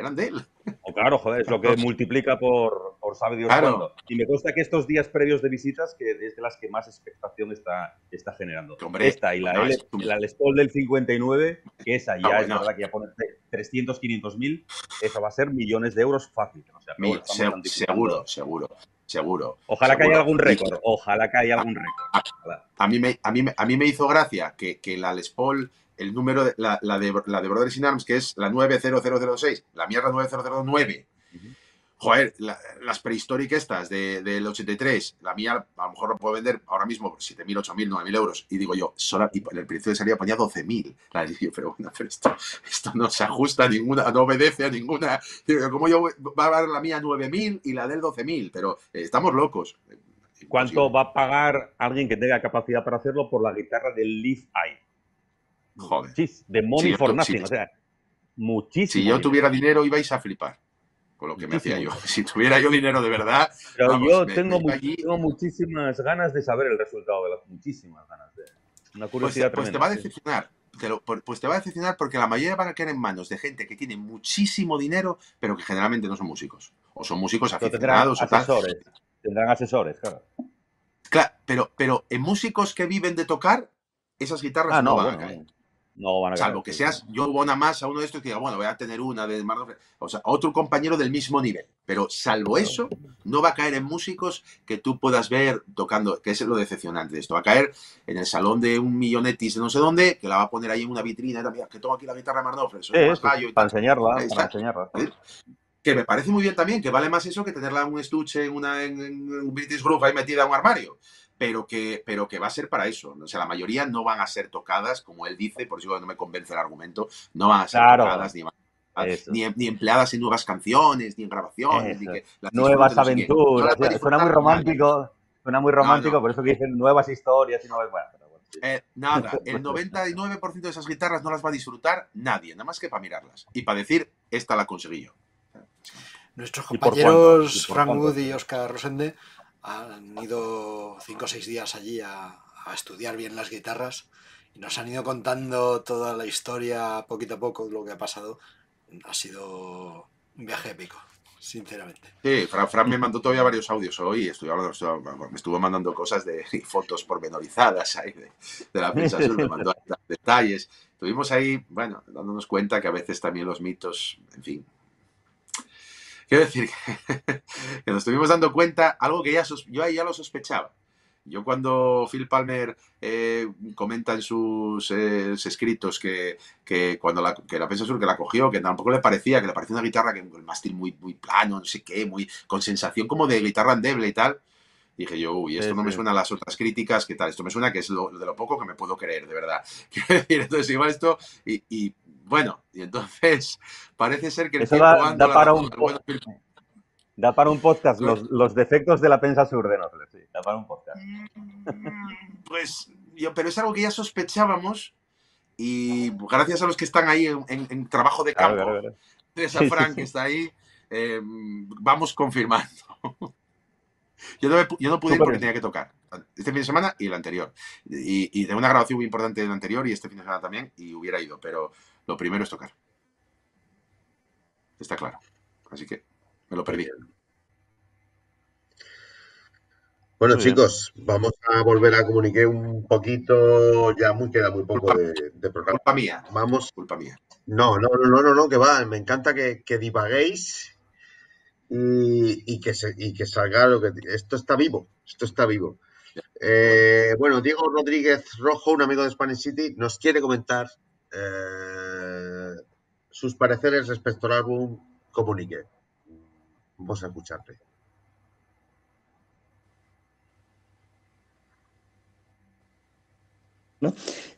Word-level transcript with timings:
Eran 0.00 0.16
de 0.16 0.28
él. 0.28 0.44
O 0.82 0.92
claro, 0.92 1.18
joder, 1.18 1.42
es 1.42 1.48
lo 1.48 1.60
que 1.60 1.76
multiplica 1.76 2.38
por, 2.38 2.96
por 3.00 3.16
sabe 3.16 3.36
Dios 3.36 3.48
cuándo. 3.48 3.92
Y 4.08 4.16
me 4.16 4.26
consta 4.26 4.52
que 4.52 4.60
estos 4.60 4.86
días 4.86 5.08
previos 5.08 5.42
de 5.42 5.48
visitas 5.48 5.94
que 5.98 6.10
es 6.10 6.36
de 6.36 6.42
las 6.42 6.56
que 6.56 6.68
más 6.68 6.88
expectación 6.88 7.52
está, 7.52 7.98
está 8.10 8.32
generando. 8.32 8.76
Esta 8.98 9.34
y 9.34 9.40
la, 9.40 9.52
la 9.52 10.18
Les 10.18 10.34
Paul 10.34 10.56
del 10.56 10.70
59, 10.70 11.62
que 11.84 11.94
esa 11.94 12.16
ya 12.18 12.40
es 12.40 12.48
verdad 12.48 12.74
que 12.74 12.82
ya 12.82 12.90
pone 12.90 13.08
300, 13.50 14.00
500 14.00 14.38
mil, 14.38 14.64
eso 15.02 15.20
va 15.20 15.28
a 15.28 15.32
ser 15.32 15.50
millones 15.50 15.94
de 15.94 16.02
euros 16.02 16.30
fácil. 16.30 16.64
seguro, 17.64 18.26
seguro. 18.26 18.68
Seguro. 19.06 19.58
Ojalá 19.66 19.96
que 19.96 20.04
haya 20.04 20.18
algún 20.18 20.38
récord. 20.38 20.78
Ojalá 20.84 21.28
que 21.28 21.38
haya 21.38 21.58
algún 21.58 21.74
récord. 21.74 22.24
A, 22.78 22.86
mí, 22.86 23.00
me, 23.00 23.18
a, 23.24 23.32
mí, 23.32 23.44
a 23.56 23.66
mí 23.66 23.76
me 23.76 23.86
hizo 23.86 24.06
gracia 24.06 24.54
que, 24.56 24.78
que 24.78 24.96
la 24.96 25.12
Les 25.12 25.30
Paul 25.30 25.68
el 26.00 26.14
número, 26.14 26.44
de, 26.44 26.54
la, 26.56 26.78
la, 26.82 26.98
de, 26.98 27.12
la 27.26 27.42
de 27.42 27.48
Brothers 27.48 27.76
in 27.76 27.84
Arms, 27.84 28.04
que 28.04 28.16
es 28.16 28.34
la 28.36 28.50
90006, 28.50 29.64
la 29.74 29.86
mierda 29.86 30.10
9009. 30.10 31.06
Joder, 32.02 32.32
las 32.38 32.98
prehistóricas 33.00 33.58
estas 33.58 33.90
del 33.90 34.46
83, 34.46 35.18
la 35.20 35.34
mía 35.34 35.66
a 35.76 35.84
lo 35.84 35.90
mejor 35.90 36.08
lo 36.08 36.16
puedo 36.16 36.34
vender 36.36 36.62
ahora 36.66 36.86
mismo 36.86 37.10
por 37.10 37.18
7.000, 37.18 37.44
8.000, 37.58 37.90
9.000 37.90 38.16
euros. 38.16 38.46
Y 38.48 38.56
digo 38.56 38.74
yo, 38.74 38.94
solo, 38.96 39.28
y 39.34 39.44
el 39.52 39.66
precio 39.66 39.90
de 39.90 39.96
salida 39.96 40.16
ponía 40.16 40.34
12.000. 40.34 40.96
La 41.12 41.26
digo, 41.26 41.52
pero 41.54 41.74
bueno, 41.76 41.92
pero 41.94 42.08
esto, 42.08 42.34
esto 42.66 42.92
no 42.94 43.10
se 43.10 43.24
ajusta 43.24 43.64
a 43.64 43.68
ninguna, 43.68 44.10
no 44.10 44.22
obedece 44.22 44.64
a 44.64 44.70
ninguna. 44.70 45.20
¿Cómo 45.70 45.88
yo 45.88 46.04
va 46.38 46.46
a 46.46 46.50
dar 46.50 46.68
la 46.70 46.80
mía 46.80 47.02
9.000 47.02 47.60
y 47.64 47.74
la 47.74 47.86
del 47.86 48.00
12.000? 48.00 48.50
Pero 48.50 48.78
eh, 48.94 49.02
estamos 49.02 49.34
locos. 49.34 49.76
¿Cuánto 50.48 50.90
va 50.90 51.02
a 51.02 51.12
pagar 51.12 51.74
alguien 51.76 52.08
que 52.08 52.16
tenga 52.16 52.40
capacidad 52.40 52.82
para 52.82 52.96
hacerlo 52.96 53.28
por 53.28 53.42
la 53.42 53.52
guitarra 53.52 53.92
del 53.92 54.22
Leaf 54.22 54.44
Eye? 54.54 54.89
Joder. 55.80 56.14
de 56.14 56.62
money 56.62 56.94
for 56.94 57.14
nothing, 57.14 57.42
o 57.42 57.46
sea, 57.46 57.70
muchísimo. 58.36 59.02
Si 59.02 59.08
yo 59.08 59.20
tuviera 59.20 59.50
dinero, 59.50 59.84
ibais 59.84 60.10
a 60.12 60.20
flipar 60.20 60.58
con 61.20 61.28
lo 61.28 61.36
que 61.36 61.46
me 61.46 61.56
hacía 61.56 61.78
yo. 61.78 61.90
Si 62.06 62.24
tuviera 62.24 62.58
yo 62.58 62.70
dinero 62.70 63.02
de 63.02 63.10
verdad. 63.10 63.50
Pero 63.76 64.00
yo 64.00 64.26
tengo, 64.26 64.58
muchísimas 65.18 66.00
ganas 66.00 66.32
de 66.32 66.42
saber 66.42 66.68
el 66.68 66.78
resultado 66.78 67.24
de 67.24 67.30
las 67.30 67.46
muchísimas 67.46 68.08
ganas 68.08 68.34
de. 68.34 68.44
Una 68.94 69.06
pues 69.06 69.10
curiosidad 69.10 69.52
pues, 69.52 69.70
te 69.70 69.78
va 69.78 69.86
a 69.86 69.90
decepcionar. 69.90 70.50
pues 71.24 71.40
te 71.40 71.46
va 71.46 71.56
a 71.56 71.58
decepcionar 71.58 71.96
porque 71.98 72.16
la 72.16 72.26
mayoría 72.26 72.56
van 72.56 72.68
a 72.68 72.74
caer 72.74 72.88
en 72.88 72.98
manos 72.98 73.28
de 73.28 73.36
gente 73.36 73.66
que 73.66 73.76
tiene 73.76 73.98
muchísimo 73.98 74.78
dinero, 74.78 75.18
pero 75.38 75.56
que 75.56 75.62
generalmente 75.62 76.08
no 76.08 76.16
son 76.16 76.26
músicos. 76.26 76.72
O 76.94 77.04
son 77.04 77.20
músicos 77.20 77.52
aficionados. 77.52 78.18
Tendrán 78.18 78.40
asesores. 78.40 78.76
Tendrán 79.22 79.48
asesores, 79.50 80.00
claro. 80.00 80.24
Claro, 81.10 81.30
pero, 81.44 81.70
pero 81.76 82.06
en 82.08 82.22
músicos 82.22 82.74
que 82.74 82.86
viven 82.86 83.14
de 83.14 83.26
tocar, 83.26 83.70
esas 84.18 84.40
guitarras 84.40 84.74
ah, 84.74 84.82
no, 84.82 84.96
van 84.96 85.14
a 85.14 85.18
caer. 85.18 85.44
No 85.96 86.20
van 86.20 86.32
a 86.32 86.36
Salvo 86.36 86.62
que 86.62 86.72
seas 86.72 87.04
yo 87.08 87.28
una 87.28 87.56
más 87.56 87.82
a 87.82 87.86
uno 87.86 88.00
de 88.00 88.06
estos 88.06 88.22
que 88.22 88.28
diga, 88.28 88.38
bueno, 88.38 88.56
voy 88.56 88.66
a 88.66 88.76
tener 88.76 89.00
una 89.00 89.26
de 89.26 89.44
O 89.98 90.08
sea, 90.08 90.20
otro 90.24 90.52
compañero 90.52 90.96
del 90.96 91.10
mismo 91.10 91.42
nivel. 91.42 91.66
Pero 91.84 92.08
salvo 92.08 92.56
eso, 92.56 92.88
no 93.24 93.42
va 93.42 93.50
a 93.50 93.54
caer 93.54 93.74
en 93.74 93.84
músicos 93.84 94.44
que 94.64 94.78
tú 94.78 94.98
puedas 94.98 95.28
ver 95.28 95.62
tocando, 95.74 96.22
que 96.22 96.30
es 96.30 96.40
lo 96.42 96.56
decepcionante 96.56 97.14
de 97.14 97.20
esto. 97.20 97.34
Va 97.34 97.40
a 97.40 97.42
caer 97.44 97.72
en 98.06 98.16
el 98.16 98.26
salón 98.26 98.60
de 98.60 98.78
un 98.78 98.96
millonetis 98.96 99.54
de 99.54 99.60
no 99.60 99.68
sé 99.68 99.78
dónde, 99.78 100.18
que 100.18 100.28
la 100.28 100.36
va 100.36 100.42
a 100.44 100.50
poner 100.50 100.70
ahí 100.70 100.82
en 100.82 100.90
una 100.90 101.02
vitrina, 101.02 101.42
mira, 101.50 101.66
que 101.66 101.80
tengo 101.80 101.94
aquí 101.94 102.06
la 102.06 102.14
guitarra 102.14 102.42
Marnofre. 102.42 102.80
para 103.52 103.66
enseñarla, 103.66 104.26
para 104.28 104.44
enseñarla. 104.44 104.90
Que 105.82 105.94
me 105.94 106.04
parece 106.04 106.30
muy 106.30 106.42
bien 106.42 106.54
también, 106.54 106.82
que 106.82 106.90
vale 106.90 107.08
más 107.08 107.24
eso 107.26 107.42
que 107.42 107.52
tenerla 107.52 107.82
en 107.82 107.92
un 107.92 108.00
estuche, 108.00 108.44
en, 108.44 108.54
una, 108.54 108.84
en, 108.84 109.00
un 109.00 109.54
British 109.54 109.82
Groove 109.82 110.06
ahí 110.06 110.14
metida 110.14 110.42
en 110.42 110.48
un 110.48 110.54
armario 110.54 110.98
pero 111.40 111.66
que, 111.66 112.02
pero 112.04 112.28
que 112.28 112.38
va 112.38 112.48
a 112.48 112.50
ser 112.50 112.68
para 112.68 112.86
eso. 112.86 113.16
O 113.18 113.26
sea, 113.26 113.40
la 113.40 113.46
mayoría 113.46 113.86
no 113.86 114.04
van 114.04 114.20
a 114.20 114.26
ser 114.26 114.50
tocadas, 114.50 115.00
como 115.00 115.26
él 115.26 115.38
dice, 115.38 115.64
por 115.64 115.78
eso 115.78 115.98
no 115.98 116.06
me 116.06 116.14
convence 116.14 116.52
el 116.52 116.58
argumento, 116.58 117.08
no 117.32 117.48
van 117.48 117.62
a 117.62 117.68
ser 117.68 117.80
tocadas 117.80 118.34
ni, 118.34 118.44
ni, 119.56 119.66
empleadas 119.66 120.12
en 120.12 120.20
nuevas 120.20 120.44
canciones, 120.44 121.16
ni 121.16 121.24
en 121.24 121.30
grabaciones, 121.30 121.98
ni 121.98 122.08
que 122.08 122.26
nuevas 122.52 122.98
aventuras. 122.98 123.74
suena 123.98 124.18
muy 124.18 124.30
romántico, 124.30 125.12
suena 125.42 125.60
muy 125.60 125.72
romántico, 125.72 126.20
por 126.20 126.30
eso 126.30 126.42
que 126.42 126.50
dicen 126.50 126.76
nuevas 126.76 127.08
historias 127.08 127.64
y 127.64 127.68
nuevas. 127.68 127.90
Bueno, 127.90 128.06
eh, 128.60 128.82
nada, 128.96 129.32
el 129.46 129.62
99% 129.62 130.60
de 130.60 130.68
esas 130.68 130.86
guitarras 130.86 131.24
no 131.24 131.30
las 131.30 131.42
va 131.42 131.48
a 131.48 131.52
disfrutar 131.52 132.10
nadie, 132.12 132.54
nada 132.54 132.64
más 132.64 132.78
que 132.78 132.90
para 132.90 133.00
mirarlas 133.00 133.46
y 133.54 133.62
para 133.62 133.78
decir, 133.78 134.12
esta 134.30 134.56
la 134.56 134.66
conseguí 134.66 135.06
yo. 135.06 135.14
Nuestros 136.36 136.66
compañeros 136.66 137.66
Frank 137.66 137.96
Wood 137.96 138.18
y 138.18 138.30
Oscar 138.34 138.70
Rosende 138.70 139.14
han 139.62 140.16
ido 140.22 140.96
cinco 141.00 141.24
o 141.24 141.28
seis 141.28 141.46
días 141.46 141.74
allí 141.74 142.00
a, 142.00 142.38
estudiar 142.74 143.16
bien 143.16 143.34
las 143.34 143.50
guitarras 143.50 144.08
y 144.54 144.60
nos 144.60 144.78
han 144.78 144.86
ido 144.86 145.02
contando 145.02 145.82
toda 145.82 146.16
la 146.16 146.24
historia 146.24 147.04
poquito 147.08 147.34
a 147.34 147.40
poco 147.40 147.68
lo 147.68 147.84
que 147.84 147.90
ha 147.90 147.98
pasado. 147.98 148.38
Ha 149.04 149.12
sido 149.14 150.06
un 150.36 150.46
viaje 150.46 150.70
épico, 150.70 150.96
sinceramente. 151.40 152.14
Sí, 152.22 152.46
Fran, 152.46 152.88
me 152.88 152.96
mandó 152.96 153.20
todavía 153.20 153.42
varios 153.42 153.68
audios 153.70 153.98
hoy, 153.98 154.28
estoy 154.28 154.50
hablando, 154.50 154.72
me 155.30 155.36
estuvo 155.36 155.58
mandando 155.58 155.92
cosas 155.92 156.24
de 156.24 156.44
fotos 156.64 157.02
pormenorizadas 157.02 157.96
ahí 157.96 158.12
de, 158.12 158.30
la 158.80 158.92
prensa 158.92 159.18
me 159.18 159.48
mandó 159.48 159.74
detalles. 160.06 160.70
Estuvimos 160.92 161.32
ahí, 161.32 161.64
bueno, 161.68 162.04
dándonos 162.06 162.46
cuenta 162.46 162.80
que 162.80 162.86
a 162.86 162.92
veces 162.92 163.20
también 163.20 163.46
los 163.46 163.60
mitos, 163.60 164.20
en 164.36 164.42
fin, 164.44 164.66
Quiero 166.30 166.44
decir 166.44 166.70
que 167.84 167.90
nos 167.90 167.98
estuvimos 167.98 168.28
dando 168.28 168.52
cuenta, 168.52 168.90
algo 169.00 169.20
que 169.20 169.32
ya 169.32 169.42
yo 169.66 169.82
ahí 169.82 169.96
ya 169.96 170.04
lo 170.04 170.12
sospechaba. 170.12 170.72
Yo 171.24 171.42
cuando 171.42 172.08
Phil 172.10 172.28
Palmer 172.28 172.76
eh, 173.00 173.48
comenta 173.74 174.14
en 174.14 174.22
sus, 174.22 174.92
eh, 174.92 175.32
escritos 175.32 175.98
que, 175.98 176.38
cuando 177.00 177.20
la, 177.20 177.34
que 177.34 177.58
la 177.58 177.68
Sur 177.76 177.98
que 177.98 178.06
la 178.06 178.16
cogió, 178.16 178.48
que 178.48 178.60
tampoco 178.60 178.90
le 178.90 179.00
parecía, 179.00 179.40
que 179.40 179.48
le 179.48 179.52
parecía 179.52 179.74
una 179.74 179.82
guitarra 179.82 180.14
que 180.14 180.20
el 180.20 180.44
mástil 180.44 180.72
muy, 180.76 180.96
muy 181.00 181.14
plano, 181.14 181.58
no 181.58 181.64
sé 181.64 181.82
qué, 181.82 182.06
muy 182.06 182.30
con 182.46 182.62
sensación 182.62 183.08
como 183.08 183.26
de 183.26 183.40
guitarra 183.40 183.72
endeble 183.72 184.06
y 184.06 184.12
tal, 184.12 184.40
dije 184.96 185.18
yo, 185.18 185.34
uy, 185.34 185.58
esto 185.58 185.74
no 185.74 185.82
me 185.82 185.90
suena 185.90 186.12
a 186.12 186.14
las 186.14 186.30
otras 186.30 186.56
críticas, 186.56 187.06
¿qué 187.06 187.16
tal? 187.16 187.30
Esto 187.30 187.42
me 187.42 187.50
suena 187.50 187.72
que 187.72 187.80
es 187.80 187.88
de 187.88 187.94
lo 187.94 188.36
poco 188.36 188.56
que 188.56 188.66
me 188.66 188.76
puedo 188.76 188.96
creer, 188.96 189.26
de 189.26 189.34
verdad. 189.34 189.64
Quiero 189.90 190.14
decir, 190.14 190.40
entonces 190.42 190.70
igual 190.70 190.90
esto, 190.90 191.18
y 191.44 191.92
bueno, 192.30 192.62
y 192.72 192.82
entonces 192.82 193.58
parece 193.96 194.30
ser 194.30 194.50
que 194.50 194.58
tiempo 194.58 194.76
da, 194.76 195.14
da 195.16 195.34
para 195.34 195.52
un 195.52 195.68
Da 197.16 197.34
para 197.34 197.50
un 197.50 197.60
podcast 197.60 198.00
los, 198.00 198.54
defectos 198.54 199.00
de 199.02 199.08
la 199.10 199.20
prensa 199.20 199.44
sur 199.44 199.68
de 199.68 199.76
sí, 200.10 200.18
da 200.32 200.40
para 200.40 200.56
un 200.56 200.66
podcast. 200.66 201.02
Pues, 202.46 202.90
yo, 203.14 203.34
pero 203.34 203.48
es 203.48 203.58
algo 203.58 203.74
que 203.74 203.82
ya 203.82 203.90
sospechábamos 203.90 204.94
y 205.58 206.10
gracias 206.30 206.62
a 206.62 206.66
los 206.66 206.76
que 206.76 206.86
están 206.86 207.08
ahí 207.08 207.26
en, 207.26 207.88
trabajo 207.88 208.24
de 208.24 208.32
campo, 208.32 208.80
Teresa 209.34 209.60
Frank 209.68 209.96
que 209.96 210.02
está 210.02 210.22
ahí, 210.22 210.50
em, 210.88 211.68
vamos 211.80 212.14
confirmando. 212.14 212.70
yo, 214.40 214.48
no, 214.48 214.56
yo 214.78 214.88
no 214.88 215.00
pude 215.00 215.14
ir 215.14 215.18
porque 215.18 215.38
tenía 215.38 215.52
que 215.52 215.60
tocar 215.60 215.92
este 216.36 216.52
fin 216.52 216.60
de 216.60 216.64
semana 216.64 216.96
y 216.98 217.06
el 217.06 217.14
anterior. 217.14 217.52
Y, 217.84 218.30
y 218.40 218.46
tengo 218.46 218.58
una 218.58 218.68
grabación 218.68 218.96
muy 218.96 219.04
importante 219.04 219.40
del 219.40 219.50
anterior 219.50 219.86
y 219.86 219.92
este 219.92 220.08
fin 220.08 220.18
de 220.18 220.24
semana 220.24 220.40
también 220.40 220.72
y 220.76 220.94
hubiera 220.94 221.20
ido, 221.20 221.38
pero 221.38 221.72
lo 222.10 222.16
primero 222.16 222.42
es 222.42 222.50
tocar. 222.50 222.72
Está 224.80 224.96
claro. 224.96 225.20
Así 225.70 225.86
que 225.86 226.04
me 226.48 226.56
lo 226.56 226.64
perdí. 226.64 226.88
Bueno, 230.18 230.36
chicos, 230.36 230.92
vamos 230.96 231.32
a 231.48 231.62
volver 231.62 231.94
a 231.94 232.04
comunicar 232.04 232.48
un 232.48 232.84
poquito. 232.88 233.94
Ya 233.96 234.12
muy 234.12 234.28
queda 234.32 234.50
muy 234.50 234.64
poco 234.64 234.92
de, 234.92 235.50
programa. 235.50 235.78
Culpa 235.78 235.94
mía. 235.94 236.24
Vamos. 236.32 236.72
Culpa 236.72 236.96
mía. 236.96 237.16
No, 237.46 237.78
no, 237.78 237.88
no, 237.88 238.22
no, 238.22 238.34
no, 238.34 238.48
que 238.48 238.56
va. 238.56 238.84
Me 238.86 238.96
encanta 238.96 239.32
que, 239.32 239.78
divaguéis 239.78 240.76
y, 241.68 242.60
que 242.60 242.72
que 243.16 243.26
salga 243.26 243.68
lo 243.68 243.80
que. 243.80 243.92
Esto 244.12 244.34
está 244.34 244.56
vivo. 244.56 244.88
Esto 245.06 245.26
está 245.26 245.46
vivo. 245.46 245.78
Eh, 246.40 247.14
bueno, 247.20 247.40
Diego 247.40 247.70
Rodríguez 247.70 248.24
Rojo, 248.38 248.72
un 248.72 248.82
amigo 248.82 249.04
de 249.04 249.10
Spanish 249.10 249.42
City, 249.42 249.74
nos 249.76 249.98
quiere 249.98 250.20
comentar 250.20 250.68
eh, 251.12 251.89
sus 253.10 253.34
pareceres 253.34 253.88
respecto 253.88 254.26
al 254.26 254.34
álbum 254.34 254.78
Comunique. 255.10 255.64
Vamos 256.78 257.02
a 257.02 257.08
escucharte. 257.08 257.58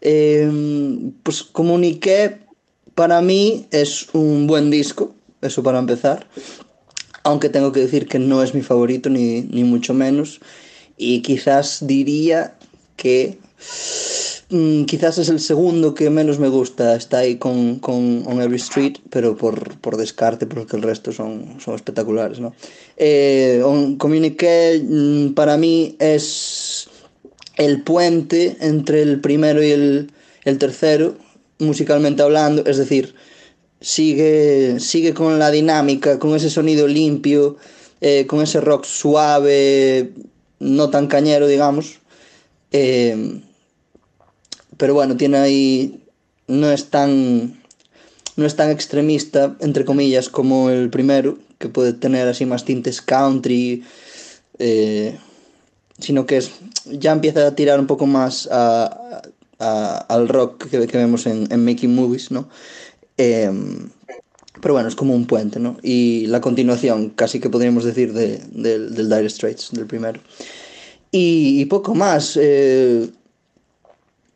Em, 0.00 1.12
pues 1.22 1.42
Comunique 1.42 2.40
para 2.94 3.20
mí 3.20 3.66
es 3.70 4.08
un 4.14 4.46
buen 4.46 4.70
disco, 4.70 5.14
eso 5.40 5.62
para 5.62 5.78
empezar. 5.78 6.26
Aunque 7.24 7.48
tengo 7.48 7.72
que 7.72 7.80
decir 7.80 8.08
que 8.08 8.18
no 8.18 8.42
es 8.42 8.54
mi 8.54 8.62
favorito, 8.62 9.08
ni, 9.08 9.42
ni 9.42 9.64
mucho 9.64 9.94
menos. 9.94 10.40
Y 10.96 11.22
quizás 11.22 11.86
diría 11.86 12.56
que 12.96 13.38
Mm, 14.52 14.84
quizás 14.84 15.16
es 15.16 15.30
el 15.30 15.40
segundo 15.40 15.94
que 15.94 16.10
menos 16.10 16.38
me 16.38 16.48
gusta. 16.48 16.94
Está 16.94 17.18
ahí 17.18 17.36
con, 17.36 17.78
con 17.78 18.22
On 18.26 18.40
Every 18.40 18.56
Street, 18.56 18.98
pero 19.10 19.36
por, 19.36 19.78
por, 19.78 19.96
descarte, 19.96 20.46
porque 20.46 20.76
el 20.76 20.82
resto 20.82 21.10
son, 21.10 21.56
son 21.58 21.74
espectaculares. 21.74 22.38
¿no? 22.38 22.54
Eh, 22.98 23.62
on 23.64 23.96
Communique 23.96 24.80
mm, 24.84 25.34
para 25.34 25.56
mí 25.56 25.96
es 25.98 26.88
el 27.56 27.82
puente 27.82 28.56
entre 28.60 29.00
el 29.02 29.20
primero 29.20 29.62
y 29.62 29.70
el, 29.70 30.12
el 30.44 30.58
tercero, 30.58 31.16
musicalmente 31.58 32.22
hablando. 32.22 32.62
Es 32.66 32.76
decir, 32.76 33.14
sigue, 33.80 34.78
sigue 34.80 35.14
con 35.14 35.38
la 35.38 35.50
dinámica, 35.50 36.18
con 36.18 36.36
ese 36.36 36.50
sonido 36.50 36.86
limpio 36.86 37.56
eh, 38.04 38.26
con 38.26 38.42
ese 38.42 38.60
rock 38.60 38.84
suave, 38.84 40.12
no 40.58 40.90
tan 40.90 41.06
cañero, 41.06 41.46
digamos. 41.46 42.00
Eh, 42.72 43.40
pero 44.76 44.94
bueno, 44.94 45.16
tiene 45.16 45.38
ahí. 45.38 46.04
No 46.46 46.70
es 46.70 46.86
tan. 46.90 47.60
No 48.36 48.46
es 48.46 48.56
tan 48.56 48.70
extremista, 48.70 49.56
entre 49.60 49.84
comillas, 49.84 50.30
como 50.30 50.70
el 50.70 50.88
primero, 50.88 51.38
que 51.58 51.68
puede 51.68 51.92
tener 51.92 52.28
así 52.28 52.46
más 52.46 52.64
tintes 52.64 53.02
country. 53.02 53.84
Eh, 54.58 55.18
sino 55.98 56.26
que 56.26 56.38
es, 56.38 56.52
ya 56.86 57.12
empieza 57.12 57.46
a 57.46 57.54
tirar 57.54 57.78
un 57.78 57.86
poco 57.86 58.06
más 58.06 58.48
a, 58.50 59.22
al 59.58 60.28
rock 60.28 60.68
que, 60.68 60.78
vemos 60.78 61.26
en, 61.26 61.64
Making 61.64 61.94
Movies, 61.94 62.30
¿no? 62.30 62.48
Em, 63.16 63.90
pero 64.60 64.74
bueno, 64.74 64.88
es 64.88 64.96
como 64.96 65.14
un 65.14 65.26
puente, 65.26 65.60
¿no? 65.60 65.76
Y 65.82 66.26
la 66.26 66.40
continuación, 66.40 67.10
casi 67.10 67.40
que 67.40 67.50
podríamos 67.50 67.84
decir, 67.84 68.12
de, 68.12 68.40
del 68.52 69.08
Dire 69.08 69.28
Straits, 69.28 69.70
del 69.72 69.86
primero. 69.86 70.20
Y, 71.10 71.64
poco 71.66 71.94
más. 71.94 72.38
Eh, 72.40 73.08